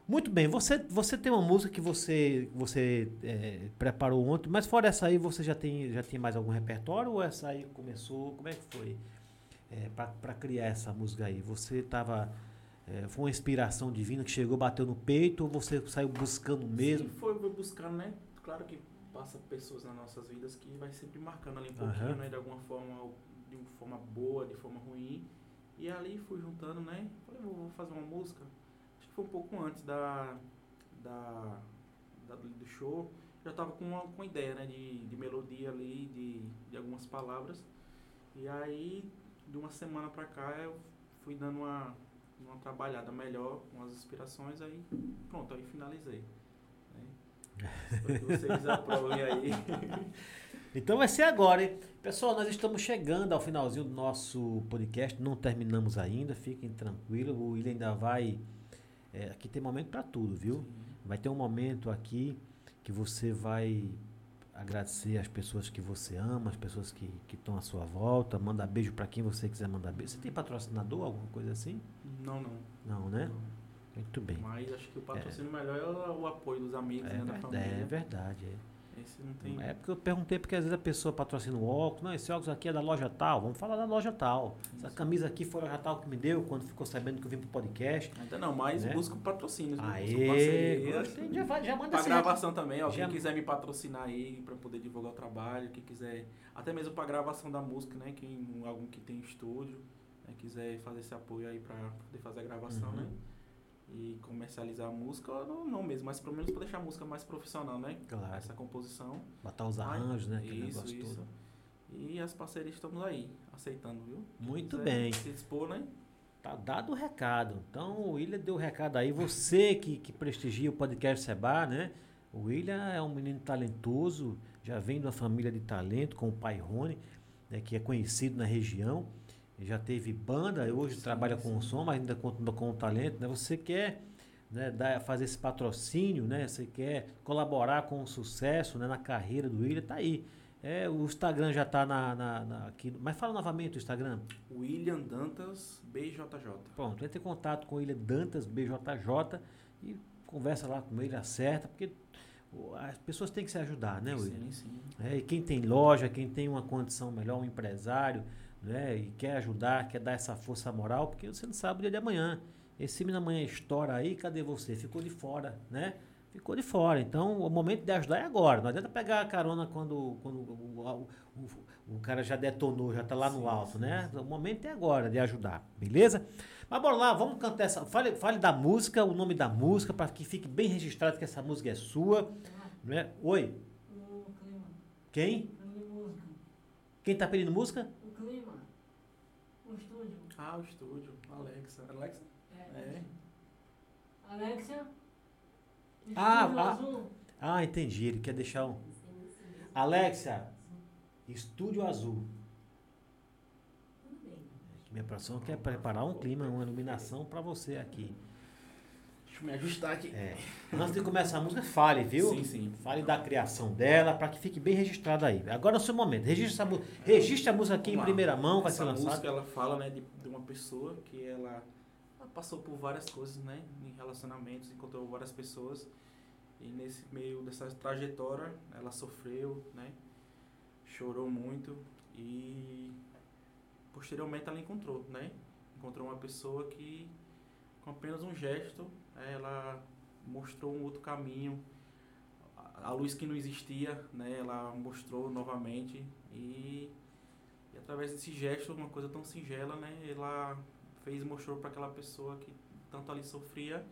Muito 0.08 0.32
bem, 0.32 0.48
você, 0.48 0.78
você 0.90 1.18
tem 1.18 1.30
uma 1.30 1.42
música 1.42 1.70
que 1.74 1.82
você, 1.82 2.50
você 2.56 3.12
é, 3.22 3.68
preparou 3.78 4.26
ontem, 4.26 4.50
mas 4.50 4.66
fora 4.66 4.88
essa 4.88 5.08
aí, 5.08 5.18
você 5.18 5.44
já 5.44 5.54
tem, 5.54 5.92
já 5.92 6.02
tem 6.02 6.18
mais 6.18 6.38
algum 6.38 6.50
repertório 6.50 7.12
ou 7.12 7.22
essa 7.22 7.50
aí 7.50 7.66
começou, 7.74 8.32
como 8.36 8.48
é 8.48 8.54
que 8.54 8.78
foi? 8.78 8.98
É, 9.70 9.90
para 10.22 10.34
criar 10.34 10.68
essa 10.68 10.94
música 10.94 11.26
aí, 11.26 11.42
você 11.42 11.84
tava, 11.84 12.32
é, 12.88 13.06
foi 13.10 13.26
uma 13.26 13.30
inspiração 13.30 13.92
divina 13.92 14.24
que 14.24 14.32
chegou, 14.32 14.56
bateu 14.56 14.86
no 14.86 14.96
peito 14.96 15.44
ou 15.44 15.50
você 15.50 15.86
saiu 15.90 16.08
buscando 16.08 16.66
mesmo? 16.66 17.10
Sim, 17.10 17.16
foi, 17.16 17.38
buscando, 17.50 17.98
né? 17.98 18.14
Claro 18.42 18.64
que 18.64 18.80
passa 19.12 19.38
pessoas 19.50 19.84
nas 19.84 19.94
nossas 19.94 20.26
vidas 20.26 20.56
que 20.56 20.70
vai 20.78 20.94
sempre 20.94 21.20
marcando 21.20 21.58
ali 21.58 21.70
um 21.70 21.74
pouquinho, 21.74 22.16
né? 22.16 22.30
De 22.30 22.36
alguma 22.36 22.60
forma, 22.60 23.12
de 23.50 23.58
uma 23.58 23.70
forma 23.78 23.98
boa, 24.16 24.46
de 24.46 24.56
forma 24.56 24.80
ruim. 24.80 25.22
E 25.78 25.90
ali 25.90 26.18
fui 26.18 26.40
juntando, 26.40 26.80
né? 26.80 27.06
Falei, 27.26 27.42
vou 27.42 27.70
fazer 27.72 27.92
uma 27.92 28.04
música. 28.04 28.42
Foi 29.18 29.26
um 29.26 29.30
pouco 29.30 29.60
antes 29.64 29.82
da, 29.82 30.38
da, 31.04 31.60
da- 32.28 32.36
do 32.36 32.66
show. 32.68 33.12
Já 33.44 33.52
tava 33.52 33.72
com 33.72 33.84
uma, 33.86 34.02
com 34.02 34.24
ideia, 34.24 34.54
né? 34.54 34.68
De, 34.68 35.00
de 35.08 35.18
melodia 35.18 35.72
ali, 35.72 36.06
de, 36.14 36.42
de 36.70 36.78
algumas 36.78 37.04
palavras. 37.08 37.66
E 38.36 38.48
aí, 38.48 39.12
de 39.48 39.58
uma 39.58 39.72
semana 39.72 40.08
pra 40.10 40.26
cá, 40.26 40.52
eu 40.60 40.76
fui 41.22 41.34
dando 41.34 41.58
uma, 41.62 41.96
uma 42.40 42.58
trabalhada 42.58 43.12
melhor 43.12 43.62
com 43.74 43.82
as 43.82 43.92
inspirações. 43.94 44.62
Aí, 44.62 44.84
pronto, 45.32 45.52
aí 45.52 45.64
finalizei. 45.64 46.24
Né? 46.94 47.68
Espero 47.92 48.20
que 48.20 48.26
vocês 48.38 48.68
aprovem 48.70 49.20
aí. 49.24 49.50
Então 50.76 50.96
vai 50.96 51.08
ser 51.08 51.24
agora, 51.24 51.64
hein? 51.64 51.80
Pessoal, 52.04 52.36
nós 52.36 52.48
estamos 52.48 52.84
chegando 52.84 53.34
ao 53.34 53.40
finalzinho 53.42 53.84
do 53.84 53.90
nosso 53.96 54.62
podcast, 54.70 55.20
não 55.20 55.36
terminamos 55.36 55.98
ainda, 55.98 56.36
fiquem 56.36 56.72
tranquilos, 56.72 57.36
o 57.36 57.48
William 57.54 57.72
ainda 57.72 57.96
vai. 57.96 58.38
É, 59.18 59.32
aqui 59.32 59.48
tem 59.48 59.62
momento 59.62 59.88
para 59.88 60.04
tudo, 60.04 60.36
viu? 60.36 60.64
Vai 61.06 61.18
ter 61.18 61.30
um 61.30 61.36
momento 61.36 61.90
aqui 61.90 62.38
que 62.84 62.92
você 62.92 63.32
vai 63.32 63.90
agradecer 64.54 65.18
as 65.18 65.28
pessoas 65.28 65.70
que 65.70 65.80
você 65.82 66.18
ama, 66.18 66.50
as 66.50 66.56
pessoas 66.56 66.92
que 66.92 67.12
estão 67.32 67.58
à 67.58 67.62
sua 67.62 67.86
volta, 67.86 68.40
mandar 68.40 68.68
beijo 68.68 68.92
para 68.94 69.06
quem 69.08 69.24
você 69.24 69.48
quiser 69.48 69.68
mandar 69.68 69.92
beijo. 69.92 70.14
Você 70.14 70.20
tem 70.20 70.32
patrocinador, 70.32 71.06
alguma 71.06 71.28
coisa 71.28 71.52
assim? 71.52 71.82
Não, 72.24 72.42
não. 72.42 72.52
Não, 72.86 73.10
né? 73.10 73.28
não. 73.28 73.58
Muito 73.96 74.22
bem. 74.22 74.38
Mas 74.38 74.72
acho 74.74 74.88
que 74.90 75.00
o 75.00 75.02
patrocínio 75.02 75.52
melhor 75.52 75.78
é 75.78 76.12
o, 76.12 76.28
apoio 76.28 76.60
dos 76.60 76.76
amigos, 76.76 77.10
É, 77.10 77.14
né, 77.16 77.26
da 77.26 77.34
família. 77.40 77.66
é 77.66 77.84
verdade. 77.86 78.46
é. 78.46 78.77
Esse 79.00 79.22
não 79.22 79.34
tem. 79.36 79.62
É 79.62 79.74
porque 79.74 79.92
eu 79.92 79.96
perguntei 79.96 80.40
porque 80.40 80.56
às 80.56 80.64
vezes 80.64 80.74
a 80.74 80.82
pessoa 80.82 81.14
patrocina 81.14 81.56
o 81.58 81.68
óculos, 81.68 82.04
não, 82.04 82.14
esse 82.14 82.32
óculos 82.32 82.50
aqui 82.50 82.68
é 82.68 82.74
da 82.74 82.82
loja 82.82 83.10
tal, 83.10 83.42
vamos 83.42 83.58
falar 83.58 83.76
da 83.76 83.86
loja 83.86 84.12
tal. 84.12 84.58
Essa 84.78 84.90
camisa 84.90 85.28
aqui 85.28 85.46
foi 85.46 85.62
a 85.62 85.66
loja 85.66 85.78
tal 85.78 86.00
que 86.02 86.10
me 86.10 86.16
deu 86.18 86.42
quando 86.44 86.64
ficou 86.64 86.86
sabendo 86.86 87.20
que 87.20 87.26
eu 87.28 87.32
vim 87.32 87.38
pro 87.38 87.48
podcast. 87.50 88.12
Ainda 88.20 88.38
não, 88.38 88.56
mas 88.56 88.84
Né? 88.84 88.94
busco 88.94 89.16
patrocínios, 89.18 89.80
busco 89.80 89.92
Aê, 89.94 90.92
gostei, 90.94 91.34
já, 91.34 91.64
já 91.64 91.76
manda 91.76 91.90
Pra 91.92 92.02
gravação 92.04 92.54
também, 92.54 92.82
ó. 92.84 92.90
Já- 92.90 93.06
Quem 93.06 93.16
quiser 93.16 93.34
me 93.36 93.42
patrocinar 93.42 94.04
aí 94.04 94.42
pra 94.46 94.56
poder 94.56 94.80
divulgar 94.80 95.12
o 95.12 95.16
trabalho, 95.16 95.70
quem 95.70 95.84
quiser, 95.84 96.26
até 96.56 96.74
mesmo 96.74 96.94
pra 96.94 97.06
gravação 97.06 97.52
da 97.52 97.62
música, 97.62 97.96
né? 97.98 98.12
Quem, 98.16 98.48
algum 98.66 98.88
que 98.88 99.00
tem 99.00 99.20
estúdio, 99.20 99.78
né, 100.28 100.34
quiser 100.38 100.80
fazer 100.80 101.02
esse 101.02 101.14
apoio 101.14 101.48
aí 101.48 101.60
pra 101.60 101.76
poder 101.76 102.18
fazer 102.20 102.40
a 102.40 102.44
gravação, 102.44 102.90
Uhum. 102.90 102.96
né? 102.96 103.08
E 103.90 104.20
comercializar 104.22 104.88
a 104.88 104.92
música, 104.92 105.32
ou 105.32 105.66
não, 105.66 105.82
mesmo, 105.82 106.06
mas 106.06 106.20
pelo 106.20 106.36
menos 106.36 106.52
pra 106.52 106.60
deixar 106.60 106.78
a 106.78 106.82
música 106.82 107.06
mais 107.06 107.24
profissional, 107.24 107.80
né? 107.80 107.98
Claro. 108.08 108.36
Essa 108.36 108.54
composição. 108.54 109.22
Botar 109.42 109.68
os 109.68 109.80
arranjos, 109.80 110.28
né? 110.28 110.38
Aquele 110.38 110.68
Isso, 110.68 110.78
negócio 110.78 110.98
isso. 110.98 111.16
todo. 111.16 111.28
E 111.90 112.20
as 112.20 112.34
parcerias 112.34 112.76
estamos 112.76 113.02
aí, 113.02 113.30
aceitando, 113.54 114.04
viu? 114.04 114.24
Muito 114.40 114.78
bem. 114.78 115.14
Se 115.14 115.32
dispor, 115.32 115.70
né? 115.70 115.84
Tá 116.44 116.56
dado 116.56 116.92
o 116.92 116.96
recado. 116.96 117.56
Então 117.70 117.98
o 117.98 118.12
William 118.14 118.40
deu 118.40 118.56
o 118.56 118.58
recado 118.58 118.98
aí. 118.98 119.12
Você 119.12 119.76
que, 119.76 119.98
que 119.98 120.12
prestigia 120.12 120.70
o 120.70 120.74
podcast 120.74 121.26
Seba, 121.26 121.66
né? 121.66 121.92
O 122.32 122.44
William 122.44 122.90
é 122.90 123.02
um 123.02 123.14
menino 123.14 123.40
talentoso, 123.40 124.38
já 124.64 124.80
vem 124.80 125.00
de 125.00 125.06
uma 125.08 125.12
família 125.12 125.52
de 125.52 125.60
talento, 125.62 126.16
com 126.16 126.30
o 126.30 126.32
pai 126.32 126.58
Rony, 126.58 126.98
né, 127.50 127.62
que 127.62 127.76
é 127.76 127.80
conhecido 127.80 128.38
na 128.38 128.46
região. 128.46 129.06
Já 129.60 129.80
teve 129.80 130.14
banda, 130.14 130.72
hoje 130.74 130.96
Sim, 130.96 131.02
trabalha 131.02 131.36
com 131.36 131.58
o 131.58 131.62
sim. 131.62 131.70
som, 131.70 131.84
mas 131.84 132.00
ainda 132.00 132.16
continua 132.16 132.54
com 132.54 132.70
o 132.70 132.74
talento. 132.74 133.20
Né? 133.20 133.28
Você 133.28 133.58
quer 133.58 134.02
né, 134.52 134.70
dar, 134.70 135.00
fazer 135.02 135.26
esse 135.26 135.38
patrocínio, 135.38 136.26
né? 136.26 136.48
Você 136.48 136.66
quer 136.68 137.10
colaborar 137.24 137.84
com 137.84 138.02
o 138.04 138.08
sucesso 138.08 138.78
né, 138.78 138.86
na 138.88 138.98
carreira 138.98 139.50
do 139.50 139.60
William, 139.62 139.82
tá 139.82 139.96
aí. 139.96 140.26
É, 140.62 140.88
o 140.90 141.06
Instagram 141.06 141.54
já 141.54 141.66
tá 141.66 141.86
na, 141.86 142.14
na- 142.16 142.46
na- 142.46 142.68
aqui. 142.68 142.94
Mas 143.00 143.18
fala 143.18 143.34
novamente 143.34 143.78
o 143.78 143.80
Instagram. 143.80 144.20
William 144.52 145.00
Dantas, 145.02 145.82
BJJ. 145.86 146.26
Pronto, 146.76 147.04
entre 147.04 147.20
em 147.20 147.22
contato 147.22 147.66
com 147.68 147.80
ele, 147.82 147.94
Dantas 147.94 148.46
BJJ, 148.46 149.40
e 149.84 149.96
conversa 150.26 150.68
lá 150.68 150.82
com 150.82 151.02
ele, 151.02 151.16
acerta, 151.16 151.68
porque 151.68 151.92
o- 152.54 152.76
as 152.76 152.98
pessoas 153.00 153.30
têm 153.30 153.44
que 153.46 153.52
se 153.52 153.58
ajudar, 153.60 154.02
né, 154.02 154.14
William? 154.14 154.52
Sim, 154.52 154.52
sim. 154.52 154.80
É, 155.04 155.18
e 155.18 155.22
quem 155.22 155.42
tem 155.42 155.62
loja, 155.62 156.10
quem 156.10 156.28
tem 156.30 156.48
uma 156.50 156.62
condição 156.64 157.12
melhor, 157.12 157.40
um 157.40 157.46
empresário, 157.46 158.24
né, 158.68 158.96
e 158.98 159.12
quer 159.18 159.38
ajudar, 159.38 159.88
quer 159.88 160.00
dar 160.00 160.12
essa 160.12 160.36
força 160.36 160.72
moral, 160.72 161.08
porque 161.08 161.28
você 161.28 161.46
não 161.46 161.54
sabe 161.54 161.80
o 161.80 161.82
dia 161.82 161.92
de 161.92 161.98
amanhã. 161.98 162.40
Esse 162.80 163.04
menino 163.04 163.18
amanhã 163.18 163.42
estoura 163.44 163.96
aí, 163.96 164.16
cadê 164.16 164.44
você? 164.44 164.76
Ficou 164.76 165.02
de 165.02 165.10
fora, 165.10 165.60
né? 165.72 165.96
Ficou 166.32 166.56
de 166.56 166.62
fora. 166.62 167.00
Então, 167.02 167.40
o 167.40 167.50
momento 167.50 167.84
de 167.84 167.92
ajudar 167.92 168.20
é 168.20 168.24
agora. 168.24 168.62
Não 168.62 168.70
adianta 168.70 168.88
pegar 168.90 169.22
a 169.22 169.26
carona 169.26 169.66
quando, 169.66 170.18
quando 170.22 170.38
o, 170.38 170.84
o- 170.86 171.08
o- 171.90 171.96
o 171.96 172.00
cara 172.00 172.22
já 172.22 172.36
detonou, 172.36 172.94
já 172.94 173.02
está 173.02 173.16
lá 173.16 173.30
no 173.30 173.40
Sim, 173.42 173.48
alto, 173.48 173.72
sim, 173.72 173.78
né? 173.80 174.10
sim. 174.12 174.18
O 174.20 174.24
momento 174.24 174.66
é 174.66 174.72
agora 174.72 175.10
de 175.10 175.18
ajudar, 175.18 175.68
beleza? 175.78 176.28
Mas 176.70 176.82
bora 176.82 176.96
lá, 176.96 177.14
vamos 177.14 177.40
cantar 177.40 177.64
essa. 177.64 177.86
Fale, 177.86 178.12
fale 178.16 178.38
da 178.38 178.52
música, 178.52 179.04
o 179.04 179.14
nome 179.14 179.34
da 179.34 179.48
música, 179.50 179.94
para 179.94 180.10
que 180.10 180.24
fique 180.26 180.48
bem 180.48 180.68
registrado 180.68 181.18
que 181.18 181.24
essa 181.24 181.42
música 181.42 181.70
é 181.70 181.76
sua. 181.76 182.32
Né? 182.84 183.10
Oi, 183.24 183.56
O 183.96 184.26
clima. 184.40 184.66
quem? 185.12 185.50
Quem 187.04 187.16
tá 187.18 187.26
pedindo 187.26 187.52
música? 187.52 187.88
O 188.04 188.12
clima. 188.12 188.47
Ah, 190.38 190.58
o 190.58 190.62
estúdio. 190.62 191.14
Alexa. 191.30 191.84
Alexa? 191.90 192.22
É. 192.76 193.04
Ah, 196.16 196.44
Estúdio 196.46 196.60
ah. 196.60 196.72
Azul. 196.74 197.12
Ah, 197.40 197.64
entendi. 197.64 198.06
Ele 198.06 198.20
quer 198.20 198.34
deixar 198.34 198.66
um. 198.66 198.78
Alexia, 199.74 200.48
Estúdio 201.28 201.86
Azul. 201.86 202.26
Tudo 204.02 204.20
bem. 204.24 204.40
Minha 204.92 205.04
produção 205.04 205.40
quer 205.40 205.58
preparar 205.58 206.04
um 206.06 206.16
clima, 206.16 206.48
uma 206.48 206.64
iluminação 206.64 207.26
para 207.26 207.42
você 207.42 207.78
aqui. 207.78 208.16
Deixa 209.38 209.42
eu 209.42 209.46
me 209.46 209.54
ajustar 209.54 209.92
aqui. 209.92 210.08
É. 210.16 210.36
Antes 210.74 210.94
de 210.94 211.02
começar 211.02 211.38
a 211.38 211.42
música, 211.42 211.62
fale, 211.62 212.04
viu? 212.04 212.30
Sim, 212.30 212.44
sim. 212.44 212.74
Fale 212.84 213.04
da 213.04 213.20
criação 213.20 213.72
dela, 213.72 214.14
para 214.14 214.30
que 214.30 214.40
fique 214.40 214.60
bem 214.60 214.74
registrado 214.74 215.26
aí. 215.26 215.48
Agora 215.50 215.76
é 215.76 215.80
o 215.80 215.82
seu 215.82 215.94
momento. 215.94 216.26
Registre, 216.26 216.54
essa, 216.54 216.66
mu- 216.66 216.82
registre 217.04 217.50
a 217.50 217.54
música 217.54 217.76
aqui 217.76 217.92
em 217.92 218.00
primeira 218.02 218.36
mão, 218.36 218.62
vai 218.62 218.70
Essa 218.72 218.80
ser 218.80 218.84
lançada. 218.86 219.10
música 219.10 219.28
ela 219.28 219.44
fala, 219.44 219.78
né, 219.78 219.90
de, 219.92 220.02
de 220.02 220.28
uma 220.28 220.42
pessoa 220.42 220.96
que 221.06 221.24
ela, 221.24 221.64
ela 222.20 222.30
passou 222.34 222.60
por 222.60 222.76
várias 222.78 223.08
coisas, 223.10 223.38
né, 223.44 223.62
em 223.86 223.94
relacionamentos, 223.96 224.72
encontrou 224.72 225.06
várias 225.08 225.32
pessoas 225.32 225.88
e 226.60 226.68
nesse 226.68 227.04
meio 227.12 227.44
dessa 227.44 227.68
trajetória 227.68 228.52
ela 228.76 228.92
sofreu, 228.92 229.64
né, 229.76 229.92
chorou 230.86 231.30
muito 231.30 231.78
e 232.18 232.92
posteriormente 233.94 234.48
ela 234.50 234.60
encontrou, 234.60 235.06
né, 235.10 235.30
encontrou 235.78 236.08
uma 236.08 236.18
pessoa 236.18 236.64
que 236.70 237.08
com 237.84 237.92
apenas 237.92 238.22
um 238.24 238.36
gesto 238.36 238.86
ela 239.26 239.82
mostrou 240.26 240.76
um 240.76 240.84
outro 240.84 241.00
caminho, 241.02 241.60
a- 242.58 242.90
a 242.90 242.92
luz 242.94 243.14
que 243.14 243.26
não 243.26 243.36
existia, 243.36 244.04
né, 244.14 244.38
ela 244.40 244.72
mostrou 244.76 245.30
novamente 245.30 246.04
e 246.34 246.92
e 247.74 247.78
através 247.78 248.12
desse 248.12 248.32
gesto, 248.32 248.74
uma 248.74 248.90
coisa 248.90 249.08
tão 249.08 249.24
singela, 249.24 249.76
né, 249.76 249.94
ela 250.10 250.58
fez 251.04 251.24
mostrou 251.24 251.58
para 251.58 251.70
aquela 251.70 251.90
pessoa 251.90 252.36
que 252.38 252.52
tanto 252.90 253.12
ali 253.12 253.24
sofria 253.24 253.86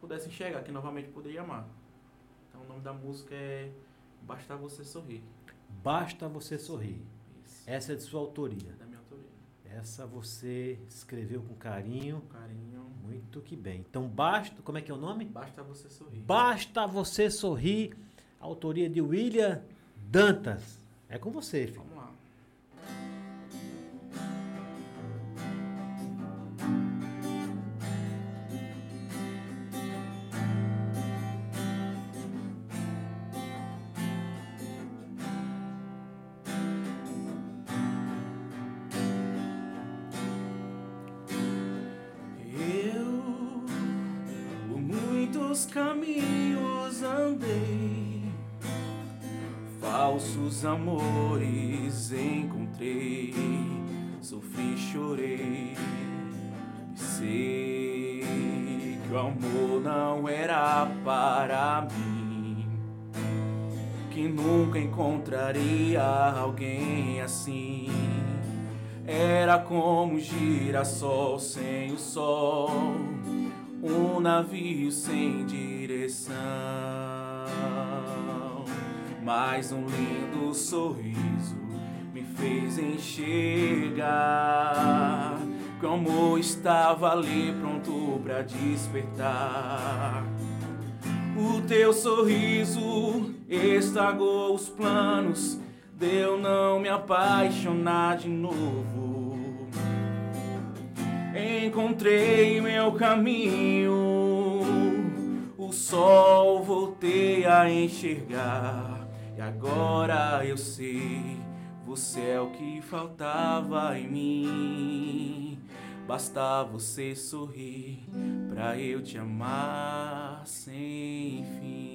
pudesse 0.00 0.28
enxergar 0.28 0.62
que 0.62 0.72
novamente 0.72 1.08
poderia 1.10 1.42
amar. 1.42 1.68
Então 2.48 2.62
o 2.62 2.66
nome 2.66 2.80
da 2.80 2.92
música 2.92 3.34
é 3.34 3.72
Basta 4.22 4.56
Você 4.56 4.84
Sorrir. 4.84 5.22
Basta 5.82 6.28
você 6.28 6.58
sorrir. 6.58 7.00
Isso. 7.44 7.62
Essa 7.70 7.92
é 7.92 7.96
de 7.96 8.02
sua 8.02 8.20
autoria. 8.20 8.70
É 8.70 8.74
da 8.76 8.84
minha 8.86 8.98
autoria. 8.98 9.30
Essa 9.64 10.04
você 10.06 10.78
escreveu 10.88 11.42
com 11.42 11.54
carinho. 11.54 12.20
Com 12.22 12.26
carinho. 12.28 12.81
Muito 13.32 13.48
que 13.48 13.56
bem. 13.56 13.82
Então 13.88 14.06
basta. 14.06 14.60
Como 14.62 14.76
é 14.76 14.82
que 14.82 14.90
é 14.90 14.94
o 14.94 14.98
nome? 14.98 15.24
Basta 15.24 15.62
Você 15.62 15.88
Sorrir. 15.88 16.20
Basta 16.20 16.86
você 16.86 17.30
sorrir. 17.30 17.96
Autoria 18.38 18.90
de 18.90 19.00
William 19.00 19.62
Dantas. 19.96 20.78
É 21.08 21.16
com 21.16 21.30
você, 21.30 21.66
filho. 21.66 21.91
Muitos 45.52 45.66
caminhos 45.66 47.02
andei, 47.02 48.22
falsos 49.78 50.64
amores 50.64 52.10
encontrei, 52.10 53.34
sofri, 54.22 54.78
chorei, 54.78 55.76
e 56.94 56.98
sei 56.98 58.24
que 59.06 59.12
o 59.12 59.18
amor 59.18 59.82
não 59.82 60.26
era 60.26 60.86
para 61.04 61.86
mim, 61.92 62.66
que 64.10 64.26
nunca 64.26 64.78
encontraria 64.78 66.02
alguém 66.02 67.20
assim. 67.20 67.90
Era 69.06 69.58
como 69.58 70.14
um 70.14 70.18
girassol 70.18 71.38
sem 71.38 71.92
o 71.92 71.98
sol, 71.98 72.70
um 73.82 74.20
navio 74.20 74.92
sem 74.92 75.44
direção. 75.44 76.34
Mas 79.22 79.72
um 79.72 79.84
lindo 79.86 80.54
sorriso 80.54 81.56
me 82.14 82.22
fez 82.22 82.78
enxergar 82.78 83.98
que 85.80 85.86
o 85.86 85.92
amor 85.94 86.38
estava 86.38 87.10
ali 87.12 87.52
pronto 87.60 88.20
pra 88.22 88.42
despertar. 88.42 90.24
O 91.36 91.60
teu 91.62 91.92
sorriso 91.92 93.34
estragou 93.48 94.54
os 94.54 94.68
planos 94.68 95.58
de 95.94 96.16
eu 96.16 96.38
não 96.38 96.78
me 96.78 96.88
apaixonar 96.88 98.18
de 98.18 98.28
novo. 98.28 99.11
Encontrei 101.34 102.60
meu 102.60 102.92
caminho, 102.92 103.92
o 105.56 105.72
sol 105.72 106.62
voltei 106.62 107.46
a 107.46 107.70
enxergar. 107.70 109.08
E 109.34 109.40
agora 109.40 110.44
eu 110.44 110.58
sei, 110.58 111.38
você 111.86 112.20
é 112.20 112.40
o 112.40 112.50
que 112.50 112.82
faltava 112.82 113.98
em 113.98 114.08
mim. 114.08 115.58
Basta 116.06 116.64
você 116.64 117.16
sorrir 117.16 118.06
pra 118.52 118.78
eu 118.78 119.02
te 119.02 119.16
amar 119.16 120.42
sem 120.44 121.46
fim. 121.58 121.91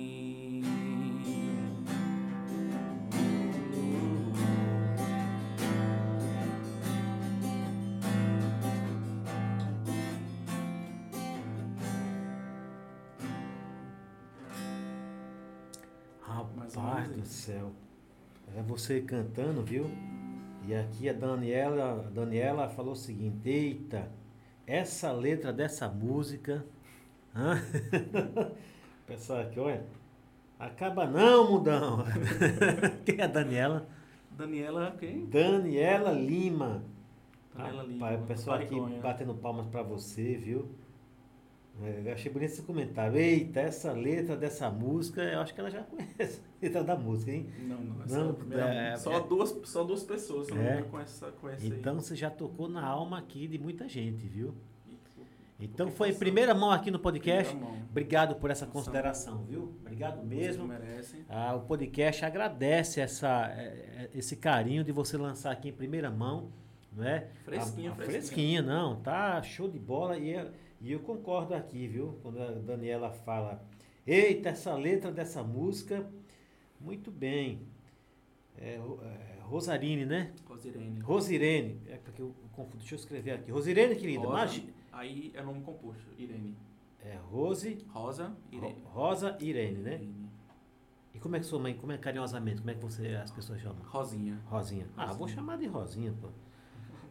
Céu. 17.28 17.72
É 18.56 18.62
você 18.62 19.02
cantando, 19.02 19.64
viu? 19.64 19.86
E 20.68 20.74
aqui 20.74 21.10
a 21.10 21.14
Daniela, 21.14 22.06
a 22.08 22.10
Daniela 22.10 22.70
falou 22.70 22.94
o 22.94 22.96
seguinte: 22.96 23.50
Eita, 23.50 24.12
essa 24.66 25.12
letra 25.12 25.54
dessa 25.54 25.88
música. 25.88 26.66
Hã? 27.36 27.62
Pessoal 29.06 29.42
aqui, 29.42 29.60
olha. 29.60 29.86
Acaba 30.60 31.06
não, 31.06 31.52
mudão. 31.52 32.04
Quem 33.06 33.20
é 33.20 33.24
a 33.24 33.28
Daniela? 33.28 33.88
Daniela, 34.32 34.96
quem? 35.00 35.26
Daniela 35.26 36.12
Lima. 36.12 36.84
Daniela 37.56 37.84
Lima, 37.84 38.14
o 38.14 38.28
pessoal 38.28 38.58
aqui 38.58 38.76
batendo 39.02 39.34
palmas 39.34 39.66
pra 39.68 39.82
você, 39.82 40.36
viu? 40.36 40.70
É, 41.84 42.02
eu 42.06 42.14
achei 42.14 42.32
bonito 42.32 42.50
esse 42.52 42.62
comentário. 42.64 43.18
Eita, 43.18 43.60
essa 43.60 43.92
letra 43.92 44.36
dessa 44.36 44.70
música, 44.70 45.22
eu 45.22 45.40
acho 45.42 45.54
que 45.54 45.60
ela 45.60 45.70
já 45.70 45.84
conhece 45.84 46.40
a 46.42 46.64
letra 46.66 46.84
da 46.84 46.96
música, 46.96 47.32
hein? 47.32 47.48
Não, 47.68 47.80
não, 47.80 48.04
essa 48.04 48.18
Não, 48.18 48.30
é 48.30 48.34
primeira. 48.34 48.74
é- 48.74 48.98
só, 48.98 49.14
é- 49.14 49.28
duas, 49.28 49.56
só 49.66 49.84
duas 49.84 50.04
pessoas, 50.04 50.48
não 50.50 50.58
É? 50.62 50.80
é? 50.80 50.82
conhece, 50.82 51.24
conhece 51.40 51.68
Então 51.68 51.96
você 51.96 52.16
já 52.16 52.30
tocou 52.32 52.68
na 52.68 52.84
alma 52.84 53.20
aqui 53.20 53.48
de 53.48 53.60
muita 53.60 53.88
gente, 53.88 54.26
viu? 54.28 54.56
aí. 55.60 55.66
Então 55.66 55.86
Porque 55.88 55.98
foi 55.98 56.08
em 56.10 56.12
passou. 56.12 56.20
primeira 56.20 56.54
mão 56.56 56.72
aqui 56.72 56.90
no 56.92 57.00
podcast. 57.00 57.52
Primeira 57.54 57.76
mão. 57.78 57.88
Obrigado 57.92 58.36
por 58.36 58.50
essa 58.52 58.66
consideração, 58.66 59.44
viu? 59.44 59.74
Obrigado 59.82 60.24
mesmo. 60.26 60.68
Ah, 61.30 61.56
o 61.56 61.62
podcast 61.62 62.24
agradece 62.26 63.00
essa, 63.02 63.52
eh, 63.56 64.10
esse 64.16 64.36
carinho 64.36 64.84
de 64.84 64.92
você 64.92 65.16
lançar 65.18 65.52
aqui 65.52 65.70
em 65.70 65.74
primeira 65.74 66.10
mão, 66.12 66.50
não 66.92 67.04
é? 67.04 67.28
Fresquinha, 67.44 67.90
A- 67.90 67.94
a 67.94 67.96
fresquinha. 67.96 68.20
fresquinha, 68.22 68.62
não, 68.62 68.96
tá 68.98 69.42
show 69.44 69.68
de 69.68 69.80
bola 69.80 70.18
e 70.18 70.30
eu, 70.32 70.48
e 70.82 70.92
eu 70.92 71.00
concordo 71.00 71.54
aqui, 71.54 71.88
viu? 71.88 72.18
Quando 72.22 72.42
a 72.42 72.52
Daniela 72.52 73.12
fala, 73.12 73.64
eita, 74.06 74.50
essa 74.50 74.74
letra 74.76 75.12
dessa 75.12 75.44
música, 75.44 76.10
muito 76.80 77.12
bem. 77.12 77.62
É, 78.58 78.76
é, 78.76 79.40
Rosarine, 79.44 80.06
né? 80.06 80.34
Rosirene. 80.48 81.00
Rosirene, 81.02 81.82
é 81.88 81.96
porque 81.98 82.22
eu 82.22 82.34
confundo, 82.54 82.78
deixa 82.78 82.96
eu 82.96 83.00
escrever 83.00 83.32
aqui. 83.32 83.52
Rosirene, 83.52 83.96
querida, 83.96 84.28
Rosa, 84.28 84.62
Aí 84.92 85.32
é 85.36 85.42
nome 85.44 85.62
composto. 85.62 86.06
Irene. 86.18 86.58
é 87.04 87.16
Rose, 87.30 87.78
Rosa, 87.90 88.36
Irene. 88.52 88.76
Ro- 88.84 88.90
Rosa 88.92 89.38
Irene, 89.40 89.78
né? 89.78 89.94
Irene. 89.96 90.28
E 91.14 91.20
como 91.20 91.36
é 91.36 91.40
que 91.40 91.46
sua 91.46 91.60
mãe, 91.60 91.74
como 91.76 91.92
é 91.92 91.98
carinhosamente, 91.98 92.58
como 92.60 92.70
é 92.72 92.74
que 92.74 92.82
você, 92.82 93.08
as 93.16 93.32
pessoas 93.32 93.62
chamam? 93.62 93.82
Rosinha. 93.84 94.40
Rosinha. 94.46 94.88
Ah, 94.98 95.06
vou 95.08 95.18
Rosinha. 95.20 95.36
chamar 95.36 95.58
de 95.58 95.66
Rosinha, 95.68 96.14
pô. 96.20 96.30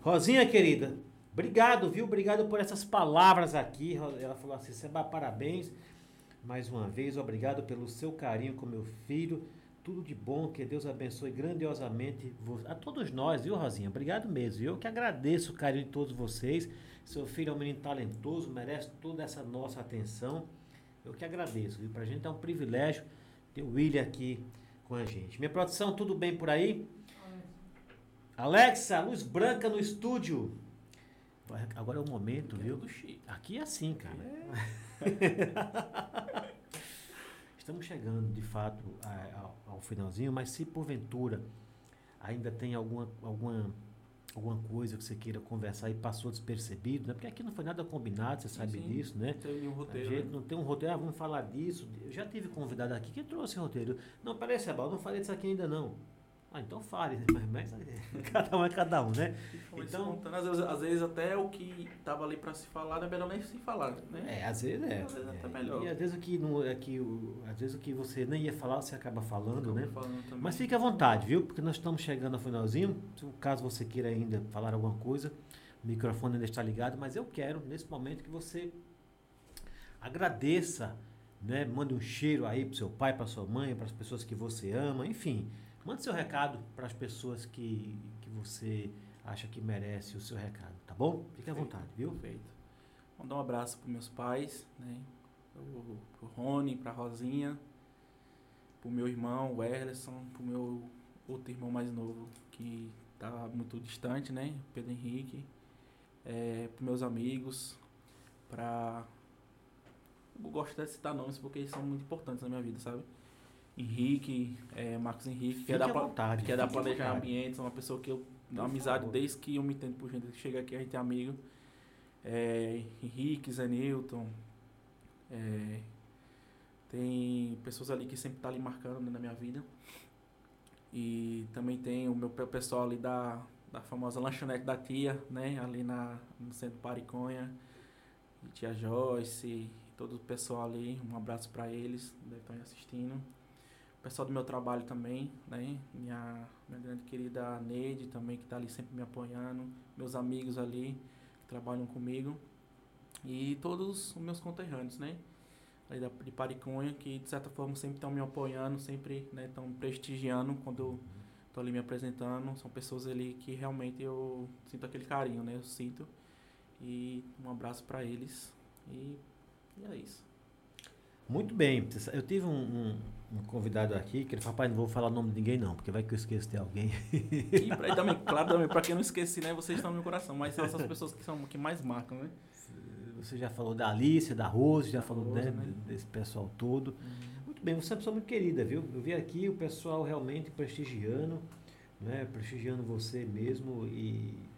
Rosinha, 0.03 0.47
querida, 0.49 0.97
obrigado, 1.37 1.91
viu? 1.91 2.07
Obrigado 2.07 2.47
por 2.47 2.59
essas 2.59 2.83
palavras 2.83 3.55
aqui. 3.55 3.95
Ela 3.95 4.35
falou 4.35 4.57
assim, 4.57 4.73
Seba, 4.73 5.05
parabéns. 5.05 5.71
Mais 6.43 6.71
uma 6.71 6.89
vez, 6.89 7.19
obrigado 7.19 7.63
pelo 7.65 7.87
seu 7.87 8.11
carinho 8.11 8.55
com 8.55 8.65
meu 8.65 8.85
filho. 9.07 9.47
Tudo 9.85 10.03
de 10.03 10.15
bom, 10.15 10.49
que 10.49 10.65
Deus 10.65 10.87
abençoe 10.87 11.31
grandiosamente 11.31 12.35
a 12.65 12.75
todos 12.75 13.11
nós, 13.11 13.45
viu, 13.45 13.55
Rosinha? 13.55 13.89
Obrigado 13.89 14.29
mesmo. 14.29 14.65
Eu 14.65 14.77
que 14.79 14.89
agradeço 14.89 15.53
o 15.53 15.55
carinho 15.55 15.85
de 15.85 15.91
todos 15.91 16.13
vocês. 16.13 16.69
Seu 17.05 17.27
filho 17.27 17.51
é 17.51 17.53
um 17.53 17.59
menino 17.59 17.81
talentoso, 17.81 18.51
merece 18.51 18.91
toda 19.01 19.23
essa 19.23 19.43
nossa 19.43 19.81
atenção. 19.81 20.49
Eu 21.05 21.13
que 21.13 21.25
agradeço, 21.25 21.79
viu? 21.79 21.91
Pra 21.91 22.05
gente 22.05 22.27
é 22.27 22.31
um 22.31 22.39
privilégio 22.39 23.05
ter 23.55 23.63
o 23.63 23.75
William 23.75 24.03
aqui 24.03 24.41
com 24.85 24.95
a 24.95 25.05
gente. 25.05 25.39
Minha 25.39 25.51
produção, 25.51 25.95
tudo 25.95 26.15
bem 26.15 26.37
por 26.37 26.49
aí? 26.49 26.89
Alexa, 28.37 29.01
luz 29.01 29.23
branca 29.23 29.69
no 29.69 29.79
estúdio. 29.79 30.53
Agora 31.75 31.99
é 31.99 32.01
o 32.03 32.09
momento, 32.09 32.57
viu? 32.57 32.81
Aqui 33.27 33.59
é 33.59 33.63
assim, 33.63 33.95
cara. 33.95 34.17
Estamos 37.59 37.85
chegando, 37.87 38.33
de 38.33 38.43
fato, 38.43 38.85
a- 39.03 39.51
ao, 39.67 39.81
finalzinho, 39.81 40.33
mas 40.33 40.51
se 40.51 40.65
porventura 40.65 41.43
ainda 42.21 42.51
tem 42.51 42.75
alguma, 42.75 43.09
alguma, 43.23 43.71
alguma 44.35 44.57
coisa 44.69 44.97
que 44.97 45.05
você 45.05 45.15
queira 45.15 45.41
conversar 45.41 45.91
e 45.91 45.95
passou 45.95 46.31
despercebido, 46.31 47.07
né? 47.09 47.15
Porque 47.15 47.27
aqui 47.27 47.43
não 47.43 47.53
foi 47.53 47.65
nada 47.65 47.85
combinado, 47.85 48.43
você 48.43 48.49
sabe 48.49 48.73
sim. 48.73 48.81
disso, 48.89 49.17
né? 49.19 49.33
Não 49.35 49.41
tem 49.41 49.55
nenhum 49.61 49.73
A 49.73 49.75
roteiro. 49.77 50.11
gente 50.11 50.25
né? 50.27 50.31
não 50.33 50.43
tem 50.43 50.59
um 50.59 50.63
roteiro, 50.63 50.95
ah, 50.95 50.97
vamos 50.97 51.17
falar 51.17 51.43
disso. 51.43 51.89
Eu 52.05 52.11
já 52.13 52.25
tive 52.27 52.49
convidado 52.49 52.95
aqui 52.95 53.11
que 53.13 53.23
trouxe 53.25 53.59
roteiro. 53.59 53.99
Não, 54.23 54.37
peraí, 54.37 54.59
Sebal, 54.59 54.91
não 54.91 54.99
falei 54.99 55.21
disso 55.21 55.33
aqui 55.33 55.47
ainda 55.49 55.67
não. 55.69 55.95
Ah, 56.53 56.61
então 56.61 56.81
fale, 56.83 57.17
né? 57.17 57.27
mas, 57.51 57.73
mas 57.73 57.75
cada 58.33 58.57
um 58.57 58.65
é 58.65 58.71
cada 58.71 59.03
um, 59.03 59.11
né? 59.11 59.37
Então-. 59.77 60.19
Às 60.33 60.45
vezes, 60.45 60.61
às 60.61 60.81
vezes 60.81 61.03
até 61.03 61.37
o 61.37 61.49
que 61.49 61.89
tava 62.05 62.25
ali 62.25 62.37
pra 62.37 62.55
se 62.55 62.67
falar 62.69 63.03
é 63.03 63.09
melhor 63.11 63.29
nem 63.29 63.43
se 63.43 63.59
falar, 63.59 63.91
né? 64.11 64.41
É, 64.41 64.47
às 64.47 64.63
vezes 64.63 64.83
é. 64.83 65.03
Às 65.03 65.13
vezes 65.13 65.29
até 65.29 65.47
é. 65.47 65.51
melhor. 65.51 65.83
E 65.83 65.89
às 65.89 65.99
vezes 65.99 66.17
o 66.17 66.19
que 66.19 66.39
não 66.39 66.65
é 66.65 66.75
que 66.75 66.99
o, 66.99 67.43
às 67.47 67.59
vezes 67.59 67.75
o 67.75 67.79
que 67.79 67.93
você 67.93 68.25
nem 68.25 68.45
ia 68.45 68.53
falar, 68.53 68.81
você 68.81 68.95
acaba 68.95 69.21
falando, 69.21 69.75
né? 69.75 69.87
Falando. 69.93 70.39
Mas 70.41 70.57
fique 70.57 70.75
à 70.75 70.79
vontade, 70.79 71.27
viu? 71.27 71.43
Porque 71.43 71.61
nós 71.61 71.77
estamos 71.77 72.01
chegando 72.01 72.35
ao 72.35 72.41
finalzinho. 72.41 73.03
Caso 73.39 73.63
você 73.63 73.85
queira 73.85 74.09
ainda 74.09 74.41
falar 74.51 74.73
alguma 74.73 74.95
coisa, 74.95 75.33
o 75.85 75.87
microfone 75.87 76.35
ainda 76.35 76.47
está 76.47 76.63
ligado, 76.63 76.97
mas 76.97 77.17
eu 77.17 77.25
quero, 77.25 77.61
nesse 77.67 77.91
momento, 77.91 78.25
que 78.25 78.31
você 78.31 78.73
agradeça, 80.01 80.97
né? 81.43 81.65
Mande 81.65 81.93
um 81.93 82.01
cheiro 82.01 82.47
aí 82.47 82.65
pro 82.65 82.75
seu 82.75 82.89
pai, 82.89 83.15
para 83.15 83.27
sua 83.27 83.45
mãe, 83.45 83.75
para 83.75 83.85
as 83.85 83.93
pessoas 83.93 84.25
que 84.25 84.35
você 84.35 84.73
ama, 84.73 85.07
enfim. 85.07 85.51
Mande 85.87 86.03
seu 86.03 86.13
recado 86.13 86.59
para 86.75 86.85
as 86.85 86.93
pessoas 86.93 87.47
que, 87.47 87.97
que 88.21 88.29
você 88.31 88.91
acha 89.25 89.47
que 89.47 89.61
merece 89.61 90.17
o 90.17 90.21
seu 90.21 90.37
recado, 90.37 90.75
tá 90.85 90.93
bom? 90.93 91.25
Fique 91.37 91.49
à 91.49 91.55
vontade, 91.55 91.87
viu? 91.97 92.11
Perfeito. 92.11 92.51
Mandar 93.17 93.37
um 93.37 93.41
abraço 93.41 93.79
pros 93.79 93.89
meus 93.89 94.09
pais, 94.09 94.67
né? 94.81 95.01
Pro, 95.53 95.97
pro 96.19 96.27
Rony, 96.27 96.75
pra 96.75 96.91
Rosinha, 96.91 97.57
pro 98.81 98.91
meu 98.91 99.07
irmão, 99.07 99.55
o 99.55 99.63
Erlerson, 99.63 100.27
pro 100.33 100.43
meu 100.43 100.91
outro 101.29 101.53
irmão 101.53 101.71
mais 101.71 101.93
novo, 101.93 102.29
que 102.51 102.91
tá 103.17 103.31
muito 103.55 103.79
distante, 103.79 104.33
né? 104.33 104.59
Pedro 104.75 104.91
Henrique. 104.91 105.45
É, 106.25 106.69
pros 106.75 106.85
meus 106.85 107.03
amigos, 107.05 107.79
pra. 108.49 109.07
Eu 110.43 110.51
gosto 110.51 110.75
de 110.75 110.91
citar 110.91 111.15
nomes 111.15 111.39
porque 111.39 111.61
eles 111.61 111.71
são 111.71 111.81
muito 111.81 112.03
importantes 112.03 112.43
na 112.43 112.49
minha 112.49 112.61
vida, 112.61 112.81
sabe? 112.81 113.05
Henrique, 113.77 114.57
é, 114.75 114.97
Marcos 114.99 115.27
Henrique, 115.27 115.65
que 115.65 115.73
é 115.73 115.79
da, 115.79 115.87
vontade. 115.87 116.45
que 116.45 116.53
é 116.53 116.57
da 116.57 116.67
Planejar. 116.67 117.17
Ambientes, 117.17 117.59
é 117.59 117.63
uma 117.63 117.71
pessoa 117.71 118.01
que 118.01 118.11
eu. 118.11 118.25
Por 118.49 118.61
amizade 118.61 119.01
favor. 119.01 119.13
desde 119.13 119.39
que 119.39 119.57
eu 119.57 119.63
me 119.63 119.75
entendo 119.75 119.97
por 119.97 120.09
gente 120.11 120.31
chega 120.37 120.61
aqui, 120.61 120.75
a 120.77 120.79
gente 120.79 120.95
é 120.95 120.99
amigo. 120.99 121.37
É, 122.25 122.83
Henrique, 123.03 123.53
Zé 123.53 123.67
Newton. 123.69 124.27
é, 125.31 125.81
tem 126.89 127.59
pessoas 127.65 127.91
ali 127.91 128.07
que 128.07 128.17
sempre 128.17 128.39
tá 128.39 128.49
ali 128.49 128.59
marcando 128.61 129.01
né, 129.01 129.11
na 129.11 129.19
minha 129.19 129.35
vida. 129.35 129.63
E 130.93 131.47
também 131.53 131.77
tem 131.77 132.09
o 132.09 132.15
meu 132.15 132.31
pe- 132.31 132.47
pessoal 132.47 132.85
ali 132.85 132.97
da, 132.97 133.43
da 133.73 133.81
famosa 133.81 134.21
lanchonete 134.21 134.65
da 134.65 134.77
tia, 134.77 135.21
né? 135.31 135.59
Ali 135.59 135.83
na, 135.83 136.17
no 136.41 136.55
centro 136.55 136.79
Pariconha. 136.79 137.53
E 138.45 138.49
tia 138.49 138.73
Joyce, 138.73 139.69
todo 139.97 140.17
o 140.17 140.19
pessoal 140.21 140.65
ali. 140.65 141.01
Um 141.11 141.17
abraço 141.17 141.51
para 141.51 141.69
eles, 141.71 142.15
devem 142.23 142.39
estar 142.39 142.55
aí 142.55 142.61
assistindo. 142.63 143.21
Pessoal 144.07 144.25
do 144.25 144.33
meu 144.33 144.45
trabalho 144.45 144.85
também, 144.85 145.33
né? 145.49 145.77
Minha, 145.93 146.49
minha 146.69 146.81
grande 146.81 147.03
querida 147.03 147.59
Neide 147.59 148.07
também, 148.07 148.37
que 148.37 148.45
está 148.45 148.55
ali 148.55 148.69
sempre 148.69 148.95
me 148.95 149.03
apoiando. 149.03 149.69
Meus 149.97 150.15
amigos 150.15 150.59
ali, 150.59 150.97
que 151.41 151.49
trabalham 151.49 151.87
comigo. 151.87 152.39
E 153.25 153.59
todos 153.61 154.15
os 154.15 154.23
meus 154.23 154.39
conterrâneos, 154.39 154.97
né? 154.97 155.17
Ali 155.91 155.99
da, 155.99 156.09
de 156.23 156.31
Pariconha, 156.31 156.93
que 156.93 157.19
de 157.19 157.29
certa 157.29 157.51
forma 157.51 157.75
sempre 157.75 157.97
estão 157.97 158.09
me 158.13 158.21
apoiando, 158.21 158.79
sempre 158.79 159.29
estão 159.37 159.67
me 159.67 159.75
prestigiando 159.75 160.55
quando 160.63 160.79
eu 160.79 161.01
estou 161.49 161.61
ali 161.61 161.73
me 161.73 161.81
apresentando. 161.81 162.57
São 162.59 162.71
pessoas 162.71 163.09
ali 163.09 163.35
que 163.41 163.57
realmente 163.57 164.05
eu 164.05 164.49
sinto 164.67 164.87
aquele 164.87 165.05
carinho, 165.05 165.43
né? 165.43 165.57
Eu 165.57 165.65
sinto. 165.65 166.07
E 166.81 167.25
um 167.45 167.51
abraço 167.51 167.83
para 167.83 168.05
eles. 168.05 168.55
E, 168.89 169.17
e 169.79 169.85
é 169.91 169.97
isso. 169.97 170.25
Muito 171.29 171.53
bem. 171.53 171.89
Eu 172.13 172.23
tive 172.23 172.47
um, 172.47 172.53
um, 172.53 172.99
um, 173.33 173.43
convidado 173.45 173.95
aqui 173.95 174.25
que 174.25 174.35
ele 174.35 174.43
falou, 174.43 174.55
rapaz, 174.55 174.71
não 174.71 174.77
vou 174.77 174.89
falar 174.89 175.09
o 175.09 175.11
nome 175.11 175.31
de 175.31 175.37
ninguém 175.37 175.59
não, 175.59 175.75
porque 175.75 175.91
vai 175.91 176.03
que 176.03 176.13
eu 176.13 176.17
esqueço 176.17 176.49
de 176.49 176.57
alguém. 176.57 176.91
E 177.13 177.69
pra, 177.69 177.95
também, 177.95 178.15
claro, 178.25 178.49
também, 178.49 178.69
pra 178.69 178.81
quem 178.81 178.95
não 178.95 179.03
esqueci, 179.03 179.41
né, 179.41 179.53
vocês 179.53 179.79
estão 179.79 179.91
no 179.91 179.97
meu 179.97 180.05
coração, 180.05 180.37
mas 180.37 180.55
são 180.55 180.65
essas 180.65 180.87
pessoas 180.87 181.15
que 181.15 181.25
são 181.25 181.39
que 181.45 181.59
mais 181.59 181.83
marcam, 181.83 182.19
né? 182.19 182.31
Você 183.17 183.37
já 183.37 183.49
falou 183.49 183.75
da 183.75 183.89
Alice, 183.89 184.35
da 184.35 184.47
Rose, 184.47 184.91
já 184.91 185.03
falou 185.03 185.25
Rose, 185.25 185.41
né, 185.41 185.51
né? 185.51 185.75
desse 185.87 186.07
pessoal 186.07 186.51
todo. 186.57 186.89
Uhum. 186.89 187.37
Muito 187.47 187.63
bem, 187.63 187.75
você 187.75 187.93
é 187.93 187.95
uma 187.95 187.99
pessoa 187.99 188.13
muito 188.13 188.27
querida, 188.27 188.65
viu? 188.65 188.85
Eu 188.95 189.01
vi 189.01 189.15
aqui 189.15 189.49
o 189.49 189.55
pessoal 189.55 190.03
realmente 190.03 190.51
prestigiando, 190.51 191.41
né? 192.01 192.27
Prestigiando 192.31 192.83
você 192.83 193.25
mesmo 193.25 193.87
e, 193.87 194.49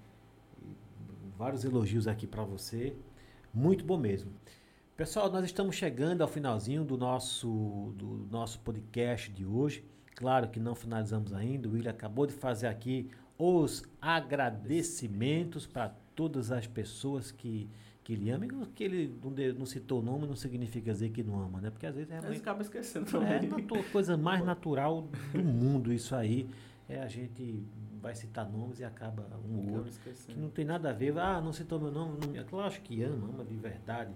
e 0.61 0.77
vários 1.39 1.65
elogios 1.65 2.09
aqui 2.09 2.27
para 2.27 2.43
você. 2.43 2.95
Muito 3.55 3.85
bom 3.85 3.97
mesmo. 3.97 4.33
Pessoal, 4.99 5.31
nós 5.31 5.45
estamos 5.45 5.77
chegando 5.77 6.23
ao 6.23 6.29
finalzinho 6.29 6.83
do 6.85 6.97
nosso, 6.99 7.95
do 7.97 8.27
nosso 8.33 8.59
podcast 8.61 9.31
de 9.31 9.47
hoje. 9.47 9.85
Claro 10.17 10.49
que 10.49 10.59
não 10.59 10.75
finalizamos 10.75 11.33
ainda. 11.33 11.69
O 11.69 11.73
William 11.73 11.93
acabou 11.93 12.27
de 12.27 12.33
fazer 12.33 12.67
aqui 12.67 13.09
os 13.39 13.85
agradecimentos 14.03 15.69
para 15.69 15.95
todas 16.17 16.51
as 16.51 16.67
pessoas 16.67 17.31
que, 17.31 17.71
que 18.03 18.13
ele 18.15 18.29
ama. 18.29 18.45
E 18.47 18.49
que 18.75 18.83
ele 18.83 19.17
não, 19.23 19.33
de- 19.33 19.53
não 19.53 19.65
citou 19.65 20.01
o 20.01 20.03
nome 20.03 20.27
não 20.27 20.35
significa 20.35 20.91
dizer 20.93 21.11
que 21.11 21.23
não 21.23 21.39
ama, 21.41 21.61
né? 21.61 21.71
Porque 21.71 21.87
às 21.87 21.95
vezes 21.95 22.11
é 22.11 22.15
realmente 22.19 22.41
acaba 22.41 22.63
esquecendo 22.63 23.07
é 23.07 23.11
também. 23.11 23.37
a 23.53 23.57
natu- 23.57 23.85
coisa 23.93 24.17
mais 24.17 24.45
natural 24.45 25.07
do 25.33 25.39
mundo 25.45 25.93
isso 25.93 26.13
aí. 26.17 26.51
É 26.89 27.01
a 27.01 27.07
gente 27.07 27.63
vai 28.03 28.17
citar 28.17 28.51
nomes 28.51 28.81
e 28.81 28.85
acaba 28.85 29.25
um 29.49 29.59
ou 29.59 29.77
outro. 29.77 29.93
Que 30.27 30.35
não 30.35 30.51
tem 30.51 30.65
nada 30.65 30.91
a 30.91 30.93
ver. 30.93 31.17
Ah, 31.19 31.41
não 31.41 31.53
citou 31.53 31.79
meu 31.79 31.93
nome. 31.93 32.19
Não, 32.27 32.45
claro 32.45 32.75
que 32.83 33.01
ama, 33.05 33.29
ama 33.29 33.45
de 33.45 33.55
verdade. 33.55 34.11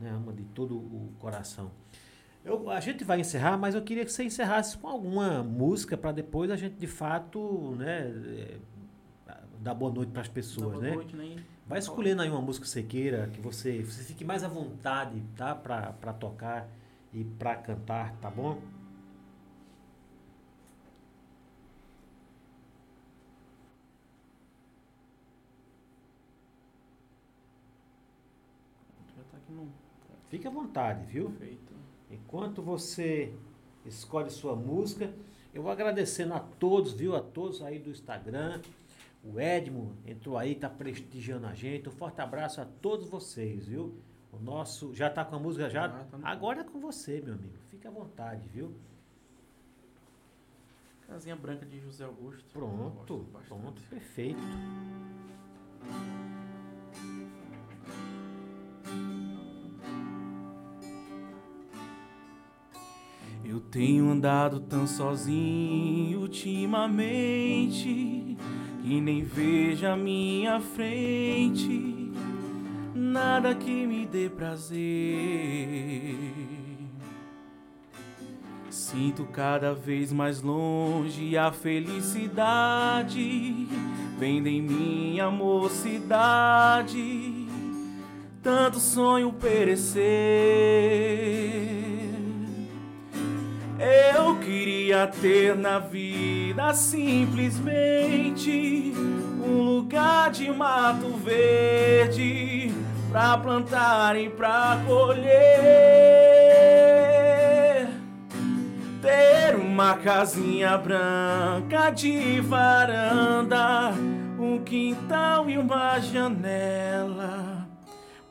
Né? 0.00 0.10
Ama 0.10 0.32
de 0.32 0.44
todo 0.44 0.76
o 0.76 1.12
coração. 1.18 1.70
Eu, 2.44 2.70
a 2.70 2.78
gente 2.78 3.02
vai 3.02 3.20
encerrar, 3.20 3.58
mas 3.58 3.74
eu 3.74 3.82
queria 3.82 4.04
que 4.04 4.12
você 4.12 4.22
encerrasse 4.22 4.78
com 4.78 4.86
alguma 4.86 5.42
música 5.42 5.96
para 5.96 6.12
depois 6.12 6.48
a 6.50 6.56
gente 6.56 6.76
de 6.76 6.86
fato 6.86 7.74
né, 7.76 8.06
é, 8.06 8.58
dar 9.58 9.74
boa 9.74 9.92
noite 9.92 10.12
para 10.12 10.22
as 10.22 10.28
pessoas. 10.28 10.74
Boa 10.74 10.82
né? 10.82 10.94
noite, 10.94 11.16
né? 11.16 11.42
Vai 11.66 11.80
escolhendo 11.80 12.22
aí 12.22 12.30
uma 12.30 12.40
música 12.40 12.64
que 12.64 12.70
você 12.70 12.84
queira, 12.84 13.26
que 13.32 13.40
você, 13.40 13.82
você 13.82 14.04
fique 14.04 14.24
mais 14.24 14.44
à 14.44 14.48
vontade, 14.48 15.20
tá? 15.34 15.52
Pra 15.56 16.12
tocar 16.12 16.68
e 17.12 17.24
pra 17.24 17.56
cantar, 17.56 18.14
tá 18.20 18.30
bom? 18.30 18.60
Já 29.16 29.24
tá 29.24 29.36
aqui 29.38 29.52
no 29.52 29.68
Fique 30.28 30.46
à 30.46 30.50
vontade, 30.50 31.04
viu? 31.06 31.30
feito. 31.30 31.72
Enquanto 32.10 32.62
você 32.62 33.32
escolhe 33.84 34.30
sua 34.30 34.54
música, 34.54 35.12
eu 35.54 35.62
vou 35.62 35.70
agradecendo 35.70 36.34
a 36.34 36.40
todos, 36.40 36.92
viu? 36.92 37.14
A 37.14 37.20
todos 37.20 37.62
aí 37.62 37.78
do 37.78 37.90
Instagram. 37.90 38.60
O 39.24 39.40
Edmo 39.40 39.96
entrou 40.06 40.36
aí, 40.36 40.54
tá 40.54 40.68
prestigiando 40.68 41.46
a 41.46 41.54
gente. 41.54 41.88
Um 41.88 41.92
forte 41.92 42.20
abraço 42.20 42.60
a 42.60 42.64
todos 42.64 43.08
vocês, 43.08 43.66
viu? 43.66 43.94
O 44.32 44.38
nosso. 44.38 44.94
Já 44.94 45.10
tá 45.10 45.24
com 45.24 45.36
a 45.36 45.38
música 45.38 45.68
já? 45.68 45.88
Já, 45.88 46.04
tá 46.04 46.18
Agora 46.22 46.60
é 46.60 46.64
com 46.64 46.78
você, 46.78 47.20
meu 47.20 47.34
amigo. 47.34 47.54
Fique 47.70 47.86
à 47.86 47.90
vontade, 47.90 48.46
viu? 48.48 48.72
Casinha 51.06 51.36
branca 51.36 51.64
de 51.64 51.80
José 51.80 52.04
Augusto. 52.04 52.44
Pronto, 52.52 53.26
pronto, 53.48 53.82
perfeito. 53.88 54.40
Eu 63.56 63.60
tenho 63.60 64.10
andado 64.10 64.60
tão 64.60 64.86
sozinho 64.86 66.20
ultimamente 66.20 68.36
que 68.82 69.00
nem 69.00 69.24
vejo 69.24 69.86
a 69.86 69.96
minha 69.96 70.60
frente 70.60 72.12
nada 72.94 73.54
que 73.54 73.86
me 73.86 74.04
dê 74.04 74.28
prazer. 74.28 74.76
Sinto 78.68 79.24
cada 79.24 79.72
vez 79.72 80.12
mais 80.12 80.42
longe 80.42 81.38
a 81.38 81.50
felicidade 81.50 83.66
vem 84.18 84.46
em 84.46 84.60
minha 84.60 85.30
mocidade. 85.30 86.92
Tanto 88.42 88.78
sonho 88.78 89.32
perecer. 89.32 90.04
Eu 93.78 94.38
queria 94.38 95.06
ter 95.06 95.54
na 95.54 95.78
vida 95.78 96.72
simplesmente 96.72 98.94
um 99.44 99.60
lugar 99.60 100.30
de 100.30 100.50
mato 100.50 101.10
verde 101.18 102.72
pra 103.10 103.36
plantar 103.36 104.16
e 104.16 104.30
pra 104.30 104.82
colher. 104.86 105.26
Ter 109.02 109.56
uma 109.56 109.96
casinha 109.96 110.78
branca 110.78 111.90
de 111.90 112.40
varanda, 112.40 113.92
um 114.38 114.58
quintal 114.64 115.50
e 115.50 115.58
uma 115.58 116.00
janela 116.00 117.68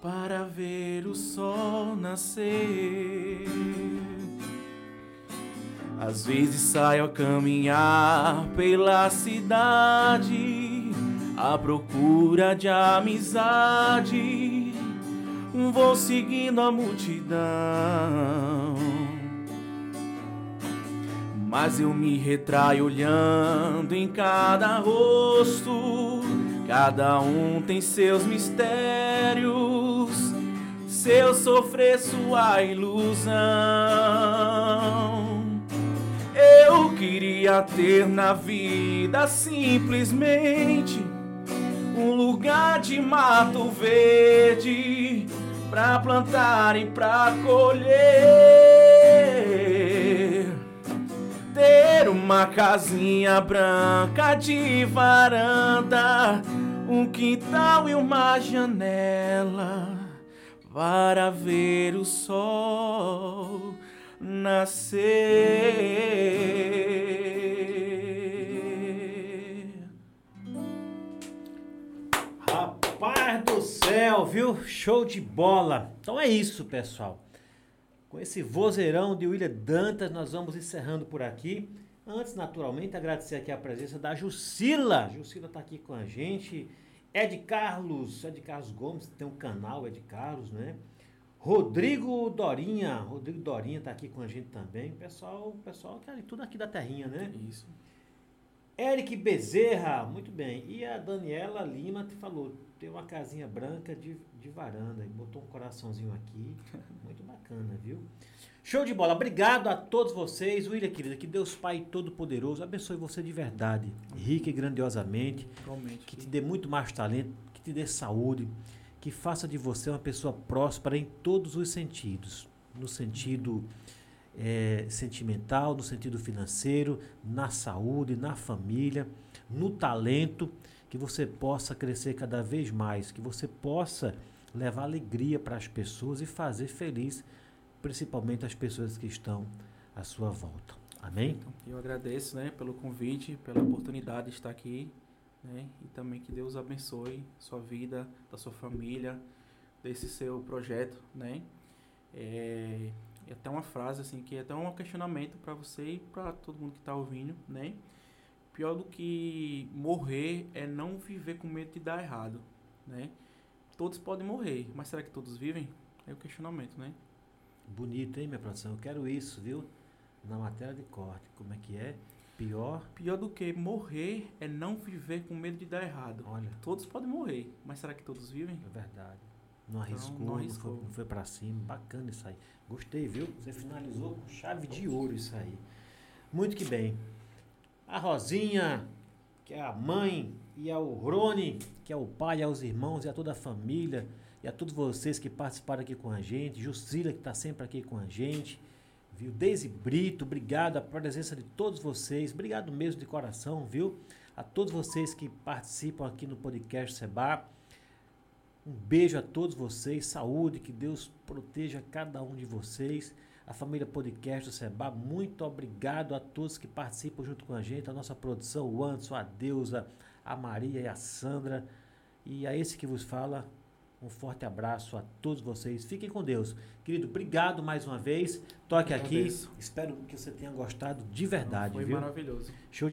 para 0.02 0.44
ver 0.44 1.06
o 1.06 1.14
sol 1.14 1.96
nascer. 1.96 3.46
Às 6.00 6.26
vezes 6.26 6.62
saio 6.62 7.04
a 7.06 7.10
caminhar 7.10 8.46
pela 8.56 9.10
cidade 9.10 10.92
à 11.38 11.58
procura 11.58 12.54
de 12.54 12.68
amizade. 12.68 14.74
Vou 15.72 15.96
seguindo 15.96 16.60
a 16.60 16.70
multidão, 16.70 17.38
mas 21.48 21.80
eu 21.80 21.94
me 21.94 22.18
retraio 22.18 22.84
olhando 22.86 23.96
em 23.96 24.06
cada 24.08 24.80
rosto. 24.80 26.22
Cada 26.68 27.22
um 27.22 27.62
tem 27.62 27.80
seus 27.80 28.26
mistérios. 28.26 30.10
Se 30.90 31.12
eu 31.12 31.34
sofrer 31.34 32.00
sua 32.00 32.62
ilusão. 32.64 33.34
Eu 36.66 36.90
queria 36.96 37.62
ter 37.62 38.08
na 38.08 38.34
vida 38.34 39.28
simplesmente 39.28 41.00
um 41.96 42.12
lugar 42.16 42.80
de 42.80 43.00
mato 43.00 43.70
verde 43.70 45.28
pra 45.70 46.00
plantar 46.00 46.76
e 46.76 46.86
pra 46.86 47.36
colher. 47.46 47.86
Ter 51.54 52.10
uma 52.10 52.48
casinha 52.48 53.40
branca 53.40 54.34
de 54.34 54.86
varanda, 54.86 56.42
um 56.90 57.06
quintal 57.06 57.88
e 57.88 57.94
uma 57.94 58.40
janela 58.40 60.00
para 60.74 61.30
ver 61.30 61.96
o 61.96 62.04
sol 62.04 63.76
nascer. 64.20 65.55
Viu? 74.36 74.62
Show 74.66 75.06
de 75.06 75.22
bola. 75.22 75.96
Então 76.02 76.20
é 76.20 76.28
isso, 76.28 76.66
pessoal. 76.66 77.26
Com 78.10 78.20
esse 78.20 78.44
vozeirão 78.44 79.16
de 79.16 79.26
William 79.26 79.50
Dantas, 79.50 80.12
nós 80.12 80.34
vamos 80.34 80.58
encerrando 80.58 81.06
por 81.06 81.22
aqui. 81.22 81.74
Antes, 82.06 82.36
naturalmente, 82.36 82.98
agradecer 82.98 83.38
aqui 83.38 83.50
a 83.50 83.56
presença 83.56 83.98
da 83.98 84.14
Jucila. 84.14 85.10
Jucila 85.14 85.48
está 85.48 85.62
aqui 85.62 85.78
com 85.78 85.94
a 85.94 86.06
gente. 86.06 86.70
Ed 87.14 87.38
Carlos, 87.48 88.26
Ed 88.26 88.42
Carlos 88.42 88.74
Gomes, 88.74 89.08
tem 89.08 89.26
um 89.26 89.38
canal, 89.38 89.88
Ed 89.88 90.02
Carlos, 90.02 90.52
né? 90.52 90.76
Rodrigo 91.40 92.30
Dorinha. 92.30 92.98
Rodrigo 92.98 93.40
Dorinha 93.40 93.80
tá 93.80 93.92
aqui 93.92 94.10
com 94.10 94.20
a 94.20 94.28
gente 94.28 94.50
também. 94.50 94.92
Pessoal, 94.92 95.56
pessoal 95.64 95.98
que 96.00 96.10
é 96.12 96.22
tudo 96.28 96.44
aqui 96.44 96.58
da 96.58 96.68
terrinha, 96.68 97.08
né? 97.08 97.32
Isso. 97.48 97.66
Eric 98.78 99.16
Bezerra, 99.16 100.06
muito 100.06 100.30
bem. 100.32 100.66
E 100.68 100.86
a 100.86 100.98
Daniela 100.98 101.62
Lima 101.64 102.04
te 102.04 102.16
falou, 102.16 102.56
tem 102.78 102.90
uma 102.90 103.04
casinha 103.04 103.48
branca 103.48 103.96
de, 103.96 104.18
de 104.40 104.50
varanda. 104.50 105.06
E 105.06 105.10
botou 105.10 105.42
um 105.42 105.48
coraçãozinho 105.48 106.14
aqui. 106.14 106.56
Muito 107.04 107.24
bacana, 107.24 107.78
viu? 107.82 108.00
Show 108.64 108.84
de 108.84 108.94
bola. 108.94 109.14
Obrigado 109.14 109.68
a 109.68 109.78
todos 109.78 110.12
vocês. 110.12 110.68
William, 110.68 110.90
querida, 110.90 111.16
que 111.16 111.28
Deus 111.28 111.56
Pai 111.56 111.86
Todo-Poderoso 111.92 112.64
abençoe 112.64 112.98
você 112.98 113.22
de 113.22 113.32
verdade, 113.32 113.94
rica 114.16 114.50
e 114.50 114.54
grandiosamente. 114.54 115.48
Realmente. 115.64 116.00
Que 116.00 116.16
te 116.16 116.28
dê 116.28 116.42
muito 116.42 116.68
mais 116.68 116.92
talento, 116.92 117.32
que 117.54 117.62
te 117.62 117.72
dê 117.72 117.86
saúde, 117.86 118.48
que 119.00 119.12
faça 119.12 119.48
de 119.48 119.58
você 119.58 119.92
uma 119.92 120.00
pessoa 120.00 120.34
próspera 120.34 120.98
em 120.98 121.06
todos 121.22 121.56
os 121.56 121.70
sentidos. 121.70 122.50
No 122.78 122.88
sentido 122.88 123.64
eh, 124.38 124.86
sentimental, 124.90 125.76
no 125.76 125.84
sentido 125.84 126.20
financeiro, 126.20 127.00
na 127.24 127.50
saúde, 127.50 128.16
na 128.16 128.36
família, 128.36 129.08
no 129.50 129.70
talento, 129.70 130.52
que 130.90 130.98
você 130.98 131.26
possa 131.26 131.74
crescer 131.76 132.14
cada 132.14 132.42
vez 132.42 132.72
mais, 132.72 133.12
que 133.12 133.22
você 133.22 133.48
possa 133.48 134.16
levar 134.54 134.84
alegria 134.84 135.38
para 135.38 135.58
as 135.58 135.68
pessoas 135.68 136.22
e 136.22 136.26
fazer 136.26 136.68
feliz, 136.68 137.24
principalmente 137.82 138.46
as 138.46 138.54
pessoas 138.54 138.98
que 138.98 139.08
estão 139.08 139.46
à 139.96 140.04
sua 140.04 140.30
volta. 140.30 140.76
Amém? 141.02 141.38
Então, 141.40 141.54
eu 141.68 141.78
agradeço, 141.78 142.36
né, 142.36 142.52
pelo 142.58 142.74
convite, 142.74 143.38
pela 143.44 143.62
oportunidade 143.62 144.30
de 144.30 144.34
estar 144.36 144.50
aqui, 144.50 144.92
né, 145.44 145.68
e 145.84 145.88
também 145.90 146.20
que 146.20 146.32
Deus 146.32 146.56
abençoe 146.56 147.24
sua 147.38 147.60
vida, 147.60 148.08
da 148.32 148.38
sua 148.38 148.52
família, 148.52 149.20
desse 149.84 150.10
seu 150.10 150.40
projeto, 150.40 151.00
né. 151.14 151.42
É, 152.14 152.90
e 153.28 153.34
até 153.34 153.50
uma 153.50 153.62
frase 153.64 154.02
assim 154.02 154.22
que 154.22 154.36
é 154.36 154.42
até 154.42 154.54
um 154.56 154.72
questionamento 154.74 155.38
para 155.38 155.54
você 155.54 155.94
e 155.94 156.00
para 156.00 156.32
todo 156.34 156.60
mundo 156.60 156.74
que 156.74 156.80
está 156.80 156.96
ouvindo, 156.96 157.36
né. 157.48 157.74
Pior 158.54 158.74
do 158.76 158.86
que 158.86 159.70
morrer 159.74 160.50
é 160.54 160.66
não 160.66 160.98
viver 160.98 161.38
com 161.38 161.48
medo 161.48 161.74
de 161.74 161.80
dar 161.80 162.02
errado, 162.02 162.40
né. 162.88 163.10
Todos 163.78 163.98
podem 163.98 164.26
morrer, 164.26 164.70
mas 164.74 164.88
será 164.88 165.04
que 165.04 165.10
todos 165.10 165.38
vivem? 165.38 165.68
É 166.08 166.14
o 166.14 166.16
questionamento, 166.16 166.78
né? 166.78 166.94
Bonito, 167.68 168.20
hein, 168.20 168.28
minha 168.28 168.40
produção? 168.40 168.72
Eu 168.72 168.78
quero 168.78 169.08
isso, 169.08 169.42
viu? 169.42 169.66
Na 170.24 170.38
matéria 170.38 170.74
de 170.74 170.84
corte. 170.84 171.30
Como 171.36 171.54
é 171.54 171.58
que 171.58 171.76
é? 171.76 171.96
Pior. 172.38 172.86
Pior 172.96 173.18
do 173.18 173.30
que 173.30 173.52
morrer 173.54 174.32
é 174.40 174.48
não 174.48 174.76
viver 174.78 175.26
com 175.28 175.36
medo 175.36 175.58
de 175.58 175.66
dar 175.66 175.84
errado. 175.84 176.24
Olha, 176.28 176.50
Todos 176.62 176.86
podem 176.86 177.08
morrer, 177.10 177.54
mas 177.66 177.80
será 177.80 177.94
que 177.94 178.04
todos 178.04 178.30
vivem? 178.32 178.60
é 178.66 178.70
verdade. 178.70 179.20
Não 179.68 179.82
arriscou, 179.82 180.20
não 180.20 180.26
não, 180.28 180.36
arriscou. 180.36 180.76
foi, 180.76 180.84
não 180.86 180.92
foi 180.94 181.06
pra 181.06 181.26
cima. 181.26 181.60
Bacana 181.66 182.12
isso 182.12 182.28
aí. 182.28 182.36
Gostei, 182.70 183.08
viu? 183.08 183.28
Você 183.40 183.54
finalizou 183.54 184.16
com 184.16 184.28
chave 184.28 184.68
de 184.68 184.88
ouro 184.88 185.14
isso 185.14 185.36
aí. 185.36 185.58
Muito 186.34 186.56
que 186.56 186.66
bem. 186.66 186.98
A 187.88 188.00
Rosinha, 188.00 188.88
que 189.46 189.54
é 189.54 189.62
a 189.62 189.72
mãe, 189.72 190.34
e 190.58 190.72
ao 190.72 190.86
Rony, 190.86 191.60
que 191.84 191.92
é 191.92 191.96
o 191.96 192.06
pai, 192.06 192.42
aos 192.42 192.62
irmãos 192.64 193.06
e 193.06 193.10
a 193.10 193.14
toda 193.14 193.32
a 193.32 193.36
família, 193.36 194.08
e 194.44 194.48
a 194.48 194.52
todos 194.52 194.74
vocês 194.74 195.20
que 195.20 195.30
participaram 195.30 195.82
aqui 195.82 195.96
com 195.96 196.12
a 196.12 196.22
gente, 196.22 196.62
Jucila, 196.62 197.12
que 197.12 197.20
está 197.20 197.34
sempre 197.34 197.64
aqui 197.64 197.82
com 197.82 197.98
a 197.98 198.06
gente, 198.06 198.60
viu? 199.14 199.32
Deise 199.32 199.68
Brito, 199.68 200.24
obrigado 200.24 200.78
a 200.78 200.82
presença 200.82 201.36
de 201.36 201.44
todos 201.44 201.80
vocês, 201.80 202.32
obrigado 202.32 202.72
mesmo 202.72 203.00
de 203.00 203.06
coração, 203.06 203.66
viu? 203.66 204.00
A 204.36 204.44
todos 204.44 204.72
vocês 204.74 205.14
que 205.14 205.30
participam 205.30 206.08
aqui 206.08 206.26
no 206.26 206.36
podcast 206.36 206.98
Seba. 206.98 207.55
Um 208.66 208.74
beijo 208.74 209.16
a 209.16 209.22
todos 209.22 209.56
vocês, 209.56 210.08
saúde, 210.08 210.60
que 210.60 210.72
Deus 210.72 211.12
proteja 211.28 211.84
cada 211.92 212.24
um 212.24 212.36
de 212.36 212.46
vocês. 212.46 213.14
A 213.46 213.54
família 213.54 213.86
Podcast 213.86 214.50
do 214.50 214.52
Seba, 214.52 214.90
muito 214.90 215.46
obrigado 215.46 216.16
a 216.16 216.20
todos 216.20 216.58
que 216.58 216.68
participam 216.68 217.24
junto 217.24 217.46
com 217.46 217.54
a 217.54 217.62
gente, 217.62 217.92
a 217.92 217.94
nossa 217.94 218.16
produção, 218.16 218.68
o 218.68 218.84
Anderson, 218.84 219.14
a 219.14 219.22
Deusa, 219.22 219.86
a 220.24 220.36
Maria 220.36 220.82
e 220.82 220.88
a 220.88 220.96
Sandra. 220.96 221.64
E 222.26 222.48
a 222.48 222.58
esse 222.58 222.76
que 222.76 222.88
vos 222.88 223.04
fala, 223.04 223.48
um 224.02 224.10
forte 224.10 224.46
abraço 224.46 224.98
a 224.98 225.04
todos 225.22 225.44
vocês. 225.44 225.86
Fiquem 225.86 226.10
com 226.10 226.24
Deus. 226.24 226.56
Querido, 226.84 227.08
obrigado 227.08 227.62
mais 227.62 227.86
uma 227.86 228.00
vez. 228.00 228.42
Toque 228.68 228.96
aqui. 228.96 229.18
Agradeço. 229.20 229.52
Espero 229.60 229.96
que 230.08 230.18
você 230.18 230.32
tenha 230.32 230.50
gostado 230.50 231.04
de 231.06 231.28
verdade, 231.28 231.76
Foi 231.76 231.86
viu? 231.86 232.00
maravilhoso. 232.00 232.52
Show 232.72 232.90